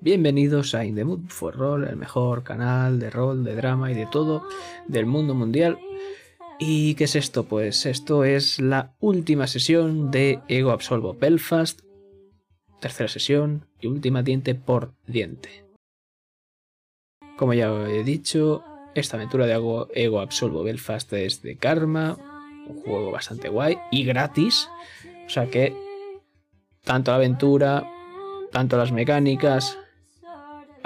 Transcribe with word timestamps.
Bienvenidos 0.00 0.76
a 0.76 0.84
In 0.84 0.94
the 0.94 1.04
for 1.26 1.56
Roll, 1.56 1.82
el 1.82 1.96
mejor 1.96 2.44
canal 2.44 3.00
de 3.00 3.10
rol, 3.10 3.42
de 3.42 3.56
drama 3.56 3.90
y 3.90 3.94
de 3.94 4.06
todo 4.06 4.46
del 4.86 5.06
mundo 5.06 5.34
mundial. 5.34 5.76
¿Y 6.60 6.94
qué 6.94 7.04
es 7.04 7.16
esto? 7.16 7.46
Pues 7.46 7.84
esto 7.84 8.22
es 8.22 8.60
la 8.60 8.94
última 9.00 9.48
sesión 9.48 10.12
de 10.12 10.38
Ego 10.46 10.70
Absolvo 10.70 11.14
Belfast, 11.14 11.80
tercera 12.80 13.08
sesión 13.08 13.66
y 13.80 13.88
última 13.88 14.22
diente 14.22 14.54
por 14.54 14.94
diente. 15.08 15.64
Como 17.36 17.54
ya 17.54 17.68
he 17.88 18.04
dicho, 18.04 18.62
esta 18.94 19.16
aventura 19.16 19.46
de 19.46 19.54
Ego 19.94 20.20
Absolvo 20.20 20.62
Belfast 20.62 21.12
es 21.14 21.42
de 21.42 21.56
Karma, 21.56 22.16
un 22.68 22.82
juego 22.82 23.10
bastante 23.10 23.48
guay 23.48 23.78
y 23.90 24.04
gratis. 24.04 24.68
O 25.26 25.28
sea 25.28 25.50
que 25.50 25.74
tanto 26.84 27.10
la 27.10 27.16
aventura, 27.16 27.90
tanto 28.52 28.76
las 28.76 28.92
mecánicas, 28.92 29.76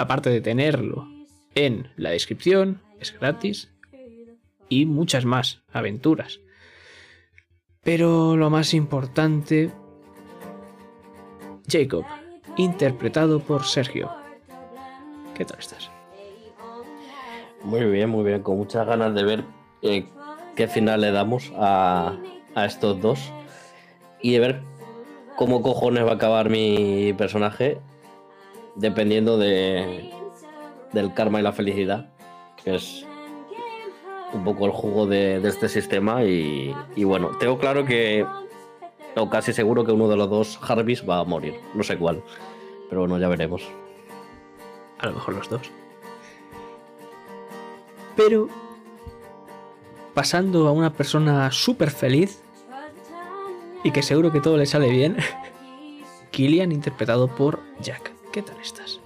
aparte 0.02 0.30
de 0.30 0.40
tenerlo 0.40 1.08
en 1.54 1.88
la 1.96 2.10
descripción, 2.10 2.82
es 3.00 3.18
gratis 3.18 3.70
y 4.68 4.86
muchas 4.86 5.24
más 5.24 5.62
aventuras. 5.72 6.40
Pero 7.82 8.36
lo 8.36 8.50
más 8.50 8.74
importante, 8.74 9.70
Jacob, 11.68 12.04
interpretado 12.56 13.40
por 13.40 13.64
Sergio. 13.64 14.10
¿Qué 15.34 15.44
tal 15.44 15.58
estás? 15.58 15.90
Muy 17.62 17.84
bien, 17.84 18.10
muy 18.10 18.24
bien, 18.24 18.42
con 18.42 18.56
muchas 18.56 18.86
ganas 18.86 19.14
de 19.14 19.22
ver 19.22 19.44
eh, 19.82 20.06
qué 20.56 20.66
final 20.66 21.00
le 21.00 21.12
damos 21.12 21.52
a, 21.56 22.16
a 22.54 22.66
estos 22.66 23.00
dos 23.00 23.32
y 24.20 24.32
de 24.32 24.40
ver 24.40 24.62
cómo 25.36 25.62
cojones 25.62 26.04
va 26.04 26.10
a 26.10 26.14
acabar 26.14 26.50
mi 26.50 27.12
personaje 27.12 27.78
dependiendo 28.74 29.38
de, 29.38 30.10
del 30.92 31.14
karma 31.14 31.40
y 31.40 31.42
la 31.42 31.52
felicidad, 31.52 32.10
que 32.62 32.76
es 32.76 33.06
un 34.32 34.44
poco 34.44 34.66
el 34.66 34.72
juego 34.72 35.06
de, 35.06 35.36
este 35.46 35.68
sistema. 35.68 36.24
Y, 36.24 36.74
bueno, 37.04 37.30
tengo 37.38 37.58
claro 37.58 37.84
que, 37.84 38.26
o 39.16 39.30
casi 39.30 39.52
seguro 39.52 39.84
que 39.84 39.92
uno 39.92 40.08
de 40.08 40.16
los 40.16 40.30
dos 40.30 40.58
Harvis 40.62 41.08
va 41.08 41.18
a 41.18 41.24
morir, 41.24 41.54
no 41.74 41.82
sé 41.82 41.98
cuál, 41.98 42.22
pero 42.88 43.02
bueno, 43.02 43.18
ya 43.18 43.28
veremos. 43.28 43.62
A 44.98 45.06
lo 45.06 45.14
mejor 45.14 45.34
los 45.34 45.48
dos. 45.48 45.70
Pero 48.16 48.48
pasando 50.14 50.68
a 50.68 50.72
una 50.72 50.92
persona 50.92 51.50
súper 51.50 51.90
feliz 51.90 52.42
y 53.82 53.90
que 53.90 54.02
seguro 54.02 54.30
que 54.30 54.40
todo 54.40 54.56
le 54.56 54.66
sale 54.66 54.90
bien, 54.90 55.16
Killian 56.30 56.72
interpretado 56.72 57.28
por 57.28 57.60
Jack. 57.80 58.12
¿Qué 58.32 58.40
tal 58.40 58.58
estás? 58.62 58.98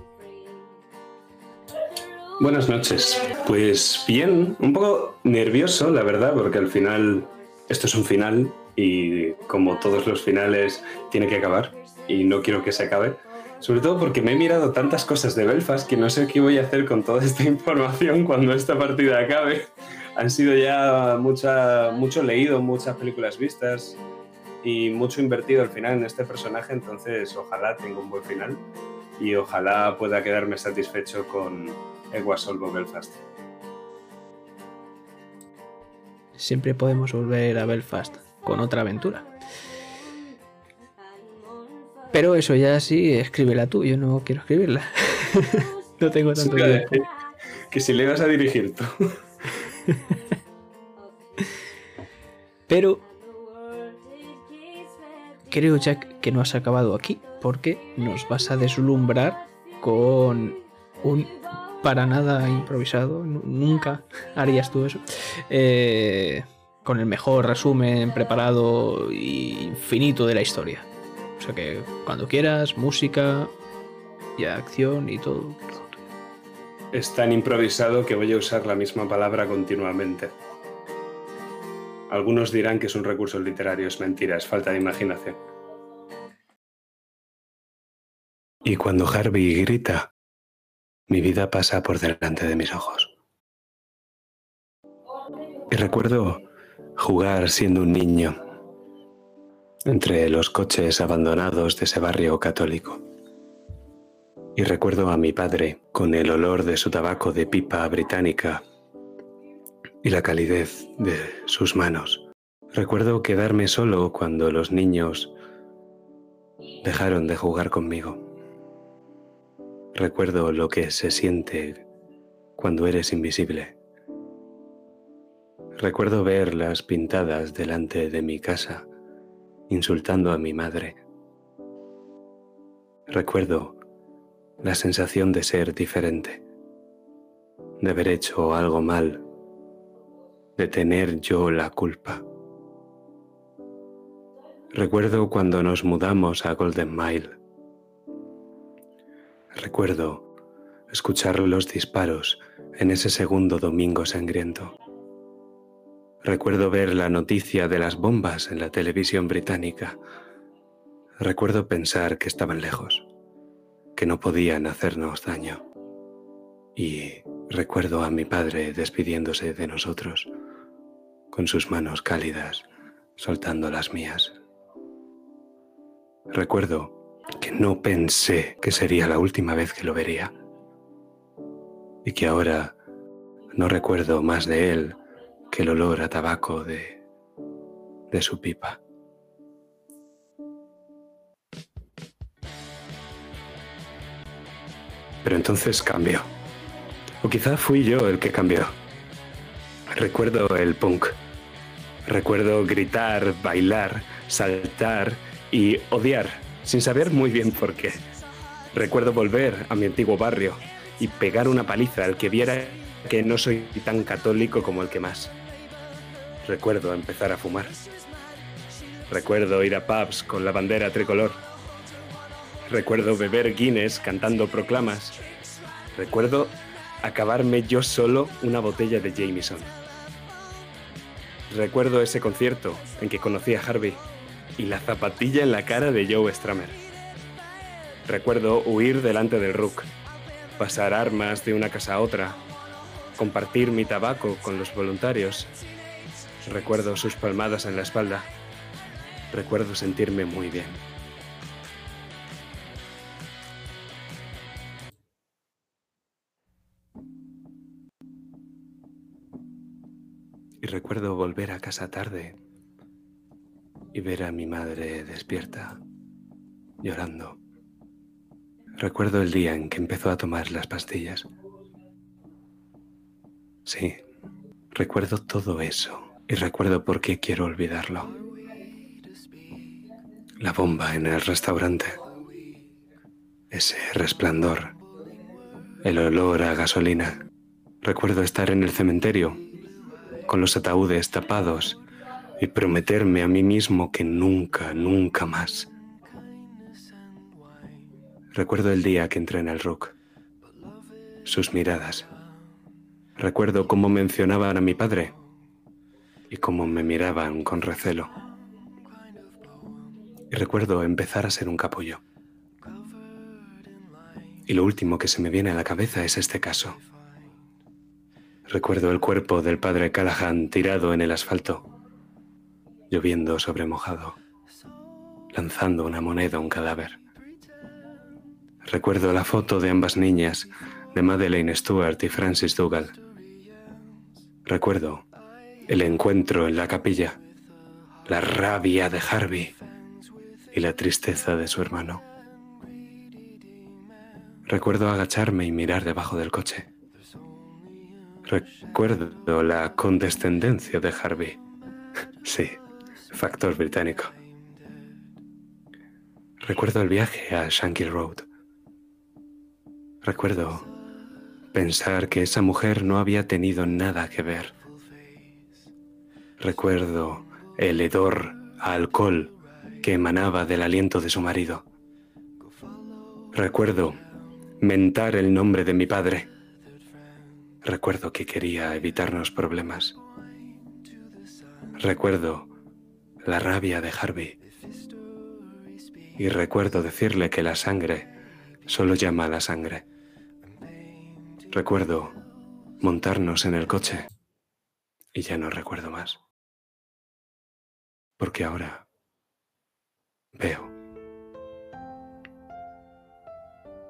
Buenas 2.38 2.68
noches. 2.68 3.20
Pues 3.44 4.04
bien, 4.06 4.56
un 4.60 4.72
poco 4.72 5.16
nervioso, 5.24 5.90
la 5.90 6.04
verdad, 6.04 6.32
porque 6.34 6.58
al 6.58 6.68
final 6.68 7.26
esto 7.68 7.88
es 7.88 7.96
un 7.96 8.04
final 8.04 8.52
y 8.76 9.32
como 9.48 9.80
todos 9.80 10.06
los 10.06 10.22
finales 10.22 10.84
tiene 11.10 11.26
que 11.26 11.34
acabar 11.34 11.72
y 12.06 12.22
no 12.22 12.40
quiero 12.40 12.62
que 12.62 12.70
se 12.70 12.84
acabe. 12.84 13.16
Sobre 13.58 13.80
todo 13.80 13.98
porque 13.98 14.22
me 14.22 14.32
he 14.32 14.36
mirado 14.36 14.70
tantas 14.70 15.04
cosas 15.04 15.34
de 15.34 15.44
Belfast 15.44 15.88
que 15.88 15.96
no 15.96 16.08
sé 16.08 16.28
qué 16.28 16.40
voy 16.40 16.58
a 16.58 16.62
hacer 16.62 16.84
con 16.84 17.02
toda 17.02 17.24
esta 17.24 17.42
información 17.48 18.24
cuando 18.24 18.52
esta 18.52 18.78
partida 18.78 19.18
acabe. 19.18 19.66
Han 20.14 20.30
sido 20.30 20.54
ya 20.54 21.16
mucha, 21.18 21.90
mucho 21.90 22.22
leído, 22.22 22.62
muchas 22.62 22.96
películas 22.96 23.38
vistas 23.38 23.96
y 24.62 24.90
mucho 24.90 25.20
invertido 25.20 25.62
al 25.62 25.70
final 25.70 25.94
en 25.94 26.04
este 26.04 26.24
personaje, 26.24 26.72
entonces 26.72 27.36
ojalá 27.36 27.76
tenga 27.76 27.98
un 27.98 28.08
buen 28.08 28.22
final 28.22 28.56
y 29.20 29.34
ojalá 29.34 29.96
pueda 29.98 30.22
quedarme 30.22 30.58
satisfecho 30.58 31.26
con 31.28 31.66
Eguasolvo 32.12 32.72
Belfast. 32.72 33.14
Siempre 36.36 36.74
podemos 36.74 37.12
volver 37.12 37.58
a 37.58 37.66
Belfast 37.66 38.16
con 38.42 38.60
otra 38.60 38.82
aventura. 38.82 39.24
Pero 42.12 42.34
eso 42.34 42.54
ya 42.54 42.78
sí, 42.80 43.12
escríbela 43.12 43.66
tú, 43.66 43.84
yo 43.84 43.96
no 43.96 44.22
quiero 44.24 44.40
escribirla. 44.40 44.82
no 46.00 46.10
tengo 46.10 46.32
tanto 46.34 46.56
tiempo. 46.56 46.96
Que 47.70 47.80
si 47.80 47.92
le 47.92 48.06
vas 48.06 48.20
a 48.20 48.26
dirigir 48.26 48.74
tú. 48.74 48.84
Pero 52.66 53.00
creo, 55.50 55.76
Jack, 55.76 56.20
que 56.20 56.32
no 56.32 56.40
has 56.40 56.54
acabado 56.54 56.94
aquí, 56.94 57.20
porque 57.40 57.94
nos 57.96 58.28
vas 58.28 58.50
a 58.50 58.56
deslumbrar 58.56 59.46
con 59.80 60.54
un 61.02 61.26
para 61.82 62.06
nada 62.06 62.48
improvisado, 62.48 63.24
nunca 63.24 64.02
harías 64.34 64.72
tú 64.72 64.86
eso, 64.86 64.98
eh, 65.50 66.42
con 66.82 66.98
el 66.98 67.06
mejor 67.06 67.46
resumen 67.46 68.12
preparado 68.12 69.12
y 69.12 69.58
infinito 69.60 70.26
de 70.26 70.34
la 70.34 70.42
historia. 70.42 70.82
O 71.38 71.40
sea 71.40 71.54
que 71.54 71.82
cuando 72.04 72.26
quieras, 72.26 72.76
música 72.76 73.46
y 74.38 74.44
acción 74.44 75.08
y 75.08 75.18
todo. 75.18 75.54
Es 76.92 77.14
tan 77.14 77.30
improvisado 77.32 78.04
que 78.06 78.14
voy 78.14 78.32
a 78.32 78.36
usar 78.36 78.66
la 78.66 78.74
misma 78.74 79.08
palabra 79.08 79.46
continuamente. 79.46 80.30
Algunos 82.10 82.52
dirán 82.52 82.78
que 82.78 82.86
es 82.86 82.94
un 82.94 83.04
recurso 83.04 83.38
literario, 83.40 83.88
es 83.88 84.00
mentira, 84.00 84.36
es 84.36 84.46
falta 84.46 84.70
de 84.70 84.78
imaginación. 84.78 85.36
Y 88.62 88.76
cuando 88.76 89.06
Harvey 89.06 89.64
grita, 89.64 90.14
mi 91.08 91.20
vida 91.20 91.50
pasa 91.50 91.82
por 91.82 91.98
delante 91.98 92.46
de 92.46 92.56
mis 92.56 92.74
ojos. 92.74 93.16
Y 95.70 95.76
recuerdo 95.76 96.42
jugar 96.96 97.48
siendo 97.48 97.82
un 97.82 97.92
niño 97.92 98.42
entre 99.84 100.28
los 100.28 100.50
coches 100.50 101.00
abandonados 101.00 101.76
de 101.76 101.84
ese 101.84 102.00
barrio 102.00 102.40
católico. 102.40 103.00
Y 104.56 104.64
recuerdo 104.64 105.10
a 105.10 105.16
mi 105.16 105.32
padre 105.32 105.80
con 105.92 106.14
el 106.14 106.30
olor 106.30 106.64
de 106.64 106.76
su 106.76 106.90
tabaco 106.90 107.32
de 107.32 107.46
pipa 107.46 107.86
británica 107.88 108.62
y 110.06 110.10
la 110.10 110.22
calidez 110.22 110.86
de 110.98 111.16
sus 111.46 111.74
manos. 111.74 112.24
Recuerdo 112.72 113.22
quedarme 113.22 113.66
solo 113.66 114.12
cuando 114.12 114.52
los 114.52 114.70
niños 114.70 115.34
dejaron 116.84 117.26
de 117.26 117.34
jugar 117.34 117.70
conmigo. 117.70 118.16
Recuerdo 119.96 120.52
lo 120.52 120.68
que 120.68 120.92
se 120.92 121.10
siente 121.10 121.88
cuando 122.54 122.86
eres 122.86 123.12
invisible. 123.12 123.76
Recuerdo 125.76 126.22
verlas 126.22 126.84
pintadas 126.84 127.52
delante 127.52 128.08
de 128.08 128.22
mi 128.22 128.38
casa, 128.38 128.86
insultando 129.70 130.30
a 130.30 130.38
mi 130.38 130.54
madre. 130.54 130.94
Recuerdo 133.08 133.74
la 134.62 134.76
sensación 134.76 135.32
de 135.32 135.42
ser 135.42 135.74
diferente, 135.74 136.44
de 137.80 137.90
haber 137.90 138.06
hecho 138.06 138.54
algo 138.54 138.80
mal 138.80 139.25
de 140.56 140.68
tener 140.68 141.20
yo 141.20 141.50
la 141.50 141.70
culpa. 141.70 142.22
Recuerdo 144.72 145.28
cuando 145.28 145.62
nos 145.62 145.84
mudamos 145.84 146.46
a 146.46 146.54
Golden 146.54 146.94
Mile. 146.94 147.30
Recuerdo 149.54 150.36
escuchar 150.90 151.40
los 151.40 151.68
disparos 151.68 152.40
en 152.74 152.90
ese 152.90 153.10
segundo 153.10 153.58
domingo 153.58 154.06
sangriento. 154.06 154.76
Recuerdo 156.22 156.70
ver 156.70 156.94
la 156.94 157.08
noticia 157.08 157.68
de 157.68 157.78
las 157.78 157.96
bombas 157.96 158.50
en 158.50 158.58
la 158.58 158.70
televisión 158.70 159.28
británica. 159.28 159.98
Recuerdo 161.18 161.68
pensar 161.68 162.18
que 162.18 162.28
estaban 162.28 162.60
lejos, 162.60 163.06
que 163.94 164.06
no 164.06 164.20
podían 164.20 164.66
hacernos 164.66 165.24
daño. 165.24 165.64
Y 166.74 167.22
recuerdo 167.48 168.02
a 168.02 168.10
mi 168.10 168.24
padre 168.24 168.72
despidiéndose 168.72 169.54
de 169.54 169.66
nosotros 169.66 170.28
con 171.36 171.46
sus 171.46 171.70
manos 171.70 172.00
cálidas 172.00 172.62
soltando 173.14 173.70
las 173.70 173.92
mías. 173.92 174.32
Recuerdo 176.24 177.20
que 177.42 177.52
no 177.52 177.82
pensé 177.82 178.56
que 178.62 178.72
sería 178.72 179.06
la 179.06 179.18
última 179.18 179.54
vez 179.54 179.74
que 179.74 179.84
lo 179.84 179.92
vería 179.92 180.32
y 182.06 182.12
que 182.12 182.26
ahora 182.26 182.74
no 183.52 183.68
recuerdo 183.68 184.22
más 184.22 184.46
de 184.46 184.72
él 184.72 184.96
que 185.50 185.62
el 185.62 185.68
olor 185.68 186.00
a 186.00 186.08
tabaco 186.08 186.64
de, 186.64 187.04
de 188.10 188.22
su 188.22 188.40
pipa. 188.40 188.80
Pero 195.22 195.36
entonces 195.36 195.82
cambió. 195.82 196.20
O 197.22 197.28
quizá 197.28 197.58
fui 197.58 197.84
yo 197.84 198.08
el 198.08 198.18
que 198.18 198.32
cambió. 198.32 198.64
Recuerdo 199.96 200.56
el 200.56 200.74
punk 200.74 201.06
Recuerdo 202.06 202.64
gritar, 202.64 203.34
bailar, 203.42 204.02
saltar 204.28 205.14
y 205.50 205.78
odiar, 205.90 206.28
sin 206.62 206.80
saber 206.80 207.10
muy 207.10 207.30
bien 207.30 207.50
por 207.50 207.74
qué. 207.74 207.92
Recuerdo 208.74 209.12
volver 209.12 209.66
a 209.68 209.74
mi 209.74 209.86
antiguo 209.86 210.16
barrio 210.16 210.54
y 211.00 211.08
pegar 211.08 211.48
una 211.48 211.64
paliza 211.64 212.04
al 212.04 212.16
que 212.16 212.28
viera 212.28 212.64
que 213.08 213.22
no 213.22 213.38
soy 213.38 213.66
tan 213.84 214.04
católico 214.04 214.62
como 214.62 214.82
el 214.82 214.88
que 214.88 215.00
más. 215.00 215.30
Recuerdo 216.46 216.94
empezar 216.94 217.32
a 217.32 217.36
fumar. 217.36 217.66
Recuerdo 219.10 219.64
ir 219.64 219.74
a 219.74 219.86
pubs 219.86 220.22
con 220.22 220.44
la 220.44 220.52
bandera 220.52 220.90
tricolor. 220.90 221.32
Recuerdo 222.70 223.16
beber 223.16 223.54
Guinness 223.54 223.98
cantando 223.98 224.46
proclamas. 224.46 225.12
Recuerdo 225.96 226.48
acabarme 227.02 227.62
yo 227.62 227.82
solo 227.82 228.28
una 228.42 228.60
botella 228.60 229.00
de 229.00 229.12
Jameson. 229.12 229.58
Recuerdo 231.54 232.02
ese 232.02 232.20
concierto 232.20 232.76
en 233.00 233.08
que 233.08 233.18
conocí 233.18 233.54
a 233.54 233.60
Harvey 233.60 233.94
y 234.58 234.64
la 234.64 234.80
zapatilla 234.80 235.42
en 235.42 235.52
la 235.52 235.64
cara 235.64 235.92
de 235.92 236.12
Joe 236.12 236.32
Stramer. 236.32 236.68
Recuerdo 238.08 238.62
huir 238.64 239.02
delante 239.02 239.38
del 239.38 239.54
Rook, 239.54 239.82
pasar 240.58 240.94
armas 240.94 241.44
de 241.44 241.54
una 241.54 241.68
casa 241.68 241.94
a 241.94 242.00
otra, 242.00 242.34
compartir 243.16 243.70
mi 243.70 243.84
tabaco 243.84 244.36
con 244.42 244.58
los 244.58 244.74
voluntarios. 244.74 245.46
Recuerdo 246.52 246.96
sus 246.96 247.16
palmadas 247.16 247.66
en 247.66 247.76
la 247.76 247.82
espalda. 247.82 248.22
Recuerdo 249.32 249.74
sentirme 249.74 250.24
muy 250.24 250.48
bien. 250.48 250.95
Recuerdo 260.66 261.14
volver 261.14 261.52
a 261.52 261.60
casa 261.60 261.88
tarde 261.92 262.34
y 263.94 264.00
ver 264.00 264.24
a 264.24 264.32
mi 264.32 264.46
madre 264.46 265.04
despierta, 265.04 265.78
llorando. 266.82 267.38
Recuerdo 268.76 269.22
el 269.22 269.30
día 269.30 269.54
en 269.54 269.68
que 269.68 269.76
empezó 269.76 270.10
a 270.10 270.16
tomar 270.16 270.50
las 270.50 270.66
pastillas. 270.66 271.28
Sí, 273.62 273.94
recuerdo 274.70 275.18
todo 275.18 275.60
eso 275.60 276.00
y 276.26 276.34
recuerdo 276.34 276.84
por 276.84 277.00
qué 277.00 277.20
quiero 277.20 277.44
olvidarlo. 277.44 278.12
La 280.40 280.52
bomba 280.52 280.96
en 280.96 281.06
el 281.06 281.20
restaurante, 281.20 281.86
ese 283.50 283.76
resplandor, 283.94 284.74
el 285.84 285.98
olor 285.98 286.42
a 286.42 286.54
gasolina. 286.54 287.30
Recuerdo 287.82 288.22
estar 288.22 288.50
en 288.50 288.64
el 288.64 288.70
cementerio 288.70 289.45
con 290.26 290.40
los 290.40 290.56
ataúdes 290.56 291.10
tapados 291.10 291.80
y 292.40 292.48
prometerme 292.48 293.22
a 293.22 293.28
mí 293.28 293.42
mismo 293.42 293.90
que 293.92 294.04
nunca, 294.04 294.74
nunca 294.74 295.26
más. 295.26 295.70
Recuerdo 298.32 298.70
el 298.70 298.82
día 298.82 299.08
que 299.08 299.18
entré 299.18 299.40
en 299.40 299.48
el 299.48 299.60
rock, 299.60 299.94
sus 301.24 301.54
miradas. 301.54 302.06
Recuerdo 303.16 303.66
cómo 303.66 303.88
mencionaban 303.88 304.58
a 304.58 304.60
mi 304.60 304.74
padre 304.74 305.14
y 306.28 306.36
cómo 306.36 306.66
me 306.66 306.82
miraban 306.82 307.42
con 307.44 307.62
recelo. 307.62 308.10
Y 310.30 310.36
recuerdo 310.36 310.82
empezar 310.82 311.24
a 311.24 311.30
ser 311.30 311.48
un 311.48 311.56
capullo. 311.56 312.00
Y 314.46 314.52
lo 314.52 314.64
último 314.64 314.98
que 314.98 315.08
se 315.08 315.22
me 315.22 315.30
viene 315.30 315.50
a 315.50 315.54
la 315.54 315.64
cabeza 315.64 316.04
es 316.04 316.18
este 316.18 316.38
caso. 316.38 316.76
Recuerdo 318.48 318.92
el 318.92 319.00
cuerpo 319.00 319.42
del 319.42 319.58
padre 319.58 319.90
Callahan 319.90 320.50
tirado 320.50 320.94
en 320.94 321.00
el 321.00 321.10
asfalto, 321.10 321.68
lloviendo 322.90 323.40
sobre 323.40 323.66
mojado, 323.66 324.14
lanzando 325.34 325.84
una 325.84 326.00
moneda 326.00 326.36
a 326.36 326.40
un 326.40 326.48
cadáver. 326.48 327.00
Recuerdo 328.64 329.12
la 329.12 329.24
foto 329.24 329.58
de 329.58 329.70
ambas 329.70 329.96
niñas, 329.96 330.48
de 330.94 331.02
Madeleine 331.02 331.54
Stewart 331.54 331.98
y 332.02 332.08
Francis 332.08 332.56
Dougal. 332.56 332.90
Recuerdo 334.44 335.04
el 335.66 335.82
encuentro 335.82 336.46
en 336.46 336.56
la 336.56 336.68
capilla, 336.68 337.18
la 338.06 338.20
rabia 338.20 338.88
de 338.88 339.00
Harvey 339.10 339.54
y 340.54 340.60
la 340.60 340.74
tristeza 340.74 341.34
de 341.34 341.48
su 341.48 341.60
hermano. 341.62 342.02
Recuerdo 344.44 344.88
agacharme 344.88 345.46
y 345.46 345.50
mirar 345.50 345.82
debajo 345.82 346.16
del 346.16 346.30
coche. 346.30 346.75
Recuerdo 348.26 349.42
la 349.44 349.74
condescendencia 349.74 350.80
de 350.80 350.92
Harvey. 351.02 351.38
Sí, 352.24 352.50
factor 353.12 353.56
británico. 353.56 354.04
Recuerdo 356.40 356.82
el 356.82 356.88
viaje 356.88 357.36
a 357.36 357.48
Shankill 357.48 357.90
Road. 357.90 358.16
Recuerdo 360.02 360.66
pensar 361.52 362.08
que 362.08 362.22
esa 362.22 362.42
mujer 362.42 362.82
no 362.82 362.98
había 362.98 363.28
tenido 363.28 363.64
nada 363.64 364.08
que 364.08 364.22
ver. 364.22 364.54
Recuerdo 366.38 367.24
el 367.58 367.80
hedor 367.80 368.34
a 368.58 368.72
alcohol 368.72 369.32
que 369.82 369.92
emanaba 369.92 370.44
del 370.44 370.62
aliento 370.62 371.00
de 371.00 371.10
su 371.10 371.20
marido. 371.20 371.64
Recuerdo 373.32 373.94
mentar 374.60 375.14
el 375.14 375.32
nombre 375.32 375.64
de 375.64 375.74
mi 375.74 375.86
padre 375.86 376.35
Recuerdo 377.66 378.12
que 378.12 378.26
quería 378.26 378.76
evitarnos 378.76 379.32
problemas. 379.32 379.96
Recuerdo 381.72 382.46
la 383.26 383.40
rabia 383.40 383.80
de 383.80 383.90
Harvey. 383.90 384.38
Y 386.16 386.28
recuerdo 386.28 386.84
decirle 386.84 387.28
que 387.28 387.42
la 387.42 387.56
sangre 387.56 388.06
solo 388.66 388.94
llama 388.94 389.24
a 389.24 389.28
la 389.28 389.40
sangre. 389.40 389.84
Recuerdo 391.50 392.12
montarnos 392.80 393.44
en 393.46 393.54
el 393.54 393.66
coche 393.66 394.06
y 395.12 395.22
ya 395.22 395.36
no 395.36 395.50
recuerdo 395.50 395.90
más. 395.90 396.20
Porque 398.16 398.44
ahora 398.44 398.86
veo. 400.34 400.70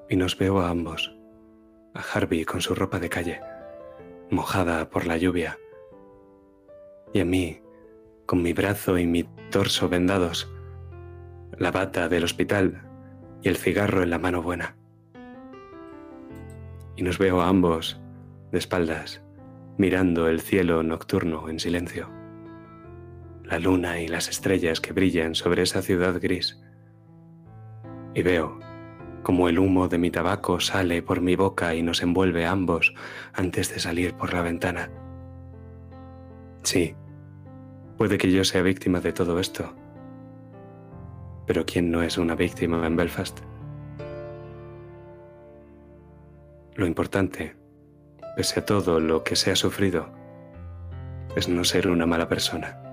Y 0.09 0.15
nos 0.15 0.35
veo 0.35 0.61
a 0.61 0.71
ambos, 0.71 1.15
a 1.93 2.01
Harvey 2.01 2.43
con 2.43 2.59
su 2.59 2.73
ropa 2.73 2.99
de 2.99 3.09
calle 3.09 3.39
mojada 4.29 4.89
por 4.89 5.05
la 5.05 5.17
lluvia, 5.17 5.57
y 7.13 7.21
a 7.21 7.25
mí, 7.25 7.61
con 8.25 8.41
mi 8.41 8.53
brazo 8.53 8.97
y 8.97 9.05
mi 9.05 9.23
torso 9.49 9.89
vendados, 9.89 10.51
la 11.57 11.71
bata 11.71 12.09
del 12.09 12.23
hospital 12.23 12.83
y 13.41 13.49
el 13.49 13.57
cigarro 13.57 14.03
en 14.03 14.09
la 14.09 14.19
mano 14.19 14.41
buena. 14.41 14.75
Y 16.95 17.03
nos 17.03 17.17
veo 17.17 17.41
a 17.41 17.47
ambos 17.47 17.99
de 18.51 18.57
espaldas, 18.57 19.21
mirando 19.77 20.27
el 20.27 20.41
cielo 20.41 20.83
nocturno 20.83 21.49
en 21.49 21.59
silencio, 21.59 22.09
la 23.43 23.59
luna 23.59 24.01
y 24.01 24.07
las 24.07 24.27
estrellas 24.27 24.81
que 24.81 24.93
brillan 24.93 25.35
sobre 25.35 25.63
esa 25.63 25.81
ciudad 25.81 26.19
gris. 26.19 26.59
Y 28.13 28.23
veo 28.23 28.59
como 29.23 29.49
el 29.49 29.59
humo 29.59 29.87
de 29.87 29.97
mi 29.97 30.11
tabaco 30.11 30.59
sale 30.59 31.01
por 31.01 31.21
mi 31.21 31.35
boca 31.35 31.75
y 31.75 31.83
nos 31.83 32.01
envuelve 32.01 32.45
a 32.45 32.51
ambos 32.51 32.93
antes 33.33 33.73
de 33.73 33.79
salir 33.79 34.13
por 34.13 34.33
la 34.33 34.41
ventana. 34.41 34.89
Sí, 36.63 36.95
puede 37.97 38.17
que 38.17 38.31
yo 38.31 38.43
sea 38.43 38.61
víctima 38.61 38.99
de 38.99 39.13
todo 39.13 39.39
esto, 39.39 39.73
pero 41.45 41.65
¿quién 41.65 41.91
no 41.91 42.03
es 42.03 42.17
una 42.17 42.35
víctima 42.35 42.85
en 42.85 42.95
Belfast? 42.95 43.39
Lo 46.75 46.85
importante, 46.85 47.55
pese 48.35 48.59
a 48.59 48.65
todo 48.65 48.99
lo 48.99 49.23
que 49.23 49.35
se 49.35 49.51
ha 49.51 49.55
sufrido, 49.55 50.09
es 51.35 51.49
no 51.49 51.63
ser 51.63 51.87
una 51.87 52.05
mala 52.05 52.27
persona. 52.27 52.86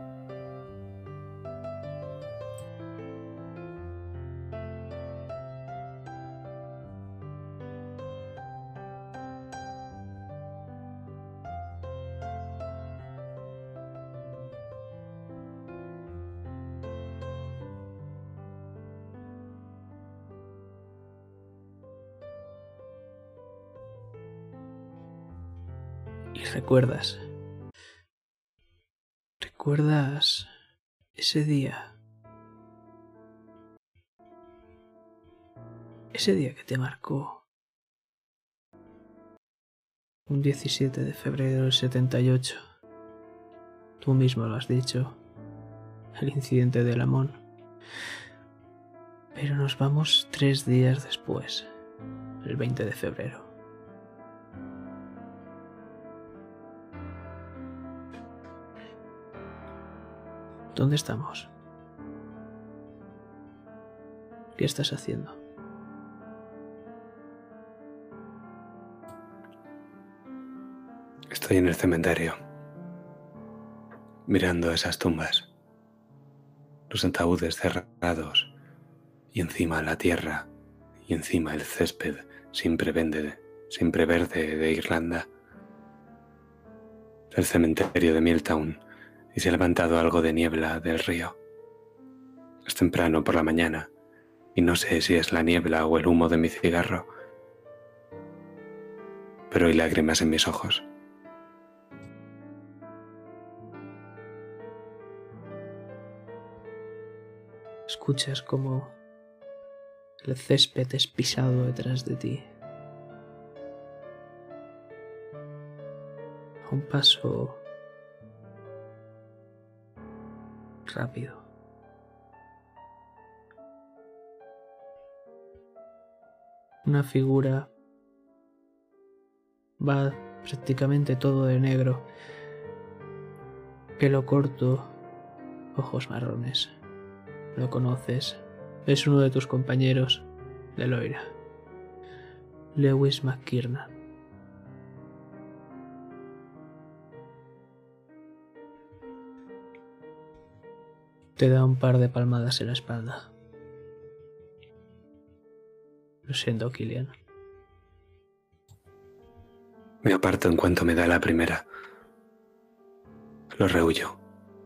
Recuerdas. 26.54 27.18
¿Recuerdas 29.40 30.46
ese 31.14 31.42
día? 31.42 31.96
Ese 36.12 36.34
día 36.34 36.54
que 36.54 36.62
te 36.62 36.78
marcó. 36.78 37.44
Un 40.28 40.42
17 40.42 41.02
de 41.02 41.12
febrero 41.12 41.62
del 41.62 41.72
78. 41.72 42.54
Tú 43.98 44.14
mismo 44.14 44.46
lo 44.46 44.54
has 44.54 44.68
dicho. 44.68 45.12
El 46.20 46.28
incidente 46.28 46.84
de 46.84 46.96
Lamón. 46.96 47.32
Pero 49.34 49.56
nos 49.56 49.76
vamos 49.76 50.28
tres 50.30 50.64
días 50.64 51.02
después. 51.02 51.66
el 52.46 52.56
20 52.56 52.84
de 52.84 52.92
febrero. 52.92 53.43
¿Dónde 60.74 60.96
estamos? 60.96 61.48
¿Qué 64.56 64.64
estás 64.64 64.92
haciendo? 64.92 65.36
Estoy 71.30 71.58
en 71.58 71.68
el 71.68 71.74
cementerio, 71.76 72.34
mirando 74.26 74.72
esas 74.72 74.98
tumbas, 74.98 75.52
los 76.90 77.04
ataúdes 77.04 77.56
cerrados 77.56 78.52
y 79.32 79.40
encima 79.40 79.82
la 79.82 79.96
tierra 79.96 80.48
y 81.06 81.14
encima 81.14 81.54
el 81.54 81.60
césped 81.60 82.16
siempre 82.50 82.90
verde, 82.90 83.38
siempre 83.68 84.06
verde 84.06 84.56
de 84.56 84.72
Irlanda. 84.72 85.28
El 87.32 87.44
cementerio 87.44 88.14
de 88.14 88.20
Milltown 88.20 88.83
y 89.34 89.40
se 89.40 89.48
ha 89.48 89.52
levantado 89.52 89.98
algo 89.98 90.22
de 90.22 90.32
niebla 90.32 90.80
del 90.80 90.98
río. 90.98 91.36
Es 92.66 92.74
temprano 92.74 93.24
por 93.24 93.34
la 93.34 93.42
mañana 93.42 93.90
y 94.54 94.62
no 94.62 94.76
sé 94.76 95.00
si 95.00 95.16
es 95.16 95.32
la 95.32 95.42
niebla 95.42 95.86
o 95.86 95.98
el 95.98 96.06
humo 96.06 96.28
de 96.28 96.36
mi 96.36 96.48
cigarro, 96.48 97.06
pero 99.50 99.66
hay 99.66 99.74
lágrimas 99.74 100.22
en 100.22 100.30
mis 100.30 100.46
ojos. 100.46 100.84
Escuchas 107.86 108.42
como 108.42 108.90
el 110.24 110.36
césped 110.36 110.94
es 110.94 111.06
pisado 111.06 111.66
detrás 111.66 112.04
de 112.04 112.16
ti. 112.16 112.44
A 116.64 116.74
un 116.74 116.82
paso 116.82 117.63
rápido. 120.94 121.42
Una 126.86 127.02
figura 127.02 127.70
va 129.80 130.12
prácticamente 130.42 131.16
todo 131.16 131.46
de 131.46 131.58
negro, 131.58 132.02
pelo 133.98 134.26
corto, 134.26 134.84
ojos 135.76 136.10
marrones. 136.10 136.70
Lo 137.56 137.70
conoces, 137.70 138.36
es 138.86 139.06
uno 139.06 139.20
de 139.20 139.30
tus 139.30 139.46
compañeros 139.46 140.22
de 140.76 140.86
Loira, 140.86 141.22
Lewis 142.76 143.24
McKiernan. 143.24 143.93
Te 151.36 151.48
da 151.48 151.64
un 151.64 151.76
par 151.76 151.98
de 151.98 152.08
palmadas 152.08 152.60
en 152.60 152.68
la 152.68 152.72
espalda. 152.74 153.32
Lo 156.22 156.32
siento, 156.32 156.70
Killian. 156.70 157.08
Me 160.02 160.12
aparto 160.12 160.48
en 160.48 160.56
cuanto 160.56 160.84
me 160.84 160.94
da 160.94 161.06
la 161.08 161.18
primera. 161.18 161.66
Lo 163.58 163.66
rehuyo. 163.66 164.16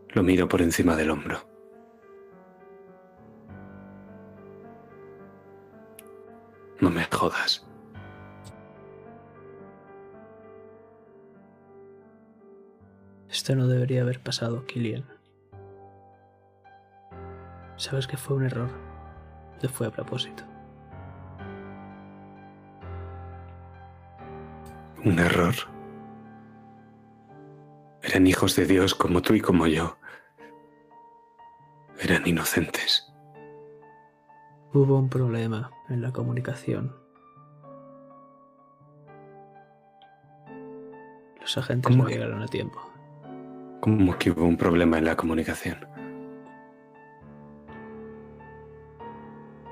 Lo 0.09 0.21
miro 0.21 0.47
por 0.47 0.61
encima 0.61 0.95
del 0.95 1.11
hombro. 1.11 1.39
No 6.79 6.89
me 6.89 7.03
jodas. 7.05 7.65
Esto 13.29 13.55
no 13.55 13.67
debería 13.67 14.01
haber 14.01 14.21
pasado, 14.21 14.65
Killian. 14.65 15.18
Sabes 17.79 18.07
que 18.07 18.17
fue 18.17 18.35
un 18.35 18.43
error. 18.43 18.69
No 19.63 19.69
fue 19.69 19.87
a 19.87 19.89
propósito. 19.89 20.43
Un 25.05 25.17
error. 25.17 25.55
Eran 28.03 28.27
hijos 28.27 28.57
de 28.57 28.65
Dios 28.65 28.93
como 28.93 29.21
tú 29.21 29.33
y 29.33 29.39
como 29.39 29.65
yo. 29.65 29.97
Eran 32.01 32.27
inocentes. 32.27 33.09
Hubo 34.73 34.97
un 34.97 35.09
problema 35.09 35.71
en 35.87 36.01
la 36.01 36.11
comunicación. 36.11 36.93
Los 41.39 41.57
agentes 41.57 41.89
¿Cómo 41.89 42.03
no 42.03 42.09
que? 42.09 42.15
llegaron 42.15 42.41
a 42.43 42.47
tiempo. 42.47 42.77
¿Cómo 43.79 44.17
que 44.17 44.31
hubo 44.31 44.45
un 44.45 44.57
problema 44.57 44.97
en 44.97 45.05
la 45.05 45.15
comunicación? 45.15 45.77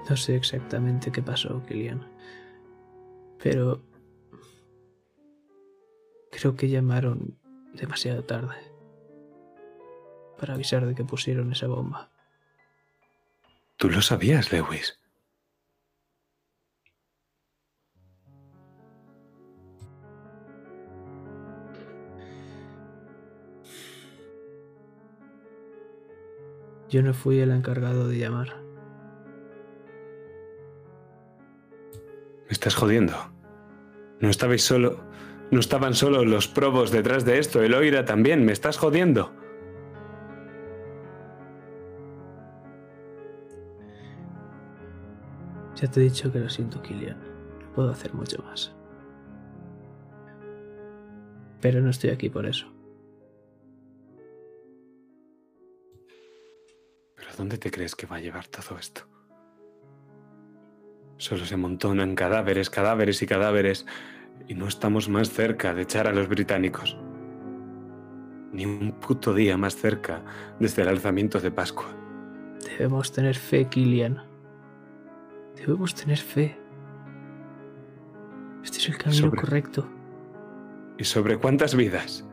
No 0.10 0.16
sé 0.16 0.36
exactamente 0.36 1.12
qué 1.12 1.22
pasó, 1.22 1.64
Killian. 1.66 2.08
Pero 3.44 3.84
creo 6.32 6.56
que 6.56 6.70
llamaron 6.70 7.38
demasiado 7.74 8.24
tarde 8.24 8.56
para 10.40 10.54
avisar 10.54 10.86
de 10.86 10.96
que 10.96 11.04
pusieron 11.04 11.52
esa 11.52 11.68
bomba. 11.68 12.10
Tú 13.76 13.90
lo 13.90 14.02
sabías, 14.02 14.52
Lewis. 14.52 15.00
Yo 26.90 27.04
no 27.04 27.14
fui 27.14 27.40
el 27.40 27.52
encargado 27.52 28.08
de 28.08 28.18
llamar. 28.18 28.67
Me 32.48 32.54
estás 32.54 32.76
jodiendo. 32.76 33.14
No 34.22 34.30
estabais 34.30 34.64
solo. 34.64 35.04
No 35.52 35.60
estaban 35.60 35.94
solo 35.94 36.24
los 36.24 36.48
probos 36.48 36.92
detrás 36.92 37.26
de 37.26 37.40
esto, 37.40 37.62
el 37.62 37.74
Oira 37.74 38.06
también. 38.06 38.46
Me 38.46 38.54
estás 38.54 38.78
jodiendo. 38.78 39.34
Ya 45.76 45.92
te 45.92 46.00
he 46.00 46.04
dicho 46.04 46.32
que 46.32 46.40
lo 46.40 46.50
siento, 46.50 46.82
Killian. 46.82 47.20
No 47.60 47.74
puedo 47.74 47.92
hacer 47.92 48.14
mucho 48.14 48.42
más. 48.44 48.74
Pero 51.62 51.82
no 51.82 51.90
estoy 51.90 52.10
aquí 52.12 52.30
por 52.30 52.46
eso. 52.46 52.68
¿Pero 57.16 57.30
dónde 57.38 57.58
te 57.58 57.70
crees 57.70 57.96
que 57.96 58.08
va 58.08 58.16
a 58.16 58.22
llevar 58.22 58.48
todo 58.48 58.78
esto? 58.80 59.17
Solo 61.18 61.46
se 61.46 61.56
amontonan 61.56 62.16
cadáveres, 62.16 62.70
cadáveres 62.70 63.22
y 63.22 63.26
cadáveres, 63.28 63.86
y 64.48 64.54
no 64.56 64.68
estamos 64.68 65.10
más 65.10 65.30
cerca 65.32 65.74
de 65.74 65.82
echar 65.82 66.08
a 66.08 66.14
los 66.14 66.28
británicos. 66.28 66.98
Ni 68.52 68.66
un 68.66 68.94
puto 68.94 69.34
día 69.34 69.58
más 69.58 69.76
cerca 69.76 70.24
desde 70.60 70.84
el 70.84 70.88
alzamiento 70.88 71.40
de 71.40 71.52
Pascua. 71.52 71.88
Debemos 72.78 73.12
tener 73.12 73.36
fe, 73.36 73.66
Killian. 73.66 74.24
Debemos 75.56 75.96
tener 75.96 76.18
fe. 76.18 76.58
Este 78.64 78.78
es 78.78 78.90
el 78.90 78.98
camino 78.98 79.28
Sobre- 79.28 79.40
correcto. 79.42 79.88
¿Y 80.98 81.04
sobre 81.04 81.38
cuántas 81.38 81.76
vidas? 81.76 82.26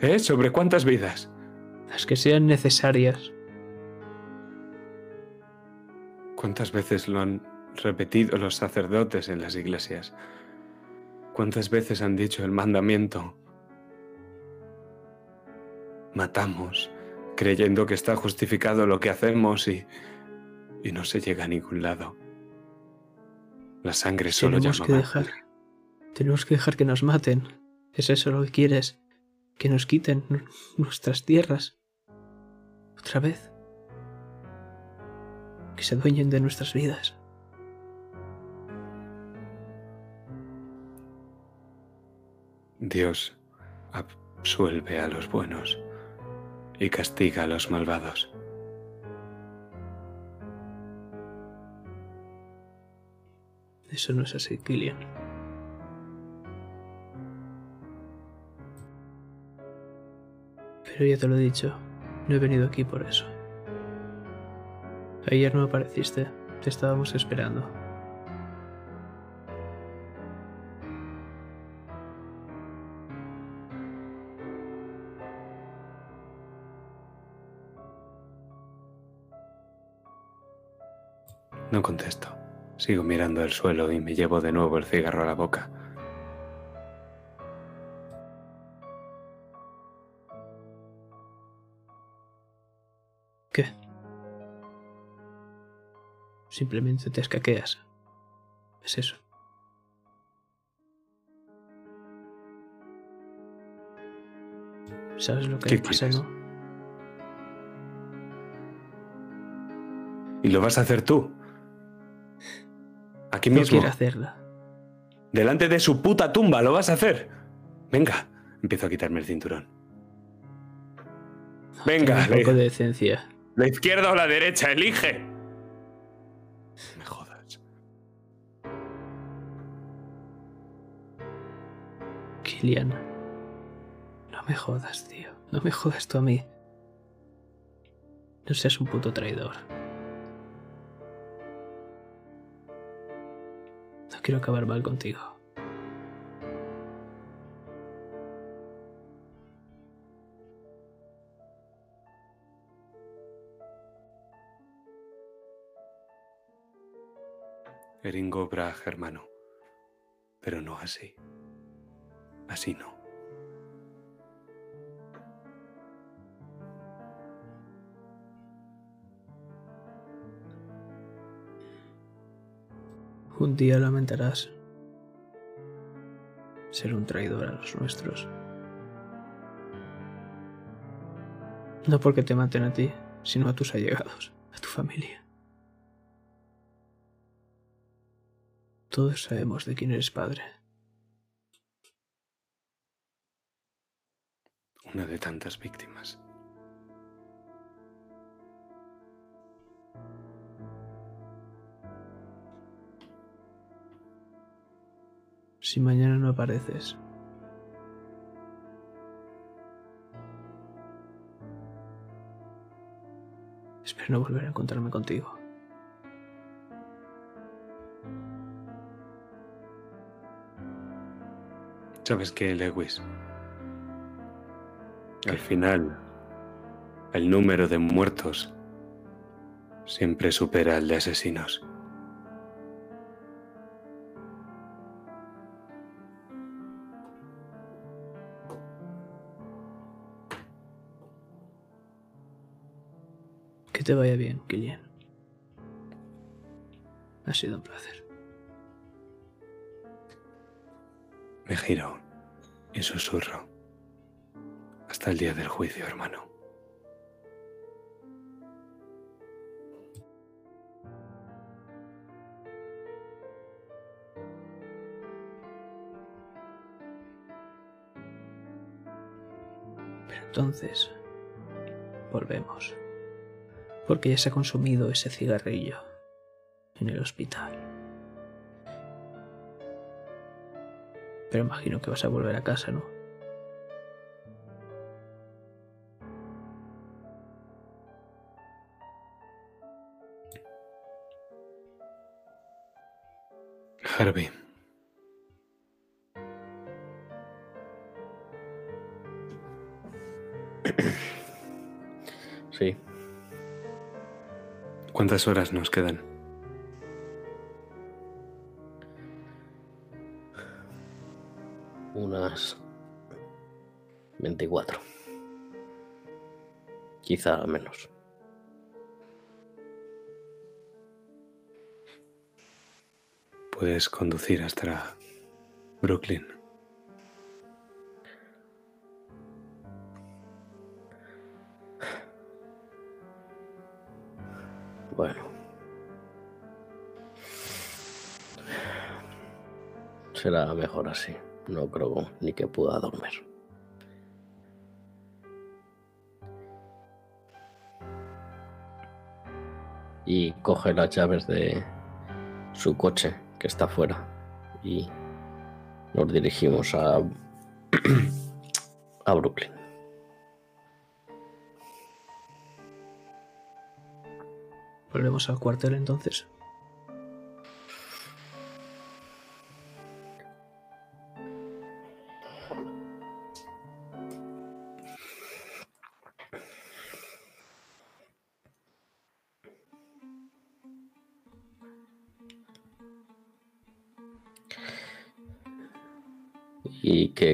¿Eh? 0.00 0.18
¿Sobre 0.18 0.50
cuántas 0.50 0.84
vidas? 0.84 1.30
Las 1.88 2.04
que 2.06 2.16
sean 2.16 2.46
necesarias. 2.46 3.32
¿Cuántas 6.36 6.72
veces 6.72 7.08
lo 7.08 7.20
han 7.20 7.40
repetido 7.82 8.38
los 8.38 8.56
sacerdotes 8.56 9.28
en 9.28 9.40
las 9.40 9.56
iglesias? 9.56 10.12
¿Cuántas 11.32 11.70
veces 11.70 12.00
han 12.02 12.16
dicho 12.16 12.44
el 12.44 12.50
mandamiento? 12.52 13.36
Matamos, 16.14 16.90
creyendo 17.36 17.86
que 17.86 17.94
está 17.94 18.14
justificado 18.14 18.86
lo 18.86 19.00
que 19.00 19.10
hacemos 19.10 19.66
y, 19.66 19.84
y 20.84 20.92
no 20.92 21.04
se 21.04 21.20
llega 21.20 21.44
a 21.44 21.48
ningún 21.48 21.82
lado. 21.82 22.16
La 23.82 23.92
sangre 23.92 24.30
solo 24.32 24.58
Tenemos 24.58 24.78
llama 24.78 24.86
que 24.86 24.92
dejar. 24.92 25.26
Tenemos 26.14 26.46
que 26.46 26.54
dejar 26.54 26.76
que 26.76 26.84
nos 26.84 27.02
maten. 27.02 27.48
¿Es 27.92 28.10
eso 28.10 28.30
lo 28.30 28.44
que 28.44 28.50
quieres? 28.50 29.00
Que 29.58 29.68
nos 29.68 29.86
quiten 29.86 30.24
nu- 30.28 30.44
nuestras 30.76 31.24
tierras. 31.24 31.78
Otra 32.98 33.20
vez. 33.20 33.50
Que 35.76 35.82
se 35.82 35.96
dueñen 35.96 36.30
de 36.30 36.40
nuestras 36.40 36.72
vidas. 36.72 37.16
Dios 42.88 43.34
absuelve 43.92 45.00
a 45.00 45.08
los 45.08 45.30
buenos 45.30 45.78
y 46.78 46.90
castiga 46.90 47.44
a 47.44 47.46
los 47.46 47.70
malvados. 47.70 48.30
Eso 53.90 54.12
no 54.12 54.24
es 54.24 54.34
así, 54.34 54.58
Killian. 54.58 54.98
Pero 60.84 61.06
ya 61.06 61.16
te 61.16 61.26
lo 61.26 61.36
he 61.36 61.40
dicho, 61.40 61.74
no 62.28 62.34
he 62.34 62.38
venido 62.38 62.66
aquí 62.66 62.84
por 62.84 63.02
eso. 63.02 63.24
Ayer 65.30 65.54
no 65.54 65.62
apareciste, 65.62 66.26
te 66.60 66.68
estábamos 66.68 67.14
esperando. 67.14 67.83
No 81.74 81.82
contesto. 81.82 82.28
Sigo 82.76 83.02
mirando 83.02 83.42
el 83.42 83.50
suelo 83.50 83.90
y 83.90 83.98
me 84.00 84.14
llevo 84.14 84.40
de 84.40 84.52
nuevo 84.52 84.78
el 84.78 84.84
cigarro 84.84 85.22
a 85.22 85.26
la 85.26 85.34
boca. 85.34 85.68
¿Qué? 93.52 93.66
Simplemente 96.48 97.10
te 97.10 97.20
escaqueas. 97.20 97.84
Es 98.84 98.96
eso. 98.98 99.16
¿Sabes 105.16 105.48
lo 105.48 105.58
que 105.58 105.70
¿Qué 105.70 105.78
pasa, 105.78 106.08
quieres? 106.08 106.22
no? 106.22 106.44
¿Y 110.44 110.50
lo 110.50 110.60
vas 110.60 110.78
a 110.78 110.82
hacer 110.82 111.02
tú? 111.02 111.32
Aquí 113.34 113.50
No 113.50 113.56
mismo. 113.60 113.78
quiero 113.80 113.88
hacerla. 113.92 114.36
Delante 115.32 115.68
de 115.68 115.80
su 115.80 116.00
puta 116.02 116.32
tumba, 116.32 116.62
lo 116.62 116.72
vas 116.72 116.88
a 116.88 116.92
hacer. 116.92 117.28
Venga. 117.90 118.28
Empiezo 118.62 118.86
a 118.86 118.88
quitarme 118.88 119.18
el 119.20 119.26
cinturón. 119.26 119.68
Venga, 121.84 122.24
Ten 122.26 122.32
un 122.38 122.44
poco 122.44 122.54
de 122.56 122.62
decencia. 122.62 123.28
la 123.56 123.66
izquierda 123.66 124.12
o 124.12 124.14
la 124.14 124.26
derecha, 124.28 124.70
elige. 124.70 125.18
Me 126.96 127.04
jodas. 127.04 127.60
Kilian. 132.42 132.88
No 134.30 134.42
me 134.48 134.54
jodas, 134.54 135.08
tío. 135.08 135.30
No 135.50 135.60
me 135.62 135.70
jodas 135.70 136.06
tú 136.08 136.18
a 136.18 136.22
mí. 136.22 136.44
No 138.48 138.54
seas 138.54 138.80
un 138.80 138.86
puto 138.86 139.12
traidor. 139.12 139.54
Quiero 144.24 144.38
acabar 144.38 144.64
mal 144.64 144.82
contigo. 144.82 145.20
Eringo 158.02 158.48
Brag, 158.48 158.76
hermano. 158.86 159.26
Pero 160.40 160.60
no 160.62 160.78
así. 160.78 161.14
Así 162.48 162.74
no. 162.74 162.93
Un 173.44 173.56
día 173.56 173.78
lamentarás 173.78 174.50
ser 176.70 176.94
un 176.94 177.04
traidor 177.04 177.44
a 177.44 177.52
los 177.52 177.78
nuestros. 177.78 178.26
No 181.86 182.00
porque 182.00 182.22
te 182.22 182.34
maten 182.34 182.62
a 182.62 182.72
ti, 182.72 182.90
sino 183.22 183.50
a 183.50 183.54
tus 183.54 183.74
allegados, 183.74 184.32
a 184.54 184.58
tu 184.60 184.68
familia. 184.68 185.22
Todos 188.88 189.24
sabemos 189.24 189.66
de 189.66 189.74
quién 189.74 189.90
eres 189.90 190.10
padre. 190.10 190.40
Una 194.94 195.04
de 195.04 195.18
tantas 195.18 195.58
víctimas. 195.58 196.18
Si 205.74 205.80
mañana 205.80 206.16
no 206.16 206.28
apareces, 206.28 206.96
espero 213.84 214.06
no 214.10 214.20
volver 214.20 214.44
a 214.44 214.48
encontrarme 214.50 214.88
contigo. 214.88 215.36
¿Sabes 222.04 222.30
qué, 222.30 222.54
Lewis? 222.54 223.02
Al 225.28 225.38
final, 225.38 225.98
el 227.14 227.28
número 227.28 227.66
de 227.66 227.78
muertos 227.78 228.54
siempre 229.86 230.30
supera 230.30 230.78
el 230.78 230.86
de 230.86 230.98
asesinos. 230.98 231.66
Que 243.84 243.92
te 243.92 243.94
vaya 243.96 244.16
bien, 244.16 244.40
Kilian. 244.48 244.80
Ha 247.26 247.34
sido 247.34 247.56
un 247.56 247.62
placer. 247.62 248.02
Me 251.44 251.54
giro 251.54 251.98
y 252.72 252.82
susurro. 252.82 253.46
Hasta 254.88 255.10
el 255.10 255.18
día 255.18 255.34
del 255.34 255.48
juicio, 255.48 255.86
hermano. 255.86 256.24
Pero 270.08 270.24
entonces, 270.24 270.90
volvemos. 272.10 272.74
Porque 273.86 274.10
ya 274.10 274.18
se 274.18 274.28
ha 274.28 274.32
consumido 274.32 274.90
ese 274.90 275.10
cigarrillo 275.10 275.78
en 276.80 276.88
el 276.88 277.00
hospital. 277.00 277.52
Pero 281.30 281.44
imagino 281.44 281.80
que 281.80 281.90
vas 281.90 282.04
a 282.04 282.08
volver 282.08 282.36
a 282.36 282.44
casa, 282.44 282.70
¿no? 282.70 282.84
Harvey, 293.98 294.30
Sí. 302.50 302.76
¿Cuántas 304.94 305.26
horas 305.28 305.52
nos 305.52 305.70
quedan? 305.70 306.00
Unas 311.94 312.56
24. 314.18 314.78
Quizá 317.02 317.44
menos. 317.46 317.90
Puedes 323.50 323.88
conducir 323.88 324.42
hasta 324.42 324.96
Brooklyn. 325.82 326.33
Mejor 340.52 340.88
así. 340.88 341.16
No 341.48 341.70
creo 341.70 342.10
ni 342.20 342.32
que 342.32 342.46
pueda 342.46 342.78
dormir. 342.80 343.26
Y 350.06 350.32
coge 350.42 350.74
las 350.74 350.90
llaves 350.90 351.26
de 351.26 351.62
su 352.52 352.76
coche 352.76 353.14
que 353.38 353.46
está 353.46 353.68
fuera. 353.68 354.06
Y 354.62 354.88
nos 355.94 356.12
dirigimos 356.12 356.74
a, 356.74 356.98
a 359.06 359.14
Brooklyn. 359.14 359.52
Volvemos 364.92 365.28
al 365.28 365.38
cuartel 365.38 365.74
entonces. 365.74 366.26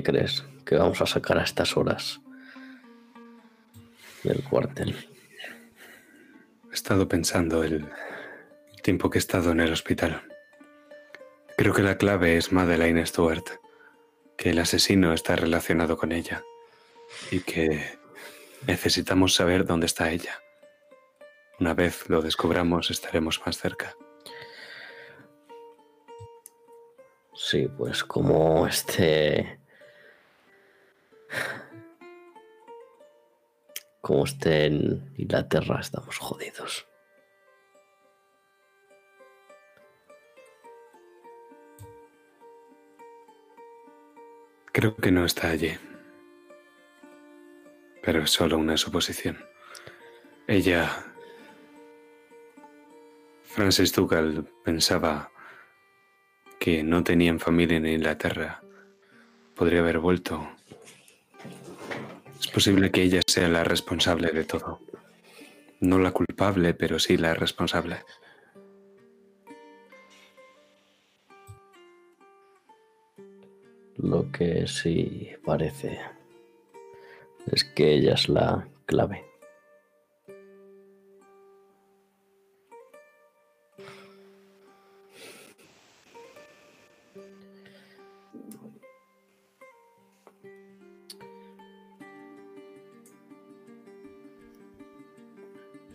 Qué 0.01 0.13
crees 0.13 0.45
que 0.65 0.77
vamos 0.77 1.01
a 1.03 1.07
sacar 1.07 1.39
a 1.39 1.45
estas 1.45 1.77
horas 1.77 2.21
del 4.23 4.43
cuartel? 4.43 4.97
He 6.71 6.75
estado 6.75 7.07
pensando 7.09 7.65
el 7.65 7.87
tiempo 8.83 9.11
que 9.11 9.19
he 9.19 9.21
estado 9.21 9.51
en 9.53 9.61
el 9.61 9.73
hospital. 9.73 10.23
Creo 11.57 11.75
que 11.75 11.83
la 11.83 11.99
clave 11.99 12.37
es 12.37 12.53
Madeleine 12.53 13.05
Stewart, 13.05 13.45
que 14.39 14.51
el 14.51 14.59
asesino 14.59 15.13
está 15.13 15.37
relacionado 15.37 15.97
con 15.99 16.13
ella 16.13 16.43
y 17.31 17.41
que 17.41 17.99
necesitamos 18.67 19.35
saber 19.35 19.67
dónde 19.67 19.87
está 19.87 20.11
ella. 20.11 20.41
Una 21.59 21.75
vez 21.75 22.09
lo 22.09 22.23
descubramos 22.23 22.91
estaremos 22.91 23.43
más 23.45 23.59
cerca. 23.59 23.95
Sí, 27.35 27.69
pues 27.77 28.05
como 28.05 28.67
este... 28.67 29.60
Como 34.01 34.25
esté 34.25 34.67
en 34.67 35.13
Inglaterra, 35.17 35.81
estamos 35.81 36.19
jodidos. 36.19 36.87
Creo 44.73 44.97
que 44.97 45.11
no 45.11 45.25
está 45.25 45.51
allí. 45.51 45.77
Pero 48.03 48.23
es 48.23 48.31
solo 48.31 48.57
una 48.59 48.77
suposición. 48.77 49.39
Ella... 50.47 51.05
Frances 53.43 53.93
Dugal 53.93 54.49
pensaba 54.65 55.31
que 56.61 56.85
no 56.85 57.03
tenían 57.03 57.41
familia 57.41 57.79
en 57.79 57.87
Inglaterra. 57.87 58.63
Podría 59.57 59.81
haber 59.81 59.99
vuelto. 59.99 60.49
Es 62.41 62.49
posible 62.49 62.91
que 62.91 63.03
ella 63.03 63.21
sea 63.27 63.49
la 63.49 63.65
responsable 63.65 64.31
de 64.31 64.45
todo. 64.45 64.81
No 65.81 65.99
la 65.99 66.11
culpable, 66.11 66.73
pero 66.73 66.99
sí 66.99 67.19
la 67.19 67.35
responsable. 67.35 67.99
Lo 73.99 74.33
que 74.33 74.67
sí 74.67 75.29
parece 75.45 76.01
es 77.53 77.65
que 77.65 77.93
ella 77.93 78.15
es 78.15 78.31
la 78.31 78.67
clave. 78.87 79.30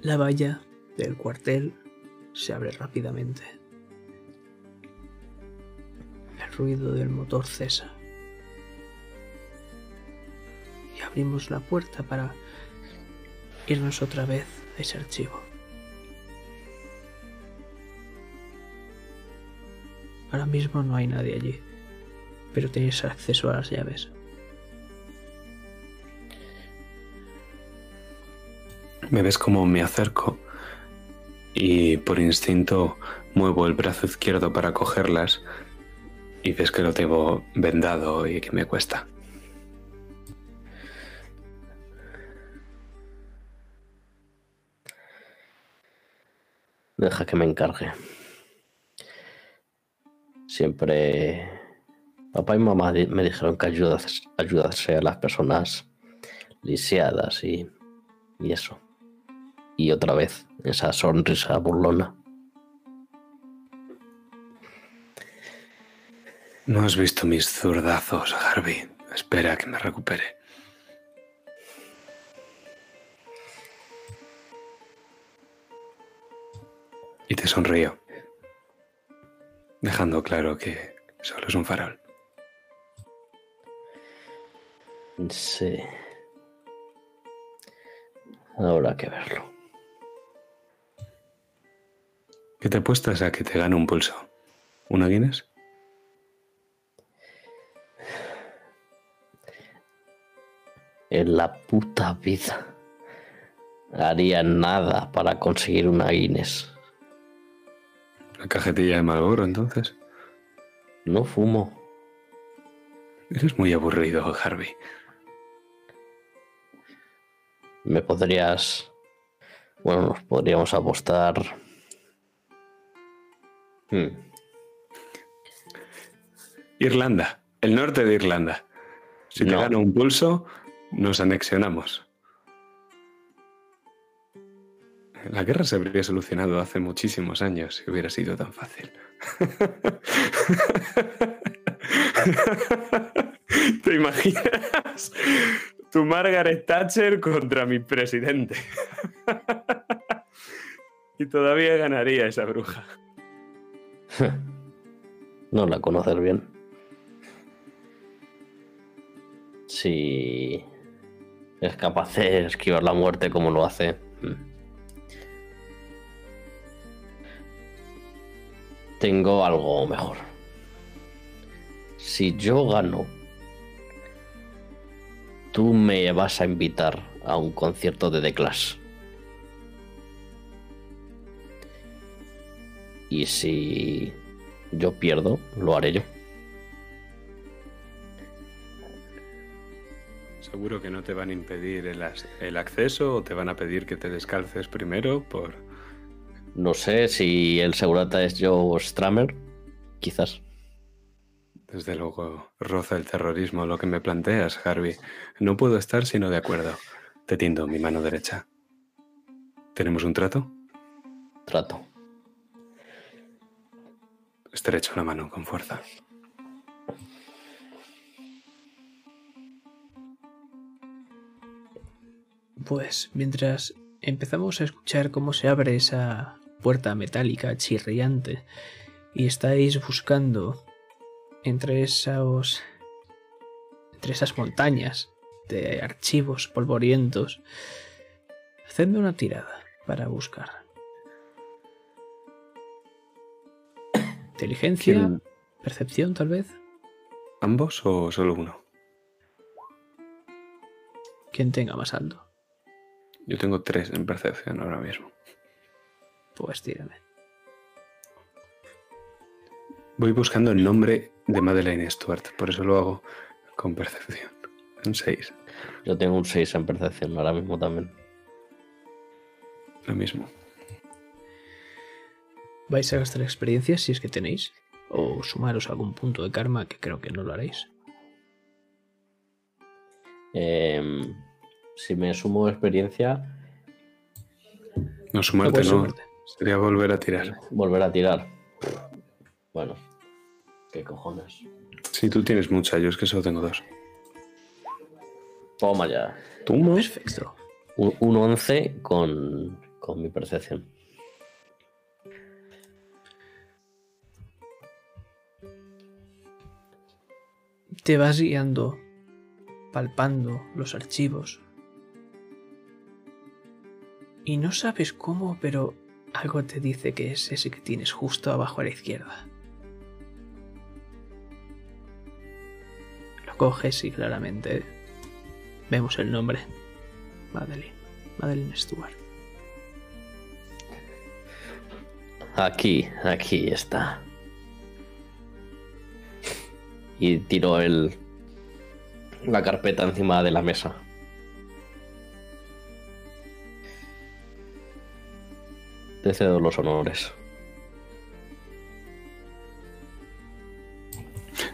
La 0.06 0.18
valla 0.18 0.62
del 0.98 1.18
cuartel 1.18 1.74
se 2.34 2.54
abre 2.54 2.70
rápidamente. 2.70 3.42
El 6.40 6.54
ruido 6.54 6.92
del 6.92 7.10
motor 7.10 7.48
cesa. 7.48 7.92
Y 10.96 11.02
abrimos 11.02 11.50
la 11.50 11.60
puerta 11.60 12.04
para 12.04 12.36
irnos 13.66 14.04
otra 14.04 14.28
vez 14.28 14.46
a 14.78 14.82
ese 14.84 15.00
archivo. 15.00 15.42
Ahora 20.30 20.46
mismo 20.46 20.84
no 20.84 20.96
hay 20.96 21.08
nadie 21.08 21.34
allí, 21.34 21.60
pero 22.54 22.70
tenéis 22.70 23.04
acceso 23.04 23.50
a 23.50 23.56
las 23.56 23.72
llaves. 23.72 24.12
Me 29.12 29.22
ves 29.22 29.38
como 29.38 29.66
me 29.66 29.82
acerco 29.82 30.38
y 31.54 31.98
por 31.98 32.20
instinto 32.20 32.98
muevo 33.34 33.66
el 33.68 33.74
brazo 33.74 34.06
izquierdo 34.06 34.52
para 34.52 34.74
cogerlas 34.74 35.42
y 36.44 36.54
ves 36.54 36.72
que 36.72 36.82
lo 36.82 36.94
tengo 36.94 37.44
vendado 37.56 38.28
y 38.28 38.42
que 38.42 38.52
me 38.52 38.66
cuesta. 38.66 39.08
Deja 46.98 47.26
que 47.26 47.36
me 47.36 47.46
encargue. 47.46 47.92
Siempre 50.48 51.50
papá 52.32 52.56
y 52.56 52.60
mamá 52.60 52.92
me 52.92 53.24
dijeron 53.24 53.58
que 53.58 53.68
ayudas, 53.68 54.22
a 54.38 55.02
las 55.02 55.18
personas 55.18 55.86
lisiadas 56.64 57.44
y, 57.44 57.70
y 58.40 58.52
eso. 58.52 58.85
Y 59.78 59.92
otra 59.92 60.14
vez, 60.14 60.46
esa 60.64 60.94
sonrisa 60.94 61.58
burlona. 61.58 62.16
No 66.66 66.84
has 66.84 66.96
visto 66.98 67.28
mis 67.28 67.48
zurdazos, 67.48 68.34
Harvey. 68.34 68.90
Espera 69.14 69.56
que 69.56 69.68
me 69.68 69.78
recupere. 69.78 70.38
Y 77.28 77.36
te 77.36 77.48
sonrío, 77.48 77.98
dejando 79.82 80.22
claro 80.24 80.58
que 80.58 80.96
solo 81.22 81.48
es 81.48 81.56
un 81.56 81.66
farol. 81.66 82.00
Sí. 85.30 85.80
Habrá 88.58 88.96
que 88.96 89.10
verlo. 89.10 89.55
¿Qué 92.66 92.70
te 92.70 92.78
apuestas 92.78 93.22
a 93.22 93.32
que 93.32 93.44
te 93.44 93.60
gane 93.60 93.76
un 93.76 93.86
pulso? 93.86 94.16
¿Una 94.90 95.08
Guinness? 95.08 95.48
En 101.12 101.38
la 101.38 101.54
puta 101.68 102.14
vida 102.14 102.66
haría 103.94 104.42
nada 104.42 105.12
para 105.12 105.40
conseguir 105.40 105.88
una 105.88 106.08
Guinness. 106.08 106.74
¿La 108.40 108.48
cajetilla 108.48 108.96
de 108.96 109.04
Malboro 109.04 109.44
entonces? 109.44 109.96
No 111.06 111.24
fumo. 111.24 111.72
Eres 113.30 113.60
muy 113.60 113.74
aburrido, 113.74 114.34
Harvey. 114.44 114.76
Me 117.84 118.02
podrías. 118.02 118.92
Bueno, 119.84 120.08
nos 120.08 120.24
podríamos 120.24 120.74
apostar. 120.74 121.64
Hmm, 123.92 124.08
Irlanda, 126.80 127.42
el 127.62 127.76
norte 127.76 128.04
de 128.04 128.16
Irlanda. 128.16 128.66
Si 129.30 129.46
te 129.46 129.52
No. 129.52 129.62
gano 129.62 129.80
un 129.80 129.94
pulso, 129.94 130.46
nos 130.92 131.20
anexionamos. 131.20 132.02
La 135.32 135.44
guerra 135.44 135.64
se 135.64 135.76
habría 135.76 136.04
solucionado 136.04 136.60
hace 136.60 136.80
muchísimos 136.80 137.42
años 137.42 137.78
si 137.78 137.90
hubiera 137.90 138.10
sido 138.10 138.36
tan 138.36 138.54
fácil. 138.54 138.92
¿Te 143.84 143.96
imaginas? 143.96 145.12
Tu 145.92 146.06
Margaret 146.06 146.66
Thatcher 146.66 147.20
contra 147.20 147.66
mi 147.66 147.80
presidente. 147.80 148.56
y 151.18 151.26
todavía 151.26 151.78
ganaría 151.78 152.28
esa 152.28 152.46
bruja. 152.46 152.86
No 155.52 155.66
la 155.68 155.80
conoces 155.80 156.20
bien. 156.20 156.44
Si 159.68 160.66
es 161.62 161.78
capaz 161.78 162.16
de 162.16 162.46
esquivar 162.46 162.84
la 162.84 162.94
muerte 162.94 163.30
como 163.30 163.52
lo 163.52 163.64
hace. 163.64 163.96
hmm. 164.22 164.56
tengo 169.00 169.46
algo 169.46 169.86
mejor. 169.86 170.18
Si 171.98 172.36
yo 172.38 172.68
gano, 172.68 173.06
tú 175.52 175.74
me 175.74 176.12
vas 176.12 176.42
a 176.42 176.46
invitar 176.46 177.04
a 177.24 177.38
un 177.38 177.52
concierto 177.52 178.10
de 178.10 178.22
The 178.22 178.34
Clash. 178.34 178.76
Y 183.10 183.26
si 183.26 184.14
yo 184.72 184.94
pierdo, 184.94 185.40
lo 185.58 185.76
haré 185.76 185.94
yo. 185.94 186.02
Seguro 190.40 190.82
que 190.82 190.90
no 190.90 191.04
te 191.04 191.14
van 191.14 191.30
a 191.30 191.34
impedir 191.34 191.88
el, 191.88 192.04
el 192.40 192.58
acceso 192.58 193.16
o 193.16 193.24
te 193.24 193.34
van 193.34 193.50
a 193.50 193.56
pedir 193.56 193.86
que 193.86 193.98
te 193.98 194.10
descalces 194.10 194.68
primero 194.68 195.24
por... 195.24 195.54
No 196.56 196.74
sé 196.74 197.10
si 197.10 197.60
el 197.60 197.74
segurata 197.74 198.24
es 198.24 198.38
Joe 198.40 198.80
Stramer. 198.80 199.36
Quizás. 200.00 200.42
Desde 201.68 201.96
luego, 201.96 202.52
roza 202.60 202.96
el 202.96 203.06
terrorismo 203.06 203.66
lo 203.66 203.78
que 203.78 203.88
me 203.88 204.00
planteas, 204.00 204.66
Harvey. 204.66 204.96
No 205.40 205.58
puedo 205.58 205.78
estar 205.78 206.06
sino 206.06 206.30
de 206.30 206.38
acuerdo. 206.38 206.74
Te 207.26 207.36
tiendo 207.36 207.68
mi 207.68 207.80
mano 207.80 208.02
derecha. 208.02 208.48
¿Tenemos 209.74 210.06
un 210.06 210.14
trato? 210.14 210.50
Trato. 211.46 211.86
Estrecho 214.66 214.94
la 214.96 215.04
mano 215.04 215.30
con 215.30 215.46
fuerza. 215.46 215.80
Pues 222.66 223.12
mientras 223.14 223.76
empezamos 224.02 224.60
a 224.60 224.64
escuchar 224.64 225.12
cómo 225.12 225.34
se 225.34 225.50
abre 225.50 225.76
esa 225.76 226.40
puerta 226.64 226.96
metálica 226.96 227.56
chirriante 227.58 228.44
y 229.14 229.28
estáis 229.28 229.80
buscando 229.86 230.66
entre 231.44 231.84
esos 231.84 232.64
entre 233.94 234.14
esas 234.14 234.36
montañas 234.36 235.12
de 235.48 235.82
archivos 235.84 236.48
polvorientos, 236.48 237.40
hacedme 238.68 238.98
una 238.98 239.14
tirada 239.14 239.60
para 239.86 240.08
buscar. 240.08 240.65
Inteligencia, 244.36 244.94
¿Quién- 244.96 245.22
percepción 245.64 246.14
tal 246.14 246.28
vez. 246.28 246.48
¿Ambos 247.40 247.86
o 247.86 248.12
solo 248.12 248.34
uno? 248.34 248.62
Quien 251.32 251.54
tenga 251.54 251.76
más 251.78 251.94
alto. 251.94 252.22
Yo 253.28 253.38
tengo 253.38 253.62
tres 253.62 253.92
en 253.92 254.06
percepción 254.06 254.60
ahora 254.62 254.78
mismo. 254.82 255.10
Pues 256.36 256.62
tírame. 256.62 256.96
Voy 259.98 260.12
buscando 260.12 260.52
el 260.52 260.62
nombre 260.64 261.14
de 261.28 261.42
Madeleine 261.42 261.90
Stuart, 261.90 262.28
por 262.38 262.50
eso 262.50 262.64
lo 262.66 262.78
hago 262.78 263.04
con 263.56 263.74
percepción. 263.74 264.32
En 264.84 264.94
seis, 264.94 265.34
Yo 265.86 265.98
tengo 265.98 266.16
un 266.18 266.26
6 266.26 266.54
en 266.56 266.66
percepción 266.66 267.18
ahora 267.18 267.32
mismo 267.32 267.58
también. 267.58 267.90
lo 269.88 269.96
mismo. 269.96 270.28
¿Vais 272.70 272.92
a 272.94 272.98
gastar 272.98 273.22
experiencias 273.22 273.82
si 273.82 273.92
es 273.92 274.00
que 274.00 274.10
tenéis? 274.10 274.54
¿O 274.90 275.22
sumaros 275.24 275.70
algún 275.70 275.94
punto 275.94 276.24
de 276.24 276.32
karma 276.32 276.68
que 276.68 276.78
creo 276.80 277.00
que 277.00 277.12
no 277.12 277.24
lo 277.24 277.34
haréis? 277.34 277.68
Em, 280.34 281.16
si 281.76 281.96
me 281.96 282.14
sumo 282.14 282.50
experiencia, 282.50 283.24
No 285.14 285.24
sumarte, 285.24 285.60
no. 285.60 285.64
sumarte. 285.64 286.02
Sería 286.38 286.58
volver 286.58 286.92
a 286.92 287.00
tirar. 287.00 287.38
volver 287.52 287.82
a 287.84 287.92
tirar. 287.92 288.28
Bueno, 289.54 289.76
qué 290.74 290.84
cojones. 290.84 291.40
Si 291.92 292.10
tú 292.10 292.24
tienes 292.24 292.52
mucha, 292.52 292.78
yo 292.80 292.90
es 292.90 292.98
que 292.98 293.06
solo 293.06 293.22
tengo 293.24 293.42
dos. 293.42 293.64
Toma 295.58 295.88
ya. 295.88 296.18
¿Toma? 296.46 296.76
Perfecto. 296.76 297.34
Un, 297.78 297.94
un 298.00 298.16
11 298.18 298.80
con, 298.82 299.58
con 299.80 300.02
mi 300.02 300.10
percepción. 300.10 300.66
Te 307.84 307.98
vas 307.98 308.20
guiando, 308.20 308.80
palpando 309.72 310.42
los 310.56 310.74
archivos. 310.74 311.40
Y 314.24 314.38
no 314.38 314.52
sabes 314.52 314.92
cómo, 314.92 315.38
pero 315.40 315.76
algo 316.14 316.44
te 316.44 316.60
dice 316.60 316.94
que 316.94 317.12
es 317.12 317.32
ese 317.32 317.52
que 317.52 317.60
tienes 317.60 317.92
justo 317.92 318.32
abajo 318.32 318.62
a 318.62 318.64
la 318.64 318.72
izquierda. 318.72 319.28
Lo 323.28 323.38
coges 323.38 323.84
y 323.84 323.92
claramente 323.92 324.64
vemos 325.70 326.00
el 326.00 326.12
nombre. 326.12 326.40
Madeline. 327.34 327.74
Madeline 328.18 328.56
Stewart. 328.56 328.94
Aquí, 332.36 332.88
aquí 333.04 333.48
está. 333.48 334.02
Y 337.00 337.20
tiro 337.20 337.60
el, 337.60 337.96
la 339.26 339.42
carpeta 339.42 339.84
encima 339.84 340.24
de 340.24 340.32
la 340.32 340.42
mesa. 340.42 340.76
Te 346.04 346.14
cedo 346.14 346.40
los 346.40 346.58
honores. 346.60 347.12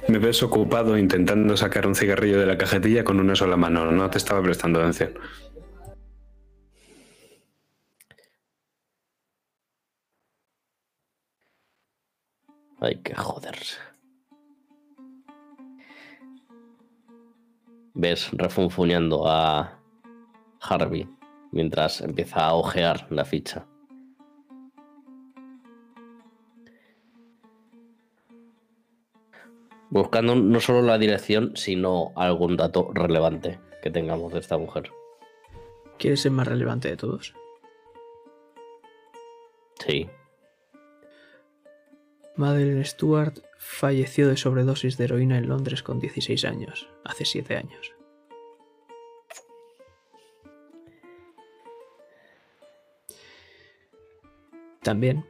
Me 0.08 0.19
ves 0.19 0.43
ocupado 0.43 0.97
intentando 0.97 1.56
sacar 1.56 1.88
un 1.88 1.95
cigarrillo 1.95 2.39
de 2.39 2.45
la 2.45 2.58
cajetilla 2.58 3.04
con 3.04 3.19
una 3.19 3.36
sola 3.36 3.56
mano. 3.56 3.91
No 3.91 4.10
te 4.10 4.17
estaba 4.17 4.41
prestando 4.41 4.80
atención. 4.80 5.13
Hay 12.82 12.97
que 12.97 13.15
joderse. 13.15 13.90
Ves 17.93 18.30
refunfuñando 18.32 19.27
a 19.27 19.80
Harvey 20.62 21.10
mientras 21.51 22.01
empieza 22.01 22.45
a 22.45 22.54
ojear 22.54 23.08
la 23.10 23.25
ficha. 23.25 23.65
Buscando 29.89 30.36
no 30.36 30.62
solo 30.62 30.82
la 30.82 30.97
dirección, 30.97 31.51
sino 31.56 32.13
algún 32.15 32.56
dato 32.56 32.91
relevante 32.93 33.60
que 33.84 33.91
tengamos 33.91 34.32
de 34.32 34.39
esta 34.39 34.58
mujer. 34.58 34.89
¿Quieres 35.97 36.21
ser 36.21 36.32
más 36.32 36.47
relevante 36.47 36.88
de 36.88 36.95
todos? 36.95 37.36
Sí. 39.86 40.10
Madeleine 42.38 42.86
Stewart 42.86 43.39
falleció 43.63 44.28
de 44.28 44.38
sobredosis 44.38 44.97
de 44.97 45.04
heroína 45.04 45.38
en 45.38 45.47
Londres 45.47 45.84
con 45.84 46.00
16 46.00 46.45
años, 46.45 46.89
hace 47.06 47.26
7 47.26 47.58
años. 47.58 47.93
También 54.82 55.26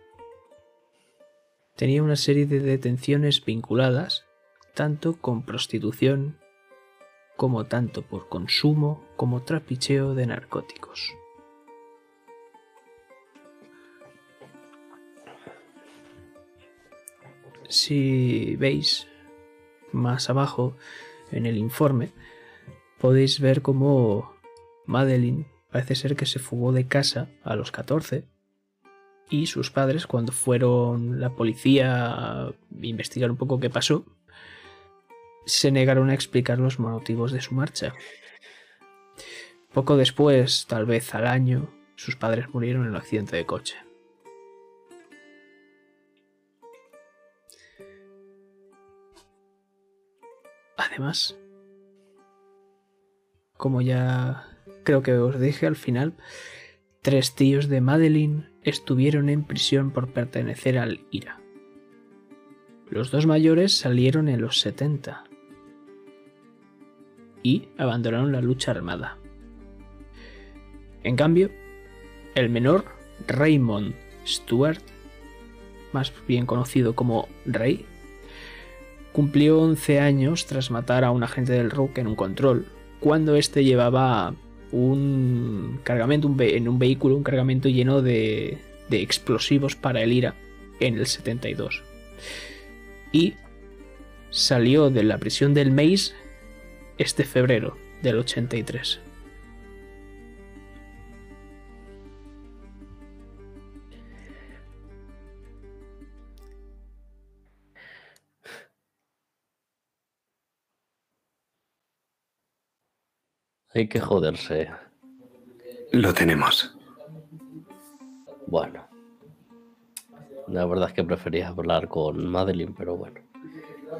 tenía 1.75 2.01
una 2.01 2.15
serie 2.15 2.45
de 2.45 2.61
detenciones 2.61 3.43
vinculadas 3.43 4.23
tanto 4.75 5.19
con 5.19 5.43
prostitución 5.43 6.39
como 7.35 7.65
tanto 7.65 8.01
por 8.01 8.29
consumo 8.29 9.03
como 9.17 9.43
trapicheo 9.43 10.15
de 10.15 10.27
narcóticos. 10.27 11.13
Si 17.71 18.57
veis 18.57 19.07
más 19.93 20.29
abajo 20.29 20.75
en 21.31 21.45
el 21.45 21.55
informe, 21.55 22.09
podéis 22.99 23.39
ver 23.39 23.61
cómo 23.61 24.35
Madeline 24.85 25.47
parece 25.71 25.95
ser 25.95 26.17
que 26.17 26.25
se 26.25 26.39
fugó 26.39 26.73
de 26.73 26.87
casa 26.87 27.29
a 27.45 27.55
los 27.55 27.71
14 27.71 28.25
y 29.29 29.45
sus 29.45 29.71
padres 29.71 30.05
cuando 30.05 30.33
fueron 30.33 31.21
la 31.21 31.29
policía 31.29 32.47
a 32.47 32.51
investigar 32.81 33.31
un 33.31 33.37
poco 33.37 33.61
qué 33.61 33.69
pasó, 33.69 34.05
se 35.45 35.71
negaron 35.71 36.09
a 36.09 36.13
explicar 36.13 36.59
los 36.59 36.77
motivos 36.77 37.31
de 37.31 37.39
su 37.39 37.55
marcha. 37.55 37.93
Poco 39.71 39.95
después, 39.95 40.65
tal 40.67 40.85
vez 40.85 41.15
al 41.15 41.25
año, 41.25 41.69
sus 41.95 42.17
padres 42.17 42.53
murieron 42.53 42.83
en 42.83 42.89
un 42.89 42.95
accidente 42.97 43.37
de 43.37 43.45
coche. 43.45 43.77
Además, 50.81 51.37
como 53.55 53.81
ya 53.81 54.47
creo 54.83 55.03
que 55.03 55.13
os 55.13 55.39
dije 55.39 55.67
al 55.67 55.75
final, 55.75 56.15
tres 57.03 57.35
tíos 57.35 57.67
de 57.67 57.81
Madeline 57.81 58.49
estuvieron 58.63 59.29
en 59.29 59.43
prisión 59.43 59.91
por 59.91 60.11
pertenecer 60.11 60.79
al 60.79 61.05
IRA. 61.11 61.39
Los 62.89 63.11
dos 63.11 63.27
mayores 63.27 63.77
salieron 63.77 64.27
en 64.27 64.41
los 64.41 64.59
70 64.59 65.23
y 67.43 67.69
abandonaron 67.77 68.31
la 68.31 68.41
lucha 68.41 68.71
armada. 68.71 69.19
En 71.03 71.15
cambio, 71.15 71.51
el 72.33 72.49
menor, 72.49 72.85
Raymond 73.27 73.93
Stewart, 74.25 74.81
más 75.93 76.11
bien 76.27 76.47
conocido 76.47 76.95
como 76.95 77.27
Rey, 77.45 77.85
cumplió 79.11 79.59
11 79.59 79.99
años 79.99 80.45
tras 80.45 80.71
matar 80.71 81.03
a 81.03 81.11
un 81.11 81.23
agente 81.23 81.53
del 81.53 81.71
Rook 81.71 81.97
en 81.97 82.07
un 82.07 82.15
control, 82.15 82.65
cuando 82.99 83.35
éste 83.35 83.63
llevaba 83.63 84.35
un 84.71 85.79
cargamento 85.83 86.33
en 86.39 86.67
un 86.67 86.79
vehículo, 86.79 87.15
un 87.15 87.23
cargamento 87.23 87.67
lleno 87.67 88.01
de, 88.01 88.57
de 88.89 89.01
explosivos 89.01 89.75
para 89.75 90.01
el 90.01 90.13
IRA 90.13 90.35
en 90.79 90.97
el 90.97 91.07
72. 91.07 91.83
Y 93.11 93.35
salió 94.29 94.89
de 94.89 95.03
la 95.03 95.17
prisión 95.17 95.53
del 95.53 95.71
Maze 95.71 96.13
este 96.97 97.23
febrero 97.23 97.77
del 98.01 98.17
83. 98.19 99.01
Hay 113.73 113.87
que 113.87 113.99
joderse. 113.99 114.69
Lo 115.91 116.13
tenemos. 116.13 116.75
Bueno. 118.47 118.87
La 120.47 120.65
verdad 120.65 120.89
es 120.89 120.93
que 120.93 121.03
prefería 121.03 121.47
hablar 121.47 121.87
con 121.87 122.27
Madeline, 122.27 122.73
pero 122.77 122.97
bueno. 122.97 123.21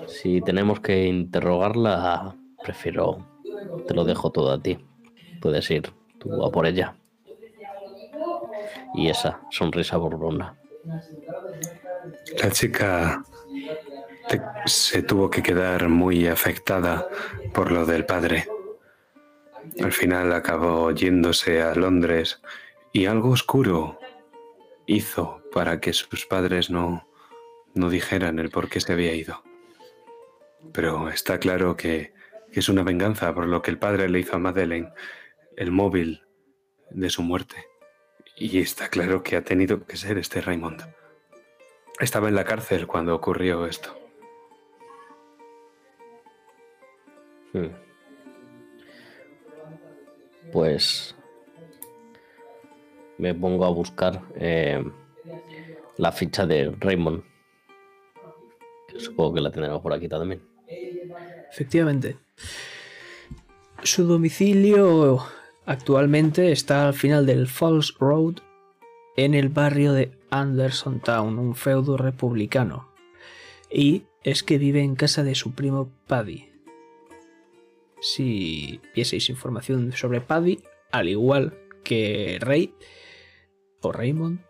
Si 0.07 0.41
tenemos 0.41 0.79
que 0.79 1.05
interrogarla, 1.05 2.35
prefiero... 2.61 3.25
Te 3.87 3.93
lo 3.93 4.03
dejo 4.03 4.31
todo 4.31 4.51
a 4.51 4.61
ti. 4.61 4.77
Puedes 5.39 5.69
ir 5.71 5.93
tú 6.17 6.43
a 6.43 6.51
por 6.51 6.65
ella. 6.65 6.95
Y 8.95 9.07
esa 9.07 9.41
sonrisa 9.51 9.97
burlona. 9.97 10.55
La 12.41 12.51
chica 12.51 13.23
se 14.65 15.03
tuvo 15.03 15.29
que 15.29 15.43
quedar 15.43 15.87
muy 15.89 16.27
afectada 16.27 17.07
por 17.53 17.71
lo 17.71 17.85
del 17.85 18.05
padre. 18.05 18.47
Al 19.79 19.91
final 19.91 20.33
acabó 20.33 20.91
yéndose 20.91 21.61
a 21.61 21.73
Londres 21.75 22.41
y 22.91 23.05
algo 23.05 23.29
oscuro 23.29 23.99
hizo 24.85 25.41
para 25.53 25.79
que 25.79 25.93
sus 25.93 26.25
padres 26.25 26.69
no, 26.69 27.07
no 27.73 27.89
dijeran 27.89 28.39
el 28.39 28.49
por 28.49 28.69
qué 28.69 28.81
se 28.81 28.93
había 28.93 29.13
ido. 29.13 29.43
Pero 30.73 31.09
está 31.09 31.39
claro 31.39 31.77
que, 31.77 32.13
que 32.51 32.59
es 32.59 32.69
una 32.69 32.83
venganza 32.83 33.33
por 33.33 33.47
lo 33.47 33.61
que 33.61 33.71
el 33.71 33.79
padre 33.79 34.09
le 34.09 34.19
hizo 34.19 34.35
a 34.35 34.39
Madeleine, 34.39 34.91
el 35.55 35.71
móvil 35.71 36.23
de 36.89 37.09
su 37.09 37.23
muerte. 37.23 37.67
Y 38.35 38.59
está 38.59 38.89
claro 38.89 39.23
que 39.23 39.35
ha 39.35 39.43
tenido 39.43 39.85
que 39.85 39.97
ser 39.97 40.17
este 40.17 40.41
Raymond. 40.41 40.83
Estaba 41.99 42.29
en 42.29 42.35
la 42.35 42.43
cárcel 42.43 42.87
cuando 42.87 43.15
ocurrió 43.15 43.65
esto. 43.65 43.97
Hmm. 47.53 47.80
Pues 50.51 51.15
me 53.17 53.33
pongo 53.33 53.65
a 53.65 53.69
buscar 53.69 54.21
eh, 54.35 54.83
la 55.97 56.11
ficha 56.11 56.45
de 56.45 56.75
Raymond. 56.79 57.23
Supongo 58.97 59.35
que 59.35 59.41
la 59.41 59.51
tenemos 59.51 59.81
por 59.81 59.93
aquí 59.93 60.07
también. 60.09 60.41
Efectivamente. 61.51 62.17
Su 63.83 64.05
domicilio 64.05 65.23
actualmente 65.65 66.51
está 66.51 66.87
al 66.87 66.93
final 66.93 67.25
del 67.25 67.47
Falls 67.47 67.95
Road 67.99 68.35
en 69.17 69.33
el 69.33 69.49
barrio 69.49 69.93
de 69.93 70.11
Anderson 70.29 70.99
Town, 70.99 71.37
un 71.37 71.55
feudo 71.55 71.97
republicano. 71.97 72.89
Y 73.69 74.03
es 74.23 74.43
que 74.43 74.57
vive 74.57 74.81
en 74.81 74.95
casa 74.95 75.23
de 75.23 75.35
su 75.35 75.53
primo 75.53 75.91
Paddy. 76.07 76.50
Si 78.01 78.81
vieseis 78.95 79.29
información 79.29 79.91
sobre 79.91 80.21
Paddy, 80.21 80.59
al 80.91 81.07
igual 81.07 81.53
que 81.83 82.39
Rey 82.41 82.73
o 83.81 83.91
Raymond, 83.91 84.41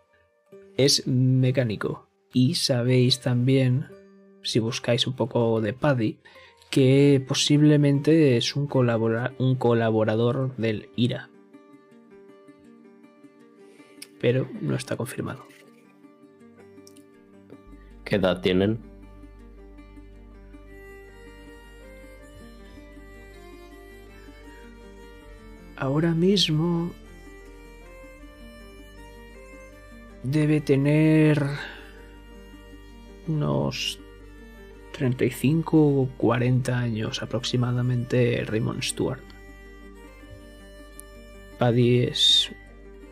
es 0.78 1.06
mecánico. 1.06 2.08
Y 2.32 2.54
sabéis 2.54 3.20
también, 3.20 3.88
si 4.42 4.58
buscáis 4.58 5.06
un 5.06 5.14
poco 5.14 5.60
de 5.60 5.74
Paddy, 5.74 6.18
que 6.70 7.22
posiblemente 7.28 8.38
es 8.38 8.56
un, 8.56 8.70
un 9.38 9.54
colaborador 9.56 10.56
del 10.56 10.88
IRA. 10.96 11.28
Pero 14.18 14.48
no 14.62 14.74
está 14.76 14.96
confirmado. 14.96 15.44
¿Qué 18.04 18.16
edad 18.16 18.40
tienen? 18.40 18.91
Ahora 25.82 26.14
mismo 26.14 26.92
debe 30.22 30.60
tener 30.60 31.44
unos 33.26 33.98
35 34.92 35.76
o 35.76 36.08
40 36.18 36.78
años 36.78 37.20
aproximadamente 37.20 38.44
Raymond 38.44 38.80
Stewart. 38.80 39.24
Paddy 41.58 42.04
es, 42.04 42.52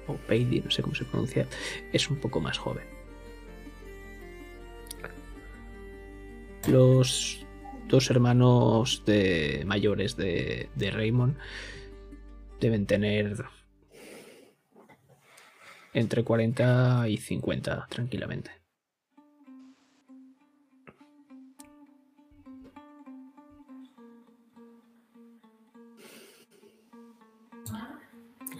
o 0.07 0.15
Paddy, 0.15 0.61
no 0.61 0.71
sé 0.71 0.83
cómo 0.83 0.95
se 0.95 1.05
pronuncia, 1.07 1.49
es 1.93 2.09
un 2.09 2.19
poco 2.19 2.41
más 2.41 2.57
joven. 2.57 2.85
Los 6.69 7.45
dos 7.89 8.09
hermanos 8.11 9.03
de, 9.07 9.65
mayores 9.67 10.17
de, 10.17 10.69
de 10.77 10.91
Raymond 10.93 11.37
deben 12.61 12.87
tener 12.87 13.45
entre 15.93 16.23
40 16.23 17.09
y 17.09 17.17
50 17.17 17.87
tranquilamente. 17.89 18.51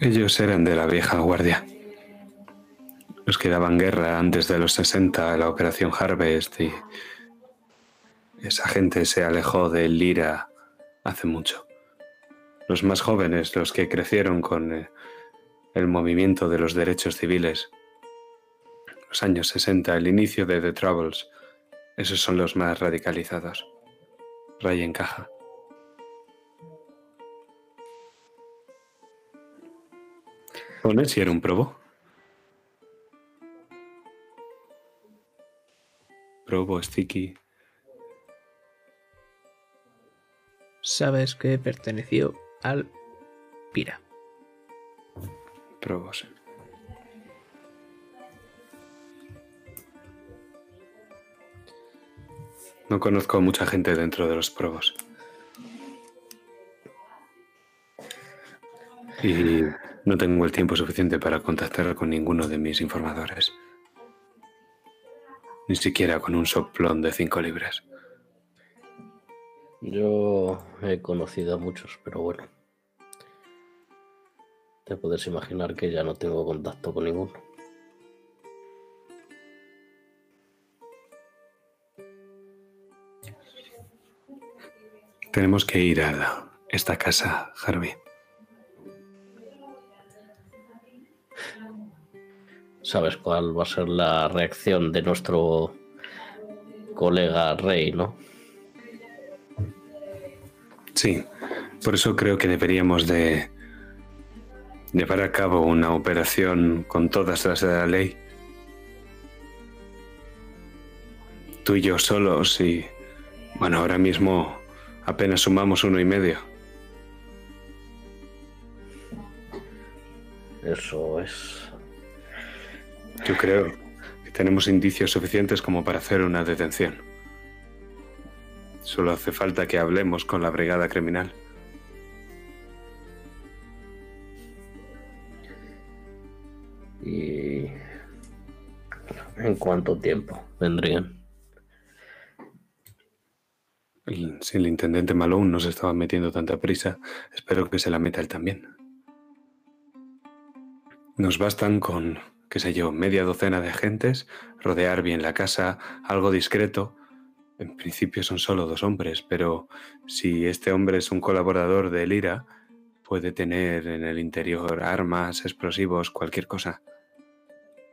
Ellos 0.01 0.39
eran 0.39 0.63
de 0.63 0.75
la 0.75 0.87
vieja 0.87 1.19
guardia. 1.19 1.63
Los 3.25 3.37
que 3.37 3.49
daban 3.49 3.77
guerra 3.77 4.17
antes 4.17 4.47
de 4.47 4.57
los 4.57 4.73
60 4.73 5.31
a 5.31 5.37
la 5.37 5.47
Operación 5.47 5.91
Harvest 5.97 6.59
y 6.59 6.73
esa 8.41 8.67
gente 8.67 9.05
se 9.05 9.23
alejó 9.23 9.69
del 9.69 9.99
Lira 9.99 10.49
hace 11.03 11.27
mucho. 11.27 11.70
Los 12.71 12.83
más 12.83 13.01
jóvenes, 13.01 13.53
los 13.57 13.73
que 13.73 13.89
crecieron 13.89 14.39
con 14.39 14.71
eh, 14.71 14.89
el 15.73 15.87
movimiento 15.87 16.47
de 16.47 16.57
los 16.57 16.73
derechos 16.73 17.17
civiles, 17.17 17.69
los 19.09 19.23
años 19.23 19.49
60, 19.49 19.97
el 19.97 20.07
inicio 20.07 20.45
de 20.45 20.61
The 20.61 20.71
Troubles, 20.71 21.27
esos 21.97 22.21
son 22.21 22.37
los 22.37 22.55
más 22.55 22.79
radicalizados. 22.79 23.67
Ray 24.61 24.83
encaja. 24.83 25.29
¿Pone 30.81 31.03
si 31.03 31.19
era 31.19 31.29
un 31.29 31.41
probo? 31.41 31.77
Probo, 36.45 36.81
sticky. 36.81 37.33
Sabes 40.79 41.35
que 41.35 41.59
perteneció 41.59 42.33
al 42.63 42.87
Pira. 43.73 44.01
Probos. 45.79 46.27
No 52.89 52.99
conozco 52.99 53.37
a 53.37 53.39
mucha 53.39 53.65
gente 53.65 53.95
dentro 53.95 54.27
de 54.27 54.35
los 54.35 54.51
probos. 54.51 54.93
Y 59.23 59.61
no 60.03 60.17
tengo 60.17 60.43
el 60.45 60.51
tiempo 60.51 60.75
suficiente 60.75 61.19
para 61.19 61.39
contactar 61.39 61.95
con 61.95 62.09
ninguno 62.09 62.47
de 62.47 62.57
mis 62.57 62.81
informadores. 62.81 63.53
Ni 65.69 65.75
siquiera 65.77 66.19
con 66.19 66.35
un 66.35 66.45
soplón 66.45 67.01
de 67.01 67.13
cinco 67.13 67.39
libras. 67.39 67.83
Yo 69.81 70.59
he 70.81 71.01
conocido 71.01 71.55
a 71.55 71.57
muchos, 71.57 71.99
pero 72.03 72.21
bueno. 72.21 72.47
Te 74.85 74.95
puedes 74.95 75.25
imaginar 75.27 75.75
que 75.75 75.91
ya 75.91 76.03
no 76.03 76.13
tengo 76.15 76.45
contacto 76.45 76.93
con 76.93 77.05
ninguno. 77.05 77.33
Tenemos 85.31 85.65
que 85.65 85.79
ir 85.79 86.01
a 86.01 86.11
la- 86.11 86.49
esta 86.69 86.97
casa, 86.97 87.53
Harvey. 87.65 87.93
Sabes 92.83 93.15
cuál 93.17 93.57
va 93.57 93.63
a 93.63 93.65
ser 93.65 93.87
la 93.87 94.27
reacción 94.27 94.91
de 94.91 95.01
nuestro 95.01 95.73
colega 96.95 97.55
Rey, 97.55 97.91
¿no? 97.91 98.15
Sí, 100.93 101.23
por 101.83 101.95
eso 101.95 102.15
creo 102.15 102.37
que 102.37 102.47
deberíamos 102.47 103.07
de 103.07 103.49
llevar 104.93 105.21
a 105.21 105.31
cabo 105.31 105.61
una 105.61 105.93
operación 105.93 106.85
con 106.87 107.09
todas 107.09 107.45
las 107.45 107.61
de 107.61 107.67
la 107.67 107.87
ley. 107.87 108.17
Tú 111.63 111.75
y 111.75 111.81
yo 111.81 111.97
solos 111.97 112.59
y, 112.59 112.85
bueno, 113.55 113.77
ahora 113.77 113.97
mismo 113.97 114.59
apenas 115.05 115.41
sumamos 115.41 115.83
uno 115.83 115.99
y 115.99 116.05
medio. 116.05 116.39
Eso 120.63 121.19
es. 121.19 121.69
Yo 123.25 123.35
creo 123.37 123.71
que 124.23 124.31
tenemos 124.31 124.67
indicios 124.67 125.11
suficientes 125.11 125.61
como 125.61 125.83
para 125.83 125.99
hacer 125.99 126.21
una 126.21 126.43
detención. 126.43 127.10
Solo 128.83 129.11
hace 129.11 129.31
falta 129.31 129.67
que 129.67 129.77
hablemos 129.77 130.25
con 130.25 130.41
la 130.41 130.49
brigada 130.49 130.89
criminal. 130.89 131.31
¿Y 137.03 137.67
en 139.37 139.55
cuánto 139.55 139.97
tiempo 139.97 140.43
vendrían? 140.59 141.21
Si 144.41 144.57
el 144.57 144.67
intendente 144.67 145.13
Malone 145.13 145.49
no 145.49 145.59
se 145.59 145.69
estaba 145.69 145.93
metiendo 145.93 146.31
tanta 146.31 146.57
prisa, 146.57 146.99
espero 147.33 147.69
que 147.69 147.79
se 147.79 147.89
la 147.89 147.99
meta 147.99 148.19
él 148.19 148.27
también. 148.27 148.75
Nos 151.17 151.37
bastan 151.37 151.79
con, 151.79 152.19
qué 152.49 152.59
sé 152.59 152.73
yo, 152.73 152.91
media 152.91 153.23
docena 153.23 153.61
de 153.61 153.69
agentes, 153.69 154.27
rodear 154.59 155.01
bien 155.01 155.21
la 155.21 155.33
casa, 155.33 155.77
algo 156.03 156.31
discreto. 156.31 156.95
En 157.61 157.77
principio 157.77 158.23
son 158.23 158.39
solo 158.39 158.65
dos 158.65 158.81
hombres, 158.81 159.21
pero 159.21 159.67
si 160.07 160.47
este 160.47 160.71
hombre 160.71 160.97
es 160.97 161.11
un 161.11 161.21
colaborador 161.21 161.91
de 161.91 162.07
Lira, 162.07 162.43
puede 163.03 163.31
tener 163.31 163.85
en 163.85 164.03
el 164.03 164.17
interior 164.17 164.81
armas, 164.81 165.45
explosivos, 165.45 166.09
cualquier 166.09 166.47
cosa. 166.47 166.81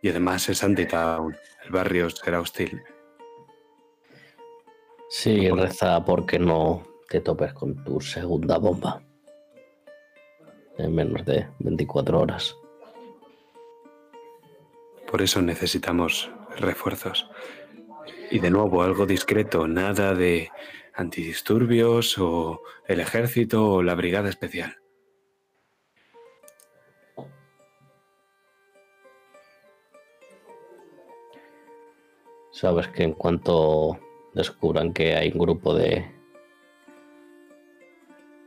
Y 0.00 0.08
además 0.08 0.48
es 0.48 0.64
Anti-Town, 0.64 1.36
el 1.66 1.70
barrio 1.70 2.08
será 2.08 2.40
hostil. 2.40 2.80
Sí, 5.10 5.50
reza 5.50 6.02
porque 6.02 6.38
no 6.38 6.82
te 7.10 7.20
topes 7.20 7.52
con 7.52 7.84
tu 7.84 8.00
segunda 8.00 8.56
bomba. 8.56 9.02
En 10.78 10.94
menos 10.94 11.26
de 11.26 11.46
24 11.58 12.20
horas. 12.20 12.56
Por 15.10 15.20
eso 15.20 15.42
necesitamos 15.42 16.30
refuerzos. 16.56 17.28
Y 18.30 18.40
de 18.40 18.50
nuevo, 18.50 18.82
algo 18.82 19.06
discreto, 19.06 19.66
nada 19.66 20.14
de 20.14 20.50
antidisturbios 20.94 22.18
o 22.18 22.60
el 22.86 23.00
ejército 23.00 23.72
o 23.72 23.82
la 23.82 23.94
brigada 23.94 24.28
especial. 24.28 24.76
Sabes 32.50 32.88
que 32.88 33.04
en 33.04 33.12
cuanto 33.12 33.98
descubran 34.34 34.92
que 34.92 35.14
hay 35.14 35.30
un 35.30 35.38
grupo 35.38 35.74
de 35.74 36.18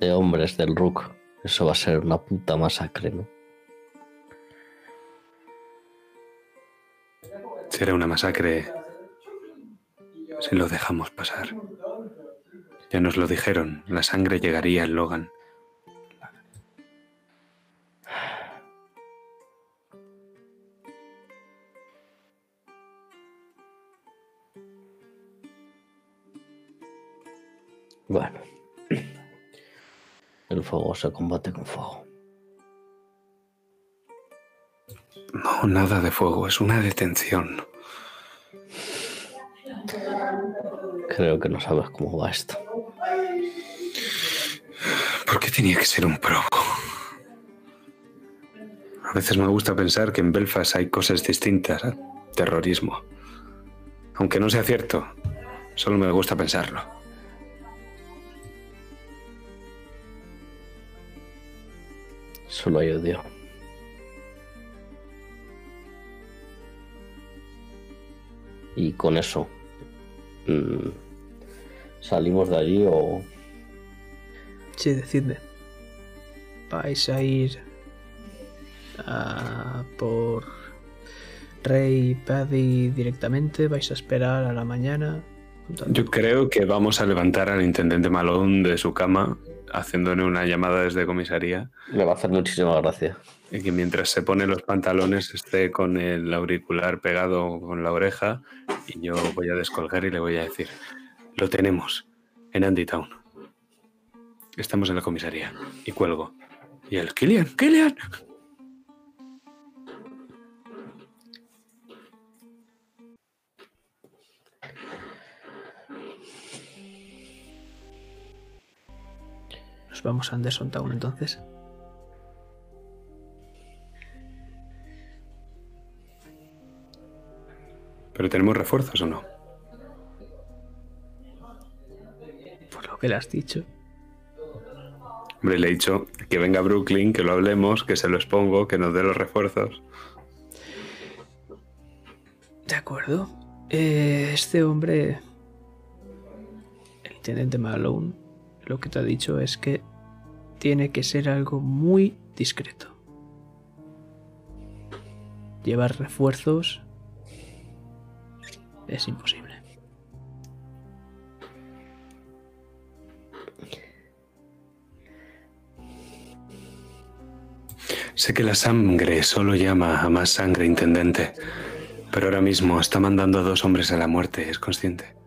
de 0.01 0.11
hombres 0.11 0.57
del 0.57 0.75
Rook, 0.75 1.11
eso 1.43 1.65
va 1.67 1.73
a 1.73 1.75
ser 1.75 1.99
una 1.99 2.17
puta 2.17 2.57
masacre, 2.57 3.11
¿no? 3.11 3.27
Será 7.69 7.93
una 7.93 8.07
masacre 8.07 8.80
si 10.41 10.55
lo 10.55 10.67
dejamos 10.67 11.11
pasar. 11.11 11.55
Ya 12.89 12.99
nos 12.99 13.15
lo 13.15 13.27
dijeron, 13.27 13.83
la 13.87 14.03
sangre 14.03 14.39
llegaría 14.39 14.83
al 14.83 14.91
Logan. 14.91 15.31
Bueno. 28.07 28.41
El 30.49 30.63
fuego 30.63 30.93
se 30.95 31.13
combate 31.13 31.53
con 31.53 31.65
fuego. 31.65 32.05
No, 35.33 35.63
nada 35.65 36.01
de 36.01 36.11
fuego, 36.11 36.45
es 36.45 36.59
una 36.59 36.81
detención. 36.81 37.70
Creo 41.15 41.39
que 41.39 41.49
no 41.49 41.59
sabes 41.59 41.89
cómo 41.89 42.17
va 42.17 42.31
esto. 42.31 42.57
¿Por 45.25 45.39
qué 45.39 45.51
tenía 45.51 45.77
que 45.77 45.85
ser 45.85 46.05
un 46.05 46.17
probo? 46.17 46.47
A 49.03 49.13
veces 49.13 49.37
me 49.37 49.47
gusta 49.47 49.75
pensar 49.75 50.13
que 50.13 50.21
en 50.21 50.31
Belfast 50.31 50.75
hay 50.75 50.89
cosas 50.89 51.23
distintas 51.23 51.83
a 51.83 51.95
terrorismo. 52.35 53.01
Aunque 54.15 54.39
no 54.39 54.49
sea 54.49 54.63
cierto, 54.63 55.05
solo 55.75 55.97
me 55.97 56.09
gusta 56.11 56.35
pensarlo. 56.35 56.81
Solo 62.47 62.79
hay 62.79 62.91
odio. 62.91 63.21
Y 68.75 68.93
con 68.93 69.17
eso 69.17 69.47
mm, 70.47 70.89
salimos 72.01 72.49
de 72.49 72.57
allí 72.57 72.85
o 72.87 73.21
Sí, 74.81 74.93
decidme. 74.93 75.37
¿Vais 76.71 77.07
a 77.09 77.21
ir 77.21 77.59
a 79.05 79.83
por 79.99 80.45
Rey 81.63 82.15
Paddy 82.15 82.89
directamente? 82.89 83.67
¿Vais 83.67 83.91
a 83.91 83.93
esperar 83.93 84.45
a 84.45 84.53
la 84.53 84.65
mañana? 84.65 85.21
Yo 85.87 86.05
creo 86.05 86.49
que 86.49 86.65
vamos 86.65 86.99
a 86.99 87.05
levantar 87.05 87.49
al 87.49 87.61
intendente 87.61 88.09
Malón 88.09 88.63
de 88.63 88.75
su 88.79 88.91
cama, 88.91 89.37
haciéndole 89.73 90.23
una 90.23 90.45
llamada 90.45 90.83
desde 90.83 91.05
comisaría, 91.05 91.69
me 91.91 92.03
va 92.03 92.11
a 92.11 92.15
hacer 92.15 92.29
muchísima 92.29 92.79
gracia. 92.81 93.17
y 93.51 93.61
que 93.61 93.71
mientras 93.71 94.09
se 94.09 94.21
pone 94.21 94.47
los 94.47 94.61
pantalones 94.61 95.33
esté 95.33 95.71
con 95.71 95.97
el 95.97 96.33
auricular 96.33 97.01
pegado 97.01 97.59
con 97.59 97.83
la 97.83 97.91
oreja, 97.91 98.41
y 98.87 99.01
yo 99.01 99.15
voy 99.35 99.49
a 99.49 99.55
descolgar 99.55 100.05
y 100.05 100.11
le 100.11 100.19
voy 100.19 100.37
a 100.37 100.43
decir, 100.43 100.67
lo 101.35 101.49
tenemos, 101.49 102.07
en 102.53 102.63
Andy 102.63 102.85
Town. 102.85 103.09
Estamos 104.57 104.89
en 104.89 104.97
la 104.97 105.01
comisaría. 105.01 105.53
Y 105.85 105.91
cuelgo. 105.91 106.33
Y 106.89 106.97
el, 106.97 107.13
Killian, 107.13 107.45
Killian. 107.57 107.95
Nos 119.91 120.03
vamos 120.03 120.31
a 120.31 120.35
Anderson 120.37 120.71
Town 120.71 120.91
entonces. 120.93 121.37
¿Pero 128.13 128.29
tenemos 128.29 128.55
refuerzos 128.55 129.01
o 129.01 129.05
no? 129.05 129.21
Por 132.71 132.87
lo 132.87 132.97
que 132.97 133.09
le 133.09 133.15
has 133.15 133.29
dicho. 133.29 133.63
Hombre, 135.41 135.59
le 135.59 135.67
he 135.67 135.71
dicho 135.71 136.07
que 136.29 136.37
venga 136.37 136.59
a 136.59 136.63
Brooklyn, 136.63 137.11
que 137.11 137.23
lo 137.23 137.33
hablemos, 137.33 137.83
que 137.83 137.97
se 137.97 138.07
lo 138.07 138.15
expongo, 138.15 138.67
que 138.67 138.77
nos 138.77 138.93
dé 138.93 139.03
los 139.03 139.17
refuerzos. 139.17 139.81
De 142.65 142.75
acuerdo. 142.75 143.27
Eh, 143.69 144.31
este 144.33 144.63
hombre, 144.63 145.19
el 147.03 147.11
intendente 147.13 147.57
Malone, 147.57 148.13
lo 148.65 148.79
que 148.79 148.89
te 148.89 148.99
ha 148.99 149.03
dicho 149.03 149.39
es 149.39 149.57
que 149.57 149.81
tiene 150.59 150.91
que 150.91 151.03
ser 151.03 151.29
algo 151.29 151.59
muy 151.59 152.15
discreto. 152.35 152.87
Llevar 155.63 155.97
refuerzos 155.99 156.81
es 158.87 159.07
imposible. 159.07 159.51
Sé 168.21 168.35
que 168.35 168.43
la 168.43 168.53
sangre 168.53 169.23
solo 169.23 169.55
llama 169.55 170.01
a 170.01 170.09
más 170.09 170.29
sangre, 170.29 170.67
intendente. 170.67 171.33
Pero 172.11 172.27
ahora 172.27 172.41
mismo 172.41 172.79
está 172.79 172.99
mandando 172.99 173.39
a 173.39 173.41
dos 173.41 173.65
hombres 173.65 173.91
a 173.91 173.97
la 173.97 174.05
muerte, 174.05 174.47
¿es 174.47 174.59
consciente? 174.59 175.20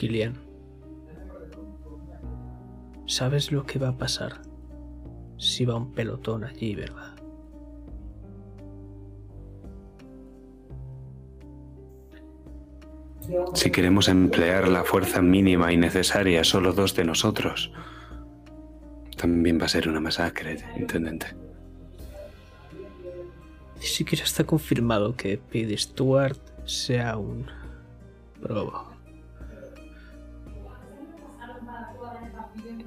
Kilian. 0.00 0.32
Sabes 3.06 3.52
lo 3.52 3.66
que 3.66 3.78
va 3.78 3.88
a 3.88 3.98
pasar 3.98 4.40
si 5.36 5.66
va 5.66 5.76
un 5.76 5.92
pelotón 5.92 6.42
allí, 6.42 6.74
¿verdad? 6.74 7.14
Si 13.52 13.70
queremos 13.70 14.08
emplear 14.08 14.68
la 14.68 14.84
fuerza 14.84 15.20
mínima 15.20 15.70
y 15.70 15.76
necesaria, 15.76 16.44
solo 16.44 16.72
dos 16.72 16.96
de 16.96 17.04
nosotros, 17.04 17.70
también 19.18 19.60
va 19.60 19.66
a 19.66 19.68
ser 19.68 19.86
una 19.86 20.00
masacre, 20.00 20.64
intendente. 20.78 21.26
Ni 23.78 23.86
siquiera 23.86 24.24
está 24.24 24.44
confirmado 24.44 25.14
que 25.14 25.36
Pete 25.36 25.76
Stewart 25.76 26.38
sea 26.64 27.18
un 27.18 27.46
probo. 28.40 28.89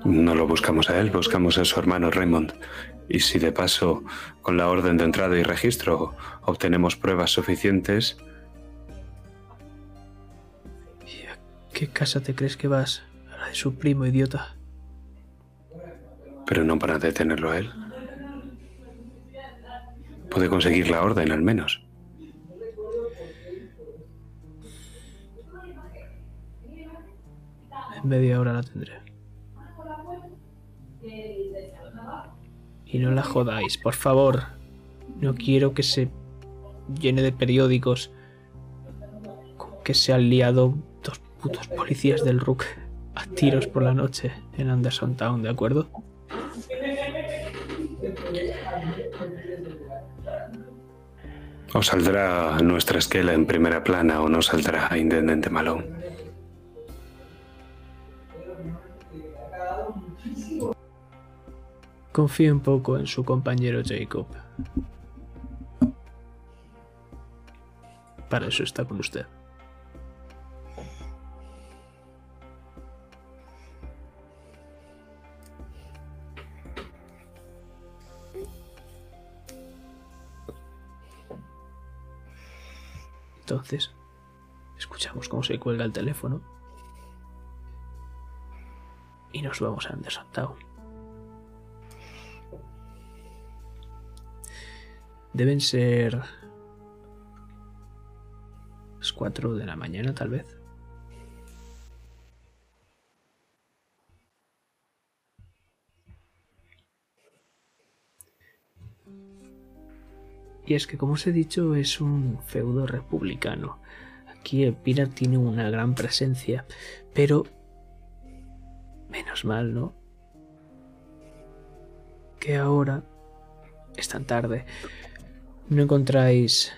No 0.06 0.36
lo 0.36 0.48
buscamos 0.48 0.90
a 0.90 1.00
él, 1.00 1.12
buscamos 1.12 1.58
a 1.58 1.66
su 1.66 1.80
hermano 1.80 2.12
Raymond. 2.12 2.54
Y 3.10 3.20
si 3.20 3.40
de 3.40 3.52
paso, 3.52 4.04
con 4.42 4.58
la 4.58 4.68
orden 4.70 4.98
de 4.98 5.06
entrada 5.06 5.38
y 5.38 5.44
registro, 5.44 6.16
obtenemos 6.44 6.96
pruebas 6.96 7.32
suficientes, 7.32 8.18
¿Y 11.06 11.26
a 11.28 11.38
qué 11.74 11.88
casa 11.88 12.22
te 12.22 12.34
crees 12.36 12.58
que 12.58 12.68
vas? 12.68 13.04
A 13.34 13.38
la 13.38 13.48
de 13.48 13.56
su 13.56 13.76
primo, 13.76 14.06
idiota. 14.06 14.56
pero 16.46 16.64
no 16.66 16.78
para 16.78 17.00
detenerlo 17.00 17.52
a 17.52 17.58
él. 17.58 17.72
Puede 20.30 20.50
conseguir 20.50 20.90
la 20.90 21.02
orden, 21.02 21.32
al 21.32 21.42
menos. 21.42 21.84
En 28.02 28.10
media 28.10 28.40
hora 28.40 28.54
la 28.54 28.64
tendré. 28.64 29.03
Y 32.86 33.00
no 33.00 33.12
la 33.12 33.24
jodáis, 33.24 33.78
por 33.78 33.94
favor. 33.94 34.44
No 35.20 35.36
quiero 35.36 35.74
que 35.74 35.84
se 35.84 36.10
llene 37.00 37.22
de 37.22 37.32
periódicos 37.32 38.12
que 39.84 39.94
se 39.94 40.14
han 40.14 40.30
liado 40.30 40.76
dos 41.04 41.20
putos 41.42 41.68
policías 41.68 42.24
del 42.24 42.40
RUC 42.40 42.66
a 43.16 43.26
tiros 43.26 43.68
por 43.68 43.84
la 43.84 43.94
noche 43.94 44.32
en 44.58 44.70
Anderson 44.70 45.16
Town, 45.16 45.44
¿de 45.44 45.50
acuerdo? 45.50 45.90
O 51.74 51.82
saldrá 51.82 52.60
nuestra 52.60 53.00
esquela 53.00 53.34
en 53.34 53.46
primera 53.46 53.84
plana 53.84 54.22
o 54.22 54.30
no 54.30 54.42
saldrá 54.42 54.96
Intendente 54.98 55.50
Malone. 55.50 56.03
Confío 62.14 62.54
un 62.54 62.60
poco 62.60 62.96
en 63.00 63.08
su 63.08 63.26
compañero 63.26 63.82
Jacob. 63.84 64.28
Para 68.30 68.48
eso 68.48 68.62
está 68.62 68.86
con 68.86 69.00
usted. 69.00 69.26
Entonces, 83.40 83.92
escuchamos 84.78 85.28
cómo 85.28 85.42
se 85.42 85.58
cuelga 85.58 85.84
el 85.84 85.92
teléfono 85.92 86.42
y 89.32 89.42
nos 89.42 89.60
vamos 89.60 89.88
a 89.88 89.94
Anderson 89.94 90.28
Town. 90.32 90.73
Deben 95.34 95.62
ser 95.62 96.22
las 99.00 99.14
4 99.14 99.56
de 99.56 99.66
la 99.66 99.76
mañana, 99.76 100.14
tal 100.14 100.30
vez. 100.30 100.64
Y 110.66 110.76
es 110.76 110.88
que, 110.88 110.98
como 110.98 111.14
os 111.14 111.28
he 111.28 111.32
dicho, 111.32 111.76
es 111.76 112.00
un 112.00 112.40
feudo 112.46 112.88
republicano. 112.88 113.80
Aquí 114.28 114.64
el 114.64 114.74
Pilar 114.74 115.10
tiene 115.10 115.38
una 115.38 115.70
gran 115.70 115.94
presencia, 115.96 116.66
pero 117.14 117.44
menos 119.10 119.44
mal, 119.44 119.74
¿no? 119.74 119.94
Que 122.40 122.58
ahora 122.58 123.04
es 123.98 124.08
tan 124.08 124.26
tarde. 124.26 124.66
No 125.70 125.82
encontráis 125.84 126.72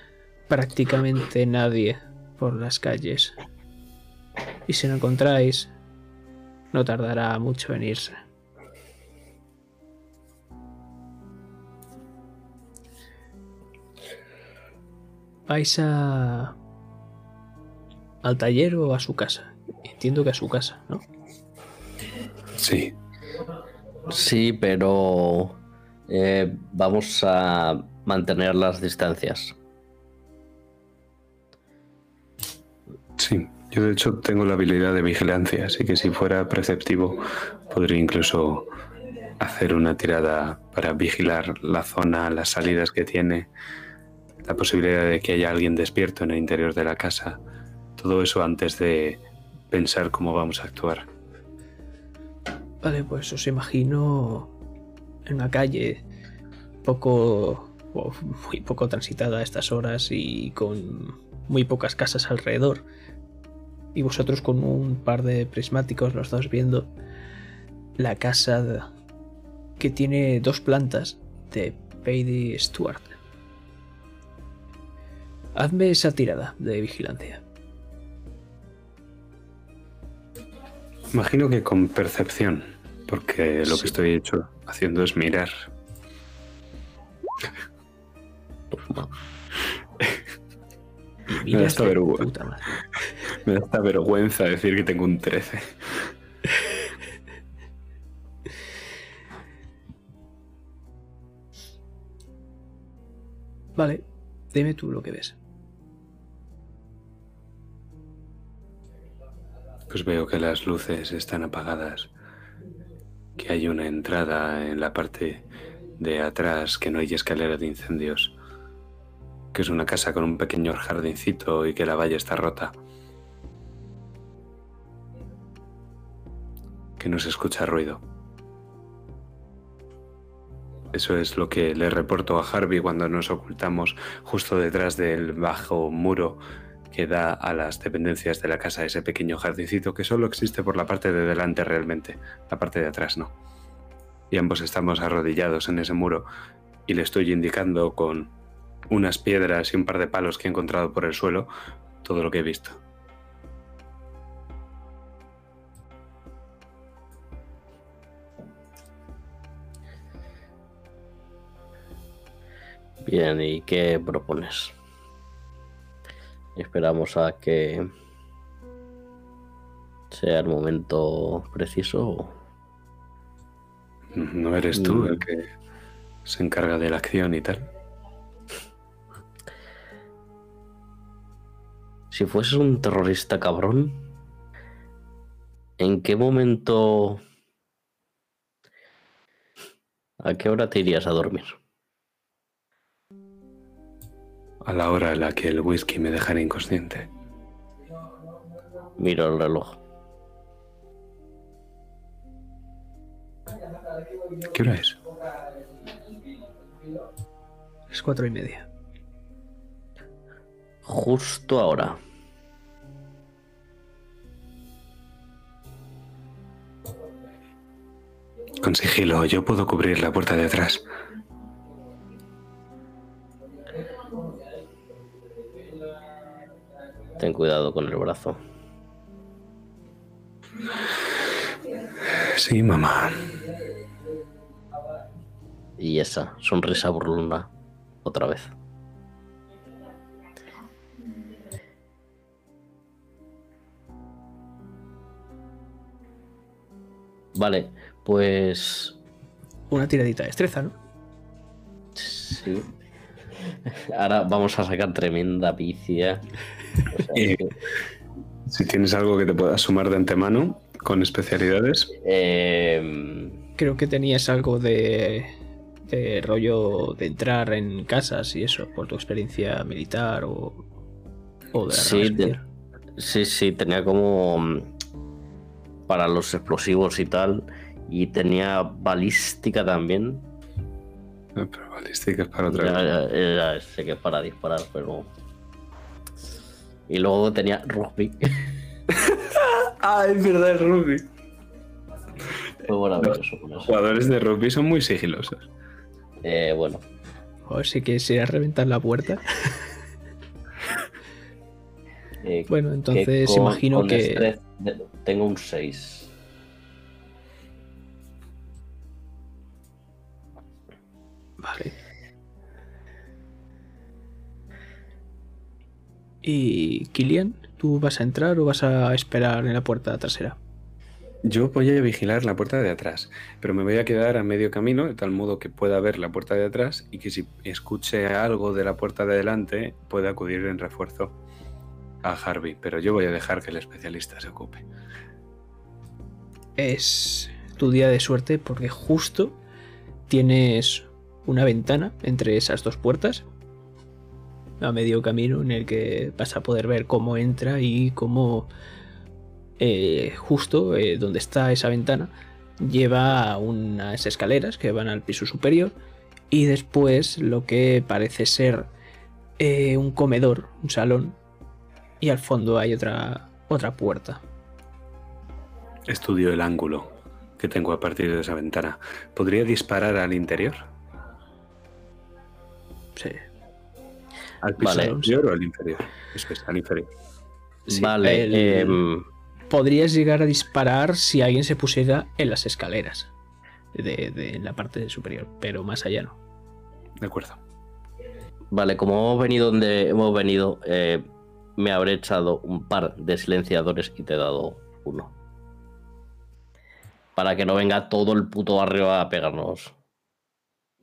prácticamente 0.47 1.45
nadie 1.45 1.97
por 2.37 2.53
las 2.53 2.79
calles. 2.79 3.33
Y 4.67 4.73
si 4.73 4.87
no 4.87 4.95
encontráis, 4.95 5.69
no 6.73 6.83
tardará 6.85 7.37
mucho 7.39 7.73
en 7.73 7.83
irse. 7.83 8.13
¿Vais 15.47 15.77
a... 15.79 16.55
al 18.23 18.37
taller 18.37 18.75
o 18.75 18.95
a 18.95 18.99
su 18.99 19.15
casa? 19.15 19.53
Entiendo 19.83 20.23
que 20.23 20.31
a 20.31 20.33
su 20.33 20.49
casa, 20.49 20.81
¿no? 20.89 20.99
Sí, 22.55 22.93
Sí, 24.09 24.53
pero 24.53 25.55
eh, 26.07 26.55
vamos 26.73 27.23
a 27.23 27.83
mantener 28.05 28.55
las 28.55 28.81
distancias. 28.81 29.55
sí. 33.17 33.47
Yo 33.75 33.83
de 33.83 33.91
hecho 33.91 34.19
tengo 34.19 34.45
la 34.45 34.53
habilidad 34.53 34.93
de 34.93 35.01
vigilancia, 35.01 35.65
así 35.65 35.83
que 35.83 35.97
si 35.97 36.09
fuera 36.09 36.47
preceptivo 36.47 37.17
podría 37.73 37.97
incluso 37.97 38.67
hacer 39.39 39.75
una 39.75 39.97
tirada 39.97 40.61
para 40.73 40.93
vigilar 40.93 41.61
la 41.61 41.83
zona, 41.83 42.29
las 42.29 42.47
salidas 42.47 42.91
que 42.91 43.03
tiene, 43.03 43.49
la 44.47 44.55
posibilidad 44.55 45.09
de 45.09 45.19
que 45.19 45.33
haya 45.33 45.49
alguien 45.49 45.75
despierto 45.75 46.23
en 46.23 46.31
el 46.31 46.37
interior 46.37 46.73
de 46.73 46.85
la 46.85 46.95
casa. 46.95 47.37
Todo 47.97 48.21
eso 48.21 48.41
antes 48.41 48.79
de 48.79 49.19
pensar 49.69 50.09
cómo 50.09 50.33
vamos 50.33 50.61
a 50.61 50.67
actuar. 50.67 51.05
Vale, 52.81 53.03
pues 53.03 53.33
os 53.33 53.45
imagino 53.45 54.49
en 55.25 55.35
una 55.35 55.51
calle 55.51 56.01
poco 56.85 57.64
muy 58.49 58.61
poco 58.61 58.87
transitada 58.89 59.39
a 59.39 59.41
estas 59.43 59.71
horas 59.71 60.09
y 60.11 60.51
con 60.51 61.15
muy 61.47 61.63
pocas 61.63 61.95
casas 61.95 62.29
alrededor. 62.31 62.83
Y 63.93 64.01
vosotros 64.01 64.41
con 64.41 64.63
un 64.63 64.95
par 64.95 65.23
de 65.23 65.45
prismáticos, 65.45 66.13
los 66.15 66.29
dos 66.29 66.49
viendo 66.49 66.85
la 67.97 68.15
casa 68.15 68.91
que 69.79 69.89
tiene 69.89 70.39
dos 70.41 70.59
plantas 70.59 71.17
de 71.53 71.73
Pady 72.03 72.57
Stewart. 72.59 73.01
Hazme 75.55 75.89
esa 75.89 76.11
tirada 76.11 76.55
de 76.59 76.81
vigilancia. 76.81 77.41
Imagino 81.13 81.49
que 81.49 81.63
con 81.63 81.87
percepción, 81.87 82.63
porque 83.07 83.59
lo 83.65 83.75
Sí. 83.75 83.81
que 83.81 83.87
estoy 83.87 84.13
hecho 84.15 84.49
haciendo 84.67 85.03
es 85.03 85.15
mirar. 85.15 85.49
Y 91.45 91.53
Me 91.55 91.61
da 91.61 91.67
esta 91.67 91.83
vergüenza. 91.83 92.57
Me 93.45 93.53
da 93.53 93.59
esta 93.59 93.81
vergüenza 93.81 94.43
decir 94.45 94.75
que 94.75 94.83
tengo 94.83 95.05
un 95.05 95.19
13. 95.19 95.59
Vale, 103.75 104.03
dime 104.53 104.73
tú 104.73 104.91
lo 104.91 105.01
que 105.03 105.11
ves. 105.11 105.35
Pues 109.89 110.03
veo 110.05 110.25
que 110.27 110.39
las 110.39 110.65
luces 110.65 111.11
están 111.11 111.43
apagadas, 111.43 112.09
que 113.37 113.51
hay 113.51 113.67
una 113.67 113.85
entrada 113.87 114.67
en 114.67 114.79
la 114.79 114.93
parte 114.93 115.43
de 115.99 116.21
atrás, 116.21 116.77
que 116.77 116.91
no 116.91 116.99
hay 116.99 117.13
escalera 117.13 117.57
de 117.57 117.67
incendios, 117.67 118.34
que 119.55 119.61
es 119.61 119.69
una 119.69 119.85
casa 119.85 120.11
con 120.11 120.25
un 120.25 120.37
pequeño 120.37 120.73
jardincito 120.73 121.65
y 121.65 121.73
que 121.73 121.85
la 121.85 121.95
valla 121.95 122.17
está 122.17 122.35
rota, 122.35 122.73
que 126.99 127.07
no 127.07 127.17
se 127.19 127.29
escucha 127.29 127.65
ruido. 127.65 128.01
Eso 130.91 131.17
es 131.17 131.37
lo 131.37 131.47
que 131.47 131.73
le 131.73 131.89
reporto 131.89 132.37
a 132.37 132.43
Harvey 132.43 132.81
cuando 132.81 133.07
nos 133.07 133.31
ocultamos 133.31 133.95
justo 134.23 134.57
detrás 134.57 134.97
del 134.97 135.31
bajo 135.31 135.89
muro 135.89 136.37
que 136.91 137.07
da 137.07 137.31
a 137.31 137.53
las 137.53 137.79
dependencias 137.79 138.41
de 138.41 138.49
la 138.49 138.57
casa 138.57 138.83
ese 138.83 139.03
pequeño 139.03 139.37
jardincito 139.37 139.93
que 139.93 140.03
solo 140.03 140.27
existe 140.27 140.63
por 140.63 140.75
la 140.75 140.85
parte 140.85 141.13
de 141.13 141.25
delante 141.25 141.63
realmente, 141.63 142.17
la 142.51 142.59
parte 142.59 142.81
de 142.81 142.87
atrás 142.87 143.17
no. 143.17 143.31
Y 144.29 144.37
ambos 144.37 144.59
estamos 144.59 144.99
arrodillados 144.99 145.69
en 145.69 145.79
ese 145.79 145.93
muro 145.93 146.25
y 146.87 146.93
le 146.93 147.03
estoy 147.03 147.31
indicando 147.31 147.95
con 147.95 148.35
unas 148.89 149.17
piedras 149.17 149.73
y 149.73 149.77
un 149.77 149.85
par 149.85 149.97
de 149.97 150.07
palos 150.07 150.37
que 150.37 150.47
he 150.47 150.51
encontrado 150.51 150.93
por 150.93 151.05
el 151.05 151.13
suelo 151.13 151.47
todo 152.03 152.23
lo 152.23 152.31
que 152.31 152.39
he 152.39 152.43
visto. 152.43 152.71
Bien, 163.05 163.39
¿y 163.41 163.61
qué 163.61 163.99
propones? 164.03 164.71
Esperamos 166.57 167.17
a 167.17 167.33
que 167.33 167.87
sea 170.09 170.39
el 170.39 170.47
momento 170.47 171.43
preciso. 171.53 172.29
¿No 174.15 174.55
eres 174.55 174.81
tú 174.81 174.95
Mm. 174.95 175.07
el 175.07 175.19
que 175.19 175.45
se 176.23 176.43
encarga 176.43 176.77
de 176.77 176.89
la 176.89 176.97
acción 176.97 177.33
y 177.33 177.41
tal? 177.41 177.69
Si 182.15 182.25
fueses 182.25 182.53
un 182.53 182.79
terrorista 182.81 183.41
cabrón, 183.41 183.91
¿en 185.77 186.01
qué 186.01 186.15
momento... 186.15 187.19
¿A 190.19 190.33
qué 190.35 190.47
hora 190.47 190.69
te 190.69 190.79
irías 190.79 191.07
a 191.07 191.09
dormir? 191.09 191.43
A 194.65 194.71
la 194.71 194.91
hora 194.91 195.11
en 195.11 195.19
la 195.19 195.33
que 195.33 195.49
el 195.49 195.59
whisky 195.59 195.99
me 195.99 196.09
dejara 196.09 196.39
inconsciente. 196.39 197.09
Miro 198.97 199.33
el 199.33 199.37
reloj. 199.37 199.75
¿Qué 204.53 204.61
hora 204.61 204.75
es? 204.75 204.97
Es 207.91 208.01
cuatro 208.01 208.25
y 208.25 208.31
media. 208.31 208.69
Justo 210.81 211.59
ahora. 211.59 211.97
Con 218.61 218.75
sigilo, 218.75 219.25
yo 219.25 219.45
puedo 219.45 219.67
cubrir 219.67 219.99
la 219.99 220.11
puerta 220.11 220.35
de 220.35 220.45
atrás. 220.45 220.83
Ten 227.19 227.31
cuidado 227.33 227.73
con 227.73 227.85
el 227.87 227.95
brazo. 227.95 228.35
Sí, 232.37 232.61
mamá. 232.61 233.09
Y 235.77 235.99
esa 235.99 236.35
sonrisa 236.39 236.89
burlona 236.89 237.49
otra 238.03 238.27
vez. 238.27 238.41
Vale, 247.37 247.69
pues 248.05 248.95
Una 249.69 249.87
tiradita 249.89 250.23
de 250.23 250.27
destreza, 250.29 250.63
¿no? 250.63 250.73
sí. 251.95 252.65
Ahora 253.97 254.23
vamos 254.23 254.57
a 254.59 254.63
sacar 254.65 254.93
tremenda 254.93 255.55
picia. 255.55 256.21
O 256.93 256.99
sea, 256.99 257.15
Eh, 257.15 257.37
que, 257.37 257.49
Si 258.47 258.65
tienes 258.67 258.93
algo 258.93 259.17
que 259.17 259.25
te 259.25 259.33
pueda 259.35 259.57
sumar 259.57 259.89
de 259.89 259.97
antemano 259.97 260.61
con 260.83 261.01
especialidades, 261.03 261.99
eh, 262.05 263.31
Creo 263.57 263.77
que 263.77 263.87
tenías 263.87 264.29
algo 264.29 264.59
de, 264.59 265.25
de 265.89 266.21
rollo 266.21 266.93
de 266.97 267.05
entrar 267.07 267.53
en 267.53 267.85
casas 267.85 268.35
y 268.35 268.43
eso, 268.43 268.69
por 268.75 268.87
tu 268.87 268.95
experiencia 268.95 269.63
militar 269.65 270.25
o, 270.25 270.53
o 271.53 271.67
de 271.69 271.77
la 271.77 271.83
Sí. 271.83 272.09
Sí, 272.97 273.25
sí, 273.25 273.51
tenía 273.53 273.83
como 273.83 274.37
mm, 274.39 274.61
para 275.87 276.07
los 276.07 276.33
explosivos 276.33 276.99
y 276.99 277.05
tal. 277.05 277.43
Y 277.89 278.07
tenía 278.07 278.61
balística 278.63 279.63
también. 279.65 280.19
eh, 281.35 281.45
pero 281.51 281.69
balística 281.71 282.23
es 282.23 282.29
para 282.29 282.47
otra 282.49 282.65
Ya, 282.65 282.71
cosa. 282.73 283.09
ya- 283.15 283.53
ya 283.55 283.61
sé 283.61 283.85
que 283.85 283.91
es 283.91 283.97
para 283.99 284.21
disparar, 284.21 284.61
pero. 284.73 285.05
Y 286.89 286.97
luego 286.99 287.31
tenía 287.33 287.63
rugby. 287.67 288.11
Ah, 289.87 290.05
es 290.07 290.23
verdad, 290.23 290.49
el 290.51 290.59
rugby. 290.59 290.95
Fue 292.67 292.79
maravilloso 292.89 293.39
con 293.39 293.51
Los 293.51 293.63
eso. 293.63 293.65
jugadores 293.67 294.07
de 294.09 294.19
rugby 294.19 294.49
son 294.49 294.65
muy 294.65 294.81
sigilosos. 294.81 295.47
Eh, 296.23 296.53
bueno, 296.57 296.79
Joder, 297.43 297.67
si 297.67 297.81
quieres 297.83 298.09
ir 298.09 298.21
a 298.21 298.25
reventar 298.25 298.65
la 298.65 298.79
puerta. 298.79 299.19
eh, 302.23 302.45
Bueno, 302.49 302.69
que 302.69 302.75
entonces 302.75 303.27
con- 303.29 303.41
imagino 303.43 303.77
con 303.81 303.87
que. 303.89 304.39
tengo 305.03 305.25
un 305.25 305.37
6. 305.37 306.04
Vale. 311.45 311.71
¿Y 316.23 316.87
Kilian? 316.87 317.35
¿Tú 317.57 317.79
vas 317.79 317.99
a 317.99 318.03
entrar 318.03 318.39
o 318.39 318.45
vas 318.45 318.63
a 318.63 318.95
esperar 318.95 319.45
en 319.45 319.53
la 319.53 319.63
puerta 319.63 319.95
trasera? 319.99 320.37
Yo 321.21 321.49
voy 321.49 321.69
a 321.69 321.81
vigilar 321.81 322.25
la 322.25 322.35
puerta 322.35 322.59
de 322.63 322.71
atrás, 322.71 323.11
pero 323.41 323.53
me 323.53 323.61
voy 323.61 323.77
a 323.77 323.85
quedar 323.85 324.17
a 324.17 324.23
medio 324.23 324.49
camino 324.49 324.85
de 324.85 324.95
tal 324.95 325.11
modo 325.11 325.37
que 325.37 325.49
pueda 325.49 325.79
ver 325.79 325.99
la 325.99 326.11
puerta 326.11 326.33
de 326.33 326.45
atrás 326.45 326.87
y 326.89 326.97
que 326.97 327.11
si 327.11 327.27
escuche 327.43 328.07
algo 328.07 328.53
de 328.53 328.63
la 328.63 328.75
puerta 328.75 329.05
de 329.05 329.13
adelante 329.13 329.75
pueda 329.87 330.09
acudir 330.09 330.45
en 330.47 330.57
refuerzo 330.57 331.11
a 332.01 332.13
Harvey, 332.13 332.57
pero 332.59 332.79
yo 332.79 332.93
voy 332.93 333.05
a 333.05 333.11
dejar 333.11 333.43
que 333.43 333.51
el 333.51 333.57
especialista 333.57 334.19
se 334.19 334.29
ocupe. 334.29 334.65
Es 336.57 337.29
tu 337.57 337.69
día 337.69 337.89
de 337.89 337.99
suerte 337.99 338.39
porque 338.39 338.69
justo 338.69 339.31
tienes 340.07 340.85
una 341.25 341.43
ventana 341.43 341.91
entre 342.03 342.37
esas 342.37 342.63
dos 342.63 342.77
puertas 342.77 343.23
a 344.61 344.71
medio 344.71 345.01
camino 345.01 345.41
en 345.41 345.51
el 345.51 345.65
que 345.65 346.11
vas 346.17 346.35
a 346.35 346.43
poder 346.43 346.67
ver 346.67 346.85
cómo 346.85 347.17
entra 347.17 347.59
y 347.59 347.91
cómo 347.91 348.47
eh, 349.59 350.13
justo 350.17 350.75
eh, 350.75 350.97
donde 350.97 351.19
está 351.19 351.51
esa 351.51 351.69
ventana 351.69 352.09
lleva 352.69 353.37
unas 353.37 354.05
escaleras 354.05 354.57
que 354.57 354.71
van 354.71 354.87
al 354.87 355.01
piso 355.01 355.25
superior 355.25 355.71
y 356.29 356.45
después 356.45 357.17
lo 357.17 357.45
que 357.45 357.83
parece 357.85 358.25
ser 358.25 358.65
eh, 359.39 359.77
un 359.77 359.91
comedor, 359.91 360.47
un 360.63 360.69
salón 360.69 361.13
y 361.99 362.09
al 362.09 362.19
fondo 362.19 362.57
hay 362.57 362.73
otra 362.73 363.29
otra 363.47 363.75
puerta. 363.75 364.21
Estudio 365.85 366.33
el 366.33 366.41
ángulo 366.41 366.91
que 367.37 367.47
tengo 367.47 367.73
a 367.73 367.79
partir 367.79 368.11
de 368.11 368.21
esa 368.21 368.33
ventana. 368.33 368.79
¿Podría 369.13 369.43
disparar 369.43 369.97
al 369.97 370.13
interior? 370.13 370.55
Sí. 372.95 373.09
¿Al 374.41 374.55
piso 374.55 374.75
Vale. 374.75 374.89
superior 374.89 375.25
o 375.27 375.31
al 375.33 375.43
inferior? 375.43 375.77
Es, 376.13 376.27
al 376.47 376.57
inferior. 376.57 376.89
Sí, 377.67 377.81
vale, 377.81 378.23
el- 378.23 378.35
em, 378.35 379.03
podrías 379.49 379.93
llegar 379.93 380.21
a 380.21 380.25
disparar 380.25 380.95
si 380.95 381.21
alguien 381.21 381.43
se 381.43 381.55
pusiera 381.55 382.07
en 382.17 382.29
las 382.29 382.45
escaleras 382.45 383.09
de, 383.73 384.11
de 384.11 384.39
la 384.39 384.53
parte 384.53 384.87
superior, 384.89 385.27
pero 385.39 385.63
más 385.63 385.85
allá 385.85 386.03
no. 386.03 386.15
De 386.99 387.07
acuerdo. 387.07 387.35
vale, 388.51 388.77
como 388.77 388.93
hemos 388.93 389.19
venido 389.21 389.47
donde 389.47 389.89
hemos 389.89 390.13
venido, 390.13 390.59
eh, 390.65 391.03
me 391.57 391.71
habré 391.71 391.93
echado 391.93 392.39
un 392.41 392.67
par 392.67 392.95
de 392.97 393.17
silenciadores 393.17 393.91
y 393.97 394.03
te 394.03 394.13
he 394.13 394.17
dado 394.17 394.57
uno. 394.85 395.11
Para 397.15 397.35
que 397.35 397.45
no 397.45 397.55
venga 397.55 397.89
todo 397.89 398.13
el 398.13 398.27
puto 398.27 398.57
barrio 398.57 398.91
a 398.91 399.09
pegarnos 399.09 399.73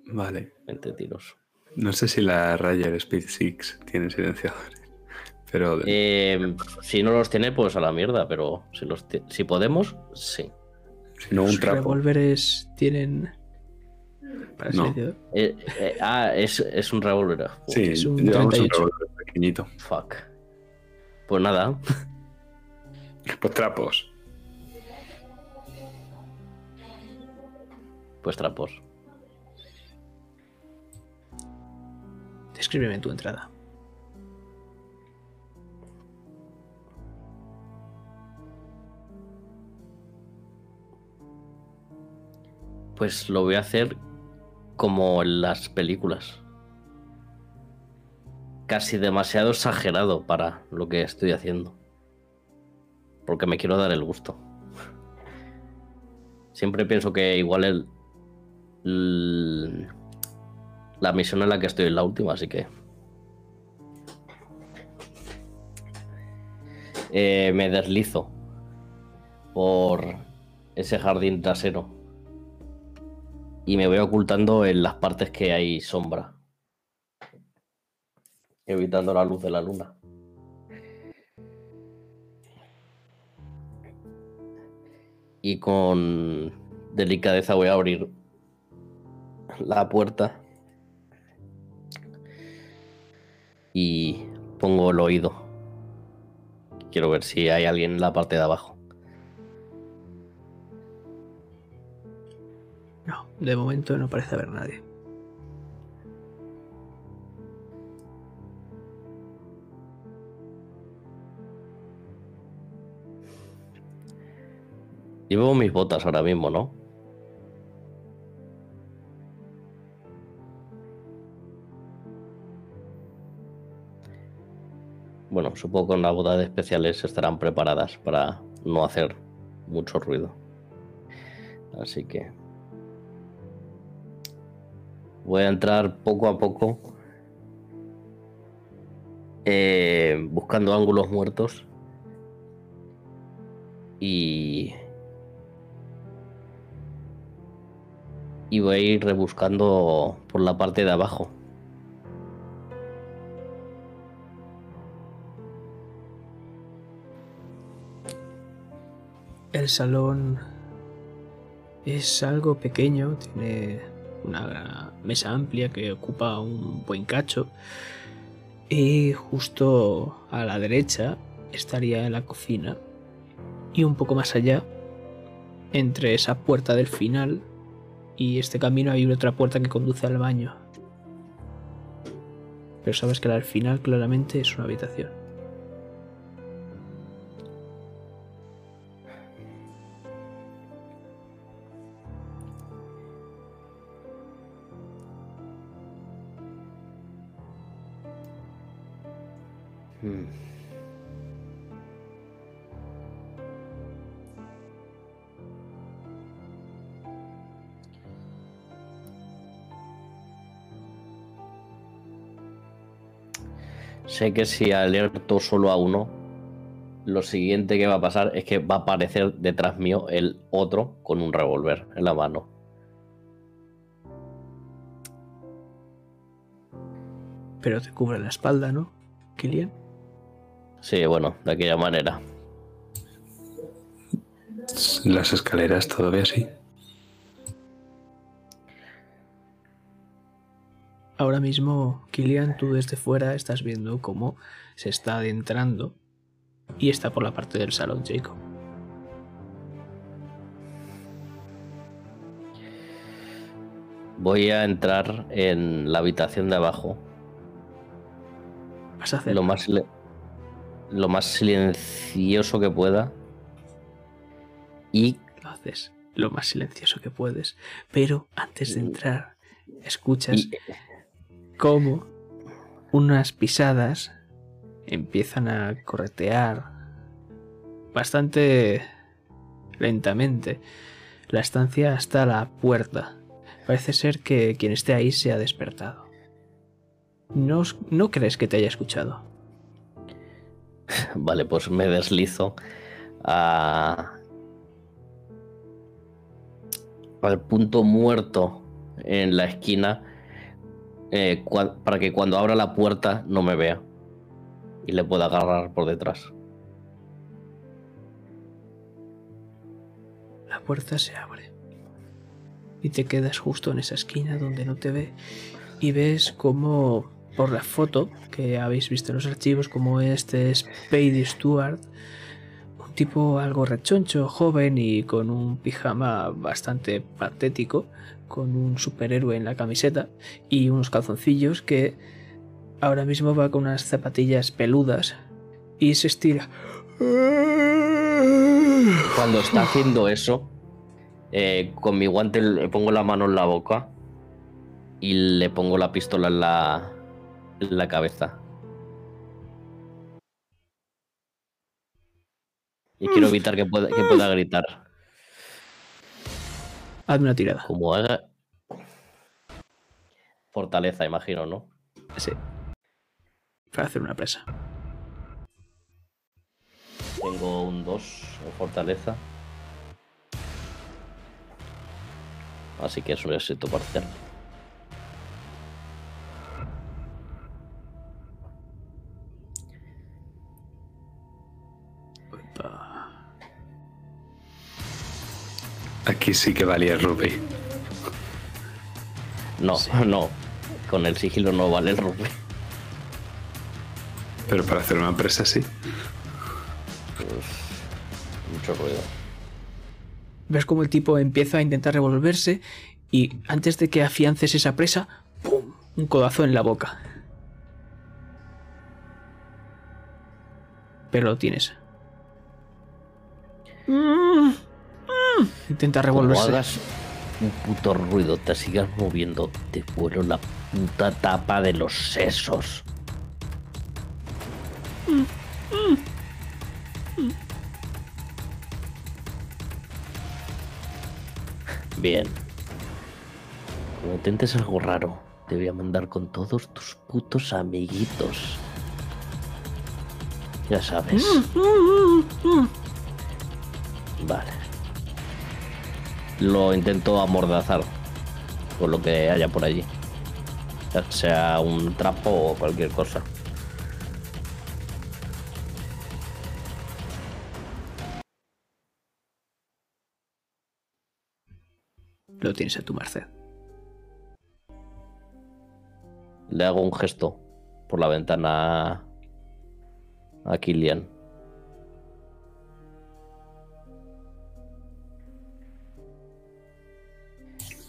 Vale. 0.07 0.53
20 0.67 0.93
tiros. 0.93 1.37
No 1.77 1.93
sé 1.93 2.09
si 2.09 2.21
la 2.21 2.57
Ryder 2.57 2.95
Speed 2.97 3.25
6 3.29 3.81
tiene 3.91 4.11
silenciadores, 4.11 4.81
pero 5.51 5.81
Eh, 5.87 6.55
si 6.83 7.03
no 7.03 7.13
los 7.13 7.31
tiene, 7.31 7.51
pues 7.53 7.77
a 7.77 7.81
la 7.81 7.93
mierda, 7.93 8.29
pero 8.29 8.65
si, 8.73 8.85
los 8.85 9.07
si 9.29 9.45
podemos, 9.45 9.97
sí. 10.15 10.51
si 11.19 11.35
no 11.35 11.43
un 11.45 11.49
Los 11.49 11.61
trapo. 11.61 11.77
revólveres 11.77 12.69
tienen. 12.77 13.31
Para 14.59 14.71
No. 14.71 14.83
silenciador. 14.93 15.17
Eh, 15.35 15.57
eh, 15.81 15.97
ah, 16.01 16.33
es, 16.35 16.61
es 16.61 16.93
un 16.93 17.01
revólver. 17.03 17.49
Sí, 17.69 17.83
es 17.85 18.05
un 18.05 18.19
llevamos 18.19 18.45
un 18.45 18.51
38. 18.69 18.75
revólver 18.85 19.09
pequeñito. 19.25 19.67
Fuck. 19.79 20.15
Pues 21.29 21.43
nada, 21.43 21.79
Pues 23.41 23.55
trapos. 23.55 24.09
pues 28.23 28.37
trapos. 28.37 28.82
Escríbeme 32.63 32.97
tu 33.01 33.11
entrada. 33.11 33.51
Pues 42.95 43.29
lo 43.29 43.43
voy 43.43 43.57
a 43.57 43.59
hacer 43.59 43.97
como 44.77 45.23
en 45.23 45.41
las 45.41 45.69
películas. 45.69 46.41
Casi 48.69 48.97
demasiado 48.97 49.51
exagerado 49.51 50.25
para 50.25 50.63
lo 50.71 50.89
que 50.89 51.03
estoy 51.03 51.33
haciendo. 51.33 51.75
Porque 53.27 53.47
me 53.47 53.57
quiero 53.57 53.77
dar 53.77 53.91
el 53.91 54.05
gusto. 54.05 54.39
Siempre 56.53 56.87
pienso 56.87 57.13
que 57.13 57.39
igual 57.39 57.65
el, 57.65 57.89
el 58.85 59.89
la 61.03 61.13
misión 61.13 61.43
en 61.43 61.49
la 61.49 61.59
que 61.59 61.67
estoy 61.67 61.87
es 61.87 61.93
la 61.93 62.05
última, 62.05 62.35
así 62.35 62.47
que... 62.47 62.65
Eh, 67.11 67.51
me 67.53 67.69
deslizo 67.69 68.31
por 69.53 70.15
ese 70.77 71.01
jardín 71.01 71.43
trasero 71.43 71.89
y 73.67 73.77
me 73.77 73.89
voy 73.89 73.99
ocultando 73.99 74.65
en 74.65 74.83
las 74.85 74.95
partes 74.95 75.31
que 75.31 75.53
hay 75.53 75.81
sombra, 75.81 76.37
evitando 78.65 79.13
la 79.13 79.25
luz 79.25 79.43
de 79.43 79.51
la 79.51 79.61
luna. 79.61 79.97
Y 85.43 85.59
con 85.59 86.53
delicadeza 86.95 87.55
voy 87.55 87.67
a 87.67 87.73
abrir 87.73 88.09
la 89.59 89.89
puerta 89.89 90.42
y 93.73 94.25
pongo 94.59 94.91
el 94.91 95.01
oído. 95.01 95.33
Quiero 96.91 97.11
ver 97.11 97.25
si 97.25 97.49
hay 97.49 97.65
alguien 97.65 97.93
en 97.93 98.01
la 98.01 98.13
parte 98.13 98.37
de 98.37 98.43
abajo. 98.43 98.77
No, 103.07 103.27
de 103.41 103.57
momento 103.57 103.97
no 103.97 104.09
parece 104.09 104.35
haber 104.35 104.49
nadie. 104.49 104.83
Llevo 115.29 115.55
mis 115.55 115.73
botas 115.73 116.05
ahora 116.05 116.23
mismo, 116.23 116.51
¿no? 116.51 116.82
Bueno, 125.33 125.57
supongo 125.57 125.95
que 125.95 126.01
las 126.03 126.15
botas 126.15 126.43
especiales 126.43 127.03
estarán 127.05 127.39
preparadas 127.39 127.97
para 128.05 128.43
no 128.67 128.85
hacer 128.85 129.17
mucho 129.67 129.99
ruido. 129.99 130.31
Así 131.81 132.05
que 132.05 132.31
voy 135.25 135.45
a 135.45 135.49
entrar 135.49 135.97
poco 136.05 136.29
a 136.29 136.39
poco 136.39 136.79
eh, 139.47 140.23
buscando 140.31 140.75
ángulos 140.75 141.09
muertos 141.09 141.65
y 144.01 144.75
y 148.51 148.61
voy 148.61 148.75
a 148.75 148.79
ir 148.81 149.03
rebuscando 149.03 150.19
por 150.31 150.43
la 150.43 150.59
parte 150.59 150.85
de 150.85 150.91
abajo. 150.91 151.31
El 159.63 159.69
salón 159.69 160.41
es 161.87 162.25
algo 162.25 162.57
pequeño, 162.57 163.17
tiene 163.17 163.79
una 164.25 164.91
mesa 165.05 165.31
amplia 165.31 165.69
que 165.69 165.93
ocupa 165.93 166.41
un 166.41 166.85
buen 166.85 167.05
cacho. 167.05 167.47
Y 168.69 169.13
justo 169.13 170.17
a 170.33 170.45
la 170.45 170.59
derecha 170.59 171.17
estaría 171.53 172.11
la 172.11 172.23
cocina. 172.23 172.77
Y 173.73 173.85
un 173.85 173.95
poco 173.95 174.17
más 174.17 174.35
allá, 174.35 174.65
entre 175.73 176.15
esa 176.15 176.39
puerta 176.39 176.75
del 176.75 176.89
final 176.89 177.41
y 178.17 178.41
este 178.41 178.59
camino, 178.59 178.91
hay 178.91 179.07
otra 179.07 179.31
puerta 179.31 179.61
que 179.61 179.69
conduce 179.69 180.09
al 180.09 180.19
baño. 180.19 180.57
Pero 182.83 182.97
sabes 182.97 183.21
que 183.21 183.29
del 183.29 183.45
final 183.45 183.79
claramente 183.79 184.41
es 184.41 184.57
una 184.57 184.65
habitación. 184.65 185.22
Sé 214.23 214.33
que 214.33 214.47
si 214.47 214.71
alerto 214.71 215.41
solo 215.41 215.73
a 215.73 215.77
uno, 215.77 216.09
lo 217.07 217.23
siguiente 217.23 217.77
que 217.77 217.89
va 217.89 217.95
a 217.95 218.01
pasar 218.01 218.31
es 218.37 218.45
que 218.45 218.61
va 218.61 218.77
a 218.77 218.79
aparecer 218.79 219.33
detrás 219.33 219.79
mío 219.79 220.09
el 220.11 220.41
otro 220.53 220.95
con 221.03 221.21
un 221.21 221.33
revólver 221.33 221.89
en 221.97 222.05
la 222.05 222.15
mano. 222.15 222.47
Pero 227.63 227.81
te 227.81 227.91
cubre 227.91 228.21
la 228.21 228.29
espalda, 228.29 228.71
¿no, 228.71 228.93
Kilian? 229.37 229.73
Sí, 230.81 231.05
bueno, 231.05 231.35
de 231.45 231.51
aquella 231.51 231.77
manera. 231.77 232.21
Las 235.05 235.33
escaleras 235.33 235.89
todavía 235.89 236.25
sí. 236.25 236.47
Ahora 241.23 241.39
mismo, 241.39 242.05
Kilian, 242.11 242.57
tú 242.57 242.73
desde 242.73 242.97
fuera 242.97 243.37
estás 243.37 243.63
viendo 243.63 244.01
cómo 244.03 244.35
se 244.75 244.89
está 244.89 245.19
adentrando 245.19 245.95
y 246.81 246.91
está 246.91 247.11
por 247.11 247.23
la 247.23 247.33
parte 247.33 247.59
del 247.61 247.71
salón, 247.71 248.03
Jacob. 248.05 248.35
Voy 254.19 254.51
a 254.51 254.65
entrar 254.65 255.27
en 255.31 255.93
la 255.93 256.01
habitación 256.01 256.51
de 256.51 256.57
abajo 256.57 256.99
Vas 258.99 259.15
a 259.15 259.19
hacer 259.19 259.37
lo 259.37 259.45
más, 259.45 259.69
lo 260.91 261.09
más 261.09 261.25
silencioso 261.25 262.59
que 262.59 262.69
pueda. 262.69 263.13
Y 264.91 265.19
lo 265.41 265.51
haces 265.51 265.93
lo 266.17 266.31
más 266.33 266.49
silencioso 266.49 267.01
que 267.01 267.11
puedes, 267.11 267.57
pero 267.93 268.27
antes 268.35 268.75
de 268.75 268.81
entrar, 268.81 269.37
escuchas 269.85 270.37
y- 270.37 270.51
cómo 271.63 272.05
unas 272.91 273.31
pisadas 273.31 274.11
empiezan 274.85 275.47
a 275.47 275.85
corretear 275.85 276.73
bastante 277.95 278.83
lentamente 279.79 280.61
la 281.29 281.39
estancia 281.39 281.95
hasta 281.95 282.27
la 282.27 282.51
puerta. 282.61 283.15
Parece 283.65 283.93
ser 283.93 284.25
que 284.25 284.57
quien 284.57 284.73
esté 284.73 284.93
ahí 284.93 285.13
se 285.13 285.31
ha 285.31 285.39
despertado. 285.39 286.07
No, 287.33 287.63
no 287.91 288.11
crees 288.11 288.37
que 288.37 288.49
te 288.49 288.57
haya 288.57 288.67
escuchado. 288.67 289.23
Vale, 291.15 291.45
pues 291.45 291.71
me 291.71 291.87
deslizo 291.87 292.57
al 293.23 294.11
punto 297.49 297.85
muerto 297.85 298.65
en 299.05 299.37
la 299.37 299.45
esquina 299.45 300.12
eh, 301.13 301.45
para 301.85 301.99
que 301.99 302.11
cuando 302.11 302.39
abra 302.39 302.55
la 302.55 302.75
puerta 302.75 303.23
no 303.29 303.43
me 303.43 303.55
vea 303.55 303.83
y 304.87 304.93
le 304.93 305.05
pueda 305.05 305.27
agarrar 305.27 305.73
por 305.75 305.85
detrás. 305.87 306.33
La 310.49 310.61
puerta 310.61 310.99
se 310.99 311.15
abre. 311.15 311.53
Y 312.81 312.89
te 312.89 313.05
quedas 313.05 313.39
justo 313.39 313.71
en 313.71 313.79
esa 313.79 313.95
esquina 313.95 314.39
donde 314.39 314.65
no 314.65 314.77
te 314.77 314.91
ve. 314.91 315.13
Y 315.81 315.93
ves 315.93 316.33
como 316.33 317.11
por 317.37 317.53
la 317.53 317.63
foto 317.63 318.09
que 318.31 318.59
habéis 318.59 318.89
visto 318.89 319.13
en 319.13 319.17
los 319.17 319.27
archivos, 319.27 319.69
como 319.69 320.01
este 320.01 320.51
es 320.51 320.67
Spady 320.87 321.25
Stewart, 321.27 321.79
un 322.85 322.95
tipo 322.95 323.39
algo 323.39 323.67
rechoncho, 323.67 324.29
joven 324.29 324.79
y 324.79 325.03
con 325.03 325.29
un 325.29 325.59
pijama 325.59 326.31
bastante 326.31 327.03
patético, 327.03 327.87
con 328.33 328.57
un 328.57 328.79
superhéroe 328.79 329.37
en 329.37 329.45
la 329.45 329.55
camiseta 329.55 330.09
y 330.49 330.71
unos 330.71 330.91
calzoncillos 330.91 331.61
que 331.61 331.95
ahora 332.81 333.05
mismo 333.05 333.35
va 333.35 333.51
con 333.51 333.63
unas 333.65 333.85
zapatillas 333.85 334.51
peludas 334.51 335.15
y 335.79 335.95
se 335.95 336.07
estira. 336.09 336.49
Cuando 339.17 339.41
está 339.41 339.63
haciendo 339.63 340.09
eso, 340.09 340.49
Eh, 341.35 341.73
con 341.81 341.97
mi 341.97 342.07
guante 342.07 342.43
le 342.43 342.69
pongo 342.69 342.91
la 342.93 343.03
mano 343.03 343.25
en 343.25 343.35
la 343.35 343.47
boca 343.47 343.89
y 345.01 345.15
le 345.15 345.49
pongo 345.49 345.79
la 345.79 345.91
pistola 345.91 346.29
en 346.29 346.41
la, 346.41 346.93
en 347.59 347.75
la 347.75 347.89
cabeza. 347.89 348.39
Y 352.99 353.09
quiero 353.09 353.29
evitar 353.29 353.57
que 353.57 353.65
pueda, 353.65 353.89
que 353.89 354.05
pueda 354.11 354.29
gritar. 354.29 354.82
Hazme 357.07 357.25
una 357.25 357.35
tirada. 357.35 357.65
Como 357.67 357.95
haga. 357.95 358.29
Fortaleza, 360.51 361.05
imagino, 361.05 361.47
¿no? 361.47 361.69
Sí. 362.17 362.33
Para 363.71 363.87
hacer 363.89 364.03
una 364.03 364.15
presa. 364.15 364.45
Tengo 367.21 367.63
un 367.63 367.85
2 367.85 368.23
en 368.45 368.53
fortaleza. 368.53 369.17
Así 372.83 373.01
que 373.01 373.13
es 373.13 373.25
un 373.25 373.33
éxito 373.33 373.69
parcial. 373.69 374.05
Opa. 382.33 382.92
Aquí 386.07 386.35
sí 386.35 386.53
que 386.53 386.65
valía 386.65 386.95
el 386.95 387.01
rubí. 387.01 387.41
No, 389.61 389.77
no. 390.05 390.29
Con 390.91 391.07
el 391.07 391.17
sigilo 391.17 391.53
no 391.53 391.71
vale 391.71 391.93
el 391.93 391.97
rubí. 391.97 392.25
Pero 394.49 394.65
para 394.65 394.81
hacer 394.81 394.99
una 394.99 395.17
presa 395.17 395.45
sí. 395.45 395.61
Mucho 398.53 398.75
ruido. 398.75 399.01
Ves 400.49 400.67
como 400.67 400.83
el 400.83 400.91
tipo 400.91 401.19
empieza 401.19 401.59
a 401.59 401.63
intentar 401.63 401.95
revolverse 401.95 402.61
y 403.11 403.39
antes 403.49 403.79
de 403.79 403.89
que 403.89 404.03
afiances 404.03 404.55
esa 404.55 404.77
presa, 404.77 405.09
¡pum! 405.43 405.73
Un 405.97 406.07
codazo 406.07 406.45
en 406.45 406.53
la 406.53 406.63
boca. 406.63 406.99
Pero 411.11 411.29
lo 411.29 411.39
tienes. 411.39 411.75
Mm, 413.87 414.53
mm. 415.39 415.47
Intenta 415.71 416.01
Como 416.03 416.23
revolverse. 416.23 416.49
hagas 416.49 416.79
un 417.41 417.51
puto 417.51 417.95
ruido, 417.95 418.37
te 418.37 418.55
sigas 418.55 418.89
moviendo, 418.97 419.51
te 419.71 419.85
vuelo 419.97 420.23
la 420.23 420.39
puta 420.39 421.11
tapa 421.11 421.61
de 421.61 421.73
los 421.73 421.93
sesos. 421.93 422.85
Bien. 431.99 432.27
Como 434.01 434.15
intentes 434.15 434.57
algo 434.57 434.81
raro, 434.81 435.21
te 435.49 435.57
voy 435.57 435.69
a 435.69 435.73
mandar 435.73 436.09
con 436.09 436.33
todos 436.33 436.73
tus 436.75 436.97
putos 437.09 437.53
amiguitos. 437.53 438.59
Ya 440.69 440.83
sabes. 440.83 441.25
Vale. 444.27 444.62
Lo 446.41 446.75
intento 446.75 447.21
amordazar 447.21 447.83
con 448.79 448.91
lo 448.91 449.01
que 449.01 449.31
haya 449.31 449.49
por 449.49 449.65
allí. 449.65 449.85
Ya 450.93 451.11
sea 451.11 451.61
un 451.61 451.95
trapo 451.95 452.31
o 452.31 452.55
cualquier 452.55 452.91
cosa. 452.91 453.23
Lo 462.41 462.53
tienes 462.53 462.77
a 462.77 462.83
tu 462.83 462.93
merced. 462.93 463.23
Le 466.51 466.65
hago 466.65 466.83
un 466.83 466.93
gesto 466.93 467.39
por 467.89 468.01
la 468.01 468.09
ventana 468.09 469.05
a 470.45 470.59
Kilian. 470.59 471.12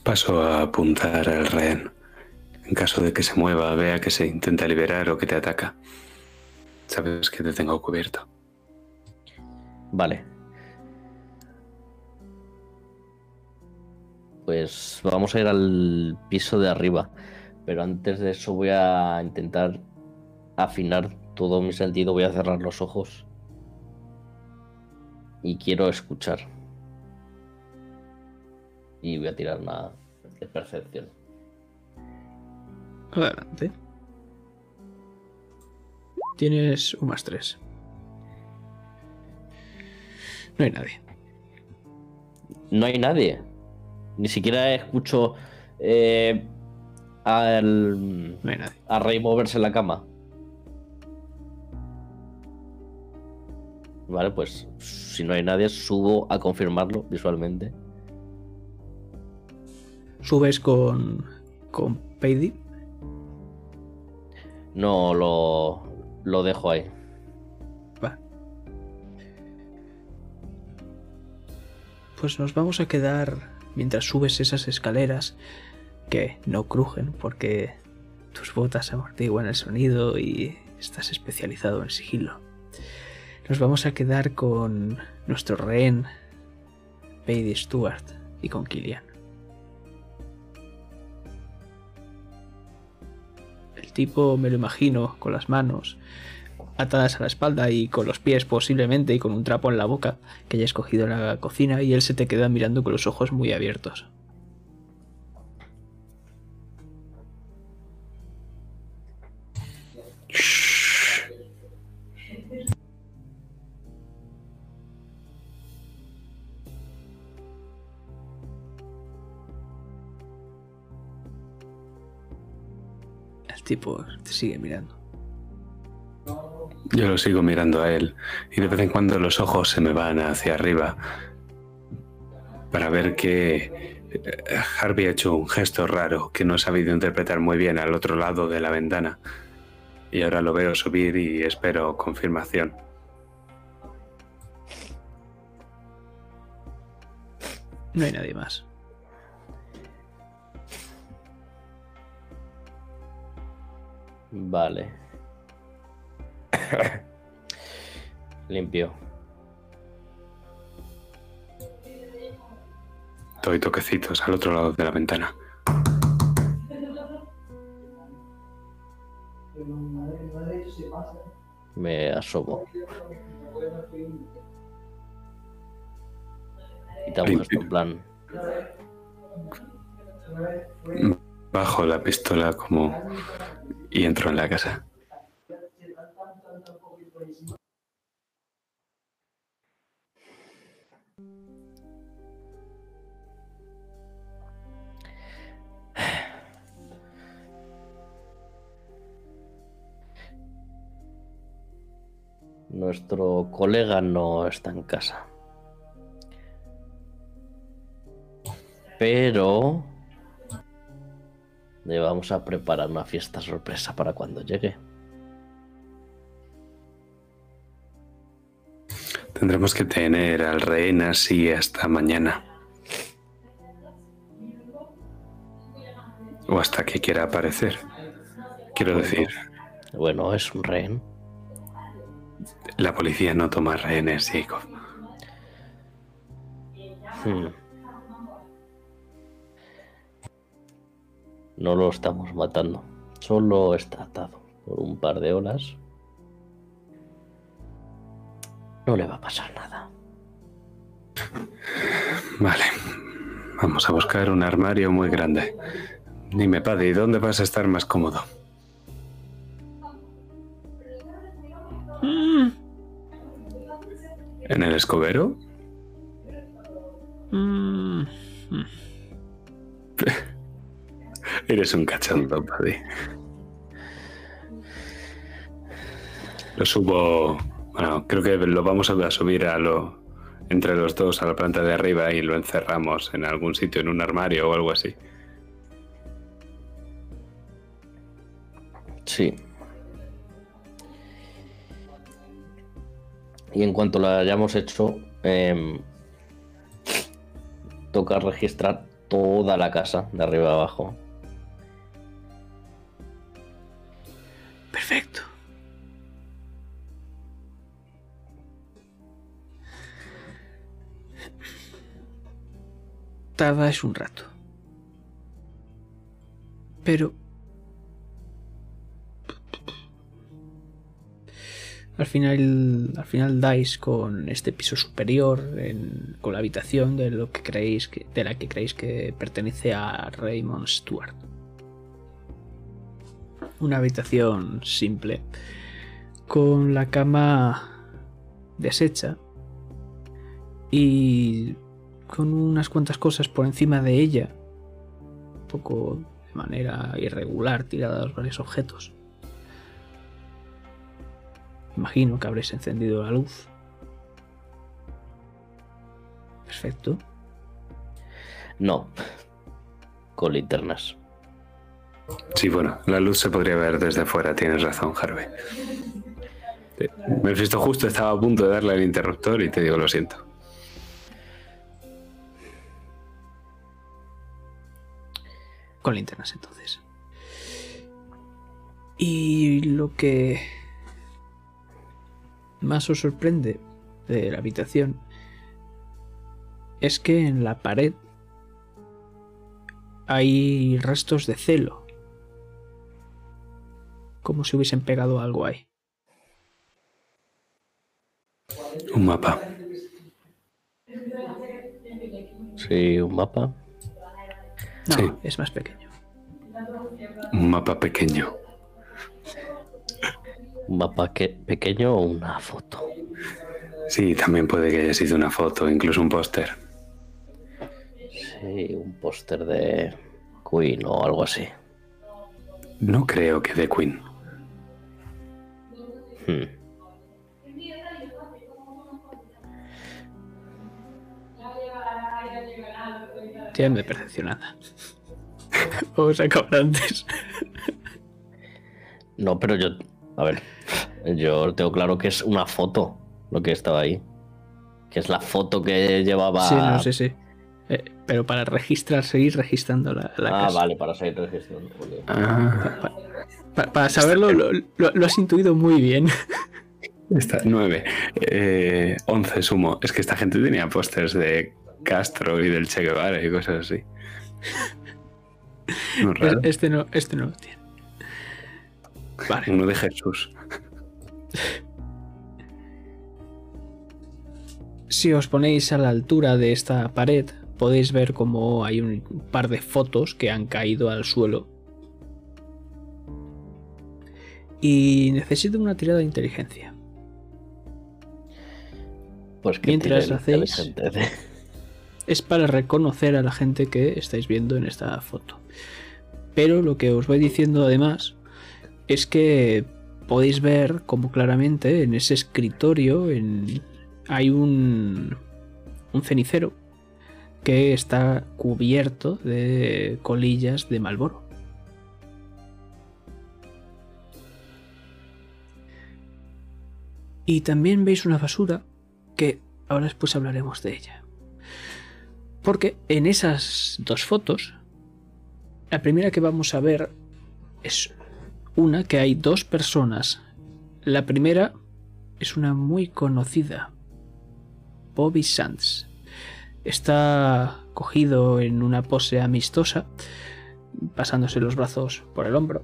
Paso 0.04 0.41
a 0.41 0.64
apuntar 0.64 1.30
al 1.30 1.47
rehén. 1.47 1.89
En 2.66 2.74
caso 2.74 3.01
de 3.01 3.14
que 3.14 3.24
se 3.24 3.36
mueva, 3.36 3.74
vea 3.76 4.01
que 4.01 4.10
se 4.10 4.28
intenta 4.28 4.68
liberar 4.68 5.10
o 5.10 5.18
que 5.18 5.26
te 5.26 5.36
ataca. 5.36 5.76
Sabes 6.88 7.30
que 7.30 7.41
te 7.41 7.54
tengo 7.54 7.82
cubierto. 7.82 8.28
Vale. 9.93 10.26
Pues 14.43 14.99
vamos 15.04 15.36
a 15.36 15.39
ir 15.39 15.47
al 15.47 16.18
piso 16.30 16.60
de 16.60 16.70
arriba. 16.70 17.10
Pero 17.66 17.82
antes 17.82 18.20
de 18.20 18.32
eso 18.32 18.54
voy 18.54 18.70
a 18.70 19.22
intentar 19.24 19.80
afinar 20.58 21.16
todo 21.34 21.62
mi 21.62 21.72
sentido. 21.72 22.12
Voy 22.12 22.24
a 22.24 22.34
cerrar 22.34 22.62
los 22.62 22.82
ojos. 22.82 23.26
Y 25.41 25.58
quiero 25.58 25.88
escuchar. 25.88 26.39
Y 29.04 29.18
voy 29.18 29.28
a 29.28 29.36
tirar 29.36 29.60
una 29.60 29.91
de 30.39 30.47
percepción. 30.47 31.10
Adelante. 33.12 33.70
Tienes 36.38 36.93
un 36.95 37.10
más 37.10 37.24
tres. 37.24 37.60
No 40.58 40.64
hay 40.66 40.72
nadie. 40.72 41.01
No 42.72 42.86
hay 42.86 42.97
nadie. 42.97 43.41
Ni 44.18 44.30
siquiera 44.30 44.74
escucho 44.74 45.36
eh, 45.80 46.47
al, 47.26 48.41
No 48.41 48.51
hay 48.51 48.58
nadie. 48.58 48.82
a 48.88 48.99
Rey 48.99 49.20
moverse 49.20 49.58
en 49.58 49.64
la 49.64 49.74
cama. 49.74 50.06
Vale, 54.08 54.32
pues 54.32 54.66
si 54.78 55.26
no 55.26 55.34
hay 55.34 55.43
nadie, 55.43 55.68
subo 55.68 56.26
a 56.32 56.39
confirmarlo 56.39 57.04
visualmente. 57.10 57.74
Subes 60.24 60.59
con. 60.59 61.26
con 61.71 61.97
Peidi. 62.19 62.53
No 64.74 65.13
lo, 65.13 65.84
lo 66.24 66.43
dejo 66.43 66.71
ahí. 66.71 66.89
Va. 68.03 68.17
Pues 72.19 72.39
nos 72.39 72.53
vamos 72.53 72.80
a 72.80 72.88
quedar 72.88 73.38
mientras 73.76 74.05
subes 74.05 74.39
esas 74.39 74.67
escaleras 74.67 75.36
que 76.09 76.38
no 76.45 76.63
crujen 76.63 77.11
porque 77.11 77.74
tus 78.34 78.53
botas 78.53 78.93
amortiguan 78.93 79.45
el 79.45 79.55
sonido 79.55 80.17
y 80.17 80.57
estás 80.80 81.11
especializado 81.11 81.84
en 81.84 81.89
sigilo. 81.89 82.39
Nos 83.49 83.59
vamos 83.59 83.86
a 83.86 83.93
quedar 83.93 84.34
con 84.34 84.99
nuestro 85.28 85.57
rehén, 85.57 86.05
Peidi 87.26 87.55
Stewart, 87.55 88.03
y 88.41 88.49
con 88.49 88.65
Killian. 88.65 89.12
El 93.84 93.92
tipo 93.92 94.38
me 94.38 94.50
lo 94.50 94.56
imagino 94.56 95.18
con 95.20 95.34
las 95.34 95.50
manos 95.50 95.98
atadas 96.78 97.18
a 97.18 97.20
la 97.20 97.28
espalda 97.28 97.70
y 97.70 97.88
con 97.88 98.08
los 98.08 98.20
pies 98.20 98.46
posiblemente 98.46 99.14
y 99.14 99.20
con 99.20 99.34
un 99.34 99.44
trapo 99.44 99.70
en 99.70 99.78
la 99.78 99.86
boca 99.86 100.18
que 100.48 100.58
haya 100.58 100.66
escogido 100.66 101.04
en 101.04 101.12
la 101.12 101.38
cocina 101.38 101.84
y 101.84 101.94
él 101.94 102.02
se 102.02 102.14
te 102.14 102.26
queda 102.26 102.50
mirando 102.50 102.84
con 102.84 102.94
los 102.94 103.08
ojos 103.08 103.32
muy 103.32 103.52
abiertos. 103.52 104.06
Tipo 123.76 124.05
te 124.24 124.32
sigue 124.32 124.59
mirando. 124.59 124.93
Yo 126.91 127.07
lo 127.07 127.17
sigo 127.17 127.41
mirando 127.41 127.82
a 127.82 127.91
él 127.91 128.15
y 128.51 128.61
de 128.61 128.67
vez 128.67 128.80
en 128.82 128.89
cuando 128.89 129.17
los 129.17 129.39
ojos 129.39 129.69
se 129.69 129.82
me 129.82 129.93
van 129.93 130.19
hacia 130.19 130.53
arriba 130.53 130.95
para 132.71 132.89
ver 132.89 133.15
que 133.15 134.03
eh, 134.11 134.59
Harvey 134.80 135.07
ha 135.07 135.11
hecho 135.11 135.36
un 135.36 135.49
gesto 135.49 135.88
raro 135.88 136.32
que 136.32 136.45
no 136.45 136.55
he 136.55 136.59
sabido 136.59 136.93
interpretar 136.93 137.39
muy 137.39 137.57
bien 137.57 137.80
al 137.80 137.95
otro 137.95 138.15
lado 138.15 138.47
de 138.47 138.59
la 138.59 138.69
ventana. 138.69 139.17
Y 140.11 140.21
ahora 140.21 140.41
lo 140.43 140.53
veo 140.53 140.76
subir 140.76 141.15
y 141.15 141.41
espero 141.41 141.97
confirmación. 141.97 142.74
No 147.95 148.05
hay 148.05 148.11
nadie 148.11 148.36
más. 148.36 148.65
Vale. 154.36 154.92
Limpio. 158.50 158.92
Doy 163.44 163.60
toquecitos 163.60 164.22
al 164.24 164.34
otro 164.34 164.52
lado 164.52 164.74
de 164.74 164.84
la 164.84 164.92
ventana. 164.92 165.36
Me 171.76 172.12
asomo. 172.12 172.66
Gesto 177.06 177.62
en 177.62 177.70
plan. 177.70 178.04
Bajo 181.54 181.86
la 181.86 182.01
pistola 182.01 182.54
como 182.54 182.99
y 183.91 184.06
entro 184.06 184.32
en 184.32 184.38
la 184.38 184.49
casa. 184.49 184.84
Nuestro 202.70 203.49
colega 203.51 204.01
no 204.01 204.47
está 204.47 204.72
en 204.72 204.82
casa. 204.82 205.28
Pero 208.97 209.93
le 211.86 212.00
vamos 212.00 212.32
a 212.32 212.44
preparar 212.46 212.90
una 212.90 213.06
fiesta 213.06 213.42
sorpresa 213.42 213.96
para 213.96 214.14
cuando 214.14 214.42
llegue. 214.42 214.76
Tendremos 219.34 219.74
que 219.74 219.84
tener 219.86 220.44
al 220.44 220.62
rehén 220.62 221.02
así 221.02 221.52
hasta 221.52 221.88
mañana. 221.88 222.44
O 226.48 226.60
hasta 226.60 226.86
que 226.86 227.00
quiera 227.00 227.24
aparecer. 227.24 227.80
Quiero 228.76 228.98
decir, 228.98 229.28
Bueno, 229.94 230.34
es 230.34 230.54
un 230.54 230.64
rehén. 230.64 231.02
la 232.78 232.94
policía 232.96 233.34
no 233.34 233.50
toma 233.50 233.76
rehenes, 233.78 234.30
Jacob. 234.32 234.62
Hmm. 237.26 237.48
No 241.58 241.76
lo 241.76 241.89
estamos 241.89 242.34
matando. 242.34 242.84
Solo 243.20 243.76
está 243.76 244.04
atado 244.04 244.39
por 244.66 244.80
un 244.80 244.97
par 244.97 245.20
de 245.20 245.34
horas. 245.34 245.76
No 248.86 248.97
le 248.97 249.08
va 249.08 249.16
a 249.16 249.22
pasar 249.22 249.54
nada. 249.54 249.89
Vale. 252.39 252.64
Vamos 253.62 253.88
a 253.88 253.93
buscar 253.93 254.30
un 254.30 254.43
armario 254.43 254.91
muy 254.91 255.10
grande. 255.10 255.56
Dime, 256.32 256.62
Paddy, 256.62 256.91
¿dónde 256.93 257.20
vas 257.20 257.39
a 257.39 257.43
estar 257.43 257.68
más 257.68 257.86
cómodo? 257.86 258.22
¿En 264.41 264.64
el 264.64 264.76
escobero? 264.76 265.38
Eres 271.54 271.72
un 271.76 271.86
cachondo, 271.86 272.43
Paddy. 272.43 272.74
Lo 276.58 276.66
subo. 276.66 277.38
Bueno, 277.74 278.08
creo 278.08 278.24
que 278.24 278.38
lo 278.38 278.64
vamos 278.64 278.89
a 278.89 279.12
subir 279.12 279.45
a 279.45 279.60
lo. 279.60 280.01
Entre 280.49 280.76
los 280.76 280.95
dos 280.95 281.22
a 281.22 281.28
la 281.28 281.36
planta 281.36 281.62
de 281.62 281.72
arriba 281.72 282.12
y 282.12 282.24
lo 282.24 282.36
encerramos 282.36 283.12
en 283.14 283.24
algún 283.24 283.54
sitio, 283.54 283.82
en 283.82 283.89
un 283.89 284.01
armario 284.01 284.49
o 284.49 284.54
algo 284.56 284.72
así. 284.72 284.95
Sí. 289.06 289.36
Y 293.54 293.62
en 293.62 293.74
cuanto 293.74 293.99
lo 293.99 294.08
hayamos 294.08 294.56
hecho, 294.56 294.95
em, 295.22 295.80
toca 297.91 298.18
registrar 298.18 298.88
toda 299.08 299.56
la 299.56 299.70
casa, 299.70 300.10
de 300.14 300.24
arriba 300.24 300.54
abajo. 300.54 300.97
Perfecto. 304.84 305.22
Tardáis 313.36 313.84
un 313.84 313.96
rato. 313.96 314.24
Pero... 316.84 317.14
Al 321.96 322.08
final, 322.08 322.90
al 322.98 323.06
final 323.06 323.40
dais 323.40 323.78
con 323.78 324.28
este 324.28 324.52
piso 324.52 324.76
superior, 324.76 325.38
en- 325.58 326.18
con 326.22 326.34
la 326.34 326.40
habitación 326.40 326.98
de 326.98 327.12
lo 327.12 327.32
que 327.32 327.44
creéis 327.44 327.88
que, 327.88 328.06
de 328.16 328.24
la 328.24 328.34
que 328.36 328.48
creéis 328.48 328.74
que 328.74 329.14
pertenece 329.18 329.74
a 329.76 330.10
Raymond 330.10 330.68
Stewart. 330.68 331.14
Una 333.64 333.78
habitación 333.78 334.59
simple, 334.61 335.22
con 336.28 336.74
la 336.74 336.89
cama 336.89 337.88
deshecha 338.57 339.16
y 340.70 341.55
con 342.05 342.34
unas 342.34 342.68
cuantas 342.68 342.97
cosas 342.97 343.30
por 343.30 343.45
encima 343.45 343.82
de 343.82 343.93
ella, 343.93 344.36
un 344.99 345.47
poco 345.47 345.99
de 346.28 346.34
manera 346.34 346.93
irregular, 346.97 347.64
tirados 347.64 348.14
varios 348.14 348.41
objetos. 348.41 348.91
Imagino 351.78 352.20
que 352.20 352.28
habréis 352.28 352.51
encendido 352.51 353.01
la 353.01 353.11
luz. 353.11 353.47
Perfecto. 356.45 356.97
No. 358.59 358.88
Con 360.16 360.34
linternas. 360.34 360.97
Sí, 362.36 362.49
bueno, 362.49 362.80
la 362.86 362.99
luz 362.99 363.20
se 363.20 363.30
podría 363.30 363.55
ver 363.55 363.80
desde 363.80 364.05
fuera, 364.05 364.36
tienes 364.36 364.61
razón, 364.61 364.93
Harvey. 364.99 365.28
Eh, 366.78 366.89
Mephisto 367.24 367.59
justo 367.59 367.88
estaba 367.88 368.11
a 368.11 368.20
punto 368.20 368.45
de 368.45 368.49
darle 368.49 368.74
al 368.74 368.84
interruptor 368.84 369.41
y 369.41 369.49
te 369.49 369.61
digo 369.61 369.78
lo 369.78 369.88
siento. 369.88 370.26
Con 375.82 375.95
linternas 375.95 376.34
entonces. 376.34 376.80
Y 378.97 379.61
lo 379.61 379.93
que 379.95 380.41
más 382.61 382.89
os 382.89 383.01
sorprende 383.01 383.59
de 384.07 384.32
la 384.32 384.38
habitación 384.38 384.99
es 386.80 386.99
que 386.99 387.28
en 387.28 387.43
la 387.43 387.61
pared 387.61 387.93
hay 390.07 390.78
restos 390.80 391.28
de 391.28 391.36
celo. 391.36 391.83
Como 394.24 394.43
si 394.43 394.55
hubiesen 394.55 394.82
pegado 394.82 395.19
algo 395.19 395.45
ahí. 395.45 395.67
Un 398.95 399.05
mapa. 399.05 399.39
Sí, 402.55 402.99
un 402.99 403.15
mapa. 403.15 403.53
No, 404.88 404.95
Sí. 404.95 405.11
es 405.24 405.38
más 405.39 405.51
pequeño. 405.51 405.89
Un 407.34 407.49
mapa 407.49 407.80
pequeño. 407.80 408.36
Un 410.67 410.78
mapa 410.78 411.13
que, 411.13 411.30
pequeño 411.30 411.93
o 411.95 412.01
una 412.01 412.39
foto. 412.39 412.88
Sí, 413.89 414.15
también 414.15 414.47
puede 414.47 414.71
que 414.71 414.82
haya 414.82 414.93
sido 414.93 415.15
una 415.15 415.30
foto, 415.30 415.69
incluso 415.69 416.01
un 416.01 416.09
póster. 416.09 416.49
Sí, 418.39 418.74
un 418.74 418.93
póster 418.93 419.45
de 419.45 419.93
Queen 420.49 420.86
o 420.86 421.03
algo 421.03 421.24
así. 421.24 421.47
No 422.80 423.05
creo 423.05 423.41
que 423.41 423.53
de 423.53 423.67
Queen. 423.69 424.01
Hmm. 426.28 426.63
De 433.53 433.84
percepcionada. 433.84 434.57
Vamos 435.95 436.19
a 436.19 436.24
acabar 436.24 436.55
antes. 436.55 437.05
No, 439.17 439.39
pero 439.39 439.55
yo. 439.55 439.69
A 440.17 440.24
ver. 440.24 440.41
Yo 441.15 441.53
tengo 441.53 441.71
claro 441.71 441.97
que 441.97 442.07
es 442.07 442.24
una 442.24 442.45
foto 442.45 442.97
lo 443.30 443.41
que 443.41 443.51
estaba 443.51 443.82
ahí. 443.82 444.01
Que 444.89 444.99
es 444.99 445.09
la 445.09 445.19
foto 445.19 445.61
que 445.61 446.03
llevaba. 446.03 446.47
Sí, 446.47 446.55
no 446.55 446.80
sé, 446.80 446.93
sí. 446.93 447.13
Pero 448.06 448.26
para 448.26 448.43
registrar, 448.45 449.04
seguir 449.04 449.36
registrando 449.38 449.93
la, 449.93 450.12
la 450.18 450.30
ah, 450.30 450.45
casa. 450.47 450.60
vale, 450.60 450.76
para 450.76 450.93
seguir 450.93 451.18
registrando. 451.18 451.70
Ah, 452.08 452.91
Pa- 453.56 453.72
para 453.72 453.88
saberlo, 453.89 454.32
lo, 454.34 454.51
lo- 454.51 454.91
lo 454.93 455.06
has 455.06 455.18
intuido 455.18 455.54
muy 455.56 455.80
bien. 455.82 456.08
está, 457.16 457.39
nueve. 457.45 457.84
Eh, 458.16 458.97
once 459.06 459.41
sumo. 459.41 459.80
Es 459.82 459.91
que 459.93 460.01
esta 460.01 460.16
gente 460.16 460.39
tenía 460.39 460.68
pósters 460.68 461.14
de 461.14 461.54
Castro 461.84 462.43
y 462.43 462.49
del 462.49 462.68
Che 462.68 462.82
Guevara 462.82 463.24
y 463.24 463.30
cosas 463.32 463.72
así. 463.72 463.84
No, 466.01 466.12
Es- 466.12 466.20
raro. 466.20 466.39
Este 466.43 466.70
no, 466.70 466.86
este 466.91 467.16
no 467.16 467.26
lo 467.28 467.32
tiene. 467.34 467.58
Vale. 469.30 469.51
Uno 469.51 469.66
de 469.66 469.76
Jesús. 469.76 470.34
Si 474.89 475.14
os 475.14 475.28
ponéis 475.28 475.72
a 475.72 475.78
la 475.78 475.89
altura 475.89 476.38
de 476.38 476.51
esta 476.51 476.89
pared, 476.89 477.30
podéis 477.58 477.91
ver 477.91 478.14
como 478.14 478.66
hay 478.66 478.82
un 478.82 479.01
par 479.32 479.47
de 479.47 479.60
fotos 479.62 480.16
que 480.16 480.30
han 480.32 480.45
caído 480.47 480.89
al 480.89 481.04
suelo. 481.04 481.47
Y 484.62 485.12
necesito 485.14 485.60
una 485.60 485.76
tirada 485.76 485.99
de 485.99 486.06
inteligencia. 486.06 486.74
Pues 489.41 489.60
que 489.60 489.68
Mientras 489.68 490.10
hacéis- 490.10 490.74
de- 490.76 491.08
Es 492.08 492.22
para 492.22 492.47
reconocer 492.47 493.16
a 493.16 493.22
la 493.24 493.32
gente 493.32 493.68
que 493.68 493.97
estáis 493.99 494.28
viendo 494.28 494.56
en 494.58 494.66
esta 494.66 494.99
foto. 495.01 495.39
Pero 496.36 496.62
lo 496.62 496.78
que 496.78 496.91
os 496.91 497.08
voy 497.08 497.20
diciendo 497.20 497.64
además 497.64 498.16
es 498.88 499.06
que 499.08 499.64
podéis 500.08 500.41
ver 500.41 500.82
como 500.86 501.12
claramente 501.12 501.84
en 501.84 501.93
ese 501.93 502.14
escritorio 502.14 503.10
en- 503.10 503.62
hay 504.10 504.30
un, 504.30 505.16
un 505.93 506.01
cenicero 506.04 506.51
que 507.44 507.74
está 507.74 508.24
cubierto 508.38 509.16
de 509.24 510.00
colillas 510.02 510.70
de 510.70 510.80
Malboro. 510.80 511.24
Y 517.26 517.41
también 517.41 517.86
veis 517.86 518.06
una 518.06 518.18
basura 518.18 518.64
que 519.16 519.39
ahora 519.68 519.86
después 519.86 520.16
hablaremos 520.16 520.62
de 520.62 520.76
ella. 520.76 521.04
Porque 522.41 522.76
en 522.89 523.06
esas 523.06 523.78
dos 523.80 524.04
fotos, 524.04 524.54
la 525.72 525.82
primera 525.82 526.12
que 526.12 526.20
vamos 526.20 526.54
a 526.54 526.60
ver 526.60 526.91
es 527.64 527.94
una 528.56 528.84
que 528.84 529.00
hay 529.00 529.16
dos 529.16 529.46
personas. 529.46 530.22
La 530.84 531.06
primera 531.06 531.54
es 532.20 532.36
una 532.36 532.54
muy 532.54 532.88
conocida, 532.88 533.72
Bobby 534.96 535.24
Sands. 535.24 535.88
Está 536.64 537.59
cogido 537.74 538.39
en 538.39 538.64
una 538.64 538.84
pose 538.84 539.20
amistosa, 539.20 539.86
pasándose 540.95 541.39
los 541.39 541.55
brazos 541.55 542.03
por 542.16 542.26
el 542.26 542.36
hombro, 542.36 542.64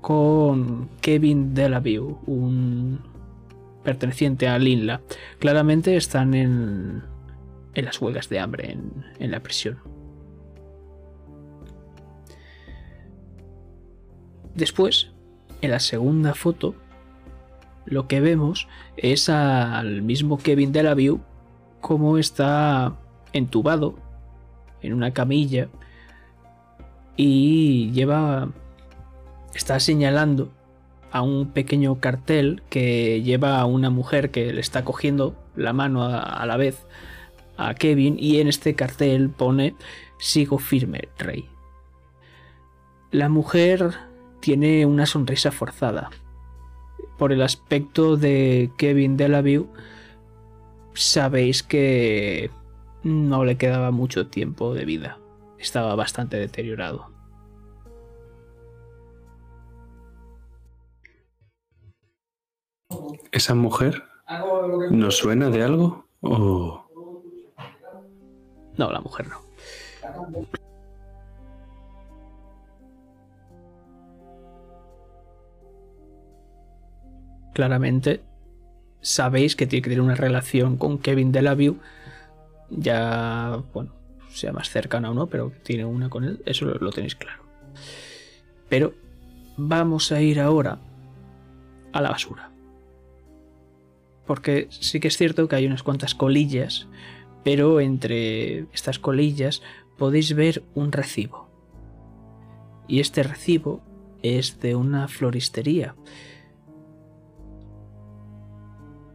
con 0.00 0.88
Kevin 1.00 1.54
Delavue, 1.54 2.16
un 2.26 3.00
perteneciente 3.84 4.48
a 4.48 4.58
Linla. 4.58 5.00
Claramente 5.38 5.96
están 5.96 6.34
en, 6.34 7.02
en 7.74 7.84
las 7.84 8.00
huelgas 8.00 8.28
de 8.28 8.40
hambre 8.40 8.72
en, 8.72 9.04
en 9.18 9.30
la 9.30 9.40
prisión. 9.40 9.78
Después, 14.54 15.12
en 15.60 15.70
la 15.70 15.80
segunda 15.80 16.34
foto, 16.34 16.74
lo 17.86 18.06
que 18.06 18.20
vemos 18.20 18.68
es 18.96 19.28
al 19.28 20.02
mismo 20.02 20.38
Kevin 20.38 20.72
Delavue 20.72 21.20
como 21.82 22.16
está 22.16 22.94
entubado 23.34 23.96
en 24.80 24.94
una 24.94 25.12
camilla 25.12 25.68
y 27.16 27.90
lleva 27.92 28.48
está 29.54 29.78
señalando 29.80 30.50
a 31.10 31.20
un 31.20 31.50
pequeño 31.50 32.00
cartel 32.00 32.62
que 32.70 33.20
lleva 33.22 33.60
a 33.60 33.66
una 33.66 33.90
mujer 33.90 34.30
que 34.30 34.52
le 34.52 34.60
está 34.62 34.84
cogiendo 34.84 35.36
la 35.54 35.74
mano 35.74 36.04
a, 36.04 36.46
la 36.46 36.56
vez 36.56 36.86
a 37.58 37.74
Kevin 37.74 38.16
y 38.18 38.40
en 38.40 38.48
este 38.48 38.74
cartel 38.74 39.28
pone 39.28 39.74
sigo 40.18 40.58
firme, 40.58 41.08
rey. 41.18 41.50
La 43.10 43.28
mujer 43.28 43.90
tiene 44.40 44.86
una 44.86 45.04
sonrisa 45.04 45.52
forzada. 45.52 46.10
Por 47.18 47.32
el 47.32 47.42
aspecto 47.42 48.16
de 48.16 48.70
Kevin 48.78 49.18
Delavue, 49.18 49.66
sabéis 50.94 51.62
que 51.62 52.50
no 53.02 53.44
le 53.44 53.56
quedaba 53.56 53.90
mucho 53.90 54.28
tiempo 54.28 54.74
de 54.74 54.84
vida. 54.84 55.18
Estaba 55.58 55.94
bastante 55.94 56.36
deteriorado. 56.36 57.10
¿Esa 63.30 63.54
mujer 63.54 64.02
nos 64.90 65.16
suena 65.16 65.48
de 65.50 65.62
algo? 65.62 66.06
¿O 66.20 66.84
No, 68.76 68.90
la 68.90 69.00
mujer 69.00 69.26
no. 69.28 69.40
Claramente 77.54 78.22
sabéis 79.02 79.56
que 79.56 79.66
tiene 79.66 79.82
que 79.82 79.90
tener 79.90 80.00
una 80.00 80.14
relación 80.14 80.78
con 80.78 80.98
Kevin 80.98 81.32
Delavue. 81.32 81.76
Ya, 82.70 83.62
bueno, 83.74 83.92
sea 84.30 84.52
más 84.52 84.70
cercana 84.70 85.10
o 85.10 85.14
no, 85.14 85.26
pero 85.26 85.52
tiene 85.62 85.84
una 85.84 86.08
con 86.08 86.24
él, 86.24 86.42
eso 86.46 86.64
lo 86.64 86.90
tenéis 86.90 87.14
claro. 87.14 87.42
Pero 88.70 88.94
vamos 89.58 90.10
a 90.12 90.22
ir 90.22 90.40
ahora 90.40 90.78
a 91.92 92.00
la 92.00 92.10
basura. 92.10 92.50
Porque 94.26 94.68
sí 94.70 95.00
que 95.00 95.08
es 95.08 95.18
cierto 95.18 95.46
que 95.48 95.56
hay 95.56 95.66
unas 95.66 95.82
cuantas 95.82 96.14
colillas 96.14 96.86
pero 97.44 97.80
entre 97.80 98.66
estas 98.72 98.98
colillas 98.98 99.62
podéis 99.98 100.34
ver 100.34 100.62
un 100.74 100.92
recibo. 100.92 101.48
Y 102.88 103.00
este 103.00 103.22
recibo 103.22 103.82
es 104.22 104.60
de 104.60 104.74
una 104.74 105.08
floristería. 105.08 105.94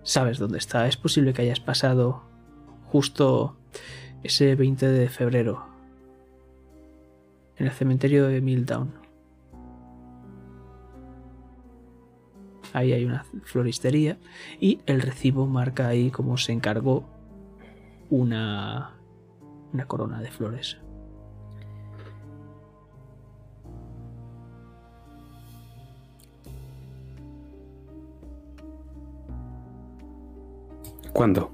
¿Sabes 0.08 0.40
dónde 0.40 0.58
está? 0.58 0.88
Es 0.88 0.96
posible 0.96 1.34
que 1.34 1.42
hayas 1.42 1.60
pasado 1.60 2.24
justo 2.86 3.58
ese 4.24 4.56
20 4.56 4.88
de 4.88 5.10
febrero 5.10 5.66
en 7.58 7.66
el 7.66 7.74
cementerio 7.74 8.26
de 8.28 8.40
Milldown. 8.40 8.94
Ahí 12.72 12.94
hay 12.94 13.04
una 13.04 13.26
floristería 13.44 14.18
y 14.62 14.80
el 14.86 15.02
recibo 15.02 15.46
marca 15.46 15.90
ahí 15.90 16.10
como 16.10 16.38
se 16.38 16.54
encargó 16.54 17.04
una, 18.10 18.94
una 19.74 19.88
corona 19.88 20.22
de 20.22 20.32
flores. 20.32 20.78
Cuándo? 31.18 31.52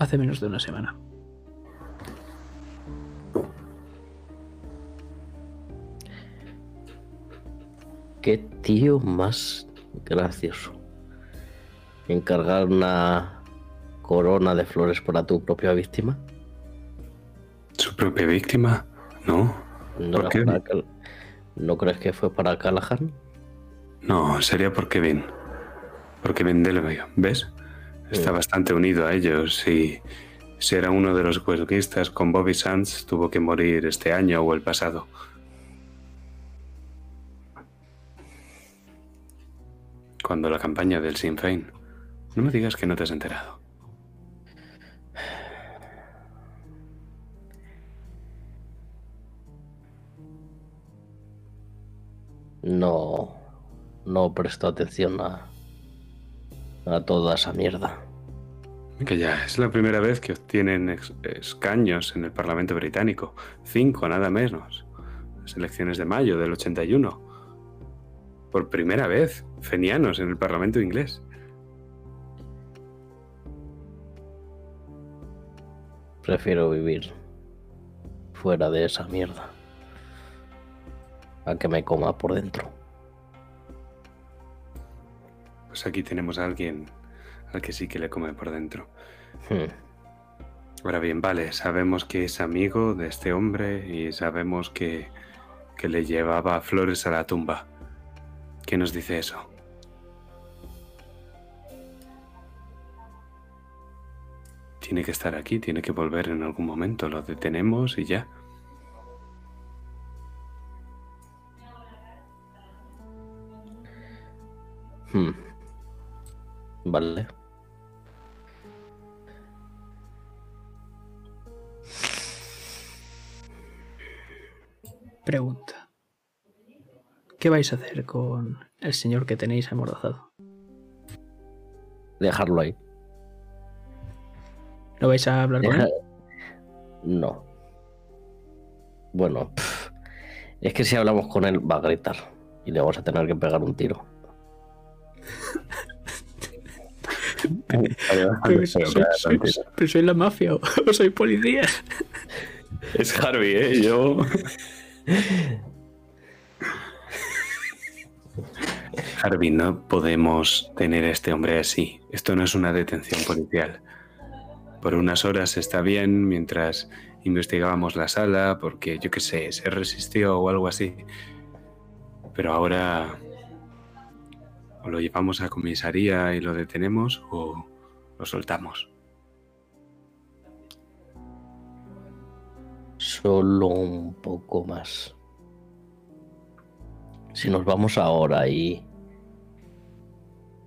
Hace 0.00 0.18
menos 0.18 0.40
de 0.40 0.48
una 0.48 0.58
semana. 0.58 0.96
Qué 8.20 8.38
tío 8.62 8.98
más 8.98 9.68
gracioso. 10.04 10.72
Encargar 12.08 12.64
una 12.64 13.42
corona 14.02 14.56
de 14.56 14.64
flores 14.64 15.00
para 15.00 15.24
tu 15.24 15.44
propia 15.44 15.72
víctima. 15.72 16.18
¿Su 17.78 17.94
propia 17.94 18.26
víctima? 18.26 18.86
No. 19.24 19.54
¿No, 20.00 20.18
¿Por 20.18 20.28
qué? 20.30 20.44
¿No 21.54 21.78
crees 21.78 21.98
que 21.98 22.12
fue 22.12 22.34
para 22.34 22.58
Callahan? 22.58 23.12
No, 24.06 24.40
sería 24.40 24.72
por 24.72 24.88
Kevin. 24.88 25.24
Por 26.22 26.34
Kevin 26.34 26.62
Delavue, 26.62 27.04
¿ves? 27.16 27.48
Está 28.10 28.30
bastante 28.30 28.72
unido 28.72 29.06
a 29.06 29.12
ellos 29.12 29.66
y 29.66 30.00
si 30.58 30.76
era 30.76 30.90
uno 30.90 31.14
de 31.14 31.24
los 31.24 31.46
huelguistas 31.46 32.10
con 32.10 32.30
Bobby 32.30 32.54
Sands, 32.54 33.04
tuvo 33.06 33.30
que 33.30 33.40
morir 33.40 33.84
este 33.84 34.12
año 34.12 34.42
o 34.42 34.54
el 34.54 34.62
pasado. 34.62 35.08
Cuando 40.22 40.48
la 40.50 40.58
campaña 40.58 41.00
del 41.00 41.16
Sinn 41.16 41.36
Féin. 41.36 41.70
No 42.36 42.42
me 42.42 42.50
digas 42.50 42.76
que 42.76 42.86
no 42.86 42.94
te 42.94 43.02
has 43.02 43.10
enterado. 43.10 43.58
No. 52.62 53.45
No 54.06 54.32
presto 54.32 54.68
atención 54.68 55.20
a. 55.20 55.50
a 56.86 57.00
toda 57.04 57.34
esa 57.34 57.52
mierda. 57.52 57.98
Que 59.04 59.18
ya 59.18 59.44
es 59.44 59.58
la 59.58 59.70
primera 59.70 60.00
vez 60.00 60.20
que 60.20 60.32
obtienen 60.32 60.96
escaños 61.22 62.14
en 62.16 62.24
el 62.24 62.32
Parlamento 62.32 62.74
británico. 62.74 63.34
Cinco, 63.64 64.08
nada 64.08 64.30
menos. 64.30 64.86
Las 65.42 65.56
elecciones 65.56 65.98
de 65.98 66.04
mayo 66.04 66.38
del 66.38 66.52
81. 66.52 67.20
Por 68.50 68.70
primera 68.70 69.06
vez. 69.06 69.44
fenianos 69.60 70.20
en 70.20 70.28
el 70.28 70.36
Parlamento 70.38 70.80
inglés. 70.80 71.20
Prefiero 76.22 76.70
vivir 76.70 77.12
fuera 78.32 78.70
de 78.70 78.84
esa 78.84 79.06
mierda 79.08 79.50
a 81.44 81.56
que 81.56 81.68
me 81.68 81.84
coma 81.84 82.16
por 82.16 82.34
dentro. 82.34 82.75
Pues 85.76 85.86
aquí 85.86 86.02
tenemos 86.02 86.38
a 86.38 86.46
alguien 86.46 86.86
al 87.52 87.60
que 87.60 87.70
sí 87.70 87.86
que 87.86 87.98
le 87.98 88.08
come 88.08 88.32
por 88.32 88.50
dentro. 88.50 88.88
Hmm. 89.50 89.68
Ahora 90.82 91.00
bien, 91.00 91.20
vale, 91.20 91.52
sabemos 91.52 92.06
que 92.06 92.24
es 92.24 92.40
amigo 92.40 92.94
de 92.94 93.08
este 93.08 93.34
hombre 93.34 93.86
y 93.86 94.10
sabemos 94.10 94.70
que, 94.70 95.08
que 95.76 95.90
le 95.90 96.06
llevaba 96.06 96.62
flores 96.62 97.06
a 97.06 97.10
la 97.10 97.26
tumba. 97.26 97.66
¿Qué 98.64 98.78
nos 98.78 98.94
dice 98.94 99.18
eso? 99.18 99.50
Tiene 104.80 105.04
que 105.04 105.10
estar 105.10 105.34
aquí, 105.34 105.58
tiene 105.58 105.82
que 105.82 105.92
volver 105.92 106.30
en 106.30 106.42
algún 106.42 106.64
momento. 106.64 107.10
Lo 107.10 107.20
detenemos 107.20 107.98
y 107.98 108.06
ya. 108.06 108.26
Hmm. 115.12 115.45
Vale. 116.88 117.26
Pregunta. 125.24 125.90
¿Qué 127.40 127.50
vais 127.50 127.72
a 127.72 127.76
hacer 127.76 128.04
con 128.04 128.58
el 128.78 128.94
señor 128.94 129.26
que 129.26 129.36
tenéis 129.36 129.72
amordazado? 129.72 130.30
Dejarlo 132.20 132.60
ahí. 132.60 132.76
¿No 135.00 135.08
vais 135.08 135.26
a 135.26 135.42
hablar 135.42 135.64
con 135.64 135.80
él? 135.80 135.92
No. 137.02 137.44
Bueno, 139.12 139.50
es 140.60 140.72
que 140.72 140.84
si 140.84 140.94
hablamos 140.94 141.26
con 141.26 141.44
él 141.44 141.58
va 141.68 141.76
a 141.76 141.80
gritar 141.80 142.16
y 142.64 142.70
le 142.70 142.78
vamos 142.78 142.96
a 142.96 143.02
tener 143.02 143.26
que 143.26 143.34
pegar 143.34 143.60
un 143.60 143.74
tiro. 143.74 144.04
Pero, 147.68 148.66
soy, 148.66 148.84
soy- 149.16 149.38
pero 149.76 149.88
soy 149.88 150.02
la 150.02 150.14
mafia 150.14 150.54
o, 150.54 150.60
o 150.88 150.92
soy 150.92 151.10
policía. 151.10 151.62
Es 152.94 153.18
Harvey, 153.18 153.54
¿eh? 153.56 153.82
Yo... 153.82 154.18
Harvey, 159.22 159.50
no 159.50 159.86
podemos 159.88 160.72
tener 160.76 161.04
a 161.04 161.10
este 161.10 161.32
hombre 161.32 161.58
así. 161.58 162.00
Esto 162.12 162.36
no 162.36 162.44
es 162.44 162.54
una 162.54 162.72
detención 162.72 163.20
policial. 163.24 163.80
Por 164.82 164.94
unas 164.94 165.24
horas 165.24 165.56
está 165.56 165.80
bien 165.80 166.28
mientras 166.28 166.88
investigábamos 167.24 167.96
la 167.96 168.08
sala, 168.08 168.58
porque 168.60 168.98
yo 169.00 169.10
qué 169.10 169.20
sé, 169.20 169.50
se 169.52 169.68
resistió 169.70 170.38
o 170.38 170.48
algo 170.48 170.68
así. 170.68 170.94
Pero 172.34 172.52
ahora 172.52 173.18
o 174.86 174.90
lo 174.90 175.00
llevamos 175.00 175.40
a 175.40 175.48
comisaría 175.48 176.34
y 176.34 176.40
lo 176.40 176.54
detenemos 176.54 177.22
o 177.30 177.66
lo 178.18 178.24
soltamos. 178.24 178.88
Solo 182.98 183.66
un 183.66 184.14
poco 184.14 184.64
más. 184.64 185.14
Si 187.34 187.50
nos 187.50 187.64
vamos 187.64 187.98
ahora 187.98 188.48
y 188.48 188.82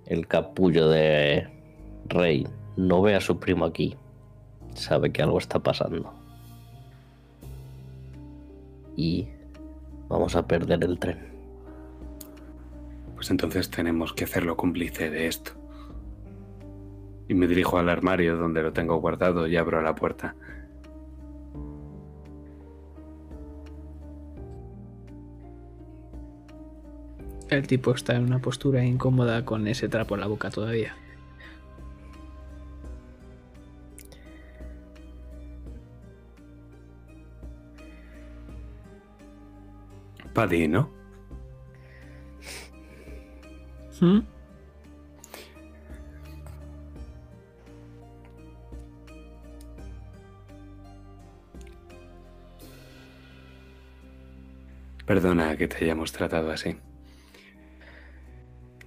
el 0.06 0.26
capullo 0.28 0.88
de 0.88 1.48
Rey 2.06 2.46
no 2.76 3.02
ve 3.02 3.16
a 3.16 3.20
su 3.20 3.40
primo 3.40 3.64
aquí, 3.64 3.96
sabe 4.74 5.10
que 5.10 5.22
algo 5.22 5.38
está 5.38 5.58
pasando. 5.58 6.12
Y 8.96 9.28
vamos 10.08 10.36
a 10.36 10.46
perder 10.46 10.84
el 10.84 10.98
tren. 10.98 11.29
Pues 13.20 13.30
entonces 13.30 13.68
tenemos 13.68 14.14
que 14.14 14.24
hacerlo 14.24 14.56
cómplice 14.56 15.10
de 15.10 15.26
esto. 15.26 15.52
Y 17.28 17.34
me 17.34 17.46
dirijo 17.46 17.76
al 17.76 17.90
armario 17.90 18.34
donde 18.38 18.62
lo 18.62 18.72
tengo 18.72 18.96
guardado 18.96 19.46
y 19.46 19.58
abro 19.58 19.82
la 19.82 19.94
puerta. 19.94 20.34
El 27.50 27.66
tipo 27.66 27.92
está 27.92 28.16
en 28.16 28.24
una 28.24 28.38
postura 28.38 28.82
incómoda 28.82 29.44
con 29.44 29.68
ese 29.68 29.90
trapo 29.90 30.14
en 30.14 30.22
la 30.22 30.26
boca 30.26 30.48
todavía. 30.48 30.96
Paddy, 40.32 40.68
¿no? 40.68 40.99
¿Mm? 44.00 44.20
Perdona 55.06 55.56
que 55.56 55.66
te 55.66 55.84
hayamos 55.84 56.12
tratado 56.12 56.50
así. 56.50 56.76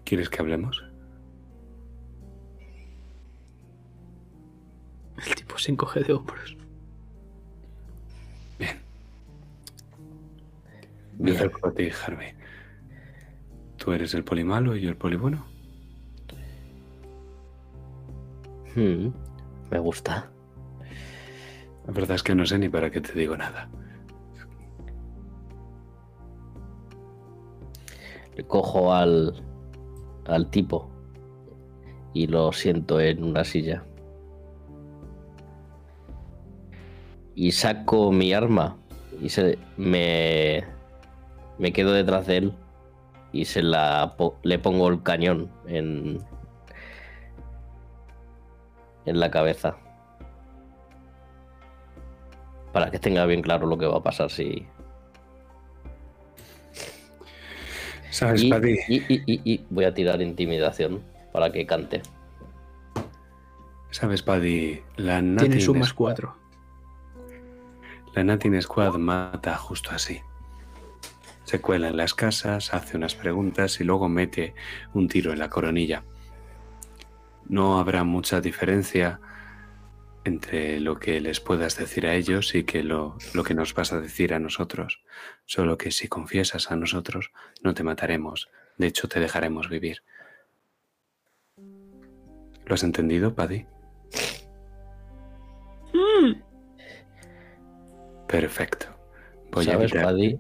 ¿Quieres 0.06 0.30
que 0.30 0.42
hablemos? 0.42 0.84
El 5.26 5.36
tipo 5.36 5.58
se 5.58 5.72
encoge 5.72 6.02
de 6.02 6.14
hombros. 6.14 6.58
Bien. 8.58 8.82
Me 11.18 11.26
Bien. 11.26 11.36
acerco 11.36 11.68
a 11.68 11.74
ti, 11.74 11.90
Harvey. 11.90 12.34
¿Tú 13.84 13.92
eres 13.92 14.14
el 14.14 14.24
poli 14.24 14.46
malo 14.46 14.78
y 14.78 14.82
yo 14.82 14.90
el 14.90 14.96
poli 14.96 15.18
bueno? 15.18 15.44
Hmm, 18.74 19.10
me 19.70 19.80
gusta. 19.80 20.32
La 21.86 21.92
verdad 21.92 22.16
es 22.16 22.24
que 22.24 22.34
no 22.34 22.46
sé 22.46 22.58
ni 22.60 22.70
para 22.70 22.90
qué 22.90 23.02
te 23.02 23.12
digo 23.12 23.36
nada. 23.36 23.70
Le 28.38 28.46
cojo 28.46 28.94
al, 28.94 29.44
al 30.28 30.50
tipo 30.50 30.90
y 32.14 32.28
lo 32.28 32.54
siento 32.54 33.02
en 33.02 33.22
una 33.22 33.44
silla. 33.44 33.84
Y 37.36 37.52
saco 37.52 38.14
mi 38.14 38.32
arma 38.32 38.78
y 39.22 39.28
se, 39.28 39.58
me, 39.76 40.64
me 41.58 41.74
quedo 41.74 41.92
detrás 41.92 42.28
de 42.28 42.38
él 42.38 42.54
y 43.34 43.44
se 43.46 43.62
la 43.62 44.14
po- 44.18 44.38
le 44.44 44.58
pongo 44.60 44.88
el 44.88 45.04
cañón 45.04 45.52
en, 45.68 46.20
en 49.06 49.20
la 49.20 49.30
cabeza. 49.30 49.76
Para 52.72 52.90
que 52.90 53.00
tenga 53.00 53.26
bien 53.26 53.42
claro 53.42 53.68
lo 53.68 53.78
que 53.78 53.86
va 53.86 53.98
a 53.98 54.04
pasar 54.04 54.30
si, 54.32 54.66
¿Sabes, 58.10 58.44
y, 58.44 58.50
Paddy? 58.50 58.78
y- 58.88 59.14
y- 59.14 59.24
y- 59.26 59.42
y 59.54 59.66
voy 59.70 59.86
a 59.86 59.94
tirar 59.94 60.22
intimidación 60.22 61.02
para 61.32 61.52
que 61.52 61.66
cante. 61.66 62.02
¿Sabes, 63.90 64.22
Paddy? 64.24 64.82
La 64.98 65.20
Tiene 65.20 65.34
Natin 65.34 65.62
su 65.62 65.74
más 65.76 65.90
Squad- 65.90 65.96
cuatro. 65.96 66.36
La 68.16 68.24
Natin 68.24 68.60
Squad 68.62 68.96
mata 68.96 69.56
justo 69.58 69.90
así. 69.92 70.20
Se 71.46 71.60
cuela 71.62 71.90
en 71.90 71.98
las 71.98 72.14
casas, 72.14 72.74
hace 72.74 72.98
unas 72.98 73.16
preguntas 73.16 73.80
y 73.80 73.84
luego 73.84 74.08
mete 74.10 74.54
un 74.94 75.08
tiro 75.08 75.34
en 75.34 75.40
la 75.40 75.50
coronilla. 75.50 76.04
No 77.48 77.80
habrá 77.80 78.04
mucha 78.04 78.40
diferencia 78.42 79.20
entre 80.26 80.80
lo 80.80 81.00
que 81.00 81.20
les 81.20 81.42
puedas 81.42 81.78
decir 81.78 82.08
a 82.08 82.16
ellos 82.16 82.56
y 82.56 82.64
que 82.64 82.82
lo, 82.82 83.18
lo 83.34 83.44
que 83.44 83.54
nos 83.54 83.74
vas 83.74 83.92
a 83.92 84.00
decir 84.00 84.34
a 84.34 84.40
nosotros. 84.40 85.04
Solo 85.46 85.78
que 85.78 85.92
si 85.92 86.08
confiesas 86.08 86.72
a 86.72 86.78
nosotros, 86.78 87.32
no 87.62 87.74
te 87.74 87.84
mataremos. 87.84 88.50
De 88.78 88.88
hecho, 88.88 89.10
te 89.10 89.20
dejaremos 89.20 89.68
vivir. 89.68 90.02
¿Lo 92.66 92.74
has 92.76 92.84
entendido, 92.84 93.36
Paddy? 93.36 93.66
Perfecto. 98.28 98.88
Voy 99.52 99.66
a 99.68 99.74
¿Sabes, 99.74 99.92
quitar- 99.92 100.06
Paddy? 100.06 100.40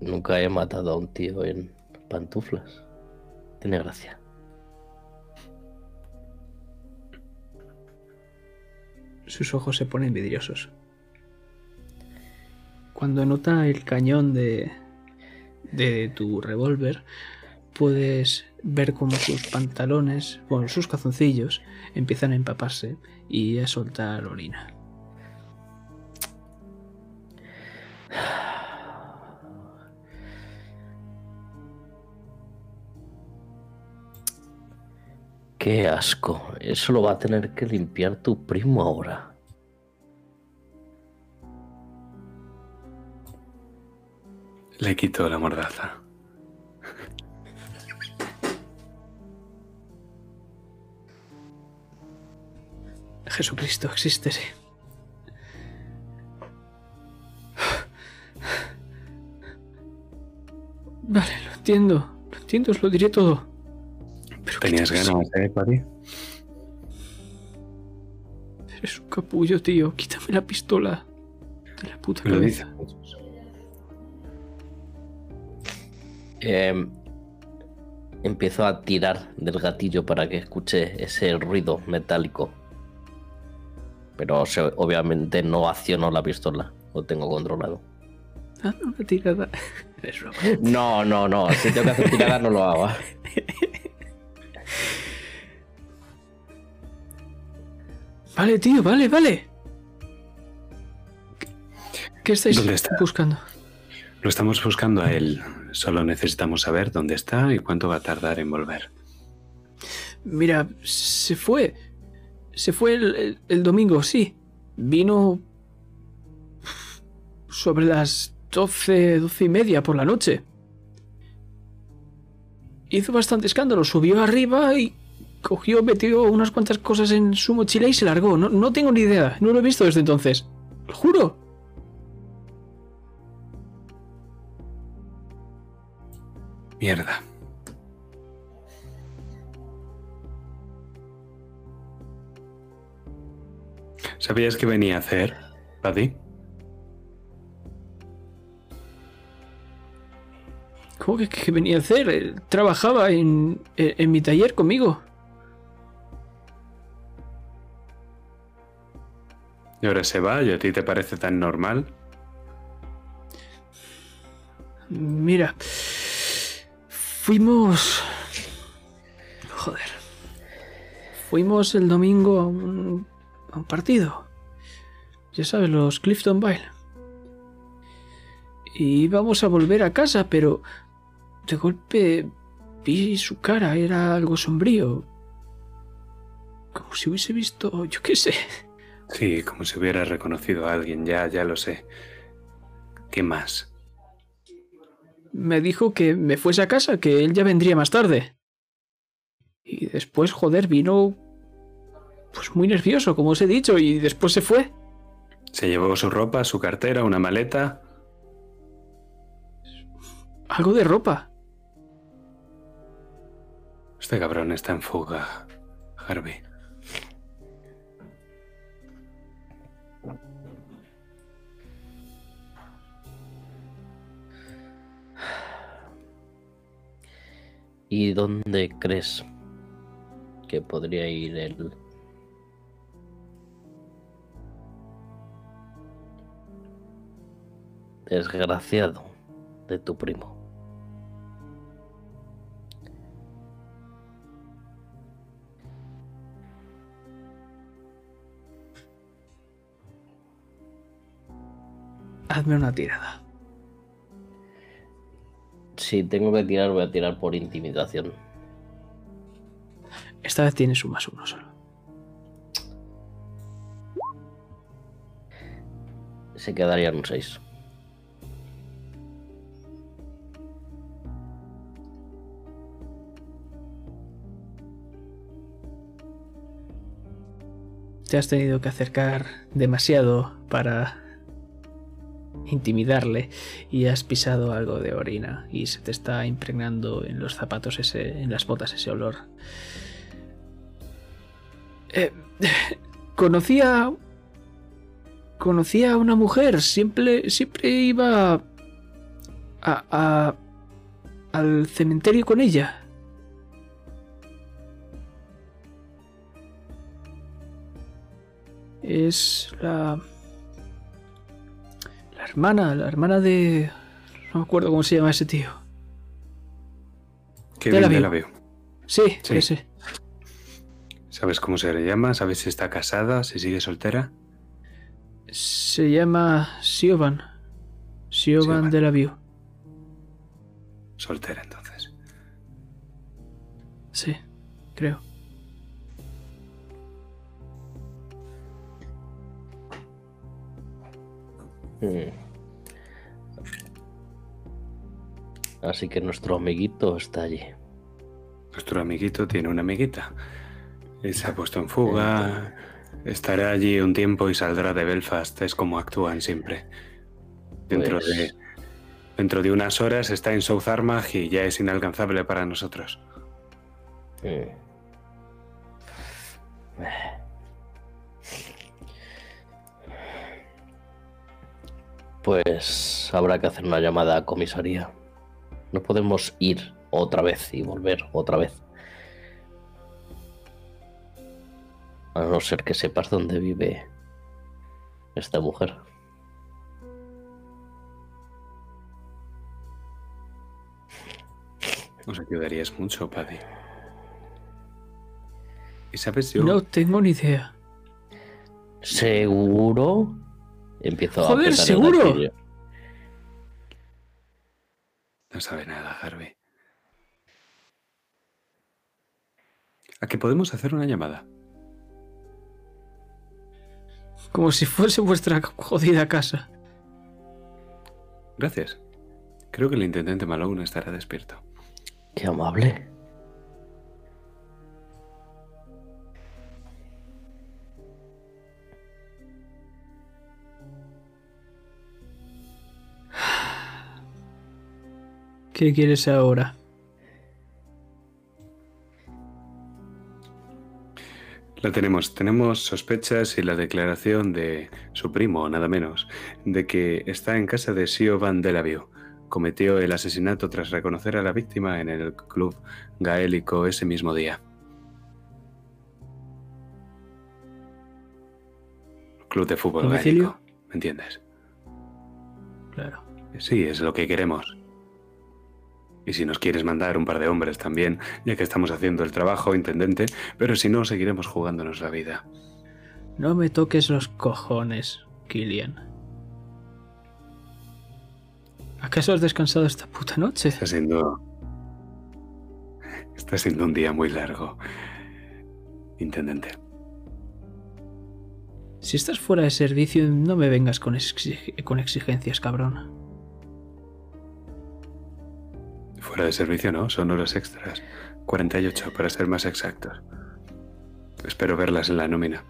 Nunca 0.00 0.40
he 0.40 0.48
matado 0.48 0.92
a 0.92 0.96
un 0.96 1.08
tío 1.08 1.44
en 1.44 1.72
pantuflas. 2.08 2.82
Tiene 3.60 3.78
gracia. 3.78 4.18
Sus 9.26 9.54
ojos 9.54 9.76
se 9.76 9.86
ponen 9.86 10.12
vidriosos. 10.12 10.68
Cuando 12.92 13.26
nota 13.26 13.66
el 13.66 13.84
cañón 13.84 14.32
de, 14.32 14.70
de 15.72 16.10
tu 16.14 16.40
revólver, 16.40 17.02
puedes 17.72 18.46
ver 18.62 18.94
cómo 18.94 19.12
sus 19.12 19.46
pantalones, 19.48 20.40
bueno, 20.48 20.68
sus 20.68 20.88
calzoncillos 20.88 21.62
empiezan 21.94 22.32
a 22.32 22.36
empaparse 22.36 22.96
y 23.28 23.58
a 23.58 23.66
soltar 23.66 24.26
orina. 24.26 24.75
Qué 35.66 35.88
asco. 35.88 36.54
Eso 36.60 36.92
lo 36.92 37.02
va 37.02 37.10
a 37.10 37.18
tener 37.18 37.52
que 37.52 37.66
limpiar 37.66 38.14
tu 38.22 38.46
primo 38.46 38.82
ahora. 38.82 39.34
Le 44.78 44.94
quito 44.94 45.28
la 45.28 45.40
mordaza. 45.40 46.00
Jesucristo 53.26 53.88
existe. 53.88 54.30
sí. 54.30 54.44
Vale, 61.02 61.42
lo 61.44 61.52
entiendo. 61.54 62.08
Lo 62.30 62.38
entiendo, 62.38 62.70
os 62.70 62.80
lo 62.80 62.88
diré 62.88 63.08
todo. 63.08 63.55
¿Tenías 64.60 64.90
ganas, 64.90 65.28
eh, 65.34 65.48
Paddy? 65.50 65.82
Eres 68.78 69.00
un 69.00 69.08
capullo, 69.08 69.60
tío. 69.60 69.94
Quítame 69.94 70.26
la 70.28 70.42
pistola 70.42 71.04
de 71.82 71.88
la 71.88 71.98
puta 71.98 72.22
cabeza. 72.22 72.68
Em, 76.40 76.88
empiezo 78.22 78.66
a 78.66 78.82
tirar 78.82 79.34
del 79.36 79.58
gatillo 79.58 80.04
para 80.04 80.28
que 80.28 80.36
escuche 80.36 81.02
ese 81.02 81.36
ruido 81.38 81.80
metálico. 81.86 82.50
Pero 84.16 84.44
obviamente 84.76 85.42
no 85.42 85.68
acciono 85.68 86.10
la 86.10 86.22
pistola. 86.22 86.72
Lo 86.94 87.02
tengo 87.02 87.28
controlado. 87.28 87.80
Hazme 88.62 88.84
una 88.84 89.06
tirada. 89.06 89.48
No, 90.60 91.04
no, 91.04 91.26
no. 91.26 91.50
Si 91.50 91.72
tengo 91.72 91.86
que 91.86 91.90
hacer 91.90 92.10
tirada 92.10 92.38
no 92.38 92.50
lo 92.50 92.62
hago. 92.62 92.88
Vale, 98.36 98.58
tío, 98.58 98.82
vale, 98.82 99.08
vale. 99.08 99.46
¿Qué, 102.22 102.32
estáis 102.32 102.56
¿Dónde 102.56 102.74
está? 102.74 102.96
buscando? 103.00 103.38
Lo 104.22 104.28
estamos 104.28 104.62
buscando 104.62 105.02
a 105.02 105.12
él. 105.12 105.42
Solo 105.72 106.04
necesitamos 106.04 106.62
saber 106.62 106.90
dónde 106.90 107.14
está 107.14 107.52
y 107.54 107.58
cuánto 107.60 107.88
va 107.88 107.96
a 107.96 108.00
tardar 108.00 108.38
en 108.38 108.50
volver. 108.50 108.90
Mira, 110.24 110.68
se 110.82 111.36
fue. 111.36 111.74
Se 112.54 112.72
fue 112.72 112.94
el, 112.94 113.14
el- 113.16 113.38
el 113.48 113.62
domingo, 113.62 114.02
sí. 114.02 114.34
Vino 114.76 115.40
sobre 117.48 117.86
las 117.86 118.34
12, 118.50 119.20
12 119.20 119.44
y 119.44 119.48
media 119.48 119.82
por 119.82 119.96
la 119.96 120.04
noche. 120.04 120.42
Hizo 122.88 123.12
bastante 123.12 123.46
escándalo, 123.46 123.84
subió 123.84 124.22
arriba 124.22 124.74
y 124.78 124.94
cogió, 125.42 125.82
metió 125.82 126.22
unas 126.24 126.50
cuantas 126.50 126.78
cosas 126.78 127.10
en 127.10 127.34
su 127.34 127.54
mochila 127.54 127.88
y 127.88 127.92
se 127.92 128.04
largó. 128.04 128.36
No, 128.36 128.48
no 128.48 128.72
tengo 128.72 128.92
ni 128.92 129.00
idea, 129.00 129.36
no 129.40 129.52
lo 129.52 129.58
he 129.58 129.62
visto 129.62 129.84
desde 129.84 130.00
entonces. 130.00 130.46
Lo 130.86 130.94
juro. 130.94 131.36
Mierda. 136.80 137.22
¿Sabías 144.18 144.56
qué 144.56 144.66
venía 144.66 144.96
a 144.96 144.98
hacer, 144.98 145.36
Paddy? 145.82 146.14
¿Cómo 151.06 151.18
que, 151.18 151.28
que 151.28 151.52
venía 151.52 151.76
a 151.76 151.78
hacer? 151.78 152.08
Él 152.08 152.42
trabajaba 152.48 153.10
en, 153.10 153.62
en- 153.76 153.94
en 153.96 154.10
mi 154.10 154.20
taller 154.20 154.54
conmigo. 154.56 155.00
Y 159.80 159.86
ahora 159.86 160.02
se 160.02 160.18
va 160.18 160.42
y 160.42 160.50
a 160.50 160.58
ti 160.58 160.72
te 160.72 160.82
parece 160.82 161.16
tan 161.16 161.38
normal. 161.38 161.86
Mira, 164.88 165.54
fuimos... 166.88 168.02
Joder. 169.56 169.80
Fuimos 171.30 171.74
el 171.76 171.88
domingo 171.88 172.40
a 172.40 172.46
un, 172.46 173.06
a 173.52 173.58
un 173.58 173.64
partido. 173.64 174.24
Ya 175.34 175.44
sabes, 175.44 175.70
los 175.70 176.00
Clifton 176.00 176.40
Vale. 176.40 176.62
Y 178.74 179.02
íbamos 179.04 179.44
a 179.44 179.48
volver 179.48 179.82
a 179.82 179.92
casa, 179.92 180.28
pero 180.28 180.62
de 181.46 181.56
golpe 181.56 182.30
vi 182.84 183.16
su 183.16 183.40
cara, 183.40 183.76
era 183.76 184.14
algo 184.14 184.36
sombrío. 184.36 185.04
Como 186.72 186.94
si 186.94 187.08
hubiese 187.08 187.32
visto, 187.32 187.84
yo 187.86 188.02
qué 188.02 188.16
sé. 188.16 188.34
Sí, 189.08 189.42
como 189.42 189.64
si 189.64 189.78
hubiera 189.78 190.04
reconocido 190.04 190.66
a 190.66 190.72
alguien, 190.72 191.06
ya, 191.06 191.26
ya 191.28 191.44
lo 191.44 191.56
sé. 191.56 191.86
¿Qué 193.10 193.22
más? 193.22 193.72
me 195.36 195.60
dijo 195.60 195.92
que 195.92 196.16
me 196.16 196.38
fuese 196.38 196.62
a 196.62 196.68
casa, 196.68 196.98
que 196.98 197.22
él 197.22 197.34
ya 197.34 197.44
vendría 197.44 197.76
más 197.76 197.90
tarde. 197.90 198.36
Y 199.62 199.86
después, 199.86 200.32
joder, 200.32 200.66
vino 200.66 201.14
pues 202.32 202.54
muy 202.56 202.68
nervioso, 202.68 203.14
como 203.14 203.30
os 203.30 203.42
he 203.42 203.46
dicho, 203.46 203.78
y 203.78 203.98
después 203.98 204.32
se 204.32 204.40
fue. 204.40 204.72
Se 205.52 205.68
llevó 205.68 205.94
su 205.96 206.10
ropa, 206.10 206.42
su 206.44 206.58
cartera, 206.58 207.04
una 207.04 207.18
maleta. 207.18 207.82
Algo 210.48 210.72
de 210.72 210.84
ropa. 210.84 211.30
Este 214.06 214.20
cabrón 214.20 214.52
está 214.52 214.70
en 214.70 214.82
fuga, 214.82 215.48
Harvey. 215.96 216.40
¿Y 227.88 228.12
dónde 228.12 228.70
crees 228.78 229.24
que 230.46 230.62
podría 230.62 231.08
ir 231.08 231.36
él? 231.36 231.74
Desgraciado 238.04 239.02
de 239.66 239.80
tu 239.80 239.96
primo. 239.96 240.35
Hazme 252.36 252.54
una 252.54 252.70
tirada. 252.70 253.22
Si 255.78 256.04
tengo 256.04 256.30
que 256.34 256.44
tirar, 256.44 256.70
voy 256.70 256.82
a 256.82 256.90
tirar 256.90 257.18
por 257.18 257.34
intimidación. 257.34 258.12
Esta 260.22 260.44
vez 260.44 260.54
tienes 260.54 260.84
un 260.84 260.90
más 260.90 261.08
uno 261.08 261.24
solo. 261.24 261.46
Se 266.34 266.54
quedaría 266.54 266.90
en 266.90 266.96
un 266.96 267.06
6. 267.06 267.40
Te 278.10 278.18
has 278.18 278.28
tenido 278.28 278.60
que 278.60 278.68
acercar 278.68 279.24
demasiado 279.54 280.34
para 280.50 281.05
intimidarle 282.48 283.30
y 283.70 283.86
has 283.86 284.04
pisado 284.04 284.52
algo 284.52 284.78
de 284.78 284.94
orina 284.94 285.46
y 285.50 285.66
se 285.66 285.80
te 285.80 285.90
está 285.90 286.26
impregnando 286.26 287.04
en 287.04 287.18
los 287.18 287.34
zapatos 287.34 287.78
ese, 287.78 288.22
en 288.22 288.30
las 288.30 288.46
botas 288.46 288.72
ese 288.72 288.90
olor. 288.90 289.16
Eh, 291.92 292.12
conocía 293.14 293.92
conocía 295.38 295.92
a 295.92 295.96
una 295.96 296.14
mujer, 296.14 296.62
siempre 296.62 297.30
siempre 297.30 297.68
iba 297.68 298.42
a, 299.62 300.34
al 301.32 301.66
cementerio 301.66 302.24
con 302.24 302.40
ella. 302.40 302.82
Es. 308.82 309.52
La 309.60 310.00
hermana, 312.36 312.74
la 312.74 312.86
hermana 312.86 313.18
de. 313.20 313.70
No 314.34 314.40
me 314.40 314.44
acuerdo 314.44 314.68
cómo 314.68 314.82
se 314.82 314.96
llama 314.96 315.10
ese 315.10 315.24
tío. 315.24 315.48
Kevin 317.58 317.80
Delavue. 317.80 317.94
Delavue. 317.96 318.26
Sí, 318.86 319.02
Sí. 319.22 319.36
ese. 319.38 319.66
¿Sabes 321.08 321.40
cómo 321.40 321.56
se 321.56 321.72
le 321.72 321.86
llama? 321.86 322.12
¿Sabes 322.12 322.38
si 322.40 322.50
está 322.50 322.68
casada? 322.68 323.24
¿Si 323.24 323.38
sigue 323.38 323.62
soltera? 323.62 324.12
Se 325.30 325.90
llama 325.90 326.58
Siobhan. 326.60 327.22
Siobhan 328.10 328.44
Siobhan. 328.44 328.70
de 328.70 328.80
la 328.82 328.90
View. 328.90 329.10
Soltera, 330.98 331.42
entonces. 331.42 331.94
Sí, 333.92 334.14
creo. 334.74 335.00
Mm. 341.80 342.25
Así 345.66 345.88
que 345.88 346.00
nuestro 346.00 346.36
amiguito 346.36 346.96
está 346.96 347.22
allí. 347.22 347.42
Nuestro 348.52 348.80
amiguito 348.80 349.26
tiene 349.26 349.48
una 349.48 349.62
amiguita. 349.62 350.12
Y 351.02 351.12
se 351.12 351.26
ha 351.28 351.34
puesto 351.34 351.58
en 351.58 351.68
fuga. 351.68 352.54
Estará 353.04 353.50
allí 353.50 353.80
un 353.80 353.92
tiempo 353.92 354.30
y 354.30 354.34
saldrá 354.34 354.72
de 354.72 354.84
Belfast. 354.84 355.42
Es 355.42 355.54
como 355.54 355.78
actúan 355.78 356.20
siempre. 356.20 356.66
Dentro 357.68 357.98
Pues- 357.98 358.06
de. 358.16 358.32
Dentro 359.16 359.42
de 359.42 359.50
unas 359.50 359.80
horas 359.80 360.10
está 360.10 360.34
en 360.34 360.42
South 360.42 360.68
Armagh 360.68 361.06
y 361.14 361.30
ya 361.30 361.44
es 361.44 361.58
inalcanzable 361.58 362.22
para 362.24 362.44
nosotros. 362.44 363.00
Mm. 364.22 364.50
Pues 372.22 373.10
habrá 373.12 373.38
que 373.38 373.46
hacer 373.46 373.64
una 373.64 373.80
llamada 373.80 374.16
a 374.16 374.24
comisaría. 374.24 374.90
No 375.72 375.82
podemos 375.82 376.34
ir 376.38 376.74
otra 376.90 377.22
vez 377.22 377.52
y 377.52 377.62
volver 377.62 378.08
otra 378.12 378.36
vez. 378.36 378.62
A 382.14 382.20
no 382.20 382.40
ser 382.40 382.64
que 382.64 382.74
sepas 382.74 383.10
dónde 383.10 383.38
vive 383.38 383.86
esta 385.14 385.40
mujer. 385.40 385.76
Nos 392.06 392.20
ayudarías 392.20 392.78
mucho, 392.78 393.10
Paddy. 393.10 393.38
Y 395.92 395.98
sabes, 395.98 396.32
yo. 396.32 396.44
No 396.44 396.62
tengo 396.62 397.00
ni 397.00 397.10
idea. 397.10 397.54
¿Seguro? 398.80 400.14
Empiezo 400.80 401.22
a 401.22 401.26
Joder, 401.26 401.54
¿seguro? 401.54 402.14
No 405.36 405.42
sabe 405.42 405.66
nada, 405.66 405.92
Harvey. 406.00 406.34
¿A 410.00 410.06
que 410.06 410.16
podemos 410.16 410.54
hacer 410.54 410.74
una 410.74 410.86
llamada? 410.86 411.26
Como 414.32 414.50
si 414.50 414.64
fuese 414.64 415.02
vuestra 415.02 415.42
jodida 415.42 416.08
casa. 416.08 416.48
Gracias. 418.38 418.80
Creo 419.50 419.68
que 419.68 419.74
el 419.74 419.82
intendente 419.82 420.24
Malone 420.24 420.64
estará 420.64 420.90
despierto. 420.90 421.42
Qué 422.14 422.28
amable. 422.28 422.88
¿Qué 435.56 435.72
quieres 435.72 436.06
ahora? 436.06 436.54
La 441.62 441.72
tenemos. 441.72 442.14
Tenemos 442.14 442.62
sospechas 442.62 443.38
y 443.38 443.42
la 443.42 443.56
declaración 443.56 444.34
de 444.34 444.68
su 444.92 445.12
primo, 445.12 445.48
nada 445.48 445.66
menos, 445.66 446.08
de 446.44 446.66
que 446.66 447.04
está 447.06 447.38
en 447.38 447.46
casa 447.46 447.72
de 447.72 447.86
Siobhan 447.86 448.42
Delavue. 448.42 448.82
Cometió 449.30 449.78
el 449.78 449.92
asesinato 449.92 450.50
tras 450.50 450.68
reconocer 450.68 451.16
a 451.16 451.22
la 451.22 451.32
víctima 451.32 451.80
en 451.80 451.88
el 451.88 452.14
club 452.14 452.54
gaélico 453.00 453.66
ese 453.66 453.86
mismo 453.86 454.12
día. 454.12 454.38
Club 459.30 459.46
de 459.46 459.56
fútbol 459.56 459.84
¿Domicilio? 459.84 460.32
gaélico. 460.32 460.68
¿Me 460.68 460.74
entiendes? 460.74 461.22
Claro. 462.74 463.02
Sí, 463.38 463.64
es 463.64 463.80
lo 463.80 463.94
que 463.94 464.06
queremos. 464.06 464.54
Y 466.06 466.12
si 466.12 466.24
nos 466.24 466.38
quieres 466.38 466.62
mandar 466.64 466.96
un 466.96 467.04
par 467.04 467.18
de 467.18 467.28
hombres 467.28 467.58
también, 467.58 467.98
ya 468.24 468.36
que 468.36 468.44
estamos 468.44 468.70
haciendo 468.70 469.02
el 469.02 469.10
trabajo, 469.10 469.54
intendente, 469.54 470.06
pero 470.38 470.54
si 470.56 470.68
no, 470.68 470.84
seguiremos 470.84 471.26
jugándonos 471.26 471.80
la 471.80 471.90
vida. 471.90 472.24
No 473.18 473.34
me 473.34 473.50
toques 473.50 473.90
los 473.90 474.08
cojones, 474.08 475.00
Killian. 475.28 475.74
¿Acaso 478.80 479.12
has 479.12 479.20
descansado 479.20 479.66
esta 479.66 479.86
puta 479.86 480.16
noche? 480.16 480.50
Está 480.50 480.66
siendo. 480.66 481.20
Está 483.16 483.36
siendo 483.38 483.64
un 483.64 483.74
día 483.74 483.92
muy 483.92 484.08
largo. 484.10 484.58
Intendente. 485.98 486.50
Si 488.80 488.96
estás 488.96 489.18
fuera 489.18 489.42
de 489.42 489.50
servicio, 489.50 490.08
no 490.08 490.36
me 490.36 490.48
vengas 490.48 490.78
con, 490.78 490.94
exig- 490.94 491.64
con 491.64 491.80
exigencias, 491.80 492.40
cabrón. 492.40 492.92
Fuera 496.06 496.24
de 496.24 496.32
servicio 496.32 496.70
no, 496.70 496.88
son 496.88 497.10
horas 497.10 497.34
extras. 497.34 497.82
48 498.26 498.92
para 498.92 499.10
ser 499.10 499.26
más 499.26 499.44
exactos. 499.44 500.00
Espero 501.26 501.56
verlas 501.56 501.90
en 501.90 501.96
la 501.96 502.06
nómina. 502.06 502.44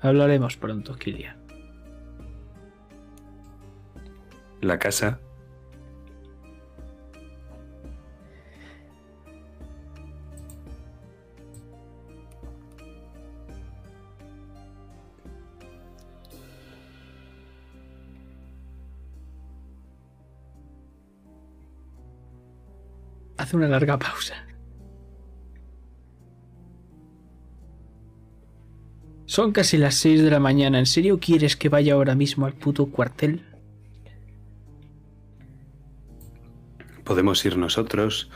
Hablaremos 0.00 0.58
pronto, 0.58 0.94
Killian. 0.96 1.38
La 4.60 4.78
casa. 4.78 5.20
Hace 23.40 23.56
una 23.56 23.68
larga 23.68 23.98
pausa. 23.98 24.34
Son 29.24 29.52
casi 29.52 29.78
las 29.78 29.94
6 29.94 30.22
de 30.22 30.30
la 30.30 30.40
mañana. 30.40 30.78
¿En 30.78 30.84
serio 30.84 31.18
quieres 31.18 31.56
que 31.56 31.70
vaya 31.70 31.94
ahora 31.94 32.14
mismo 32.14 32.44
al 32.44 32.52
puto 32.52 32.90
cuartel? 32.90 33.42
Podemos 37.02 37.42
ir 37.46 37.56
nosotros 37.56 38.30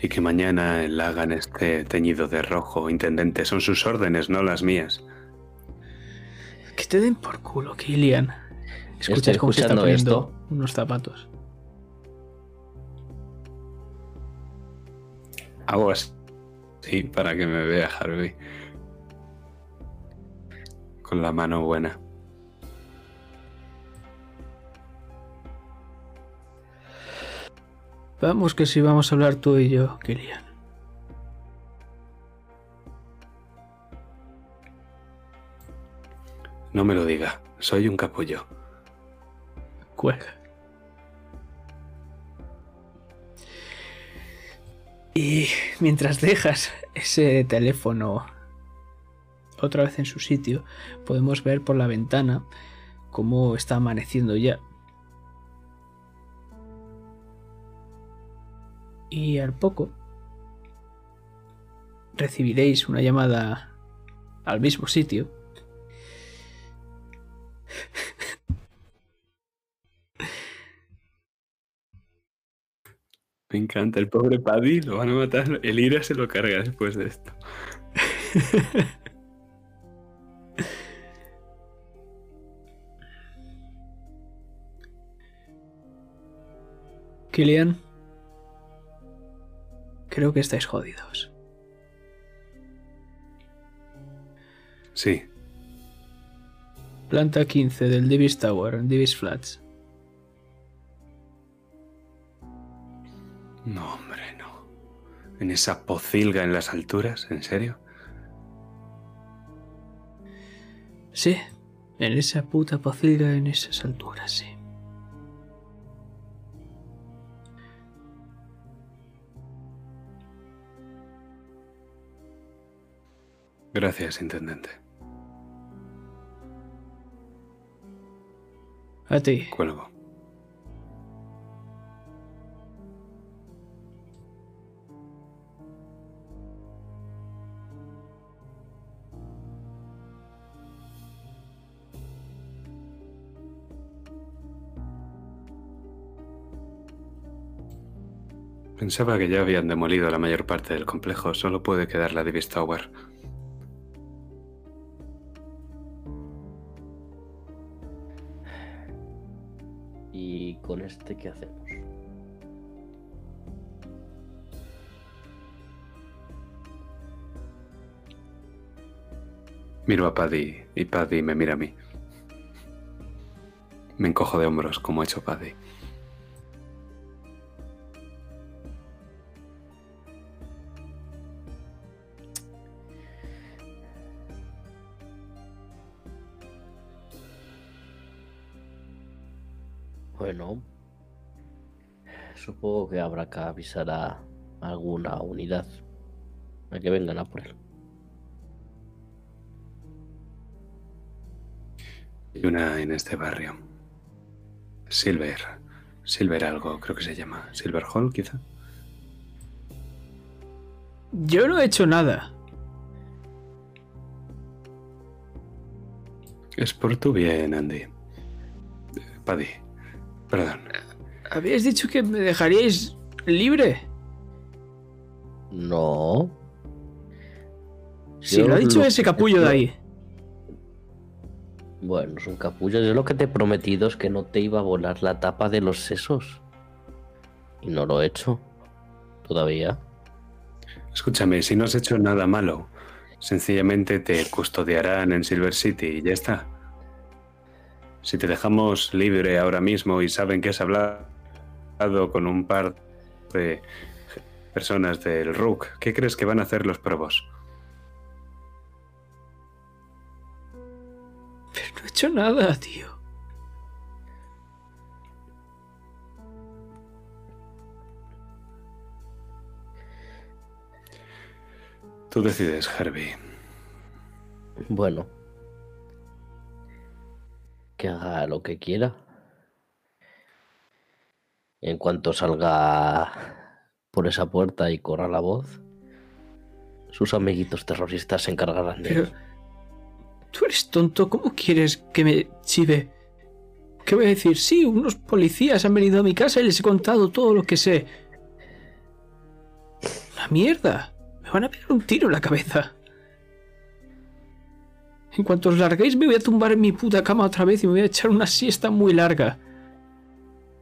y 0.00 0.08
que 0.08 0.20
mañana 0.20 0.84
el 0.84 1.00
hagan 1.00 1.32
este 1.32 1.82
teñido 1.84 2.28
de 2.28 2.42
rojo. 2.42 2.88
Intendente, 2.88 3.44
son 3.46 3.60
sus 3.60 3.84
órdenes, 3.86 4.30
no 4.30 4.44
las 4.44 4.62
mías. 4.62 5.02
Que 6.76 6.84
te 6.84 7.00
den 7.00 7.16
por 7.16 7.40
culo, 7.40 7.74
Killian. 7.76 8.32
Escuchas 9.00 9.36
cómo 9.36 9.52
se 9.52 9.62
está 9.62 9.72
escuchando 9.72 9.82
poniendo 9.82 10.10
esto. 10.10 10.32
unos 10.50 10.72
zapatos. 10.72 11.33
Hago 15.66 15.90
así 15.90 16.12
sí, 16.84 17.02
para 17.02 17.34
que 17.36 17.46
me 17.46 17.64
vea 17.64 17.88
Harvey. 17.88 18.34
Con 21.02 21.22
la 21.22 21.32
mano 21.32 21.64
buena. 21.64 21.98
Vamos 28.20 28.54
que 28.54 28.64
si 28.64 28.80
vamos 28.80 29.10
a 29.10 29.14
hablar 29.14 29.36
tú 29.36 29.58
y 29.58 29.68
yo, 29.68 29.98
Killian. 29.98 30.42
No 36.72 36.84
me 36.84 36.94
lo 36.94 37.04
diga, 37.04 37.40
soy 37.58 37.86
un 37.86 37.96
capullo. 37.96 38.46
Cuelga. 39.94 40.43
Y 45.14 45.46
mientras 45.78 46.20
dejas 46.20 46.72
ese 46.94 47.44
teléfono 47.44 48.26
otra 49.60 49.84
vez 49.84 49.98
en 50.00 50.04
su 50.06 50.18
sitio, 50.18 50.64
podemos 51.06 51.44
ver 51.44 51.62
por 51.62 51.76
la 51.76 51.86
ventana 51.86 52.44
cómo 53.12 53.54
está 53.54 53.76
amaneciendo 53.76 54.36
ya. 54.36 54.58
Y 59.08 59.38
al 59.38 59.52
poco 59.52 59.90
recibiréis 62.16 62.88
una 62.88 63.00
llamada 63.00 63.72
al 64.44 64.60
mismo 64.60 64.88
sitio. 64.88 65.28
Me 73.54 73.60
encanta, 73.60 74.00
el 74.00 74.08
pobre 74.08 74.40
Paddy 74.40 74.80
lo 74.80 74.96
van 74.96 75.10
a 75.10 75.14
matar. 75.14 75.60
El 75.62 75.78
Ira 75.78 76.02
se 76.02 76.16
lo 76.16 76.26
carga 76.26 76.58
después 76.58 76.96
de 76.96 77.04
esto. 77.04 77.30
Killian, 87.30 87.78
creo 90.08 90.32
que 90.32 90.40
estáis 90.40 90.66
jodidos. 90.66 91.30
Sí, 94.94 95.22
Planta 97.08 97.44
15 97.44 97.88
del 97.88 98.08
Divis 98.08 98.40
Tower, 98.40 98.74
en 98.74 98.88
Divis 98.88 99.14
Flats. 99.14 99.63
No, 103.64 103.94
hombre, 103.94 104.36
no. 104.38 104.64
En 105.40 105.50
esa 105.50 105.84
pocilga 105.84 106.44
en 106.44 106.52
las 106.52 106.70
alturas, 106.70 107.26
¿en 107.30 107.42
serio? 107.42 107.78
Sí, 111.12 111.36
en 111.98 112.12
esa 112.12 112.42
puta 112.42 112.78
pocilga 112.78 113.32
en 113.34 113.46
esas 113.46 113.84
alturas, 113.84 114.30
sí. 114.30 114.46
Gracias, 123.72 124.22
intendente. 124.22 124.70
A 129.08 129.20
ti. 129.20 129.48
Cuelgo. 129.50 129.93
Pensaba 148.84 149.16
que 149.16 149.30
ya 149.30 149.40
habían 149.40 149.66
demolido 149.66 150.10
la 150.10 150.18
mayor 150.18 150.44
parte 150.44 150.74
del 150.74 150.84
complejo. 150.84 151.32
Solo 151.32 151.62
puede 151.62 151.88
quedar 151.88 152.12
la 152.12 152.22
Divis 152.22 152.50
Tower. 152.50 152.90
¿Y 160.12 160.56
con 160.56 160.82
este 160.82 161.16
qué 161.16 161.30
hacemos? 161.30 161.66
Miro 169.86 170.06
a 170.06 170.12
Paddy 170.12 170.62
y 170.74 170.84
Paddy 170.84 171.22
me 171.22 171.34
mira 171.34 171.54
a 171.54 171.56
mí. 171.56 171.74
Me 173.96 174.08
encojo 174.08 174.38
de 174.38 174.44
hombros 174.44 174.78
como 174.78 175.00
ha 175.00 175.04
hecho 175.04 175.24
Paddy. 175.24 175.54
Bueno, 190.24 190.62
supongo 192.34 192.88
que 192.88 192.98
habrá 192.98 193.28
que 193.28 193.40
avisar 193.40 193.90
a 193.90 194.22
alguna 194.62 195.20
unidad 195.20 195.66
a 196.70 196.80
que 196.80 196.88
vengan 196.88 197.18
a 197.18 197.26
por 197.26 197.46
él. 197.46 197.54
Y 202.32 202.46
una 202.46 202.80
en 202.80 202.92
este 202.92 203.16
barrio. 203.16 203.54
Silver. 204.88 205.36
Silver 206.04 206.44
algo, 206.46 206.80
creo 206.80 206.96
que 206.96 207.04
se 207.04 207.14
llama. 207.14 207.46
Silver 207.52 207.84
Hall, 207.92 208.10
quizá. 208.10 208.40
Yo 211.12 211.46
no 211.46 211.60
he 211.60 211.66
hecho 211.66 211.84
nada. 211.84 212.32
Es 216.56 216.72
por 216.72 216.96
tu 216.96 217.12
bien, 217.12 217.52
Andy. 217.52 217.82
Eh, 217.82 217.88
Paddy. 219.26 219.63
Perdón. 220.30 220.60
Habíais 221.30 221.64
dicho 221.64 221.88
que 221.88 222.02
me 222.02 222.20
dejaríais 222.20 222.96
libre. 223.26 223.86
No. 225.50 226.30
Si 228.20 228.38
Yo 228.38 228.48
lo 228.48 228.54
ha 228.54 228.58
dicho 228.58 228.78
lo 228.78 228.84
ese 228.84 229.02
capullo 229.02 229.42
de 229.42 229.48
ahí. 229.48 229.74
Bueno, 231.82 232.14
es 232.18 232.26
un 232.26 232.36
capullo. 232.36 232.80
Yo 232.80 232.94
lo 232.94 233.04
que 233.04 233.14
te 233.14 233.24
he 233.24 233.28
prometido 233.28 233.86
es 233.86 233.96
que 233.96 234.08
no 234.08 234.24
te 234.24 234.40
iba 234.40 234.60
a 234.60 234.62
volar 234.62 235.02
la 235.02 235.20
tapa 235.20 235.48
de 235.48 235.60
los 235.60 235.80
sesos. 235.80 236.40
Y 237.60 237.68
no 237.68 237.84
lo 237.84 238.00
he 238.00 238.06
hecho. 238.06 238.40
Todavía. 239.26 239.78
Escúchame, 240.92 241.42
si 241.42 241.56
no 241.56 241.64
has 241.64 241.74
hecho 241.74 241.98
nada 241.98 242.26
malo, 242.26 242.68
sencillamente 243.18 243.98
te 243.98 244.24
custodiarán 244.30 245.12
en 245.12 245.24
Silver 245.24 245.52
City 245.52 245.86
y 245.86 246.02
ya 246.02 246.12
está. 246.12 246.46
Si 248.04 248.18
te 248.18 248.26
dejamos 248.26 248.92
libre 248.92 249.38
ahora 249.38 249.62
mismo 249.62 250.02
y 250.02 250.10
saben 250.10 250.42
que 250.42 250.50
has 250.50 250.60
hablado 250.60 251.06
con 252.12 252.26
un 252.26 252.46
par 252.46 252.74
de 253.32 253.62
personas 254.52 255.02
del 255.02 255.34
RUC, 255.34 255.78
¿qué 255.80 255.94
crees 255.94 256.14
que 256.14 256.26
van 256.26 256.38
a 256.38 256.42
hacer 256.42 256.66
los 256.66 256.78
probos? 256.78 257.26
Pero 261.54 261.66
no 261.76 261.84
he 261.84 261.88
hecho 261.88 262.08
nada, 262.10 262.54
tío. 262.60 262.94
Tú 272.10 272.22
decides, 272.22 272.68
Herbie. 272.78 273.16
Bueno. 274.68 275.23
Que 277.76 277.88
haga 277.88 278.26
lo 278.26 278.42
que 278.42 278.58
quiera. 278.58 278.94
En 281.60 281.78
cuanto 281.78 282.12
salga 282.12 283.12
por 283.90 284.06
esa 284.06 284.26
puerta 284.26 284.70
y 284.70 284.78
corra 284.78 285.08
la 285.08 285.20
voz, 285.20 285.60
sus 286.90 287.14
amiguitos 287.14 287.64
terroristas 287.64 288.22
se 288.22 288.30
encargarán 288.30 288.82
de 288.82 288.88
Pero... 288.88 289.02
él. 289.04 289.12
Tú 290.30 290.44
eres 290.44 290.68
tonto. 290.68 291.08
¿Cómo 291.08 291.32
quieres 291.34 291.76
que 291.92 292.04
me 292.04 292.28
chive? 292.44 292.90
¿Qué 293.84 293.94
voy 293.94 294.06
a 294.06 294.08
decir? 294.08 294.36
Sí, 294.36 294.64
unos 294.64 294.96
policías 294.96 295.64
han 295.64 295.74
venido 295.74 296.00
a 296.00 296.02
mi 296.02 296.14
casa 296.14 296.40
y 296.40 296.44
les 296.44 296.58
he 296.58 296.62
contado 296.62 297.10
todo 297.10 297.34
lo 297.34 297.44
que 297.44 297.56
sé. 297.56 297.86
Una 300.14 300.28
mierda. 300.28 300.92
Me 301.22 301.30
van 301.30 301.44
a 301.44 301.50
pegar 301.50 301.70
un 301.70 301.82
tiro 301.82 302.08
en 302.08 302.12
la 302.12 302.20
cabeza. 302.20 302.74
En 305.16 305.24
cuanto 305.24 305.48
os 305.48 305.58
larguéis 305.58 305.96
me 305.96 306.06
voy 306.06 306.16
a 306.16 306.20
tumbar 306.20 306.52
en 306.52 306.60
mi 306.60 306.72
puta 306.72 307.02
cama 307.02 307.26
otra 307.26 307.44
vez 307.44 307.62
y 307.62 307.66
me 307.66 307.74
voy 307.74 307.80
a 307.82 307.86
echar 307.86 308.10
una 308.10 308.26
siesta 308.26 308.70
muy 308.70 308.92
larga. 308.92 309.38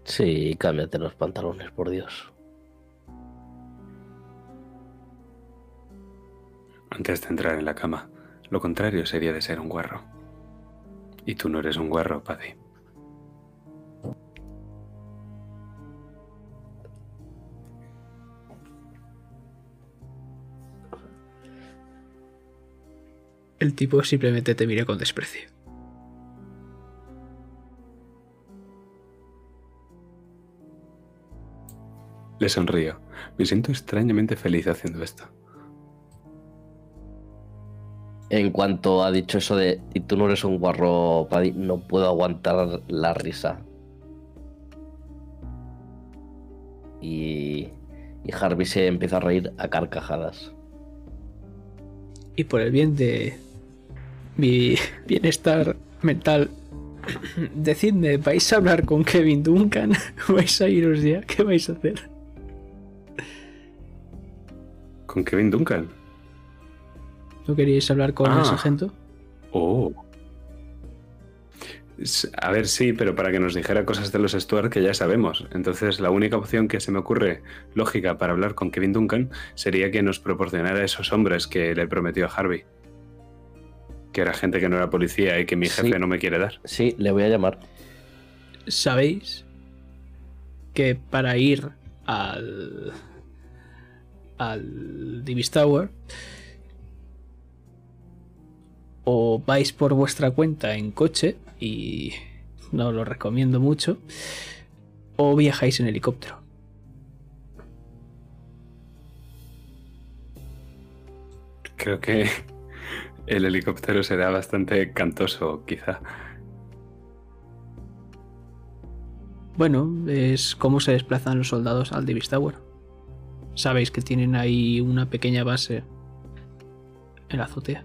Sí, 0.04 0.56
cámbiate 0.58 0.98
los 0.98 1.14
pantalones, 1.14 1.70
por 1.70 1.88
Dios. 1.88 2.32
Antes 6.90 7.22
de 7.22 7.28
entrar 7.28 7.58
en 7.58 7.64
la 7.64 7.74
cama, 7.74 8.10
lo 8.50 8.60
contrario 8.60 9.06
sería 9.06 9.32
de 9.32 9.40
ser 9.40 9.58
un 9.58 9.68
guarro. 9.68 10.02
Y 11.24 11.36
tú 11.36 11.48
no 11.48 11.60
eres 11.60 11.76
un 11.76 11.88
guarro, 11.88 12.22
Paddy. 12.22 12.54
El 23.62 23.74
tipo 23.74 24.02
simplemente 24.02 24.56
te 24.56 24.66
mira 24.66 24.84
con 24.84 24.98
desprecio. 24.98 25.48
Le 32.40 32.48
sonrío. 32.48 32.98
Me 33.38 33.46
siento 33.46 33.70
extrañamente 33.70 34.34
feliz 34.34 34.66
haciendo 34.66 35.00
esto. 35.04 35.28
En 38.30 38.50
cuanto 38.50 39.04
ha 39.04 39.12
dicho 39.12 39.38
eso 39.38 39.54
de 39.54 39.80
y 39.94 40.00
tú 40.00 40.16
no 40.16 40.26
eres 40.26 40.42
un 40.42 40.58
guarro, 40.58 41.28
Paddy, 41.30 41.52
no 41.52 41.86
puedo 41.86 42.08
aguantar 42.08 42.82
la 42.88 43.14
risa. 43.14 43.60
Y, 47.00 47.68
y 48.24 48.32
Harvey 48.32 48.66
se 48.66 48.88
empieza 48.88 49.18
a 49.18 49.20
reír 49.20 49.52
a 49.56 49.68
carcajadas. 49.68 50.52
Y 52.34 52.42
por 52.42 52.60
el 52.60 52.72
bien 52.72 52.96
de 52.96 53.38
mi 54.36 54.76
bienestar 55.06 55.76
mental, 56.02 56.50
decidme, 57.54 58.16
¿vais 58.16 58.52
a 58.52 58.56
hablar 58.56 58.84
con 58.84 59.04
Kevin 59.04 59.42
Duncan? 59.42 59.92
¿Vais 60.28 60.60
a 60.60 60.68
iros 60.68 61.02
ya? 61.02 61.20
¿Qué 61.22 61.42
vais 61.42 61.68
a 61.68 61.72
hacer? 61.72 62.08
¿Con 65.06 65.24
Kevin 65.24 65.50
Duncan? 65.50 65.88
¿No 67.46 67.54
queríais 67.56 67.90
hablar 67.90 68.14
con 68.14 68.30
el 68.32 68.38
Ah. 68.38 68.44
sargento? 68.44 68.92
Oh. 69.50 69.92
A 72.40 72.50
ver, 72.50 72.66
sí, 72.66 72.92
pero 72.92 73.14
para 73.14 73.30
que 73.30 73.38
nos 73.38 73.54
dijera 73.54 73.84
cosas 73.84 74.10
de 74.10 74.18
los 74.18 74.32
Stuart 74.32 74.70
que 74.72 74.82
ya 74.82 74.94
sabemos. 74.94 75.46
Entonces, 75.52 76.00
la 76.00 76.10
única 76.10 76.36
opción 76.36 76.66
que 76.66 76.80
se 76.80 76.90
me 76.90 76.98
ocurre 76.98 77.42
lógica 77.74 78.16
para 78.18 78.32
hablar 78.32 78.54
con 78.54 78.70
Kevin 78.70 78.92
Duncan 78.92 79.30
sería 79.54 79.90
que 79.90 80.02
nos 80.02 80.18
proporcionara 80.18 80.82
esos 80.84 81.12
hombres 81.12 81.46
que 81.46 81.74
le 81.74 81.86
prometió 81.86 82.26
a 82.26 82.28
Harvey. 82.28 82.64
Que 84.12 84.20
era 84.20 84.34
gente 84.34 84.60
que 84.60 84.68
no 84.68 84.76
era 84.76 84.90
policía 84.90 85.38
y 85.40 85.46
que 85.46 85.56
mi 85.56 85.66
Sí. 85.66 85.82
jefe 85.82 85.98
no 85.98 86.06
me 86.06 86.18
quiere 86.18 86.38
dar. 86.38 86.60
Sí, 86.64 86.94
le 86.98 87.10
voy 87.12 87.22
a 87.22 87.28
llamar. 87.28 87.58
Sabéis 88.66 89.44
que 90.74 90.94
para 90.94 91.36
ir 91.36 91.70
al. 92.06 92.92
al 94.38 95.24
Divis 95.24 95.50
Tower. 95.50 95.90
O 99.04 99.42
vais 99.44 99.72
por 99.72 99.94
vuestra 99.94 100.30
cuenta 100.30 100.76
en 100.76 100.92
coche 100.92 101.36
y 101.58 102.12
no 102.70 102.92
lo 102.92 103.04
recomiendo 103.04 103.58
mucho. 103.60 103.98
O 105.16 105.34
viajáis 105.36 105.80
en 105.80 105.88
helicóptero. 105.88 106.40
Creo 111.76 111.98
que 112.00 112.28
el 113.26 113.44
helicóptero 113.44 114.02
será 114.02 114.30
bastante 114.30 114.92
cantoso, 114.92 115.64
quizá. 115.64 116.00
Bueno, 119.56 120.08
es 120.08 120.56
cómo 120.56 120.80
se 120.80 120.92
desplazan 120.92 121.38
los 121.38 121.48
soldados 121.48 121.92
al 121.92 122.06
Divis 122.06 122.28
Tower. 122.28 122.56
Sabéis 123.54 123.90
que 123.90 124.00
tienen 124.00 124.34
ahí 124.34 124.80
una 124.80 125.10
pequeña 125.10 125.44
base 125.44 125.84
en 127.28 127.38
la 127.38 127.44
azotea. 127.44 127.84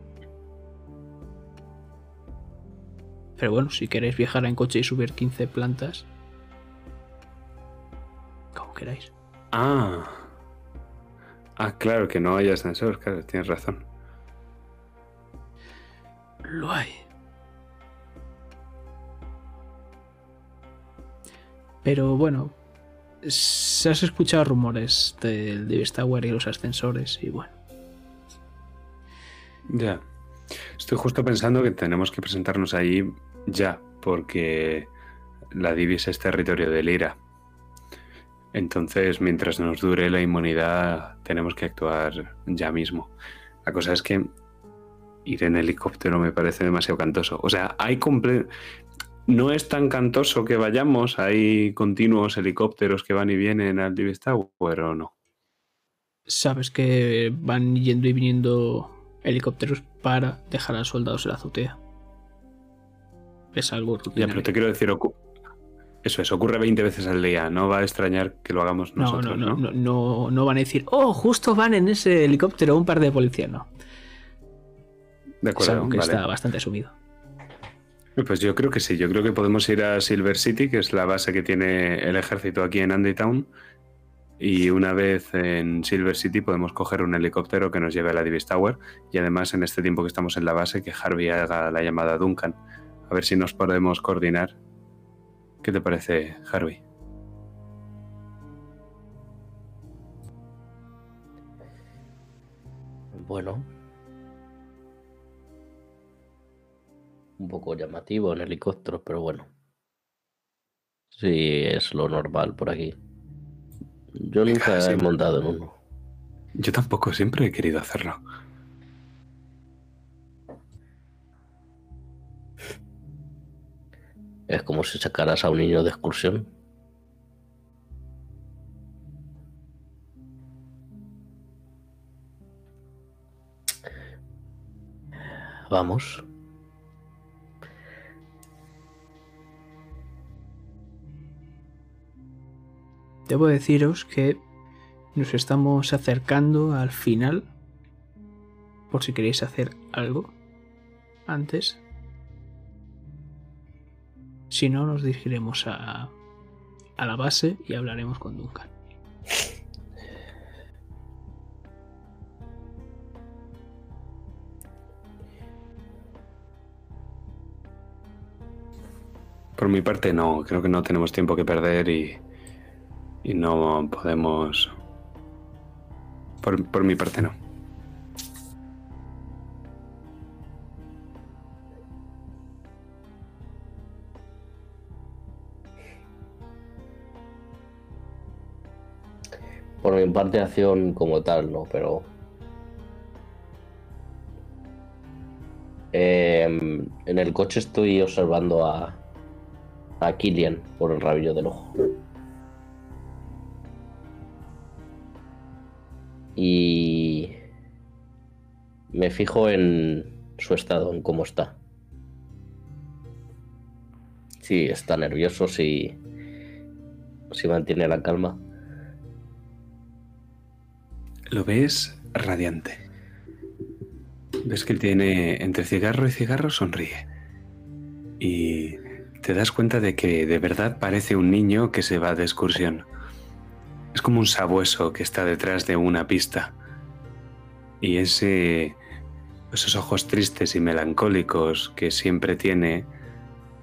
Pero 3.37 3.51
bueno, 3.51 3.69
si 3.69 3.87
queréis 3.87 4.17
viajar 4.17 4.45
en 4.45 4.55
coche 4.55 4.79
y 4.79 4.83
subir 4.83 5.11
15 5.13 5.47
plantas, 5.47 6.05
como 8.55 8.73
queráis. 8.73 9.11
Ah. 9.51 10.09
Ah, 11.57 11.77
claro, 11.77 12.07
que 12.07 12.19
no 12.19 12.35
hay 12.37 12.49
ascensor, 12.49 12.99
claro, 12.99 13.23
tienes 13.23 13.47
razón. 13.47 13.86
Lo 16.47 16.71
hay. 16.71 16.89
Pero 21.83 22.17
bueno, 22.17 22.51
se 23.21 23.89
has 23.89 24.03
escuchado 24.03 24.43
rumores 24.43 25.15
del 25.21 25.67
Divis 25.67 25.93
Tower 25.93 26.25
y 26.25 26.31
los 26.31 26.47
ascensores 26.47 27.19
y 27.21 27.29
bueno. 27.29 27.51
Ya. 29.69 29.99
Estoy 30.77 30.97
justo 30.97 31.23
pensando 31.23 31.61
que 31.63 31.71
tenemos 31.71 32.11
que 32.11 32.21
presentarnos 32.21 32.73
ahí 32.73 33.03
ya, 33.47 33.79
porque 34.01 34.87
la 35.51 35.73
Divis 35.73 36.07
es 36.07 36.19
territorio 36.19 36.69
de 36.69 36.83
Lira. 36.83 37.17
Entonces, 38.53 39.19
mientras 39.19 39.59
nos 39.59 39.81
dure 39.81 40.09
la 40.09 40.21
inmunidad, 40.21 41.17
tenemos 41.23 41.53
que 41.53 41.65
actuar 41.65 42.35
ya 42.45 42.71
mismo. 42.71 43.09
La 43.65 43.73
cosa 43.73 43.91
es 43.93 44.01
que 44.01 44.25
ir 45.27 45.43
en 45.43 45.55
helicóptero 45.55 46.19
me 46.19 46.31
parece 46.31 46.63
demasiado 46.63 46.97
cantoso. 46.97 47.39
O 47.43 47.49
sea, 47.49 47.75
hay 47.77 47.97
comple 47.97 48.45
no 49.27 49.51
es 49.51 49.67
tan 49.67 49.89
cantoso 49.89 50.45
que 50.45 50.55
vayamos, 50.55 51.19
hay 51.19 51.73
continuos 51.73 52.37
helicópteros 52.37 53.03
que 53.03 53.13
van 53.13 53.29
y 53.29 53.35
vienen 53.35 53.77
al 53.79 53.93
Divis 53.93 54.21
Tower 54.21 54.79
o 54.81 54.95
no. 54.95 55.13
sabes 56.25 56.71
que 56.71 57.33
van 57.37 57.75
yendo 57.75 58.07
y 58.07 58.13
viniendo 58.13 58.89
helicópteros 59.23 59.83
para 60.01 60.39
dejar 60.49 60.75
a 60.77 60.79
los 60.79 60.87
soldados 60.89 61.25
en 61.25 61.29
la 61.29 61.35
azotea. 61.35 61.77
Es 63.53 63.73
algo 63.73 63.97
Ya, 63.97 64.03
rutinario. 64.05 64.33
pero 64.35 64.43
te 64.43 64.53
quiero 64.53 64.67
decir, 64.67 64.89
eso 66.03 66.21
es, 66.21 66.31
ocurre 66.31 66.57
20 66.59 66.83
veces 66.83 67.07
al 67.07 67.21
día. 67.21 67.49
No 67.49 67.67
va 67.67 67.79
a 67.79 67.81
extrañar 67.83 68.35
que 68.43 68.53
lo 68.53 68.61
hagamos 68.61 68.95
no, 68.95 69.03
nosotros, 69.03 69.37
no, 69.37 69.45
¿no? 69.45 69.55
no, 69.57 69.71
no, 69.71 69.73
no, 69.73 70.31
no 70.31 70.45
van 70.45 70.57
a 70.57 70.59
decir, 70.61 70.83
oh, 70.87 71.13
justo 71.13 71.53
van 71.55 71.73
en 71.73 71.89
ese 71.89 72.23
helicóptero 72.23 72.77
un 72.77 72.85
par 72.85 72.99
de 73.01 73.11
policías, 73.11 73.49
no. 73.49 73.67
De 75.41 75.49
Es 75.49 75.55
acuerdo, 75.55 75.73
algo 75.73 75.89
que 75.89 75.97
vale. 75.97 76.13
está 76.13 76.27
bastante 76.27 76.57
asumido. 76.57 76.91
Pues 78.25 78.39
yo 78.39 78.55
creo 78.55 78.71
que 78.71 78.79
sí, 78.79 78.97
yo 78.97 79.07
creo 79.09 79.21
que 79.21 79.31
podemos 79.31 79.69
ir 79.69 79.83
a 79.83 80.01
Silver 80.01 80.37
City, 80.37 80.69
que 80.69 80.79
es 80.79 80.91
la 80.91 81.05
base 81.05 81.31
que 81.33 81.43
tiene 81.43 81.99
el 81.99 82.15
ejército 82.15 82.63
aquí 82.63 82.79
en 82.79 82.91
Andy 82.91 83.13
Town. 83.13 83.47
Y 84.39 84.69
una 84.71 84.93
vez 84.93 85.33
en 85.33 85.83
Silver 85.83 86.15
City 86.15 86.41
podemos 86.41 86.73
coger 86.73 87.01
un 87.03 87.13
helicóptero 87.15 87.69
que 87.69 87.79
nos 87.79 87.93
lleve 87.93 88.09
a 88.09 88.13
la 88.13 88.23
Divis 88.23 88.45
Tower. 88.47 88.77
Y 89.11 89.19
además, 89.19 89.53
en 89.53 89.63
este 89.63 89.81
tiempo 89.83 90.01
que 90.03 90.07
estamos 90.07 90.37
en 90.37 90.45
la 90.45 90.53
base, 90.53 90.81
que 90.83 90.91
Harvey 90.91 91.29
haga 91.29 91.69
la 91.71 91.81
llamada 91.83 92.13
a 92.13 92.17
Duncan. 92.17 92.55
A 93.09 93.13
ver 93.13 93.23
si 93.23 93.35
nos 93.35 93.53
podemos 93.53 94.01
coordinar. 94.01 94.57
¿Qué 95.63 95.71
te 95.71 95.81
parece, 95.81 96.37
Harvey? 96.51 96.81
Bueno. 103.27 103.63
Un 107.39 107.47
poco 107.47 107.75
llamativo 107.75 108.33
en 108.33 108.41
helicóptero, 108.41 109.03
pero 109.03 109.21
bueno. 109.21 109.47
Sí, 111.09 111.63
es 111.63 111.93
lo 111.93 112.09
normal 112.09 112.55
por 112.55 112.69
aquí. 112.69 112.93
Yo 114.13 114.45
nunca 114.45 114.81
sí. 114.81 114.91
he 114.91 114.97
montado 114.97 115.41
en 115.41 115.47
uno. 115.47 115.73
Yo 116.53 116.71
tampoco, 116.71 117.13
siempre 117.13 117.45
he 117.45 117.51
querido 117.51 117.79
hacerlo. 117.79 118.19
Es 124.47 124.63
como 124.63 124.83
si 124.83 124.97
sacaras 124.97 125.43
a 125.43 125.49
un 125.49 125.57
niño 125.57 125.83
de 125.83 125.89
excursión. 125.89 126.47
Vamos. 135.69 136.23
Debo 143.27 143.47
deciros 143.47 144.05
que 144.05 144.37
nos 145.15 145.33
estamos 145.33 145.91
acercando 145.91 146.73
al 146.73 146.91
final. 146.91 147.43
Por 148.89 149.03
si 149.03 149.11
queréis 149.11 149.43
hacer 149.43 149.75
algo 149.91 150.31
antes. 151.25 151.77
Si 154.47 154.69
no, 154.69 154.85
nos 154.85 155.03
dirigiremos 155.03 155.67
a, 155.67 156.09
a 156.95 157.05
la 157.05 157.15
base 157.17 157.57
y 157.67 157.73
hablaremos 157.73 158.17
con 158.17 158.37
Duncan. 158.37 158.69
Por 169.57 169.67
mi 169.67 169.81
parte, 169.81 170.13
no. 170.13 170.43
Creo 170.47 170.61
que 170.61 170.69
no 170.69 170.81
tenemos 170.81 171.11
tiempo 171.11 171.35
que 171.35 171.43
perder 171.43 171.89
y, 171.89 172.17
y 173.27 173.33
no 173.33 173.89
podemos. 173.91 174.71
Por, 176.41 176.65
por 176.67 176.83
mi 176.83 176.95
parte, 176.95 177.21
no. 177.21 177.31
Por 189.81 189.95
mi 189.95 190.07
parte, 190.07 190.39
acción 190.39 190.93
como 190.93 191.21
tal, 191.21 191.51
no, 191.51 191.63
pero. 191.69 192.03
Em, 195.91 196.85
en 197.05 197.19
el 197.19 197.33
coche 197.33 197.59
estoy 197.59 198.01
observando 198.01 198.65
a. 198.65 198.95
a 199.99 200.13
Killian 200.13 200.61
por 200.79 200.93
el 200.93 201.01
rabillo 201.01 201.33
del 201.33 201.47
ojo. 201.47 201.73
Y. 206.37 207.31
me 208.93 209.09
fijo 209.09 209.49
en 209.49 210.05
su 210.37 210.53
estado, 210.53 210.93
en 210.93 211.01
cómo 211.01 211.23
está. 211.23 211.57
Si 214.41 214.65
está 214.65 214.95
nervioso, 214.95 215.47
si. 215.47 215.97
si 217.31 217.47
mantiene 217.47 217.87
la 217.87 218.03
calma. 218.03 218.39
Lo 221.31 221.43
ves 221.43 221.99
radiante. 222.13 222.87
Ves 224.45 224.63
que 224.63 224.75
tiene 224.75 225.43
entre 225.43 225.65
cigarro 225.65 226.07
y 226.07 226.11
cigarro 226.11 226.51
sonríe. 226.51 227.07
Y 228.19 228.77
te 229.21 229.33
das 229.33 229.51
cuenta 229.51 229.79
de 229.79 229.95
que 229.95 230.27
de 230.27 230.39
verdad 230.39 230.77
parece 230.79 231.15
un 231.15 231.31
niño 231.31 231.71
que 231.71 231.81
se 231.81 231.97
va 231.97 232.13
de 232.13 232.23
excursión. 232.23 232.85
Es 233.97 234.03
como 234.03 234.19
un 234.19 234.27
sabueso 234.27 234.93
que 234.93 235.01
está 235.01 235.25
detrás 235.25 235.65
de 235.65 235.75
una 235.75 236.05
pista. 236.05 236.53
Y 237.81 237.97
ese, 237.97 238.75
esos 239.51 239.75
ojos 239.75 240.05
tristes 240.05 240.55
y 240.55 240.59
melancólicos 240.59 241.73
que 241.75 241.89
siempre 241.89 242.35
tiene, 242.35 242.85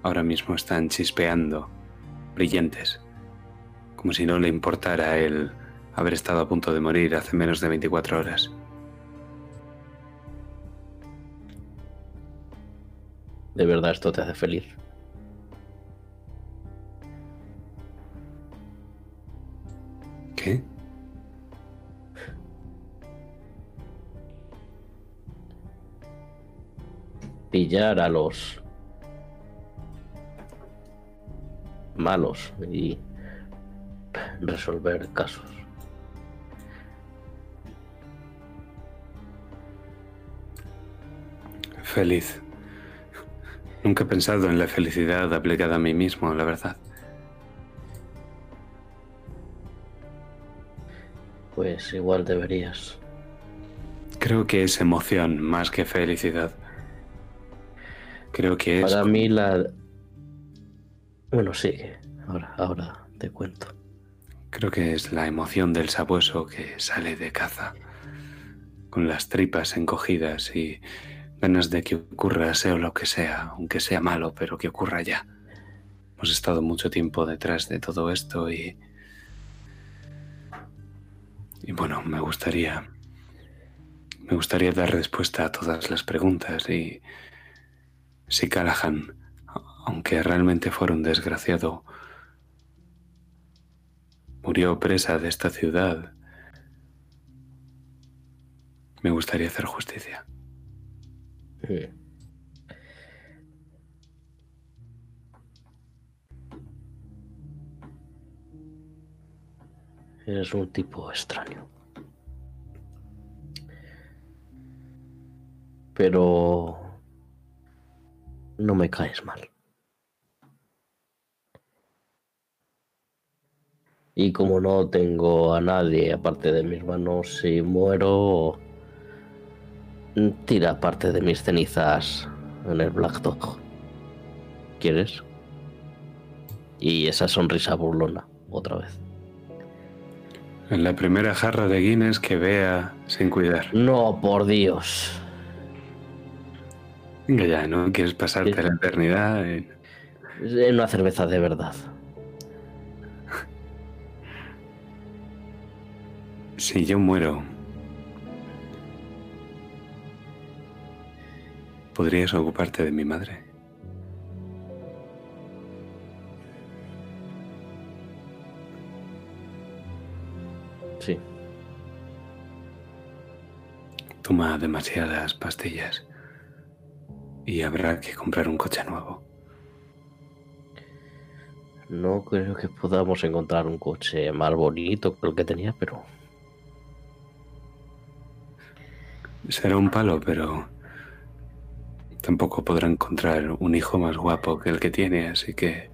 ahora 0.02 0.24
mismo 0.24 0.56
están 0.56 0.88
chispeando, 0.88 1.70
brillantes, 2.34 3.00
como 3.94 4.12
si 4.12 4.26
no 4.26 4.40
le 4.40 4.48
importara 4.48 5.18
el 5.18 5.52
haber 5.94 6.14
estado 6.14 6.40
a 6.40 6.48
punto 6.48 6.74
de 6.74 6.80
morir 6.80 7.14
hace 7.14 7.36
menos 7.36 7.60
de 7.60 7.68
24 7.68 8.18
horas. 8.18 8.50
¿De 13.54 13.66
verdad 13.66 13.92
esto 13.92 14.10
te 14.10 14.20
hace 14.20 14.34
feliz? 14.34 14.64
¿Qué? 20.44 20.60
Pillar 27.50 27.98
a 27.98 28.10
los 28.10 28.62
malos 31.96 32.52
y 32.70 32.98
resolver 34.42 35.08
casos. 35.14 35.50
Feliz. 41.82 42.42
Nunca 43.82 44.04
he 44.04 44.06
pensado 44.06 44.50
en 44.50 44.58
la 44.58 44.66
felicidad 44.66 45.32
aplicada 45.32 45.76
a 45.76 45.78
mí 45.78 45.94
mismo, 45.94 46.34
la 46.34 46.44
verdad. 46.44 46.76
Pues 51.54 51.92
igual 51.92 52.24
deberías. 52.24 52.98
Creo 54.18 54.46
que 54.46 54.64
es 54.64 54.80
emoción 54.80 55.40
más 55.40 55.70
que 55.70 55.84
felicidad. 55.84 56.52
Creo 58.32 58.56
que 58.56 58.80
es... 58.80 58.92
Para 58.92 59.04
mí 59.04 59.28
la... 59.28 59.66
Bueno, 61.30 61.54
sigue. 61.54 61.98
Ahora, 62.26 62.54
ahora 62.56 63.06
te 63.18 63.30
cuento. 63.30 63.68
Creo 64.50 64.70
que 64.70 64.92
es 64.92 65.12
la 65.12 65.26
emoción 65.26 65.72
del 65.72 65.88
sabueso 65.88 66.46
que 66.46 66.74
sale 66.78 67.16
de 67.16 67.32
caza, 67.32 67.74
con 68.88 69.08
las 69.08 69.28
tripas 69.28 69.76
encogidas 69.76 70.54
y 70.54 70.80
ganas 71.40 71.70
de 71.70 71.82
que 71.82 71.96
ocurra 71.96 72.54
sea 72.54 72.76
lo 72.76 72.94
que 72.94 73.06
sea, 73.06 73.54
aunque 73.56 73.80
sea 73.80 74.00
malo, 74.00 74.34
pero 74.34 74.56
que 74.56 74.68
ocurra 74.68 75.02
ya. 75.02 75.26
Hemos 76.16 76.30
estado 76.30 76.62
mucho 76.62 76.88
tiempo 76.90 77.26
detrás 77.26 77.68
de 77.68 77.80
todo 77.80 78.10
esto 78.10 78.50
y... 78.50 78.76
Y 81.66 81.72
bueno, 81.72 82.02
me 82.02 82.20
gustaría... 82.20 82.90
Me 84.20 84.36
gustaría 84.36 84.72
dar 84.72 84.90
respuesta 84.90 85.44
a 85.44 85.52
todas 85.52 85.90
las 85.90 86.02
preguntas 86.02 86.68
y... 86.68 87.00
Si 88.28 88.48
Callahan, 88.48 89.14
aunque 89.86 90.22
realmente 90.22 90.70
fuera 90.70 90.94
un 90.94 91.02
desgraciado, 91.02 91.84
murió 94.42 94.78
presa 94.78 95.18
de 95.18 95.28
esta 95.28 95.50
ciudad, 95.50 96.14
me 99.02 99.10
gustaría 99.10 99.48
hacer 99.48 99.66
justicia. 99.66 100.24
Sí. 101.66 101.90
Eres 110.26 110.54
un 110.54 110.70
tipo 110.72 111.10
extraño. 111.10 111.68
Pero 115.94 116.78
no 118.58 118.74
me 118.74 118.88
caes 118.88 119.24
mal. 119.24 119.50
Y 124.14 124.32
como 124.32 124.60
no 124.60 124.88
tengo 124.88 125.54
a 125.54 125.60
nadie 125.60 126.12
aparte 126.12 126.52
de 126.52 126.62
mis 126.62 126.84
manos, 126.84 127.38
si 127.38 127.60
muero, 127.62 128.58
tira 130.46 130.80
parte 130.80 131.12
de 131.12 131.20
mis 131.20 131.42
cenizas 131.42 132.28
en 132.64 132.80
el 132.80 132.90
Black 132.90 133.20
Dog. 133.22 133.58
¿Quieres? 134.78 135.22
Y 136.78 137.08
esa 137.08 137.26
sonrisa 137.26 137.74
burlona, 137.74 138.26
otra 138.50 138.76
vez. 138.76 139.03
En 140.70 140.82
la 140.82 140.96
primera 140.96 141.34
jarra 141.34 141.68
de 141.68 141.80
Guinness 141.80 142.18
que 142.20 142.36
vea 142.36 142.92
sin 143.06 143.28
cuidar. 143.30 143.72
No, 143.74 144.18
por 144.20 144.46
Dios. 144.46 145.12
Venga 147.28 147.46
ya, 147.46 147.66
¿no? 147.66 147.92
¿Quieres 147.92 148.14
pasarte 148.14 148.62
la 148.62 148.74
eternidad? 148.74 149.46
en- 149.48 149.68
Es 150.42 150.52
una 150.72 150.88
cerveza 150.88 151.26
de 151.26 151.38
verdad. 151.38 151.74
Si 156.56 156.84
yo 156.86 156.98
muero, 156.98 157.42
¿podrías 161.94 162.32
ocuparte 162.34 162.84
de 162.84 162.90
mi 162.92 163.04
madre? 163.04 163.43
Toma 174.24 174.58
demasiadas 174.58 175.34
pastillas 175.34 176.04
y 177.46 177.62
habrá 177.62 178.00
que 178.00 178.14
comprar 178.14 178.48
un 178.48 178.56
coche 178.56 178.82
nuevo. 178.84 179.22
No 181.90 182.24
creo 182.24 182.56
que 182.56 182.68
podamos 182.68 183.22
encontrar 183.22 183.66
un 183.66 183.78
coche 183.78 184.32
más 184.32 184.54
bonito 184.54 185.14
que 185.14 185.26
el 185.28 185.34
que 185.36 185.44
tenía, 185.44 185.74
pero 185.78 186.02
Será 189.48 189.76
un 189.76 189.90
palo, 189.90 190.20
pero 190.20 190.66
tampoco 192.22 192.64
podrá 192.64 192.88
encontrar 192.88 193.50
un 193.60 193.74
hijo 193.74 193.98
más 193.98 194.16
guapo 194.16 194.58
que 194.58 194.70
el 194.70 194.80
que 194.80 194.90
tiene, 194.90 195.28
así 195.28 195.52
que 195.52 195.90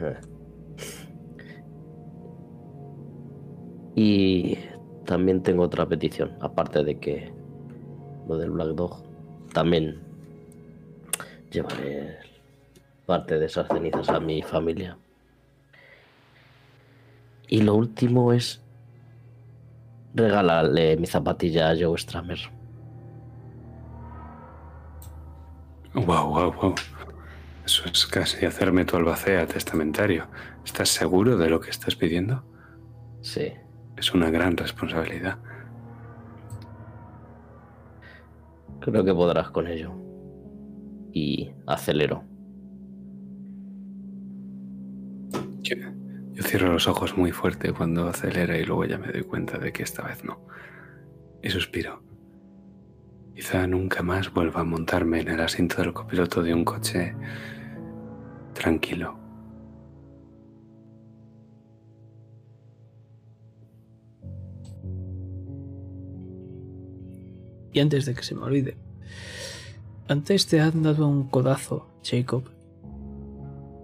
Y 3.94 4.56
también 5.10 5.42
tengo 5.42 5.64
otra 5.64 5.84
petición, 5.88 6.38
aparte 6.40 6.84
de 6.84 7.00
que 7.00 7.32
lo 8.28 8.38
del 8.38 8.52
Black 8.52 8.68
Dog, 8.76 9.02
también 9.52 10.00
llevaré 11.50 12.16
parte 13.06 13.36
de 13.40 13.46
esas 13.46 13.66
cenizas 13.66 14.08
a 14.08 14.20
mi 14.20 14.40
familia. 14.40 14.96
Y 17.48 17.62
lo 17.62 17.74
último 17.74 18.32
es 18.32 18.62
regalarle 20.14 20.96
mi 20.96 21.08
zapatilla 21.08 21.70
a 21.70 21.74
Joe 21.76 21.98
Stramer. 21.98 22.38
Wow, 25.92 26.28
wow, 26.28 26.52
wow. 26.52 26.74
Eso 27.66 27.82
es 27.92 28.06
casi 28.06 28.46
hacerme 28.46 28.84
tu 28.84 28.96
albacea 28.96 29.44
testamentario. 29.48 30.28
¿Estás 30.64 30.90
seguro 30.90 31.36
de 31.36 31.50
lo 31.50 31.60
que 31.60 31.70
estás 31.70 31.96
pidiendo? 31.96 32.44
Sí, 33.22 33.52
Es 34.00 34.14
una 34.14 34.30
gran 34.30 34.56
responsabilidad. 34.56 35.38
creo 38.80 39.04
que 39.04 39.12
podrás 39.12 39.50
con 39.50 39.66
ello. 39.66 39.92
Y 41.12 41.52
acelero. 41.66 42.24
Yo, 45.60 45.76
yo 46.32 46.42
cierro 46.42 46.72
los 46.72 46.88
ojos 46.88 47.14
muy 47.14 47.30
fuerte 47.30 47.74
cuando 47.74 48.08
acelera 48.08 48.56
y 48.56 48.64
luego 48.64 48.86
ya 48.86 48.96
me 48.96 49.12
doy 49.12 49.22
cuenta 49.22 49.58
de 49.58 49.70
que 49.70 49.82
esta 49.82 50.02
vez 50.02 50.24
no. 50.24 50.40
Y 51.42 51.50
suspiro. 51.50 52.02
Quizá 53.34 53.66
nunca 53.66 54.02
más 54.02 54.32
vuelva 54.32 54.62
a 54.62 54.64
montarme 54.64 55.20
en 55.20 55.28
el 55.28 55.40
asiento 55.40 55.82
del 55.82 55.92
copiloto 55.92 56.42
de 56.42 56.54
un 56.54 56.64
coche 56.64 57.14
tranquilo. 58.54 59.19
Y 67.72 67.80
antes 67.80 68.06
de 68.06 68.14
que 68.14 68.22
se 68.22 68.34
me 68.34 68.42
olvide, 68.42 68.76
antes 70.08 70.46
te 70.46 70.60
han 70.60 70.82
dado 70.82 71.06
un 71.06 71.28
codazo, 71.28 71.88
Jacob, 72.02 72.50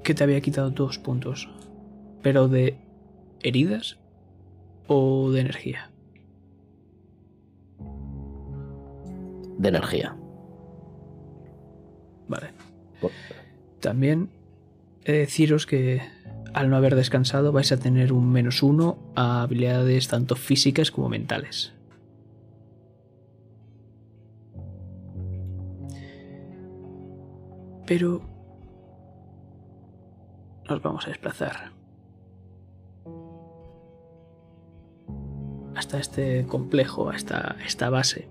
que 0.02 0.14
te 0.14 0.24
había 0.24 0.40
quitado 0.40 0.70
dos 0.70 0.98
puntos. 0.98 1.48
Pero 2.22 2.48
de 2.48 2.76
heridas 3.42 3.98
o 4.88 5.30
de 5.30 5.40
energía. 5.40 5.90
De 9.58 9.68
energía. 9.68 10.16
Vale. 12.28 12.48
También 13.80 14.30
he 15.04 15.12
de 15.12 15.18
deciros 15.18 15.66
que 15.66 16.02
al 16.52 16.70
no 16.70 16.76
haber 16.76 16.96
descansado 16.96 17.52
vais 17.52 17.70
a 17.70 17.76
tener 17.76 18.12
un 18.12 18.32
menos 18.32 18.62
uno 18.62 18.98
a 19.14 19.42
habilidades 19.42 20.08
tanto 20.08 20.34
físicas 20.34 20.90
como 20.90 21.08
mentales. 21.08 21.76
Pero 27.86 28.20
nos 30.68 30.82
vamos 30.82 31.06
a 31.06 31.10
desplazar 31.10 31.70
hasta 35.76 35.98
este 35.98 36.46
complejo, 36.46 37.10
hasta 37.10 37.56
esta 37.64 37.90
base. 37.90 38.28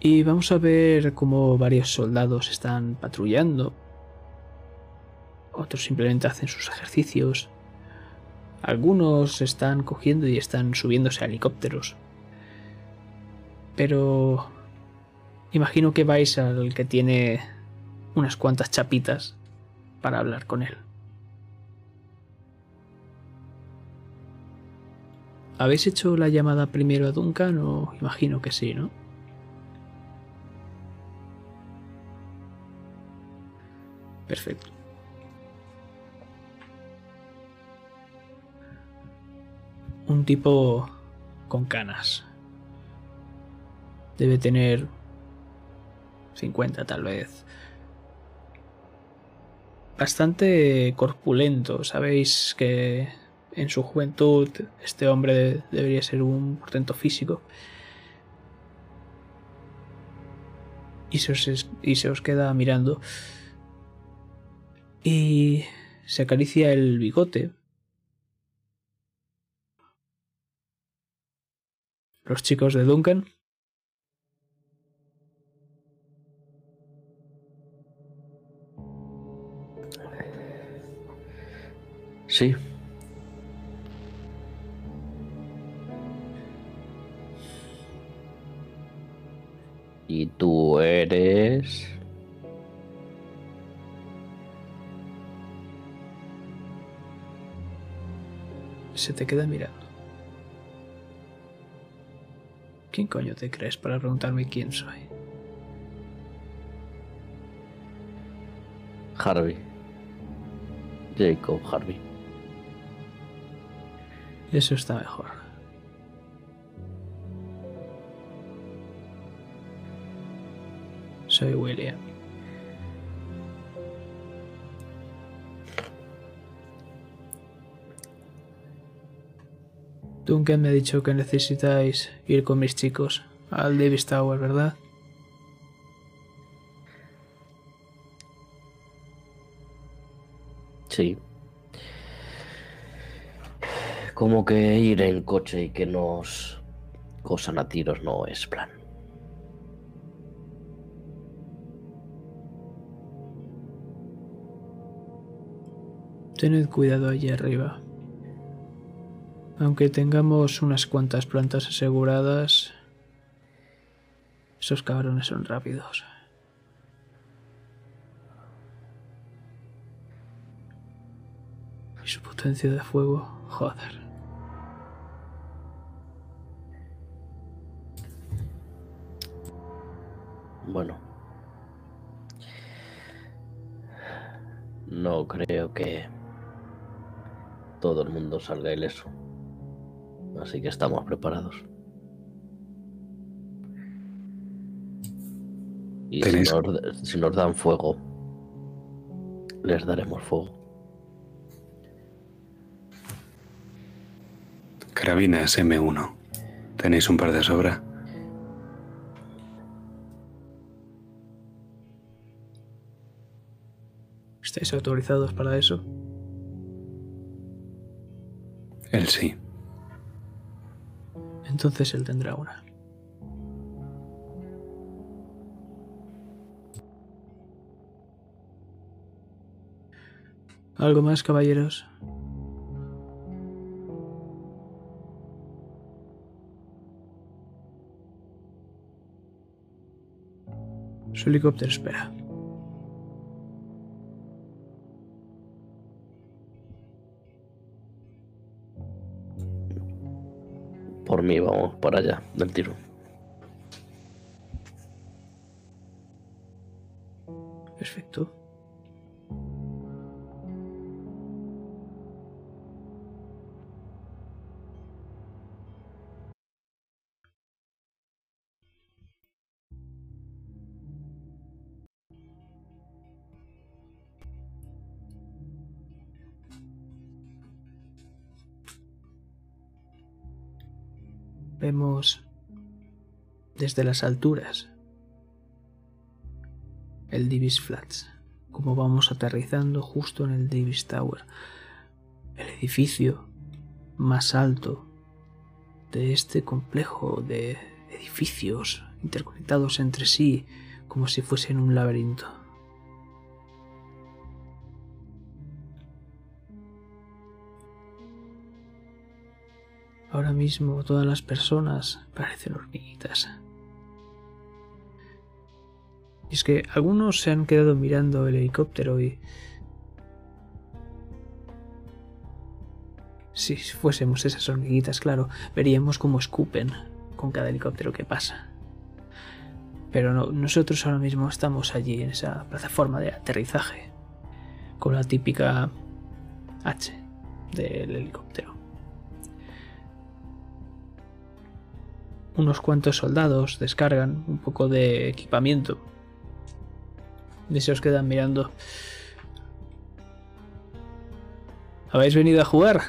Y 0.00 0.22
vamos 0.22 0.50
a 0.52 0.58
ver 0.58 1.12
cómo 1.12 1.58
varios 1.58 1.92
soldados 1.92 2.50
están 2.50 2.96
patrullando. 3.00 3.72
Otros 5.52 5.84
simplemente 5.84 6.26
hacen 6.26 6.48
sus 6.48 6.68
ejercicios. 6.68 7.48
Algunos 8.62 9.42
están 9.42 9.82
cogiendo 9.82 10.26
y 10.26 10.38
están 10.38 10.74
subiéndose 10.74 11.22
a 11.22 11.26
helicópteros. 11.26 11.96
Pero 13.76 14.48
imagino 15.52 15.92
que 15.92 16.04
vais 16.04 16.38
al 16.38 16.74
que 16.74 16.84
tiene 16.84 17.40
unas 18.14 18.36
cuantas 18.36 18.70
chapitas 18.70 19.36
para 20.00 20.18
hablar 20.18 20.46
con 20.46 20.62
él. 20.62 20.76
¿Habéis 25.58 25.86
hecho 25.88 26.16
la 26.16 26.28
llamada 26.28 26.66
primero 26.66 27.08
a 27.08 27.12
Duncan 27.12 27.58
o 27.58 27.92
imagino 28.00 28.40
que 28.40 28.52
sí, 28.52 28.74
no? 28.74 28.90
Perfecto. 34.28 34.68
Un 40.06 40.24
tipo 40.24 40.88
con 41.48 41.64
canas. 41.64 42.24
Debe 44.16 44.38
tener 44.38 44.86
50 46.38 46.84
tal 46.84 47.02
vez. 47.02 47.44
Bastante 49.98 50.94
corpulento. 50.96 51.84
Sabéis 51.84 52.54
que 52.56 53.08
en 53.52 53.68
su 53.68 53.82
juventud 53.82 54.48
este 54.82 55.08
hombre 55.08 55.64
debería 55.72 56.02
ser 56.02 56.22
un 56.22 56.56
portento 56.56 56.94
físico. 56.94 57.42
Y 61.10 61.18
se, 61.18 61.32
os, 61.32 61.68
y 61.82 61.96
se 61.96 62.10
os 62.10 62.22
queda 62.22 62.52
mirando. 62.54 63.00
Y 65.02 65.64
se 66.06 66.22
acaricia 66.22 66.72
el 66.72 66.98
bigote. 66.98 67.50
Los 72.24 72.42
chicos 72.42 72.74
de 72.74 72.84
Duncan. 72.84 73.37
Sí. 82.28 82.54
Y 90.06 90.26
tú 90.26 90.78
eres... 90.80 91.94
Se 98.94 99.12
te 99.12 99.26
queda 99.26 99.46
mirando. 99.46 99.78
¿Quién 102.90 103.06
coño 103.06 103.34
te 103.34 103.50
crees 103.50 103.76
para 103.76 103.98
preguntarme 103.98 104.48
quién 104.48 104.72
soy? 104.72 104.98
Harvey. 109.16 109.56
Jacob 111.16 111.60
Harvey. 111.70 112.07
Eso 114.52 114.74
está 114.74 114.94
mejor. 114.94 115.26
Soy 121.26 121.54
William. 121.54 121.96
Duncan 130.24 130.60
me 130.60 130.68
ha 130.68 130.72
dicho 130.72 131.02
que 131.02 131.14
necesitáis 131.14 132.10
ir 132.26 132.44
con 132.44 132.58
mis 132.58 132.74
chicos 132.74 133.24
al 133.50 133.78
Davis 133.78 134.04
Tower, 134.04 134.38
¿verdad? 134.38 134.74
Sí. 140.88 141.16
Como 144.18 144.44
que 144.44 144.80
ir 144.80 145.00
en 145.00 145.22
coche 145.22 145.62
y 145.62 145.70
que 145.70 145.86
nos 145.86 146.60
cosan 147.22 147.56
a 147.56 147.68
tiros 147.68 148.02
no 148.02 148.26
es 148.26 148.48
plan. 148.48 148.68
Tened 156.36 156.68
cuidado 156.68 157.08
allí 157.08 157.30
arriba. 157.30 157.80
Aunque 159.60 159.88
tengamos 159.88 160.62
unas 160.62 160.88
cuantas 160.88 161.24
plantas 161.24 161.68
aseguradas, 161.68 162.72
esos 164.60 164.82
cabrones 164.82 165.28
son 165.28 165.44
rápidos. 165.44 166.02
Y 172.04 172.08
su 172.08 172.20
potencia 172.20 172.68
de 172.72 172.80
fuego, 172.80 173.20
joder. 173.46 174.07
Bueno. 180.68 180.96
No 184.86 185.26
creo 185.26 185.72
que 185.72 186.06
todo 187.80 188.02
el 188.02 188.10
mundo 188.10 188.40
salga 188.40 188.72
ileso. 188.72 189.08
Así 190.40 190.60
que 190.60 190.68
estamos 190.68 191.04
preparados. 191.04 191.64
Y 196.10 196.22
si 196.22 196.40
nos, 196.40 196.98
si 197.02 197.18
nos 197.18 197.36
dan 197.36 197.54
fuego, 197.54 197.96
les 199.62 199.84
daremos 199.84 200.22
fuego. 200.22 200.58
Carabinas 204.94 205.58
M1. 205.58 206.14
¿Tenéis 206.76 207.10
un 207.10 207.16
par 207.16 207.32
de 207.32 207.42
sobra? 207.42 207.82
¿Estáis 214.48 214.72
autorizados 214.72 215.34
para 215.34 215.58
eso? 215.58 215.84
Él 218.90 219.06
sí. 219.06 219.34
Entonces 221.44 221.92
él 221.92 222.02
tendrá 222.02 222.34
una. 222.34 222.64
¿Algo 230.76 231.02
más, 231.02 231.22
caballeros? 231.22 231.86
Su 241.12 241.28
helicóptero 241.28 241.70
espera. 241.70 242.17
Mí 251.28 251.38
vamos 251.40 251.74
para 251.76 251.98
allá, 251.98 252.22
del 252.34 252.52
tiro. 252.52 252.74
Perfecto. 257.78 258.37
Las 283.84 284.02
alturas 284.02 284.68
el 287.10 287.28
Divis 287.28 287.60
Flats, 287.60 288.10
como 288.52 288.74
vamos 288.74 289.10
aterrizando 289.10 289.82
justo 289.82 290.24
en 290.24 290.32
el 290.32 290.48
Davis 290.48 290.86
Tower, 290.86 291.24
el 292.36 292.48
edificio 292.48 293.24
más 293.96 294.34
alto 294.34 294.84
de 295.92 296.12
este 296.12 296.44
complejo 296.44 297.22
de 297.26 297.56
edificios 297.90 298.84
interconectados 299.02 299.80
entre 299.80 300.06
sí 300.06 300.44
como 300.86 301.08
si 301.08 301.22
fuesen 301.22 301.58
un 301.58 301.74
laberinto. 301.74 302.26
Ahora 310.10 310.32
mismo 310.32 310.82
todas 310.84 311.06
las 311.06 311.20
personas 311.20 312.06
parecen 312.14 312.54
hormiguitas. 312.54 313.28
Y 316.30 316.34
es 316.34 316.44
que 316.44 316.64
algunos 316.74 317.20
se 317.20 317.30
han 317.30 317.46
quedado 317.46 317.74
mirando 317.74 318.26
el 318.26 318.34
helicóptero 318.34 319.00
y... 319.00 319.18
Si 323.32 323.56
fuésemos 323.56 324.24
esas 324.24 324.48
hormiguitas, 324.48 324.98
claro, 324.98 325.28
veríamos 325.54 325.98
cómo 325.98 326.18
escupen 326.18 326.72
con 327.14 327.30
cada 327.30 327.48
helicóptero 327.50 327.92
que 327.92 328.04
pasa. 328.04 328.48
Pero 329.92 330.12
no, 330.12 330.32
nosotros 330.32 330.84
ahora 330.84 330.98
mismo 330.98 331.28
estamos 331.28 331.74
allí 331.74 332.02
en 332.02 332.10
esa 332.10 332.44
plataforma 332.50 332.98
de 332.98 333.12
aterrizaje, 333.12 333.90
con 334.80 334.94
la 334.94 335.04
típica 335.04 335.70
H 336.64 336.92
del 337.52 337.94
helicóptero. 337.94 338.54
Unos 342.36 342.60
cuantos 342.60 342.96
soldados 342.96 343.58
descargan 343.60 344.24
un 344.26 344.38
poco 344.38 344.68
de 344.68 345.08
equipamiento 345.08 345.78
y 347.50 347.60
se 347.60 347.72
os 347.72 347.80
quedan 347.80 348.08
mirando. 348.08 348.50
¿Habéis 351.90 352.14
venido 352.14 352.42
a 352.42 352.44
jugar? 352.44 352.82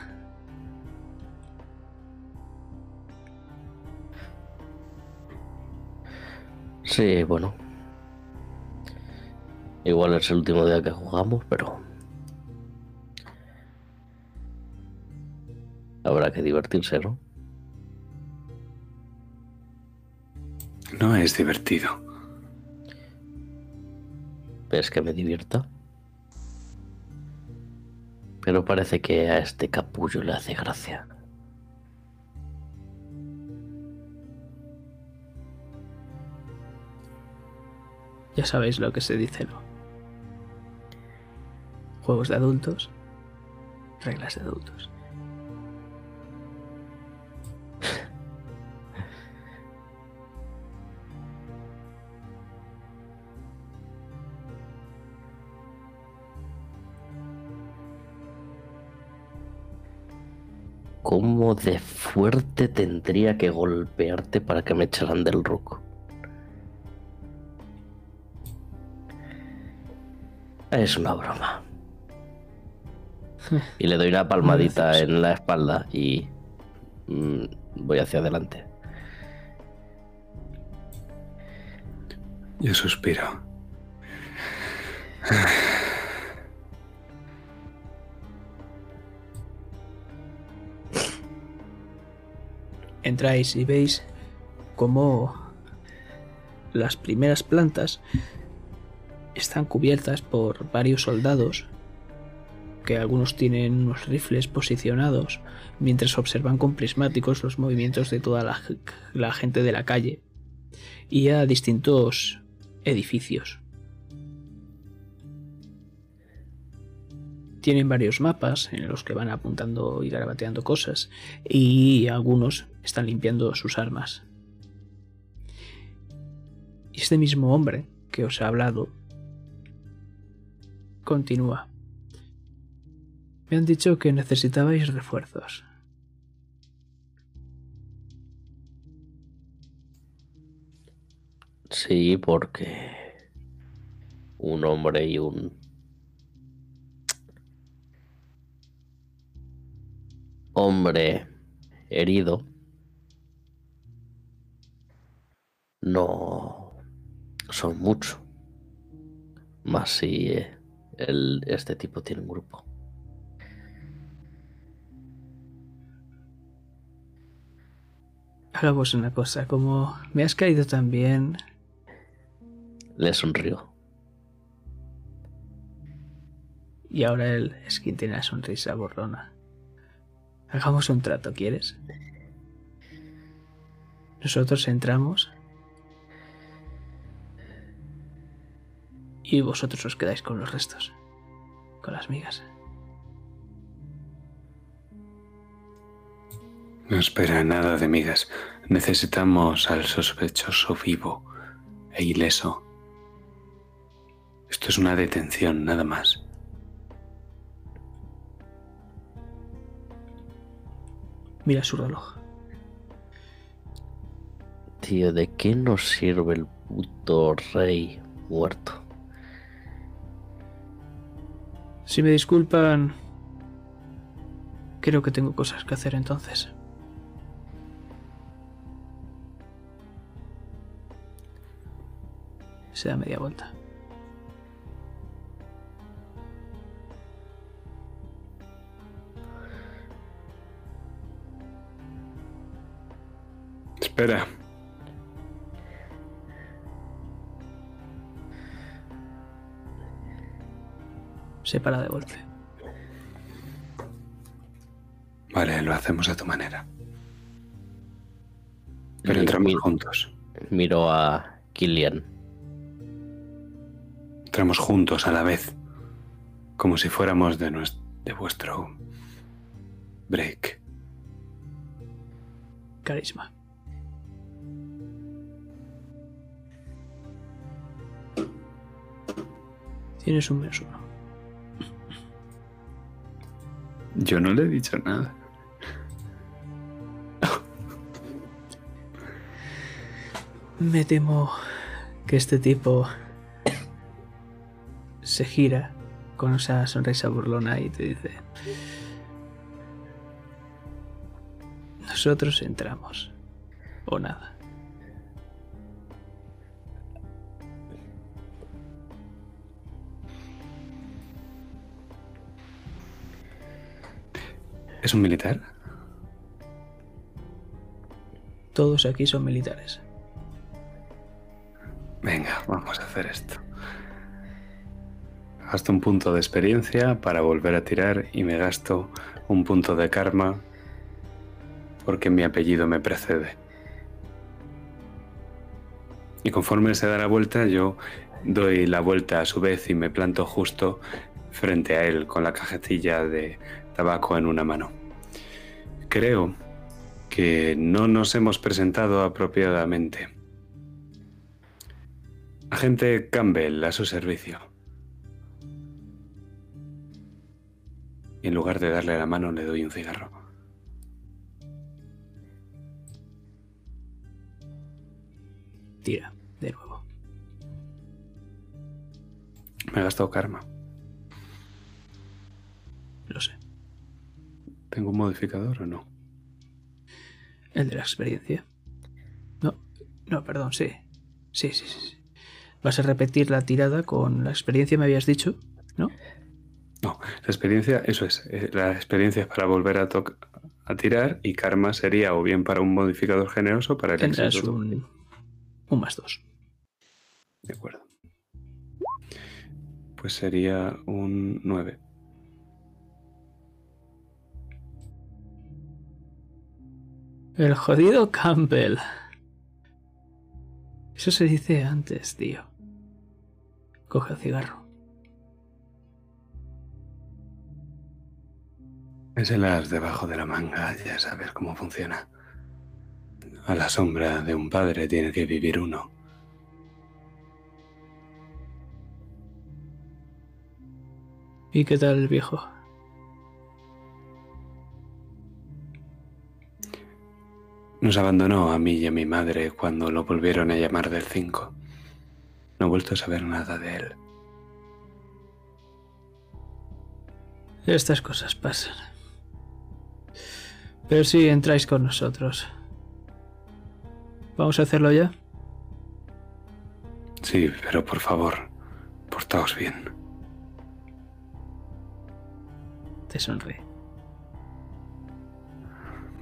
Sí, 6.83 7.23
bueno. 7.23 7.53
Igual 9.85 10.15
es 10.15 10.29
el 10.31 10.37
último 10.37 10.65
día 10.65 10.81
que 10.81 10.91
jugamos, 10.91 11.45
pero... 11.47 11.79
Habrá 16.03 16.31
que 16.31 16.41
divertirse, 16.41 16.99
¿no? 16.99 17.17
No 20.99 21.15
es 21.15 21.37
divertido. 21.37 22.08
¿Ves 24.69 24.91
que 24.91 25.01
me 25.01 25.13
divierta? 25.13 25.67
Pero 28.41 28.65
parece 28.65 29.01
que 29.01 29.29
a 29.29 29.39
este 29.39 29.69
capullo 29.69 30.23
le 30.23 30.33
hace 30.33 30.53
gracia. 30.53 31.07
Ya 38.35 38.45
sabéis 38.45 38.79
lo 38.79 38.93
que 38.93 39.01
se 39.01 39.17
dice, 39.17 39.45
¿no? 39.45 39.59
Juegos 42.03 42.29
de 42.29 42.35
adultos, 42.35 42.89
reglas 44.01 44.35
de 44.35 44.41
adultos. 44.41 44.89
¿Cómo 61.09 61.55
de 61.55 61.79
fuerte 61.79 62.67
tendría 62.67 63.35
que 63.35 63.49
golpearte 63.49 64.41
para 64.41 64.61
que 64.61 64.75
me 64.75 64.83
echaran 64.83 65.23
del 65.23 65.43
roco? 65.43 65.81
Es 70.69 70.95
una 70.97 71.15
broma. 71.15 71.63
Y 73.79 73.87
le 73.87 73.97
doy 73.97 74.09
una 74.09 74.27
palmadita 74.27 74.99
en 74.99 75.23
la 75.23 75.33
espalda 75.33 75.87
y 75.91 76.27
mm, 77.07 77.45
voy 77.77 77.97
hacia 77.97 78.19
adelante. 78.19 78.65
Yo 82.59 82.75
suspiro. 82.75 83.41
Entráis 93.03 93.55
y 93.55 93.65
veis 93.65 94.03
cómo 94.75 95.33
las 96.73 96.97
primeras 96.97 97.43
plantas 97.43 98.01
están 99.35 99.65
cubiertas 99.65 100.21
por 100.21 100.71
varios 100.71 101.03
soldados 101.03 101.67
que 102.85 102.97
algunos 102.97 103.35
tienen 103.35 103.85
unos 103.85 104.07
rifles 104.07 104.47
posicionados 104.47 105.41
mientras 105.79 106.17
observan 106.17 106.57
con 106.57 106.75
prismáticos 106.75 107.43
los 107.43 107.59
movimientos 107.59 108.09
de 108.09 108.19
toda 108.19 108.43
la, 108.43 108.61
la 109.13 109.31
gente 109.31 109.63
de 109.63 109.71
la 109.71 109.85
calle 109.85 110.21
y 111.09 111.29
a 111.29 111.45
distintos 111.45 112.41
edificios. 112.83 113.59
Tienen 117.61 117.89
varios 117.89 118.21
mapas 118.21 118.71
en 118.71 118.87
los 118.87 119.03
que 119.03 119.13
van 119.13 119.29
apuntando 119.29 120.03
y 120.03 120.09
garabateando 120.09 120.63
cosas 120.63 121.09
y 121.43 122.07
algunos 122.07 122.67
están 122.83 123.05
limpiando 123.05 123.53
sus 123.55 123.77
armas. 123.77 124.23
Y 126.93 127.01
este 127.01 127.17
mismo 127.17 127.53
hombre 127.53 127.85
que 128.11 128.25
os 128.25 128.41
ha 128.41 128.47
hablado 128.47 128.89
continúa. 131.03 131.67
Me 133.49 133.57
han 133.57 133.65
dicho 133.65 133.97
que 133.97 134.13
necesitabais 134.13 134.93
refuerzos. 134.93 135.63
Sí, 141.69 142.17
porque 142.17 143.29
un 144.37 144.63
hombre 144.65 145.07
y 145.07 145.19
un 145.19 145.58
hombre 150.59 151.27
herido 151.89 152.45
no 155.81 156.73
son 157.49 157.79
mucho. 157.79 158.19
Más 159.63 159.89
si 159.89 160.33
el, 160.97 161.41
este 161.47 161.75
tipo 161.75 162.01
tiene 162.01 162.21
un 162.23 162.27
grupo. 162.27 162.65
Hagamos 168.53 168.93
una 168.93 169.13
cosa, 169.13 169.47
como 169.47 169.97
me 170.13 170.23
has 170.23 170.35
caído 170.35 170.65
tan 170.65 170.91
bien, 170.91 171.37
Le 172.97 173.13
sonrió. 173.13 173.69
y 176.89 177.03
ahora 177.03 177.27
él 177.35 177.55
es 177.65 177.79
quien 177.79 177.95
tiene 177.95 178.15
la 178.15 178.23
sonrisa 178.23 178.73
borrona. 178.73 179.31
Hagamos 180.51 180.89
un 180.89 181.01
trato, 181.01 181.33
¿quieres? 181.33 181.77
Nosotros 184.21 184.67
entramos 184.67 185.31
y 189.23 189.41
vosotros 189.41 189.85
os 189.85 189.95
quedáis 189.95 190.21
con 190.21 190.39
los 190.39 190.51
restos, 190.51 190.91
con 191.81 191.93
las 191.93 192.09
migas. 192.09 192.43
No 196.89 196.97
espera 196.97 197.43
nada 197.43 197.77
de 197.77 197.87
migas. 197.87 198.27
Necesitamos 198.67 199.69
al 199.69 199.85
sospechoso 199.85 200.75
vivo 200.83 201.23
e 201.93 202.03
ileso. 202.03 202.63
Esto 204.49 204.69
es 204.69 204.79
una 204.79 204.95
detención, 204.95 205.63
nada 205.63 205.83
más. 205.83 206.23
Mira 211.49 211.63
su 211.63 211.77
reloj. 211.77 212.15
Tío, 214.81 215.11
¿de 215.11 215.31
qué 215.31 215.55
nos 215.55 215.89
sirve 215.89 216.35
el 216.35 216.45
puto 216.45 217.33
rey 217.55 217.99
muerto? 218.29 218.73
Si 221.85 222.03
me 222.03 222.11
disculpan, 222.11 222.93
creo 224.79 225.01
que 225.01 225.09
tengo 225.09 225.33
cosas 225.33 225.63
que 225.65 225.73
hacer 225.73 225.95
entonces. 225.95 226.49
Se 232.73 232.89
da 232.89 232.95
media 232.95 233.17
vuelta. 233.17 233.51
Espera. 243.99 244.25
Se 251.43 251.59
para 251.59 251.81
de 251.81 251.87
golpe. 251.87 252.13
Vale, 255.33 255.61
lo 255.61 255.73
hacemos 255.73 256.09
a 256.09 256.15
tu 256.15 256.25
manera. 256.25 256.65
Pero 259.03 259.19
entramos 259.19 259.55
juntos. 259.55 260.13
Miro 260.49 260.91
a 260.91 261.39
Killian. 261.53 262.03
Entramos 264.25 264.59
juntos 264.59 265.07
a 265.07 265.11
la 265.11 265.23
vez. 265.23 265.55
Como 266.57 266.77
si 266.77 266.89
fuéramos 266.89 267.39
de, 267.39 267.51
nues- 267.51 267.79
de 268.03 268.13
vuestro 268.13 268.75
break. 270.09 270.59
Carisma. 272.83 273.31
Tienes 280.03 280.29
un 280.31 280.41
menos 280.41 280.61
uno. 280.61 280.79
Yo 283.95 284.19
no 284.19 284.33
le 284.33 284.43
he 284.43 284.47
dicho 284.47 284.77
nada. 284.79 285.13
Me 290.59 290.83
temo 290.85 291.31
que 292.05 292.17
este 292.17 292.39
tipo 292.39 292.87
se 295.01 295.25
gira 295.25 295.71
con 296.17 296.35
esa 296.35 296.67
sonrisa 296.67 297.07
burlona 297.07 297.59
y 297.59 297.69
te 297.69 297.83
dice: 297.83 298.11
Nosotros 301.81 302.41
entramos. 302.41 303.11
O 303.85 303.99
nada. 303.99 304.38
¿Es 314.89 314.95
un 314.95 315.03
militar? 315.03 315.39
Todos 318.53 318.87
aquí 318.87 319.05
son 319.05 319.23
militares. 319.23 319.79
Venga, 322.01 322.41
vamos 322.47 322.79
a 322.79 322.85
hacer 322.85 323.05
esto. 323.05 323.35
Gasto 325.45 325.71
un 325.71 325.79
punto 325.79 326.11
de 326.11 326.19
experiencia 326.19 326.99
para 327.01 327.21
volver 327.21 327.53
a 327.53 327.63
tirar 327.63 328.07
y 328.13 328.23
me 328.23 328.39
gasto 328.39 328.89
un 329.27 329.43
punto 329.43 329.75
de 329.75 329.91
karma 329.91 330.41
porque 331.85 332.09
mi 332.09 332.23
apellido 332.23 332.65
me 332.65 332.79
precede. 332.79 333.37
Y 336.23 336.31
conforme 336.31 336.73
se 336.73 336.87
da 336.87 336.97
la 336.97 337.05
vuelta, 337.05 337.45
yo 337.45 337.77
doy 338.23 338.65
la 338.65 338.79
vuelta 338.79 339.21
a 339.21 339.25
su 339.25 339.39
vez 339.39 339.69
y 339.69 339.75
me 339.75 339.91
planto 339.91 340.25
justo 340.25 340.79
frente 341.29 341.77
a 341.77 341.85
él 341.85 342.07
con 342.07 342.23
la 342.23 342.33
cajetilla 342.33 343.05
de 343.05 343.37
tabaco 343.75 344.17
en 344.17 344.25
una 344.25 344.43
mano. 344.43 344.78
Creo 345.89 346.35
que 347.09 347.55
no 347.57 347.87
nos 347.87 348.13
hemos 348.13 348.37
presentado 348.37 349.01
apropiadamente. 349.01 350.09
Agente 352.51 353.09
Campbell, 353.09 353.63
a 353.63 353.71
su 353.71 353.85
servicio. 353.85 354.39
Y 358.21 358.27
en 358.27 358.35
lugar 358.35 358.59
de 358.59 358.69
darle 358.69 358.99
la 358.99 359.07
mano, 359.07 359.31
le 359.31 359.45
doy 359.45 359.63
un 359.63 359.71
cigarro. 359.71 360.11
Tira, 365.81 366.13
de 366.39 366.51
nuevo. 366.51 366.83
Me 369.73 369.79
he 369.79 369.83
gastado 369.83 370.11
karma. 370.11 370.41
Lo 373.07 373.19
sé. 373.19 373.38
¿Tengo 374.69 374.91
un 374.91 374.97
modificador 374.97 375.61
o 375.61 375.65
no? 375.65 375.87
El 377.53 377.69
de 377.69 377.75
la 377.75 377.81
experiencia. 377.81 378.45
No, 379.41 379.59
no, 380.07 380.23
perdón, 380.23 380.53
sí. 380.53 380.71
Sí, 381.31 381.49
sí, 381.53 381.65
sí. 381.67 381.97
Vas 382.61 382.77
a 382.79 382.83
repetir 382.83 383.31
la 383.31 383.41
tirada 383.41 383.83
con 383.83 384.23
la 384.23 384.29
experiencia, 384.31 384.77
me 384.77 384.85
habías 384.85 385.05
dicho, 385.05 385.35
¿no? 385.77 385.89
No, 386.81 386.99
la 387.01 387.27
experiencia, 387.27 387.79
eso 387.85 388.05
es. 388.05 388.25
eh, 388.29 388.49
La 388.53 388.71
experiencia 388.73 389.23
es 389.23 389.27
para 389.27 389.47
volver 389.47 389.77
a, 389.77 389.89
a 390.65 390.75
tirar 390.75 391.19
y 391.23 391.33
karma 391.33 391.73
sería 391.73 392.13
o 392.13 392.23
bien 392.23 392.43
para 392.43 392.61
un 392.61 392.73
modificador 392.73 393.29
generoso 393.29 393.77
para 393.77 393.93
el 393.95 393.99
Tendrás 393.99 394.35
éxito. 394.35 394.53
un, 394.53 394.85
un 395.69 395.79
más 395.79 395.95
dos. 395.95 396.21
De 397.43 397.53
acuerdo. 397.53 397.79
Pues 399.95 400.13
sería 400.13 400.77
un 400.85 401.41
9. 401.43 401.79
El 407.39 407.55
jodido 407.55 408.11
Campbell. 408.11 408.75
Eso 410.93 411.09
se 411.09 411.23
dice 411.23 411.63
antes, 411.63 412.17
tío. 412.17 412.43
Coge 413.87 414.11
el 414.11 414.19
cigarro. 414.19 414.65
Es 419.15 419.31
el 419.31 419.45
as 419.45 419.69
debajo 419.69 420.05
de 420.05 420.17
la 420.17 420.25
manga, 420.25 420.75
ya 420.83 420.99
sabes 420.99 421.31
cómo 421.31 421.55
funciona. 421.55 422.09
A 423.47 423.55
la 423.55 423.69
sombra 423.69 424.19
de 424.21 424.35
un 424.35 424.49
padre 424.49 424.89
tiene 424.89 425.13
que 425.13 425.25
vivir 425.25 425.59
uno. 425.59 425.89
¿Y 431.53 431.63
qué 431.63 431.77
tal 431.77 432.05
viejo? 432.09 432.58
Nos 437.81 437.97
abandonó 437.97 438.51
a 438.51 438.59
mí 438.59 438.73
y 438.73 438.87
a 438.87 438.91
mi 438.91 439.05
madre 439.05 439.51
cuando 439.51 439.89
lo 439.89 440.03
volvieron 440.03 440.51
a 440.51 440.55
llamar 440.55 440.89
del 440.89 441.03
5. 441.03 441.53
No 442.59 442.65
he 442.65 442.69
vuelto 442.69 442.93
a 442.93 442.97
saber 442.97 443.23
nada 443.23 443.57
de 443.57 443.75
él. 443.75 443.95
Estas 447.65 448.01
cosas 448.01 448.35
pasan. 448.35 448.75
Pero 450.89 451.03
sí, 451.03 451.29
entráis 451.29 451.67
con 451.67 451.83
nosotros. 451.83 452.47
¿Vamos 454.35 454.59
a 454.59 454.63
hacerlo 454.63 454.91
ya? 454.91 455.11
Sí, 457.21 457.51
pero 457.63 457.85
por 457.85 457.99
favor, 457.99 458.49
portaos 459.09 459.55
bien. 459.55 459.93
Te 463.07 463.19
sonríe. 463.19 463.61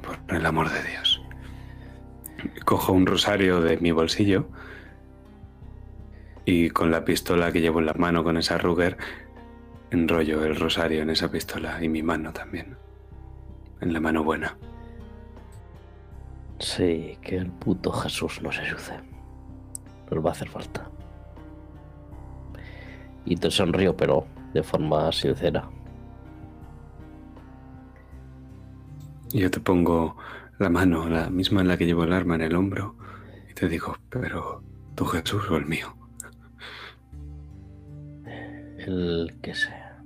Por 0.01 0.35
el 0.35 0.45
amor 0.45 0.69
de 0.69 0.83
Dios. 0.83 1.06
Cojo 2.65 2.93
un 2.93 3.05
rosario 3.05 3.61
de 3.61 3.77
mi 3.77 3.91
bolsillo 3.91 4.47
y 6.45 6.69
con 6.69 6.91
la 6.91 7.03
pistola 7.03 7.51
que 7.51 7.61
llevo 7.61 7.79
en 7.79 7.85
la 7.85 7.93
mano 7.93 8.23
con 8.23 8.37
esa 8.37 8.57
Ruger 8.57 8.97
enrollo 9.91 10.43
el 10.45 10.55
rosario 10.55 11.01
en 11.01 11.09
esa 11.09 11.29
pistola 11.29 11.83
y 11.83 11.89
mi 11.89 12.03
mano 12.03 12.31
también. 12.33 12.77
En 13.81 13.93
la 13.93 13.99
mano 13.99 14.23
buena. 14.23 14.57
Sí, 16.59 17.17
que 17.21 17.37
el 17.37 17.51
puto 17.51 17.91
Jesús 17.91 18.41
nos 18.41 18.57
ayude. 18.57 19.01
Nos 20.09 20.25
va 20.25 20.29
a 20.29 20.31
hacer 20.31 20.49
falta. 20.49 20.89
Y 23.25 23.35
te 23.35 23.51
sonrío, 23.51 23.95
pero 23.95 24.25
de 24.53 24.63
forma 24.63 25.11
sincera. 25.11 25.69
Yo 29.33 29.51
te 29.51 29.59
pongo 29.59 30.15
la 30.59 30.69
mano, 30.69 31.07
la 31.07 31.29
misma 31.29 31.61
en 31.61 31.67
la 31.67 31.77
que 31.77 31.85
llevo 31.85 32.03
el 32.03 32.13
arma 32.13 32.35
en 32.35 32.41
el 32.41 32.55
hombro, 32.55 32.95
y 33.49 33.53
te 33.53 33.67
digo, 33.67 33.97
pero 34.09 34.63
tu 34.95 35.05
Jesús 35.05 35.49
o 35.49 35.57
el 35.57 35.65
mío. 35.65 35.95
El 38.77 39.35
que 39.41 39.53
sea. 39.53 40.01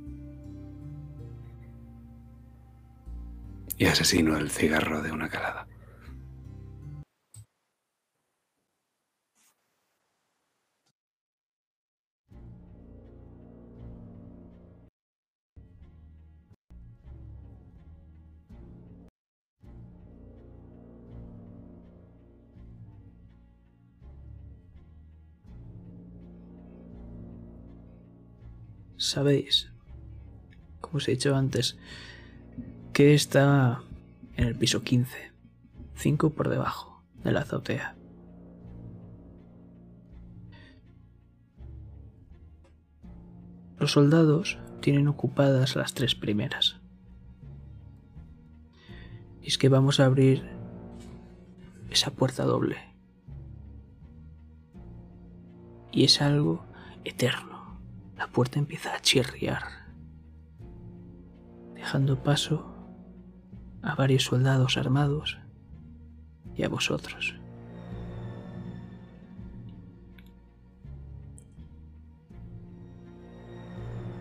Y 3.77 3.85
asesino 3.85 4.37
el 4.37 4.49
cigarro 4.49 5.01
de 5.01 5.11
una 5.11 5.29
calada. 5.29 5.67
Sabéis, 29.11 29.69
como 30.79 30.99
os 30.99 31.07
he 31.09 31.11
dicho 31.11 31.35
antes, 31.35 31.77
que 32.93 33.13
está 33.13 33.83
en 34.38 34.47
el 34.47 34.55
piso 34.55 34.83
15, 34.83 35.33
5 35.95 36.29
por 36.29 36.47
debajo. 36.47 37.03
de 37.21 37.33
la 37.33 37.41
azotea. 37.41 37.97
Los 43.79 43.91
soldados 43.91 44.57
tienen 44.79 45.09
ocupadas 45.09 45.75
las 45.75 45.93
tres 45.93 46.15
primeras. 46.15 46.79
Y 49.41 49.47
es 49.49 49.57
que 49.57 49.67
vamos 49.67 49.99
a 49.99 50.05
abrir 50.05 50.49
esa 51.89 52.11
puerta 52.11 52.45
doble. 52.45 52.77
Y 55.91 56.05
es 56.05 56.21
algo 56.21 56.63
eterno. 57.03 57.50
La 58.22 58.27
puerta 58.27 58.60
empieza 58.60 58.93
a 58.93 59.02
chirriar, 59.02 59.64
dejando 61.73 62.22
paso 62.22 62.72
a 63.81 63.95
varios 63.95 64.26
soldados 64.26 64.77
armados 64.77 65.39
y 66.56 66.61
a 66.61 66.69
vosotros. 66.69 67.35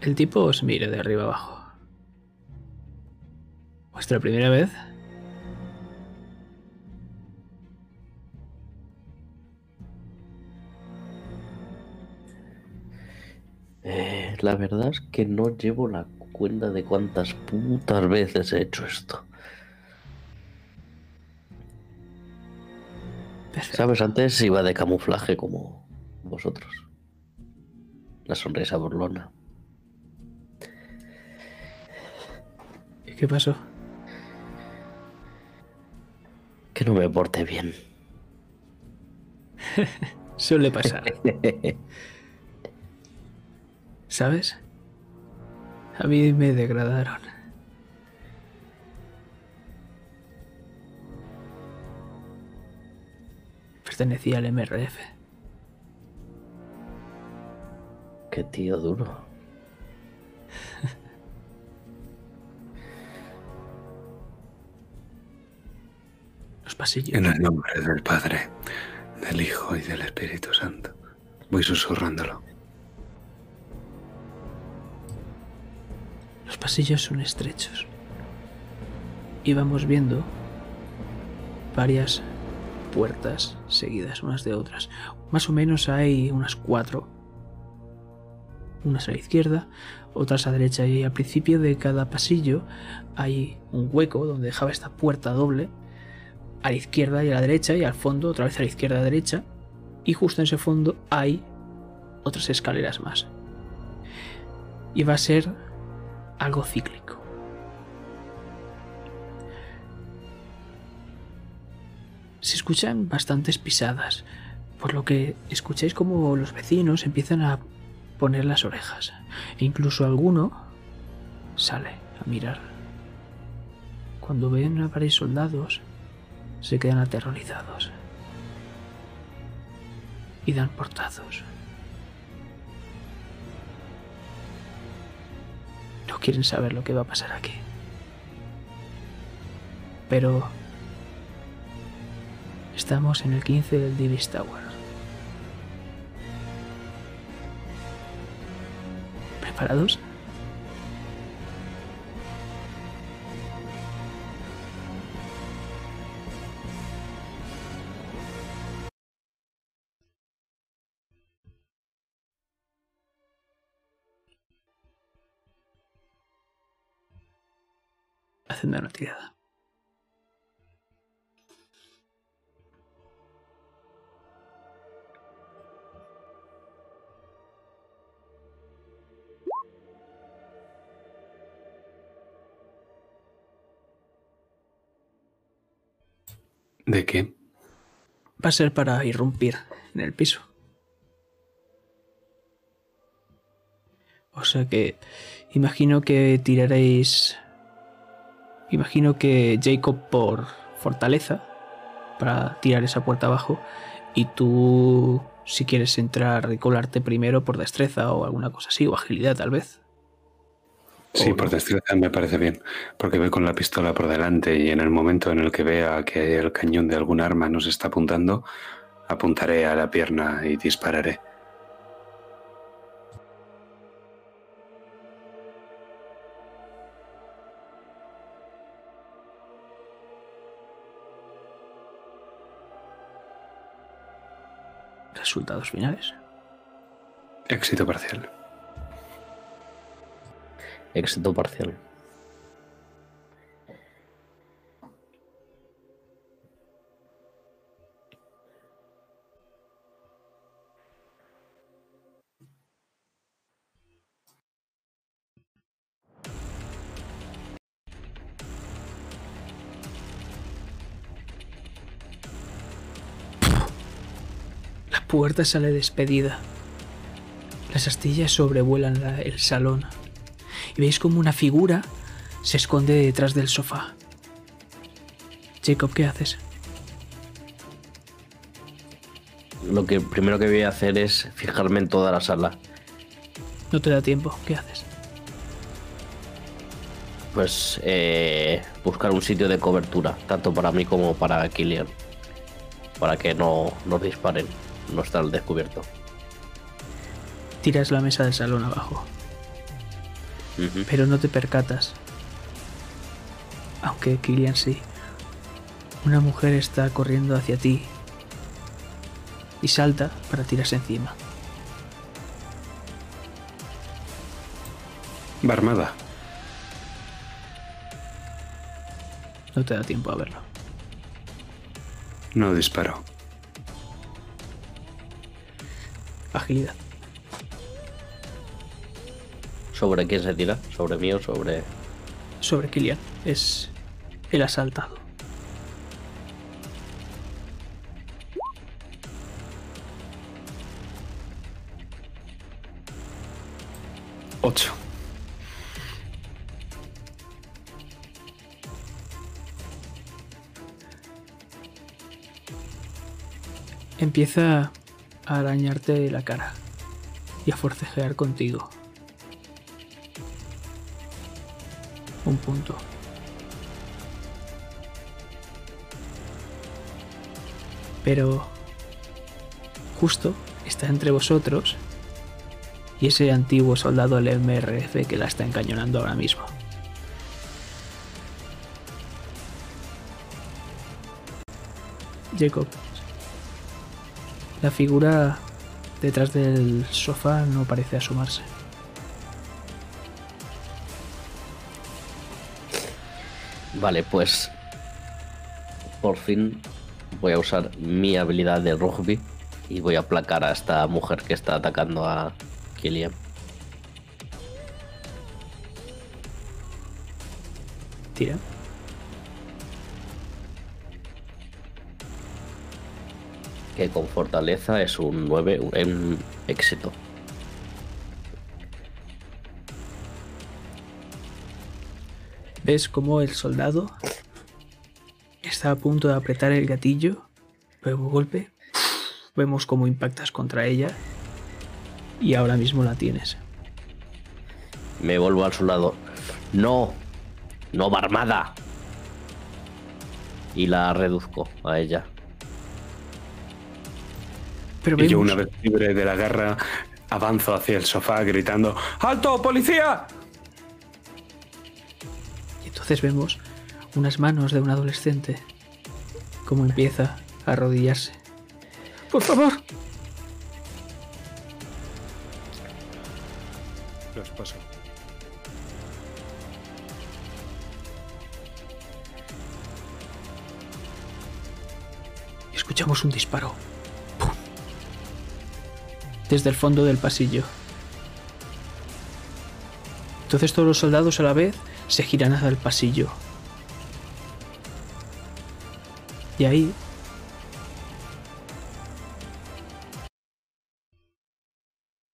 El 0.00 0.14
tipo 0.14 0.44
os 0.44 0.62
mira 0.62 0.88
de 0.88 0.98
arriba 0.98 1.24
abajo. 1.24 1.62
¿Vuestra 3.92 4.18
primera 4.18 4.48
vez? 4.48 4.70
Eh, 14.40 14.44
la 14.44 14.56
verdad 14.56 14.88
es 14.88 15.00
que 15.00 15.26
no 15.26 15.56
llevo 15.56 15.88
la 15.88 16.06
cuenta 16.32 16.70
de 16.70 16.84
cuántas 16.84 17.34
putas 17.34 18.08
veces 18.08 18.52
he 18.52 18.62
hecho 18.62 18.86
esto. 18.86 19.24
Perfecto. 23.52 23.76
¿Sabes? 23.76 24.00
Antes 24.00 24.40
iba 24.42 24.62
de 24.62 24.74
camuflaje 24.74 25.36
como 25.36 25.86
vosotros. 26.22 26.72
La 28.24 28.34
sonrisa 28.34 28.76
burlona. 28.76 29.30
¿Y 33.06 33.14
qué 33.14 33.26
pasó? 33.26 33.56
Que 36.72 36.84
no 36.84 36.94
me 36.94 37.10
porte 37.10 37.44
bien. 37.44 37.74
Suele 40.36 40.70
pasar. 40.70 41.04
¿Sabes? 44.10 44.58
A 45.96 46.06
mí 46.08 46.32
me 46.32 46.52
degradaron. 46.52 47.20
Pertenecía 53.84 54.38
al 54.38 54.52
MRF. 54.52 54.98
Qué 58.32 58.42
tío 58.44 58.78
duro. 58.78 59.24
Los 66.64 66.74
pasillos. 66.74 67.16
En 67.16 67.26
el 67.26 67.38
nombre 67.38 67.80
del 67.80 68.02
Padre, 68.02 68.50
del 69.20 69.40
Hijo 69.40 69.76
y 69.76 69.82
del 69.82 70.02
Espíritu 70.02 70.52
Santo. 70.52 70.92
Voy 71.48 71.62
susurrándolo. 71.62 72.49
Los 76.50 76.58
pasillos 76.58 77.04
son 77.04 77.20
estrechos. 77.20 77.86
Y 79.44 79.54
vamos 79.54 79.86
viendo 79.86 80.24
varias 81.76 82.22
puertas 82.92 83.56
seguidas 83.68 84.24
unas 84.24 84.42
de 84.42 84.54
otras. 84.54 84.90
Más 85.30 85.48
o 85.48 85.52
menos 85.52 85.88
hay 85.88 86.32
unas 86.32 86.56
cuatro. 86.56 87.06
Unas 88.82 89.08
a 89.08 89.12
la 89.12 89.18
izquierda, 89.18 89.68
otras 90.12 90.48
a 90.48 90.50
la 90.50 90.58
derecha. 90.58 90.84
Y 90.86 91.04
al 91.04 91.12
principio 91.12 91.60
de 91.60 91.76
cada 91.76 92.10
pasillo 92.10 92.64
hay 93.14 93.56
un 93.70 93.88
hueco 93.92 94.26
donde 94.26 94.46
dejaba 94.46 94.72
esta 94.72 94.90
puerta 94.90 95.30
doble. 95.30 95.68
A 96.64 96.70
la 96.70 96.76
izquierda 96.76 97.22
y 97.22 97.30
a 97.30 97.34
la 97.34 97.42
derecha. 97.42 97.76
Y 97.76 97.84
al 97.84 97.94
fondo 97.94 98.28
otra 98.28 98.46
vez 98.46 98.56
a 98.56 98.62
la 98.62 98.66
izquierda 98.66 98.96
y 98.96 98.98
a 98.98 99.02
la 99.02 99.04
derecha. 99.04 99.44
Y 100.04 100.14
justo 100.14 100.42
en 100.42 100.46
ese 100.46 100.58
fondo 100.58 100.96
hay 101.10 101.44
otras 102.24 102.50
escaleras 102.50 103.00
más. 103.00 103.28
Y 104.96 105.04
va 105.04 105.14
a 105.14 105.18
ser 105.18 105.69
algo 106.40 106.64
cíclico. 106.64 107.20
Se 112.40 112.56
escuchan 112.56 113.08
bastantes 113.08 113.58
pisadas, 113.58 114.24
por 114.80 114.94
lo 114.94 115.04
que 115.04 115.36
escucháis 115.50 115.92
como 115.94 116.34
los 116.36 116.52
vecinos 116.52 117.04
empiezan 117.04 117.42
a 117.42 117.60
poner 118.18 118.46
las 118.46 118.64
orejas. 118.64 119.12
E 119.58 119.64
incluso 119.66 120.04
alguno 120.04 120.52
sale 121.56 121.90
a 122.18 122.28
mirar. 122.28 122.58
Cuando 124.20 124.50
ven 124.50 124.80
a 124.80 124.88
varios 124.88 125.16
soldados, 125.16 125.82
se 126.62 126.78
quedan 126.78 126.98
aterrorizados. 126.98 127.90
Y 130.46 130.54
dan 130.54 130.70
portazos. 130.70 131.44
No 136.10 136.18
quieren 136.18 136.42
saber 136.42 136.72
lo 136.72 136.82
que 136.82 136.92
va 136.92 137.02
a 137.02 137.04
pasar 137.04 137.30
aquí. 137.32 137.52
Pero 140.08 140.48
estamos 142.76 143.24
en 143.24 143.32
el 143.32 143.44
15 143.44 143.78
del 143.78 143.96
Divis 143.96 144.28
Tower. 144.28 144.62
¿Preparados? 149.40 150.00
Hacedme 168.70 168.78
una 168.78 168.88
tirada. 168.90 169.34
¿De 186.86 187.06
qué? 187.06 187.34
Va 188.44 188.48
a 188.48 188.52
ser 188.52 188.72
para 188.72 189.04
irrumpir 189.04 189.56
en 189.94 190.00
el 190.00 190.12
piso. 190.12 190.40
O 194.32 194.44
sea 194.44 194.68
que 194.68 194.96
imagino 195.52 196.00
que 196.00 196.40
tiraréis. 196.42 197.36
Imagino 198.70 199.18
que 199.18 199.58
Jacob 199.62 200.08
por 200.10 200.46
fortaleza 200.78 201.44
para 202.18 202.60
tirar 202.60 202.84
esa 202.84 203.04
puerta 203.04 203.26
abajo 203.26 203.60
y 204.14 204.26
tú 204.26 205.22
si 205.44 205.64
quieres 205.64 205.98
entrar 205.98 206.52
y 206.52 206.58
colarte 206.58 207.00
primero 207.00 207.44
por 207.44 207.58
destreza 207.58 208.12
o 208.12 208.24
alguna 208.24 208.50
cosa 208.50 208.68
así 208.68 208.86
o 208.86 208.94
agilidad 208.94 209.36
tal 209.36 209.50
vez. 209.50 209.80
Sí, 211.12 211.32
¿O 211.32 211.36
por 211.36 211.50
destreza 211.50 211.96
me 211.96 212.10
parece 212.10 212.38
bien, 212.38 212.62
porque 212.96 213.18
voy 213.18 213.30
con 213.30 213.44
la 213.44 213.54
pistola 213.54 213.92
por 213.92 214.06
delante 214.06 214.56
y 214.56 214.70
en 214.70 214.78
el 214.78 214.90
momento 214.90 215.32
en 215.32 215.40
el 215.40 215.50
que 215.50 215.64
vea 215.64 216.04
que 216.04 216.38
el 216.38 216.52
cañón 216.52 216.86
de 216.86 216.94
algún 216.94 217.20
arma 217.20 217.48
nos 217.48 217.66
está 217.66 217.88
apuntando, 217.88 218.44
apuntaré 219.08 219.66
a 219.66 219.74
la 219.74 219.90
pierna 219.90 220.42
y 220.44 220.56
dispararé. 220.56 221.18
Resultados 235.30 235.70
finales. 235.70 236.12
Éxito 237.48 237.86
parcial. 237.86 238.28
Éxito 240.92 241.32
parcial. 241.32 241.76
Puerta 265.20 265.44
sale 265.44 265.70
despedida. 265.70 266.38
Las 267.74 267.86
astillas 267.86 268.32
sobrevuelan 268.32 269.02
la- 269.02 269.20
el 269.20 269.38
salón. 269.38 269.84
Y 270.74 270.80
veis 270.80 270.98
como 270.98 271.20
una 271.20 271.34
figura 271.34 271.82
se 272.42 272.56
esconde 272.56 272.94
detrás 272.94 273.34
del 273.34 273.46
sofá. 273.48 273.92
Jacob, 275.62 275.92
¿qué 275.92 276.06
haces? 276.06 276.38
Lo 279.70 279.84
que 279.84 280.00
primero 280.00 280.38
que 280.38 280.46
voy 280.46 280.62
a 280.62 280.70
hacer 280.70 280.96
es 280.96 281.28
fijarme 281.34 281.80
en 281.80 281.88
toda 281.90 282.10
la 282.12 282.22
sala. 282.22 282.56
No 283.72 283.78
te 283.82 283.90
da 283.90 284.00
tiempo. 284.00 284.34
¿Qué 284.46 284.54
haces? 284.54 284.84
Pues 287.34 287.78
eh, 287.84 288.62
buscar 288.82 289.10
un 289.10 289.20
sitio 289.20 289.50
de 289.50 289.58
cobertura, 289.58 290.16
tanto 290.26 290.54
para 290.54 290.72
mí 290.72 290.86
como 290.86 291.12
para 291.12 291.46
Killian. 291.50 291.88
Para 292.98 293.18
que 293.18 293.34
no 293.34 293.70
nos 293.84 294.00
disparen, 294.00 294.46
no 294.92 295.02
estar 295.02 295.22
al 295.22 295.30
descubierto. 295.30 295.82
Tiras 297.62 297.90
la 297.90 298.00
mesa 298.00 298.24
del 298.24 298.34
salón 298.34 298.64
abajo, 298.64 299.04
pero 300.88 301.06
no 301.06 301.18
te 301.18 301.28
percatas. 301.28 301.92
Aunque 303.82 304.18
Killian 304.18 304.56
sí. 304.56 304.80
Una 306.04 306.20
mujer 306.20 306.54
está 306.54 306.88
corriendo 306.88 307.36
hacia 307.36 307.58
ti 307.58 307.82
y 309.60 309.68
salta 309.68 310.10
para 310.30 310.44
tirarse 310.44 310.76
encima. 310.76 311.14
Va 315.48 315.52
armada. 315.52 315.92
No 319.54 319.64
te 319.64 319.74
da 319.74 319.82
tiempo 319.82 320.10
a 320.10 320.16
verlo. 320.16 320.38
No 322.34 322.54
disparo. 322.54 323.02
Agilidad. 326.32 326.74
¿Sobre 329.72 330.06
quién 330.06 330.22
se 330.22 330.34
tira? 330.34 330.58
¿Sobre 330.76 330.98
mí 330.98 331.12
o 331.12 331.20
sobre.? 331.20 331.62
Sobre 332.40 332.68
Killian. 332.68 332.98
Es 333.24 333.70
el 334.30 334.42
asaltado. 334.42 334.94
Ocho. 344.42 344.72
Empieza 353.98 354.72
a 355.30 355.38
arañarte 355.38 356.10
la 356.10 356.22
cara 356.22 356.52
y 357.46 357.52
a 357.52 357.56
forcejear 357.56 358.16
contigo. 358.16 358.68
Un 362.24 362.36
punto. 362.36 362.74
Pero 368.02 368.44
justo 370.00 370.34
está 370.66 370.88
entre 370.88 371.12
vosotros 371.12 371.76
y 373.00 373.06
ese 373.06 373.30
antiguo 373.30 373.76
soldado 373.76 374.20
del 374.20 374.40
MRF 374.40 375.06
que 375.06 375.16
la 375.16 375.26
está 375.26 375.44
encañonando 375.44 376.00
ahora 376.00 376.16
mismo. 376.16 376.42
Jacob, 382.36 382.66
la 384.62 384.70
figura 384.70 385.38
detrás 386.02 386.32
del 386.32 386.84
sofá 386.90 387.44
no 387.46 387.64
parece 387.64 387.96
asomarse. 387.96 388.42
Vale, 393.74 394.02
pues. 394.02 394.50
Por 396.02 396.16
fin 396.16 396.60
voy 397.20 397.32
a 397.32 397.38
usar 397.38 397.76
mi 397.76 398.16
habilidad 398.16 398.62
de 398.62 398.74
rugby 398.74 399.20
y 399.68 399.80
voy 399.80 399.96
a 399.96 400.00
aplacar 400.00 400.44
a 400.44 400.52
esta 400.52 400.86
mujer 400.86 401.22
que 401.22 401.34
está 401.34 401.56
atacando 401.56 402.06
a 402.06 402.32
Killian. 402.80 403.12
Tira. 408.14 408.36
Que 413.80 413.88
con 413.88 414.06
fortaleza 414.06 414.82
es 414.82 414.98
un 414.98 415.26
9, 415.26 415.58
un- 415.58 416.18
éxito. 416.46 416.92
¿Ves 422.64 422.88
cómo 422.88 423.20
el 423.20 423.30
soldado 423.30 423.90
está 425.42 425.70
a 425.70 425.76
punto 425.76 426.08
de 426.08 426.14
apretar 426.14 426.52
el 426.52 426.66
gatillo? 426.66 427.22
Pero 427.80 427.96
de 427.96 428.02
golpe 428.04 428.50
vemos 429.34 429.64
cómo 429.64 429.86
impactas 429.86 430.30
contra 430.30 430.66
ella 430.66 430.88
y 432.20 432.34
ahora 432.34 432.56
mismo 432.56 432.84
la 432.84 432.94
tienes. 432.94 433.38
Me 435.02 435.16
vuelvo 435.18 435.44
al 435.46 435.52
soldado. 435.54 435.94
No, 436.52 436.92
no 437.72 437.90
va 437.90 438.00
armada. 438.00 438.54
Y 440.54 440.66
la 440.66 440.92
reduzco 440.92 441.48
a 441.64 441.78
ella. 441.78 442.04
Pero 444.82 445.02
Y 445.02 445.08
yo, 445.08 445.20
una 445.20 445.34
vez 445.34 445.48
libre 445.62 445.94
de 445.94 446.04
la 446.04 446.16
guerra, 446.16 446.56
avanzo 447.10 447.54
hacia 447.54 447.76
el 447.76 447.84
sofá 447.84 448.22
gritando: 448.22 448.76
¡Alto, 449.00 449.40
policía! 449.40 450.06
y 452.64 452.68
entonces 452.68 453.02
vemos 453.02 453.38
unas 453.94 454.18
manos 454.18 454.52
de 454.52 454.60
un 454.60 454.70
adolescente 454.70 455.36
cómo 456.44 456.64
empieza 456.64 457.16
a 457.46 457.52
arrodillarse. 457.52 458.12
Por 459.10 459.22
favor, 459.22 459.59
Desde 476.30 476.48
el 476.48 476.56
fondo 476.56 476.84
del 476.84 476.96
pasillo. 476.96 477.42
Entonces 480.22 480.52
todos 480.52 480.68
los 480.68 480.78
soldados 480.78 481.18
a 481.18 481.24
la 481.24 481.32
vez 481.32 481.56
se 481.88 482.04
giran 482.04 482.32
hacia 482.32 482.48
el 482.48 482.56
pasillo. 482.56 483.10
Y 486.38 486.44
ahí... 486.44 486.72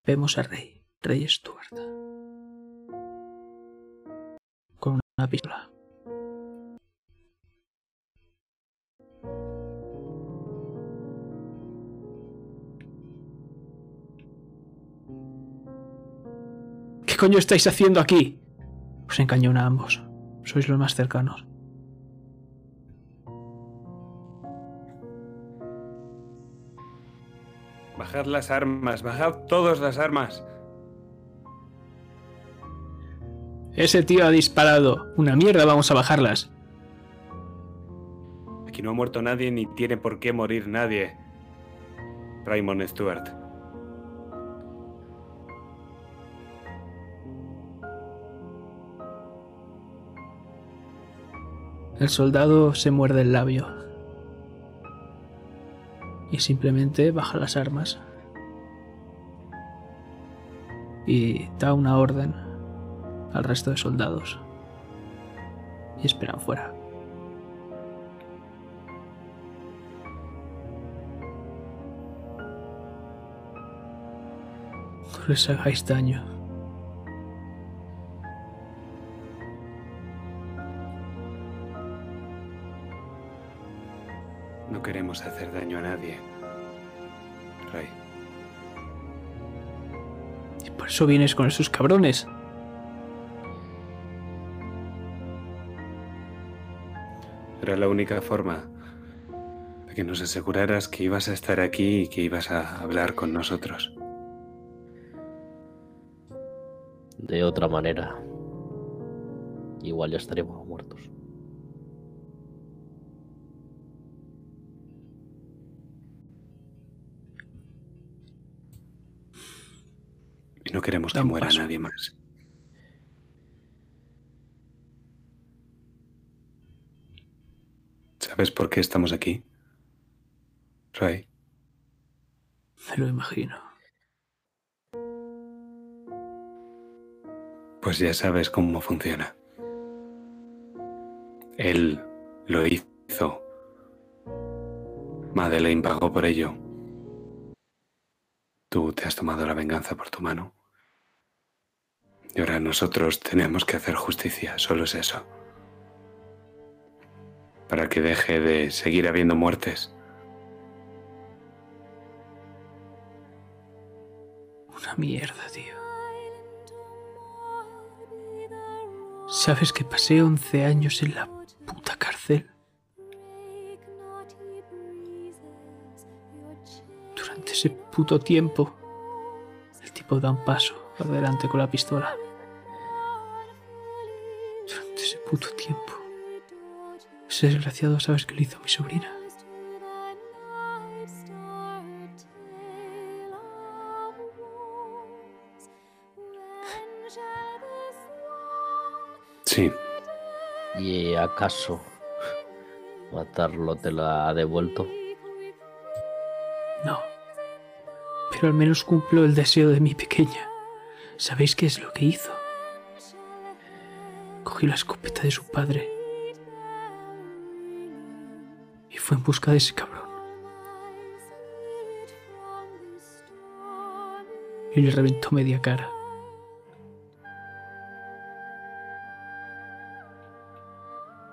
Vemos 0.07 0.39
a 0.39 0.43
Rey, 0.45 0.83
Rey 1.03 1.29
Stuart. 1.29 1.75
Con 4.79 5.01
una 5.19 5.29
pistola. 5.29 5.76
¿Qué 17.17 17.21
coño 17.21 17.39
estáis 17.39 17.67
haciendo 17.67 17.99
aquí? 17.99 18.39
Os 19.09 19.19
encañona 19.19 19.63
a 19.63 19.67
ambos. 19.67 20.05
Sois 20.45 20.69
los 20.69 20.79
más 20.79 20.95
cercanos. 20.95 21.47
Bajad 27.97 28.27
las 28.27 28.51
armas, 28.51 29.03
bajad 29.03 29.47
todas 29.49 29.81
las 29.81 29.97
armas. 29.97 30.45
Ese 33.73 34.03
tío 34.03 34.27
ha 34.27 34.31
disparado. 34.31 35.15
Una 35.17 35.37
mierda, 35.37 35.65
vamos 35.65 35.91
a 35.91 35.95
bajarlas. 35.95 36.51
Aquí 38.69 38.83
no 38.83 38.91
ha 38.91 38.93
muerto 38.93 39.23
nadie 39.23 39.51
ni 39.51 39.65
tiene 39.65 39.97
por 39.97 40.19
qué 40.19 40.35
morir 40.35 40.69
nadie. 40.69 41.17
Raymond 42.45 42.87
Stewart. 42.87 43.46
El 51.99 52.11
soldado 52.11 52.75
se 52.75 52.91
muerde 52.91 53.23
el 53.23 53.33
labio. 53.33 53.67
Y 56.31 56.41
simplemente 56.41 57.11
baja 57.11 57.39
las 57.39 57.57
armas. 57.57 57.99
Y 61.07 61.49
da 61.59 61.73
una 61.73 61.97
orden 61.97 62.35
al 63.33 63.45
resto 63.45 63.71
de 63.71 63.79
soldados. 63.79 64.39
Y 66.03 66.07
esperan 66.07 66.39
fuera. 66.39 66.75
No 75.13 75.29
les 75.29 75.49
hagáis 75.49 75.87
daño. 75.87 76.36
Queremos 85.17 85.23
hacer 85.23 85.53
daño 85.53 85.79
a 85.79 85.83
nadie. 85.83 86.19
Ray. 87.73 87.87
Y 90.65 90.71
por 90.71 90.89
eso 90.89 91.07
vienes 91.07 91.35
con 91.35 91.47
esos 91.47 91.71
cabrones. 91.71 92.27
Era 97.63 97.77
la 97.77 97.89
única 97.89 98.21
forma 98.21 98.65
de 99.87 99.95
que 99.95 100.05
nos 100.05 100.21
aseguraras 100.21 100.89
que 100.89 101.05
ibas 101.05 101.29
a 101.29 101.33
estar 101.33 101.61
aquí 101.61 102.03
y 102.03 102.09
que 102.09 102.23
ibas 102.23 102.51
a 102.51 102.81
hablar 102.81 103.15
con 103.15 103.33
nosotros. 103.33 103.93
De 107.19 107.43
otra 107.43 107.67
manera, 107.67 108.15
igual 109.83 110.13
ya 110.13 110.19
estaremos 110.19 110.65
muertos. 110.65 111.16
Queremos 120.87 121.13
que 121.13 121.25
muera 121.25 121.49
paso. 121.49 121.63
nadie 121.63 121.81
más. 121.81 122.17
¿Sabes 128.21 128.53
por 128.53 128.71
qué 128.71 128.79
estamos 128.79 129.13
aquí? 129.13 129.43
Ray. 130.93 131.29
Me 132.89 132.97
lo 132.99 133.09
imagino. 133.09 133.57
Pues 137.83 137.99
ya 137.99 138.15
sabes 138.15 138.49
cómo 138.49 138.81
funciona. 138.81 139.35
Él 141.57 142.01
lo 142.47 142.65
hizo. 142.65 143.43
Madeleine 145.35 145.83
pagó 145.83 146.13
por 146.13 146.25
ello. 146.25 146.55
Tú 148.69 148.93
te 148.93 149.05
has 149.05 149.17
tomado 149.17 149.45
la 149.45 149.55
venganza 149.55 149.97
por 149.97 150.11
tu 150.11 150.23
mano. 150.23 150.56
Y 152.37 152.41
ahora 152.41 152.61
nosotros 152.61 153.19
tenemos 153.19 153.65
que 153.65 153.79
hacer 153.79 153.95
justicia, 153.95 154.59
solo 154.59 154.85
es 154.85 154.95
eso. 154.95 155.25
Para 157.67 157.89
que 157.89 158.03
deje 158.03 158.41
de 158.41 158.71
seguir 158.71 159.09
habiendo 159.09 159.35
muertes. 159.35 159.91
Una 164.69 164.95
mierda, 164.99 165.47
tío. 165.51 165.75
¿Sabes 169.29 169.73
que 169.73 169.85
pasé 169.85 170.21
11 170.21 170.67
años 170.67 171.03
en 171.03 171.15
la 171.15 171.27
puta 171.65 171.97
cárcel? 171.97 172.51
Durante 177.17 177.53
ese 177.53 177.71
puto 177.71 178.21
tiempo, 178.21 178.75
el 179.83 179.91
tipo 179.93 180.21
da 180.21 180.31
un 180.33 180.45
paso 180.45 180.93
adelante 180.99 181.49
con 181.49 181.61
la 181.61 181.71
pistola. 181.71 182.15
Puto 185.29 185.49
tiempo. 185.51 185.93
Ese 187.29 187.49
desgraciado, 187.49 187.99
¿sabes 188.01 188.25
qué 188.25 188.35
le 188.35 188.43
hizo 188.43 188.61
mi 188.61 188.69
sobrina? 188.69 189.13
Sí, 199.45 199.73
¿Y 200.79 201.15
acaso 201.15 201.81
matarlo 203.13 203.77
te 203.77 203.91
la 203.91 204.29
ha 204.29 204.35
devuelto? 204.35 204.87
No. 206.85 207.01
Pero 208.31 208.49
al 208.49 208.55
menos 208.55 208.85
cumplo 208.85 209.25
el 209.25 209.35
deseo 209.35 209.71
de 209.71 209.81
mi 209.81 209.95
pequeña. 209.95 210.51
¿Sabéis 211.17 211.57
qué 211.57 211.67
es 211.67 211.81
lo 211.81 211.93
que 211.93 212.05
hizo? 212.05 212.36
Cogió 214.57 214.71
la 214.71 214.75
escopeta 214.77 215.21
de 215.21 215.31
su 215.31 215.45
padre 215.45 215.87
y 218.89 218.97
fue 218.97 219.19
en 219.19 219.23
busca 219.23 219.51
de 219.51 219.59
ese 219.59 219.75
cabrón. 219.75 220.09
Y 224.75 224.81
le 224.81 224.91
reventó 224.93 225.29
media 225.33 225.61
cara. 225.61 225.91